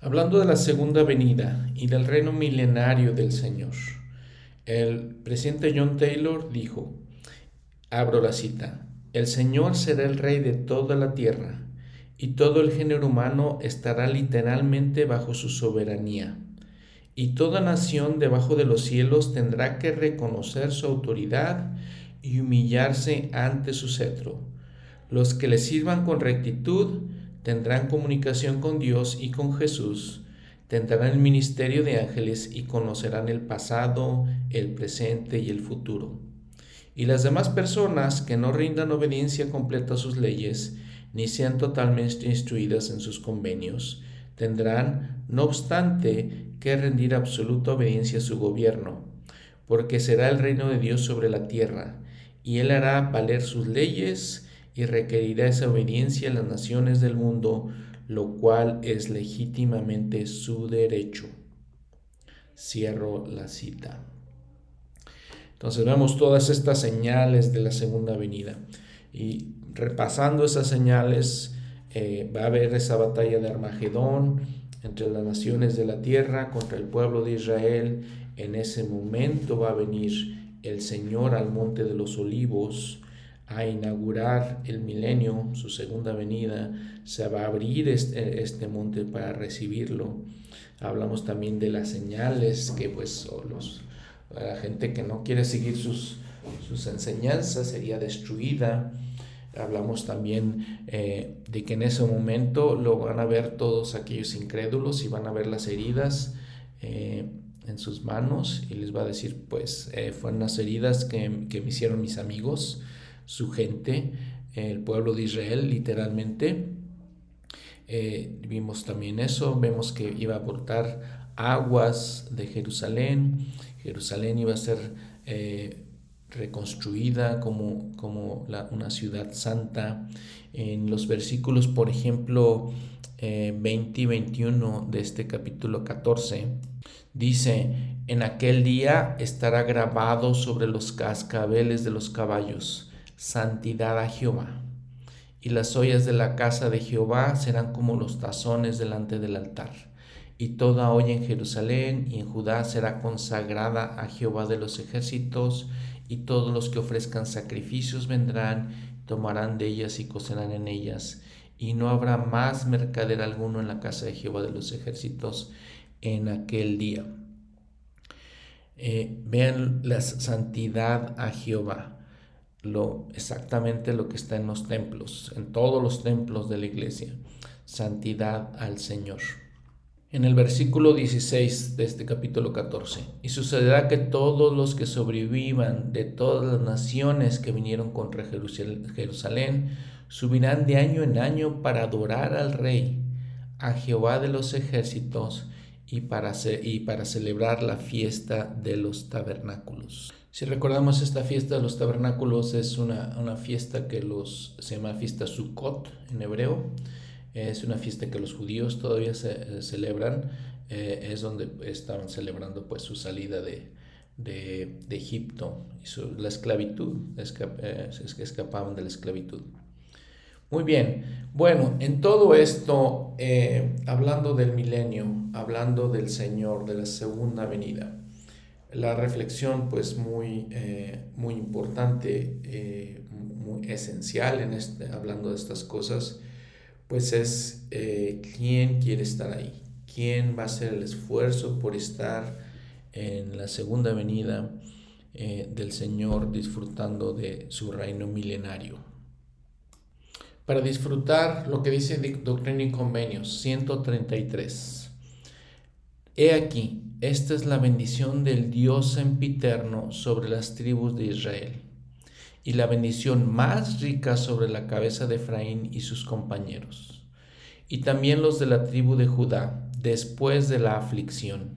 Hablando 0.00 0.38
de 0.38 0.44
la 0.44 0.56
segunda 0.56 1.02
venida 1.02 1.68
y 1.74 1.88
del 1.88 2.06
reino 2.06 2.32
milenario 2.32 3.12
del 3.12 3.32
Señor, 3.32 3.74
el 4.64 5.14
presidente 5.24 5.74
John 5.76 5.96
Taylor 5.96 6.52
dijo, 6.52 6.94
abro 7.90 8.20
la 8.20 8.32
cita, 8.32 8.86
el 9.12 9.26
Señor 9.26 9.74
será 9.74 10.04
el 10.04 10.18
rey 10.18 10.40
de 10.40 10.52
toda 10.52 10.94
la 10.94 11.14
tierra 11.14 11.62
y 12.16 12.28
todo 12.28 12.60
el 12.60 12.70
género 12.70 13.06
humano 13.06 13.58
estará 13.62 14.06
literalmente 14.06 15.04
bajo 15.04 15.34
su 15.34 15.48
soberanía 15.48 16.38
y 17.18 17.28
toda 17.28 17.60
nación 17.62 18.18
debajo 18.18 18.56
de 18.56 18.66
los 18.66 18.82
cielos 18.82 19.32
tendrá 19.32 19.78
que 19.78 19.90
reconocer 19.90 20.70
su 20.70 20.86
autoridad 20.86 21.74
y 22.22 22.40
humillarse 22.40 23.30
ante 23.32 23.72
su 23.72 23.88
cetro. 23.88 24.38
Los 25.10 25.34
que 25.34 25.48
le 25.48 25.58
sirvan 25.58 26.04
con 26.04 26.20
rectitud 26.20 27.02
tendrán 27.42 27.86
comunicación 27.86 28.60
con 28.60 28.78
Dios 28.80 29.18
y 29.20 29.30
con 29.30 29.54
Jesús, 29.54 30.22
tendrán 30.68 31.06
el 31.06 31.18
ministerio 31.18 31.84
de 31.84 32.00
ángeles 32.00 32.50
y 32.52 32.64
conocerán 32.64 33.28
el 33.28 33.40
pasado, 33.40 34.26
el 34.50 34.74
presente 34.74 35.38
y 35.38 35.50
el 35.50 35.60
futuro. 35.60 36.18
Y 36.96 37.06
las 37.06 37.22
demás 37.22 37.48
personas 37.48 38.20
que 38.20 38.36
no 38.36 38.52
rindan 38.52 38.90
obediencia 38.90 39.50
completa 39.50 39.94
a 39.94 39.98
sus 39.98 40.16
leyes, 40.16 40.76
ni 41.12 41.28
sean 41.28 41.56
totalmente 41.56 42.26
instruidas 42.26 42.90
en 42.90 43.00
sus 43.00 43.20
convenios, 43.20 44.02
tendrán, 44.34 45.24
no 45.28 45.44
obstante, 45.44 46.48
que 46.58 46.76
rendir 46.76 47.14
absoluta 47.14 47.72
obediencia 47.72 48.18
a 48.18 48.22
su 48.22 48.38
gobierno, 48.38 49.04
porque 49.68 50.00
será 50.00 50.28
el 50.28 50.38
reino 50.38 50.68
de 50.68 50.78
Dios 50.78 51.02
sobre 51.02 51.28
la 51.28 51.46
tierra, 51.46 52.00
y 52.42 52.58
él 52.58 52.70
hará 52.70 53.02
valer 53.02 53.42
sus 53.42 53.66
leyes 53.66 54.45
y 54.76 54.84
requerirá 54.84 55.46
esa 55.46 55.70
obediencia 55.70 56.30
a 56.30 56.34
las 56.34 56.44
naciones 56.44 57.00
del 57.00 57.16
mundo, 57.16 57.70
lo 58.08 58.36
cual 58.36 58.80
es 58.82 59.08
legítimamente 59.08 60.26
su 60.26 60.68
derecho. 60.68 61.24
Cierro 62.54 63.26
la 63.26 63.48
cita. 63.48 64.04
Entonces 65.54 65.86
vemos 65.86 66.18
todas 66.18 66.50
estas 66.50 66.78
señales 66.78 67.54
de 67.54 67.60
la 67.60 67.72
segunda 67.72 68.18
venida 68.18 68.58
y 69.14 69.54
repasando 69.72 70.44
esas 70.44 70.66
señales 70.66 71.54
eh, 71.94 72.30
va 72.36 72.42
a 72.42 72.46
haber 72.46 72.74
esa 72.74 72.96
batalla 72.96 73.38
de 73.38 73.48
Armagedón 73.48 74.42
entre 74.82 75.08
las 75.08 75.24
naciones 75.24 75.74
de 75.76 75.86
la 75.86 76.02
tierra 76.02 76.50
contra 76.50 76.76
el 76.76 76.84
pueblo 76.84 77.24
de 77.24 77.32
Israel. 77.32 78.02
En 78.36 78.54
ese 78.54 78.84
momento 78.84 79.58
va 79.58 79.70
a 79.70 79.74
venir 79.74 80.58
el 80.62 80.82
Señor 80.82 81.34
al 81.34 81.50
monte 81.50 81.84
de 81.84 81.94
los 81.94 82.18
olivos 82.18 83.00
a 83.48 83.64
inaugurar 83.64 84.60
el 84.64 84.80
milenio, 84.80 85.50
su 85.54 85.70
segunda 85.70 86.12
venida, 86.12 86.72
se 87.04 87.28
va 87.28 87.42
a 87.42 87.46
abrir 87.46 87.88
este, 87.88 88.42
este 88.42 88.66
monte 88.66 89.04
para 89.04 89.32
recibirlo. 89.32 90.22
Hablamos 90.80 91.24
también 91.24 91.58
de 91.58 91.70
las 91.70 91.88
señales 91.88 92.72
que 92.72 92.88
pues 92.88 93.28
los, 93.48 93.82
la 94.34 94.56
gente 94.56 94.92
que 94.92 95.02
no 95.02 95.22
quiere 95.22 95.44
seguir 95.44 95.76
sus, 95.76 96.18
sus 96.68 96.86
enseñanzas 96.86 97.68
sería 97.68 97.98
destruida. 97.98 98.92
Hablamos 99.56 100.04
también 100.04 100.84
eh, 100.88 101.36
de 101.48 101.64
que 101.64 101.74
en 101.74 101.82
ese 101.82 102.04
momento 102.04 102.74
lo 102.74 102.98
van 102.98 103.20
a 103.20 103.24
ver 103.24 103.56
todos 103.56 103.94
aquellos 103.94 104.34
incrédulos 104.34 105.04
y 105.04 105.08
van 105.08 105.26
a 105.26 105.32
ver 105.32 105.46
las 105.46 105.66
heridas 105.68 106.34
eh, 106.82 107.30
en 107.66 107.78
sus 107.78 108.04
manos 108.04 108.64
y 108.68 108.74
les 108.74 108.94
va 108.94 109.02
a 109.02 109.06
decir, 109.06 109.46
pues 109.48 109.90
fueron 110.20 110.40
las 110.40 110.58
heridas 110.58 111.04
que, 111.04 111.46
que 111.48 111.60
me 111.62 111.68
hicieron 111.68 112.00
mis 112.00 112.18
amigos 112.18 112.82
su 113.26 113.50
gente, 113.50 114.12
el 114.54 114.80
pueblo 114.80 115.12
de 115.12 115.22
Israel, 115.22 115.68
literalmente. 115.68 116.70
Eh, 117.88 118.38
vimos 118.48 118.84
también 118.84 119.20
eso, 119.20 119.60
vemos 119.60 119.92
que 119.92 120.12
iba 120.18 120.34
a 120.34 120.38
aportar 120.38 121.30
aguas 121.36 122.28
de 122.30 122.46
Jerusalén, 122.46 123.46
Jerusalén 123.82 124.38
iba 124.38 124.54
a 124.54 124.56
ser 124.56 124.94
eh, 125.26 125.84
reconstruida 126.30 127.38
como, 127.40 127.92
como 127.96 128.46
una 128.72 128.90
ciudad 128.90 129.32
santa. 129.32 130.08
En 130.52 130.90
los 130.90 131.06
versículos, 131.06 131.68
por 131.68 131.90
ejemplo, 131.90 132.72
20 133.20 134.00
eh, 134.00 134.02
y 134.02 134.06
21 134.06 134.88
de 134.90 135.00
este 135.00 135.26
capítulo 135.26 135.84
14, 135.84 136.48
dice, 137.14 137.96
en 138.06 138.22
aquel 138.22 138.64
día 138.64 139.16
estará 139.20 139.62
grabado 139.62 140.34
sobre 140.34 140.66
los 140.66 140.92
cascabeles 140.92 141.84
de 141.84 141.90
los 141.90 142.10
caballos 142.10 142.85
santidad 143.16 143.98
a 143.98 144.08
Jehová. 144.08 144.62
Y 145.40 145.50
las 145.50 145.76
ollas 145.76 146.04
de 146.04 146.12
la 146.12 146.36
casa 146.36 146.70
de 146.70 146.80
Jehová 146.80 147.34
serán 147.36 147.72
como 147.72 147.96
los 147.96 148.18
tazones 148.18 148.78
delante 148.78 149.18
del 149.18 149.36
altar. 149.36 149.70
Y 150.38 150.50
toda 150.50 150.90
olla 150.90 151.12
en 151.12 151.24
Jerusalén 151.24 152.08
y 152.10 152.20
en 152.20 152.28
Judá 152.28 152.64
será 152.64 153.00
consagrada 153.00 154.00
a 154.00 154.08
Jehová 154.08 154.46
de 154.46 154.58
los 154.58 154.78
ejércitos, 154.78 155.68
y 156.08 156.18
todos 156.18 156.52
los 156.52 156.68
que 156.68 156.78
ofrezcan 156.78 157.26
sacrificios 157.26 158.06
vendrán, 158.06 159.02
tomarán 159.06 159.58
de 159.58 159.66
ellas 159.66 159.98
y 159.98 160.06
cocerán 160.06 160.52
en 160.52 160.68
ellas. 160.68 161.22
Y 161.58 161.74
no 161.74 161.88
habrá 161.88 162.18
más 162.18 162.66
mercader 162.66 163.22
alguno 163.22 163.60
en 163.60 163.66
la 163.66 163.80
casa 163.80 164.06
de 164.06 164.12
Jehová 164.12 164.42
de 164.42 164.50
los 164.50 164.72
ejércitos 164.72 165.52
en 166.02 166.28
aquel 166.28 166.76
día. 166.76 167.06
Eh, 168.76 169.22
vean 169.24 169.80
la 169.84 170.00
santidad 170.02 171.18
a 171.18 171.30
Jehová 171.30 171.95
lo, 172.66 173.08
exactamente 173.14 173.92
lo 173.92 174.08
que 174.08 174.16
está 174.16 174.36
en 174.36 174.46
los 174.46 174.68
templos, 174.68 175.32
en 175.36 175.52
todos 175.52 175.82
los 175.82 176.02
templos 176.02 176.48
de 176.48 176.58
la 176.58 176.66
iglesia. 176.66 177.12
Santidad 177.64 178.52
al 178.58 178.78
Señor. 178.78 179.20
En 180.12 180.24
el 180.24 180.34
versículo 180.34 180.94
16 180.94 181.76
de 181.76 181.84
este 181.84 182.06
capítulo 182.06 182.52
14, 182.52 183.00
y 183.22 183.28
sucederá 183.30 183.88
que 183.88 183.98
todos 183.98 184.56
los 184.56 184.74
que 184.74 184.86
sobrevivan 184.86 185.92
de 185.92 186.04
todas 186.04 186.52
las 186.52 186.60
naciones 186.60 187.38
que 187.38 187.52
vinieron 187.52 187.90
contra 187.90 188.24
Jerusalén 188.24 189.76
subirán 190.08 190.66
de 190.66 190.76
año 190.76 191.02
en 191.02 191.18
año 191.18 191.60
para 191.60 191.82
adorar 191.82 192.34
al 192.34 192.52
Rey, 192.52 193.02
a 193.58 193.72
Jehová 193.72 194.20
de 194.20 194.28
los 194.28 194.54
ejércitos, 194.54 195.48
y 195.88 196.02
para, 196.02 196.32
y 196.62 196.80
para 196.80 197.04
celebrar 197.04 197.62
la 197.62 197.76
fiesta 197.76 198.44
de 198.44 198.76
los 198.76 199.08
tabernáculos. 199.08 200.12
Si 200.36 200.44
recordamos 200.44 201.00
esta 201.00 201.24
fiesta 201.24 201.56
de 201.56 201.62
los 201.62 201.78
tabernáculos 201.78 202.52
es 202.52 202.76
una, 202.76 203.16
una 203.18 203.36
fiesta 203.36 203.88
que 203.88 204.02
los, 204.02 204.54
se 204.58 204.76
llama 204.76 204.92
fiesta 204.92 205.26
Sukkot 205.26 205.88
en 206.12 206.20
hebreo. 206.20 206.62
Es 207.32 207.64
una 207.64 207.78
fiesta 207.78 208.10
que 208.10 208.18
los 208.18 208.34
judíos 208.34 208.78
todavía 208.78 209.14
se, 209.14 209.30
eh, 209.30 209.62
celebran. 209.62 210.30
Eh, 210.68 211.08
es 211.10 211.22
donde 211.22 211.48
estaban 211.64 212.10
celebrando 212.10 212.66
pues 212.66 212.82
su 212.82 212.96
salida 212.96 213.40
de, 213.40 213.72
de, 214.18 214.78
de 214.86 214.96
Egipto 214.96 215.64
y 215.82 215.86
su, 215.86 216.14
la 216.18 216.28
esclavitud, 216.28 216.98
es 217.16 217.34
eh, 217.40 217.88
que 218.14 218.22
escapaban 218.22 218.76
de 218.76 218.82
la 218.82 218.88
esclavitud. 218.88 219.40
Muy 220.50 220.64
bien, 220.64 221.30
bueno, 221.32 221.76
en 221.80 222.02
todo 222.02 222.34
esto, 222.34 223.16
hablando 223.86 224.34
del 224.34 224.52
milenio, 224.52 225.06
hablando 225.32 225.88
del 225.88 226.10
Señor, 226.10 226.66
de 226.66 226.74
la 226.74 226.84
segunda 226.84 227.46
venida, 227.46 227.96
la 228.76 228.94
reflexión 228.94 229.68
pues 229.68 229.96
muy, 229.96 230.48
eh, 230.50 231.10
muy 231.16 231.34
importante, 231.34 232.40
eh, 232.44 233.02
muy 233.10 233.70
esencial 233.70 234.40
en 234.40 234.52
este, 234.52 234.88
hablando 234.88 235.30
de 235.30 235.36
estas 235.36 235.64
cosas, 235.64 236.20
pues 236.86 237.12
es 237.12 237.66
eh, 237.70 238.20
quién 238.36 238.80
quiere 238.80 239.02
estar 239.02 239.32
ahí, 239.32 239.62
quién 239.92 240.36
va 240.38 240.42
a 240.42 240.46
hacer 240.46 240.74
el 240.74 240.82
esfuerzo 240.82 241.58
por 241.58 241.74
estar 241.74 242.38
en 242.92 243.36
la 243.36 243.48
segunda 243.48 243.92
venida 243.92 244.50
del 245.14 245.72
Señor 245.72 246.30
disfrutando 246.30 247.14
de 247.14 247.46
su 247.48 247.72
reino 247.72 248.06
milenario. 248.06 248.76
Para 250.44 250.60
disfrutar 250.60 251.48
lo 251.48 251.62
que 251.62 251.70
dice 251.70 251.96
Doctrina 252.22 252.62
y 252.62 252.70
Convenios 252.70 253.40
133. 253.40 254.90
He 256.16 256.34
aquí, 256.34 256.85
esta 257.02 257.34
es 257.34 257.44
la 257.44 257.58
bendición 257.58 258.24
del 258.24 258.50
Dios 258.50 258.92
sempiterno 258.92 259.92
sobre 259.92 260.30
las 260.30 260.54
tribus 260.54 260.96
de 260.96 261.04
Israel, 261.04 261.62
y 262.42 262.54
la 262.54 262.66
bendición 262.66 263.30
más 263.30 263.82
rica 263.82 264.16
sobre 264.16 264.48
la 264.48 264.66
cabeza 264.66 265.06
de 265.06 265.16
Efraín 265.16 265.68
y 265.72 265.82
sus 265.82 266.06
compañeros, 266.06 267.04
y 267.68 267.82
también 267.82 268.22
los 268.22 268.38
de 268.38 268.46
la 268.46 268.64
tribu 268.64 268.96
de 268.96 269.06
Judá, 269.06 269.68
después 269.82 270.48
de 270.48 270.58
la 270.58 270.78
aflicción, 270.78 271.50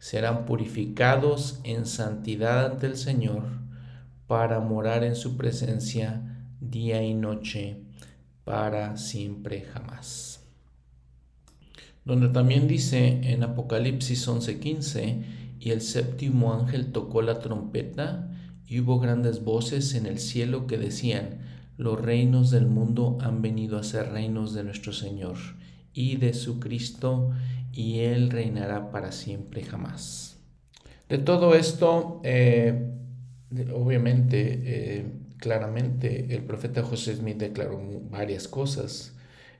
serán 0.00 0.44
purificados 0.44 1.60
en 1.64 1.86
santidad 1.86 2.66
ante 2.66 2.88
el 2.88 2.98
Señor, 2.98 3.44
para 4.26 4.60
morar 4.60 5.02
en 5.02 5.16
su 5.16 5.38
presencia 5.38 6.44
día 6.60 7.02
y 7.02 7.14
noche, 7.14 7.80
para 8.44 8.98
siempre 8.98 9.62
jamás 9.62 10.37
donde 12.08 12.30
también 12.30 12.68
dice 12.68 13.20
en 13.22 13.42
Apocalipsis 13.42 14.26
11:15, 14.26 15.24
y 15.60 15.72
el 15.72 15.82
séptimo 15.82 16.54
ángel 16.54 16.90
tocó 16.90 17.20
la 17.20 17.40
trompeta 17.40 18.30
y 18.66 18.80
hubo 18.80 18.98
grandes 18.98 19.44
voces 19.44 19.94
en 19.94 20.06
el 20.06 20.18
cielo 20.18 20.66
que 20.66 20.78
decían, 20.78 21.40
los 21.76 22.00
reinos 22.00 22.50
del 22.50 22.66
mundo 22.66 23.18
han 23.20 23.42
venido 23.42 23.78
a 23.78 23.82
ser 23.82 24.10
reinos 24.10 24.54
de 24.54 24.64
nuestro 24.64 24.94
Señor 24.94 25.36
y 25.92 26.16
de 26.16 26.32
su 26.32 26.60
Cristo, 26.60 27.30
y 27.74 27.98
Él 27.98 28.30
reinará 28.30 28.90
para 28.90 29.12
siempre 29.12 29.62
jamás. 29.62 30.38
De 31.10 31.18
todo 31.18 31.54
esto, 31.54 32.22
eh, 32.24 32.90
obviamente, 33.74 34.62
eh, 34.64 35.12
claramente, 35.36 36.34
el 36.34 36.42
profeta 36.42 36.82
José 36.82 37.16
Smith 37.16 37.36
declaró 37.36 37.78
varias 38.10 38.48
cosas. 38.48 39.12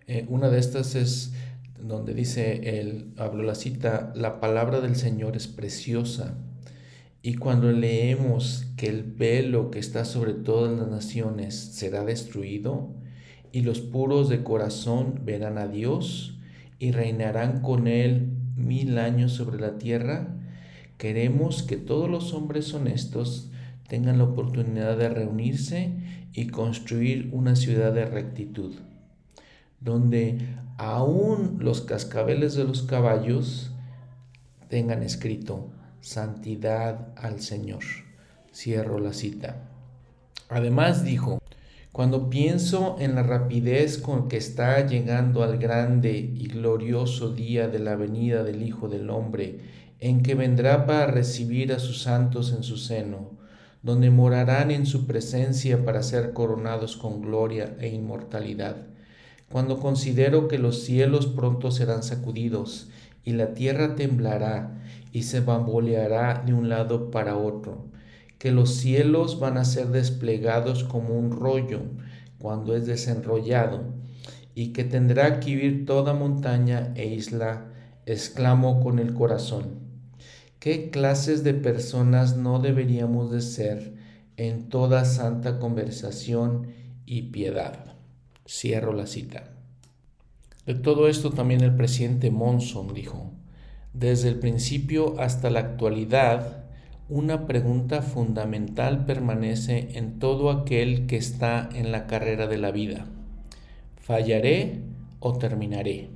Eh, 0.07 0.25
una 0.31 0.49
de 0.49 0.59
estas 0.59 0.95
es 0.95 1.35
donde 1.81 2.15
dice, 2.15 2.81
él 2.81 3.13
habló 3.17 3.43
la 3.43 3.55
cita, 3.55 4.13
la 4.15 4.41
palabra 4.41 4.81
del 4.81 4.97
Señor 4.97 5.37
es 5.37 5.47
preciosa 5.47 6.39
Y 7.23 7.35
cuando 7.35 7.73
leemos 7.73 8.67
que 8.77 8.89
el 8.89 9.03
velo 9.03 9.71
que 9.71 9.79
está 9.79 10.05
sobre 10.05 10.35
todas 10.35 10.79
las 10.79 10.89
naciones 10.89 11.55
será 11.55 12.05
destruido, 12.05 12.95
y 13.53 13.63
los 13.63 13.81
puros 13.81 14.29
de 14.29 14.43
corazón 14.43 15.23
verán 15.25 15.59
a 15.59 15.69
Dios 15.69 16.39
y 16.79 16.93
reinarán 16.93 17.61
con 17.61 17.87
Él 17.87 18.31
mil 18.57 18.99
años 18.99 19.33
sobre 19.33 19.59
la 19.59 19.79
tierra, 19.79 20.37
queremos 20.97 21.63
que 21.63 21.77
todos 21.77 22.11
los 22.11 22.35
hombres 22.35 22.73
honestos 22.75 23.51
tengan 23.89 24.19
la 24.19 24.25
oportunidad 24.25 24.99
de 24.99 25.09
reunirse 25.09 25.95
y 26.35 26.49
construir 26.49 27.31
una 27.33 27.57
ciudad 27.57 27.93
de 27.93 28.05
rectitud, 28.05 28.75
donde 29.81 30.39
aún 30.79 31.59
los 31.61 31.83
cascabeles 31.83 32.55
de 32.55 32.65
los 32.65 32.83
caballos 32.83 33.73
tengan 34.69 35.03
escrito 35.03 35.71
santidad 36.01 37.09
al 37.17 37.41
Señor. 37.41 37.83
Cierro 38.55 38.99
la 38.99 39.13
cita. 39.13 39.69
Además 40.49 41.05
dijo, 41.05 41.39
cuando 41.93 42.31
pienso 42.31 42.97
en 43.01 43.17
la 43.17 43.25
rapidez 43.25 43.99
con 43.99 44.29
que 44.29 44.37
está 44.37 44.87
llegando 44.87 45.43
al 45.43 45.59
grande 45.59 46.13
y 46.17 46.47
glorioso 46.47 47.33
día 47.35 47.69
de 47.69 47.81
la 47.81 47.97
venida 47.97 48.45
del 48.45 48.63
Hijo 48.63 48.89
del 48.89 49.11
Hombre, 49.11 49.59
en 49.99 50.23
que 50.23 50.37
vendrá 50.37 50.87
para 50.87 51.09
recibir 51.09 51.73
a 51.73 51.81
sus 51.81 52.03
santos 52.03 52.53
en 52.53 52.63
su 52.63 52.77
seno, 52.77 53.33
donde 53.83 54.11
morarán 54.11 54.71
en 54.71 54.87
su 54.87 55.07
presencia 55.07 55.85
para 55.85 56.05
ser 56.05 56.33
coronados 56.33 56.97
con 56.97 57.21
gloria 57.21 57.77
e 57.81 57.89
inmortalidad, 57.89 58.77
cuando 59.51 59.81
considero 59.81 60.49
que 60.49 60.59
los 60.59 60.83
cielos 60.83 61.27
pronto 61.27 61.71
serán 61.71 62.03
sacudidos, 62.03 62.91
y 63.25 63.33
la 63.33 63.55
tierra 63.55 63.95
temblará 63.95 64.81
y 65.13 65.23
se 65.23 65.41
bamboleará 65.41 66.43
de 66.47 66.55
un 66.55 66.69
lado 66.69 67.11
para 67.11 67.37
otro, 67.37 67.87
que 68.39 68.53
los 68.53 68.75
cielos 68.75 69.41
van 69.41 69.59
a 69.59 69.65
ser 69.65 69.89
desplegados 69.89 70.85
como 70.85 71.19
un 71.19 71.31
rollo 71.31 71.81
cuando 72.39 72.77
es 72.77 72.87
desenrollado, 72.87 73.83
y 74.55 74.73
que 74.73 74.85
tendrá 74.85 75.41
que 75.41 75.55
vivir 75.55 75.87
toda 75.87 76.15
montaña 76.15 76.93
e 76.95 77.07
isla, 77.07 77.73
exclamo 78.07 78.81
con 78.81 78.99
el 78.99 79.15
corazón. 79.15 79.81
¿Qué 80.59 80.91
clases 80.91 81.45
de 81.45 81.55
personas 81.55 82.37
no 82.37 82.59
deberíamos 82.59 83.31
de 83.31 83.41
ser 83.41 83.95
en 84.37 84.69
toda 84.69 85.05
santa 85.05 85.59
conversación 85.59 86.69
y 87.07 87.31
piedad? 87.31 87.88
Cierro 88.49 88.95
la 88.95 89.07
cita. 89.07 89.45
De 90.65 90.75
todo 90.75 91.07
esto 91.09 91.31
también 91.31 91.61
el 91.61 91.77
presidente 91.77 92.31
Monson 92.31 92.95
dijo, 92.95 93.31
desde 93.93 94.31
el 94.31 94.39
principio 94.39 95.21
hasta 95.21 95.51
la 95.51 95.61
actualidad, 95.61 96.65
una 97.11 97.47
pregunta 97.47 98.01
fundamental 98.01 99.05
permanece 99.05 99.91
en 99.99 100.19
todo 100.19 100.51
aquel 100.51 101.07
que 101.07 101.19
está 101.19 101.69
en 101.75 101.93
la 101.93 102.07
carrera 102.07 102.47
de 102.47 102.57
la 102.57 102.71
vida. 102.71 103.05
¿Fallaré 103.97 104.81
o 105.21 105.35
terminaré? 105.37 106.09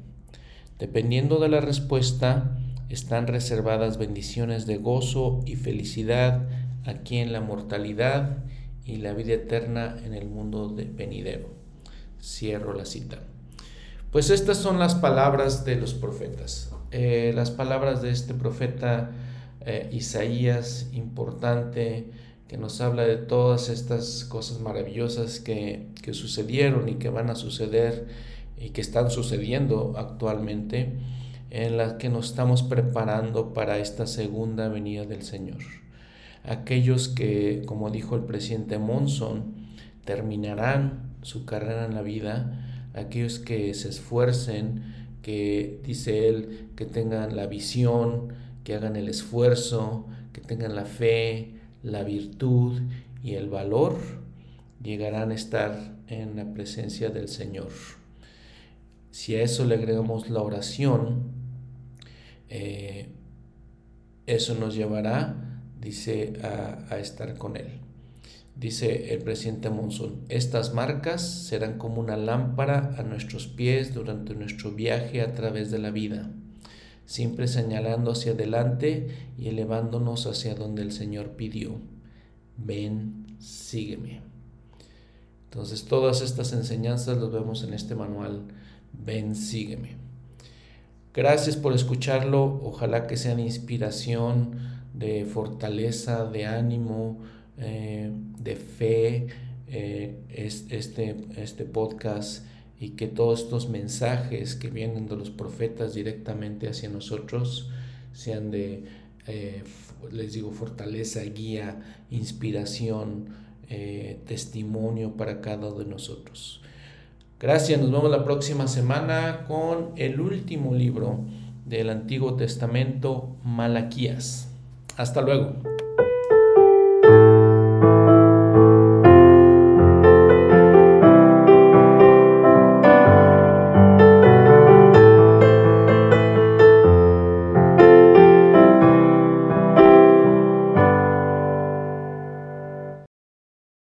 Dependiendo 0.79 1.39
de 1.39 1.51
la 1.51 1.61
respuesta, 1.61 2.57
están 2.89 3.27
reservadas 3.27 3.99
bendiciones 3.99 4.65
de 4.65 4.79
gozo 4.79 5.41
y 5.45 5.57
felicidad 5.57 6.49
aquí 6.87 7.19
en 7.19 7.35
la 7.35 7.43
mortalidad 7.43 8.39
y 8.87 8.97
la 8.97 9.13
vida 9.13 9.35
eterna 9.35 9.99
en 10.03 10.15
el 10.15 10.27
mundo 10.27 10.71
de 10.71 10.85
venidero. 10.85 11.62
Cierro 12.23 12.73
la 12.75 12.85
cita. 12.85 13.19
Pues 14.11 14.31
estas 14.31 14.59
son 14.59 14.79
las 14.79 14.95
palabras 14.95 15.65
de 15.65 15.77
los 15.77 15.95
profetas. 15.95 16.71
Eh, 16.91 17.33
las 17.35 17.51
palabras 17.51 18.03
de 18.03 18.11
este 18.11 18.35
profeta 18.35 19.11
eh, 19.65 19.89
Isaías 19.93 20.91
importante 20.93 22.11
que 22.47 22.59
nos 22.59 22.81
habla 22.81 23.05
de 23.05 23.17
todas 23.17 23.71
estas 23.71 24.25
cosas 24.25 24.61
maravillosas 24.61 25.41
que, 25.41 25.89
que, 26.03 26.13
sucedieron 26.13 26.89
y 26.89 26.97
que 26.97 27.09
van 27.09 27.31
a 27.31 27.35
suceder 27.35 28.09
y 28.59 28.71
que 28.71 28.83
están 28.83 29.11
sucediendo 29.11 29.95
actualmente, 29.97 30.99
en 31.51 31.77
las 31.79 31.95
que 31.95 32.09
nos 32.09 32.31
estamos 32.31 32.63
preparando 32.63 33.55
para 33.55 33.79
esta 33.79 34.07
segunda 34.07 34.69
venida 34.69 35.07
del 35.07 35.23
Señor. 35.23 35.59
Aquellos 36.45 37.09
que, 37.09 37.63
como 37.67 37.91
dijo 37.91 38.17
el 38.17 38.25
presidente 38.25 38.79
Monson, 38.79 39.55
terminarán 40.05 41.02
su 41.23 41.45
carrera 41.45 41.87
en 41.87 41.95
la 41.95 42.03
vida, 42.03 42.91
aquellos 42.95 43.39
que 43.39 43.73
se 43.75 43.89
esfuercen, 43.89 44.83
que 45.23 45.81
dice 45.85 46.29
él, 46.29 46.69
que 46.77 46.85
tengan 46.85 47.37
la 47.37 47.47
visión, 47.47 48.35
que 48.65 48.75
hagan 48.75 48.97
el 48.97 49.09
esfuerzo, 49.09 50.07
que 50.33 50.41
tengan 50.41 50.75
la 50.75 50.85
fe, 50.85 51.55
la 51.83 52.03
virtud 52.03 52.81
y 53.23 53.35
el 53.35 53.49
valor, 53.49 53.97
llegarán 54.83 55.31
a 55.31 55.35
estar 55.35 55.97
en 56.09 56.37
la 56.37 56.53
presencia 56.53 57.11
del 57.11 57.29
Señor. 57.29 57.71
Si 59.11 59.37
a 59.37 59.43
eso 59.43 59.65
le 59.65 59.77
agregamos 59.77 60.29
la 60.29 60.43
oración, 60.43 61.31
eh, 62.49 63.09
eso 64.27 64.55
nos 64.55 64.75
llevará, 64.75 65.37
dice, 65.81 66.35
a, 66.43 66.95
a 66.95 66.99
estar 66.99 67.37
con 67.37 67.57
Él. 67.57 67.82
Dice 68.55 69.13
el 69.15 69.23
presidente 69.23 69.71
Monzón, 69.71 70.21
estas 70.29 70.75
marcas 70.75 71.23
serán 71.23 71.79
como 71.79 72.01
una 72.01 72.17
lámpara 72.17 72.95
a 72.99 73.03
nuestros 73.03 73.47
pies 73.49 73.95
durante 73.95 74.35
nuestro 74.35 74.73
viaje 74.73 75.21
a 75.21 75.33
través 75.33 75.71
de 75.71 75.79
la 75.79 75.91
vida 75.91 76.31
siempre 77.07 77.49
señalando 77.49 78.13
hacia 78.13 78.33
adelante 78.33 79.09
y 79.39 79.49
elevándonos 79.49 80.27
hacia 80.27 80.55
donde 80.55 80.83
el 80.83 80.93
Señor 80.93 81.33
pidió. 81.33 81.77
Ven, 82.57 83.37
sígueme. 83.39 84.23
Entonces 85.45 85.85
todas 85.85 86.23
estas 86.23 86.53
enseñanzas 86.53 87.19
las 87.19 87.31
vemos 87.31 87.65
en 87.65 87.75
este 87.75 87.95
manual. 87.95 88.45
Ven, 88.93 89.35
sígueme. 89.35 89.97
Gracias 91.13 91.57
por 91.57 91.75
escucharlo. 91.75 92.61
Ojalá 92.65 93.07
que 93.07 93.19
sean 93.19 93.41
inspiración 93.41 94.57
de 94.95 95.27
fortaleza, 95.27 96.25
de 96.25 96.47
ánimo, 96.47 97.19
eh, 97.59 98.11
de 98.39 98.57
fe. 98.57 99.27
Eh, 99.75 100.19
este, 100.29 101.17
este 101.39 101.65
podcast 101.65 102.45
y 102.79 102.91
que 102.91 103.07
todos 103.07 103.45
estos 103.45 103.71
mensajes 103.71 104.55
que 104.55 104.69
vienen 104.69 105.09
de 105.09 105.17
los 105.17 105.31
profetas 105.31 105.95
directamente 105.95 106.69
hacia 106.69 106.91
nosotros 106.91 107.71
sean 108.13 108.51
de, 108.51 108.85
eh, 109.27 109.63
les 110.11 110.35
digo, 110.35 110.51
fortaleza, 110.51 111.23
guía, 111.23 112.05
inspiración, 112.11 113.41
testimonio 114.27 115.17
para 115.17 115.41
cada 115.41 115.69
uno 115.69 115.79
de 115.79 115.87
nosotros. 115.87 116.61
Gracias, 117.41 117.81
nos 117.81 117.91
vemos 117.91 118.11
la 118.11 118.23
próxima 118.23 118.69
semana 118.69 119.47
con 119.49 119.93
el 119.97 120.21
último 120.21 120.75
libro 120.75 121.25
del 121.65 121.89
Antiguo 121.91 122.35
Testamento, 122.35 123.35
Malaquías. 123.43 124.49
Hasta 124.97 125.23
luego. 125.23 125.82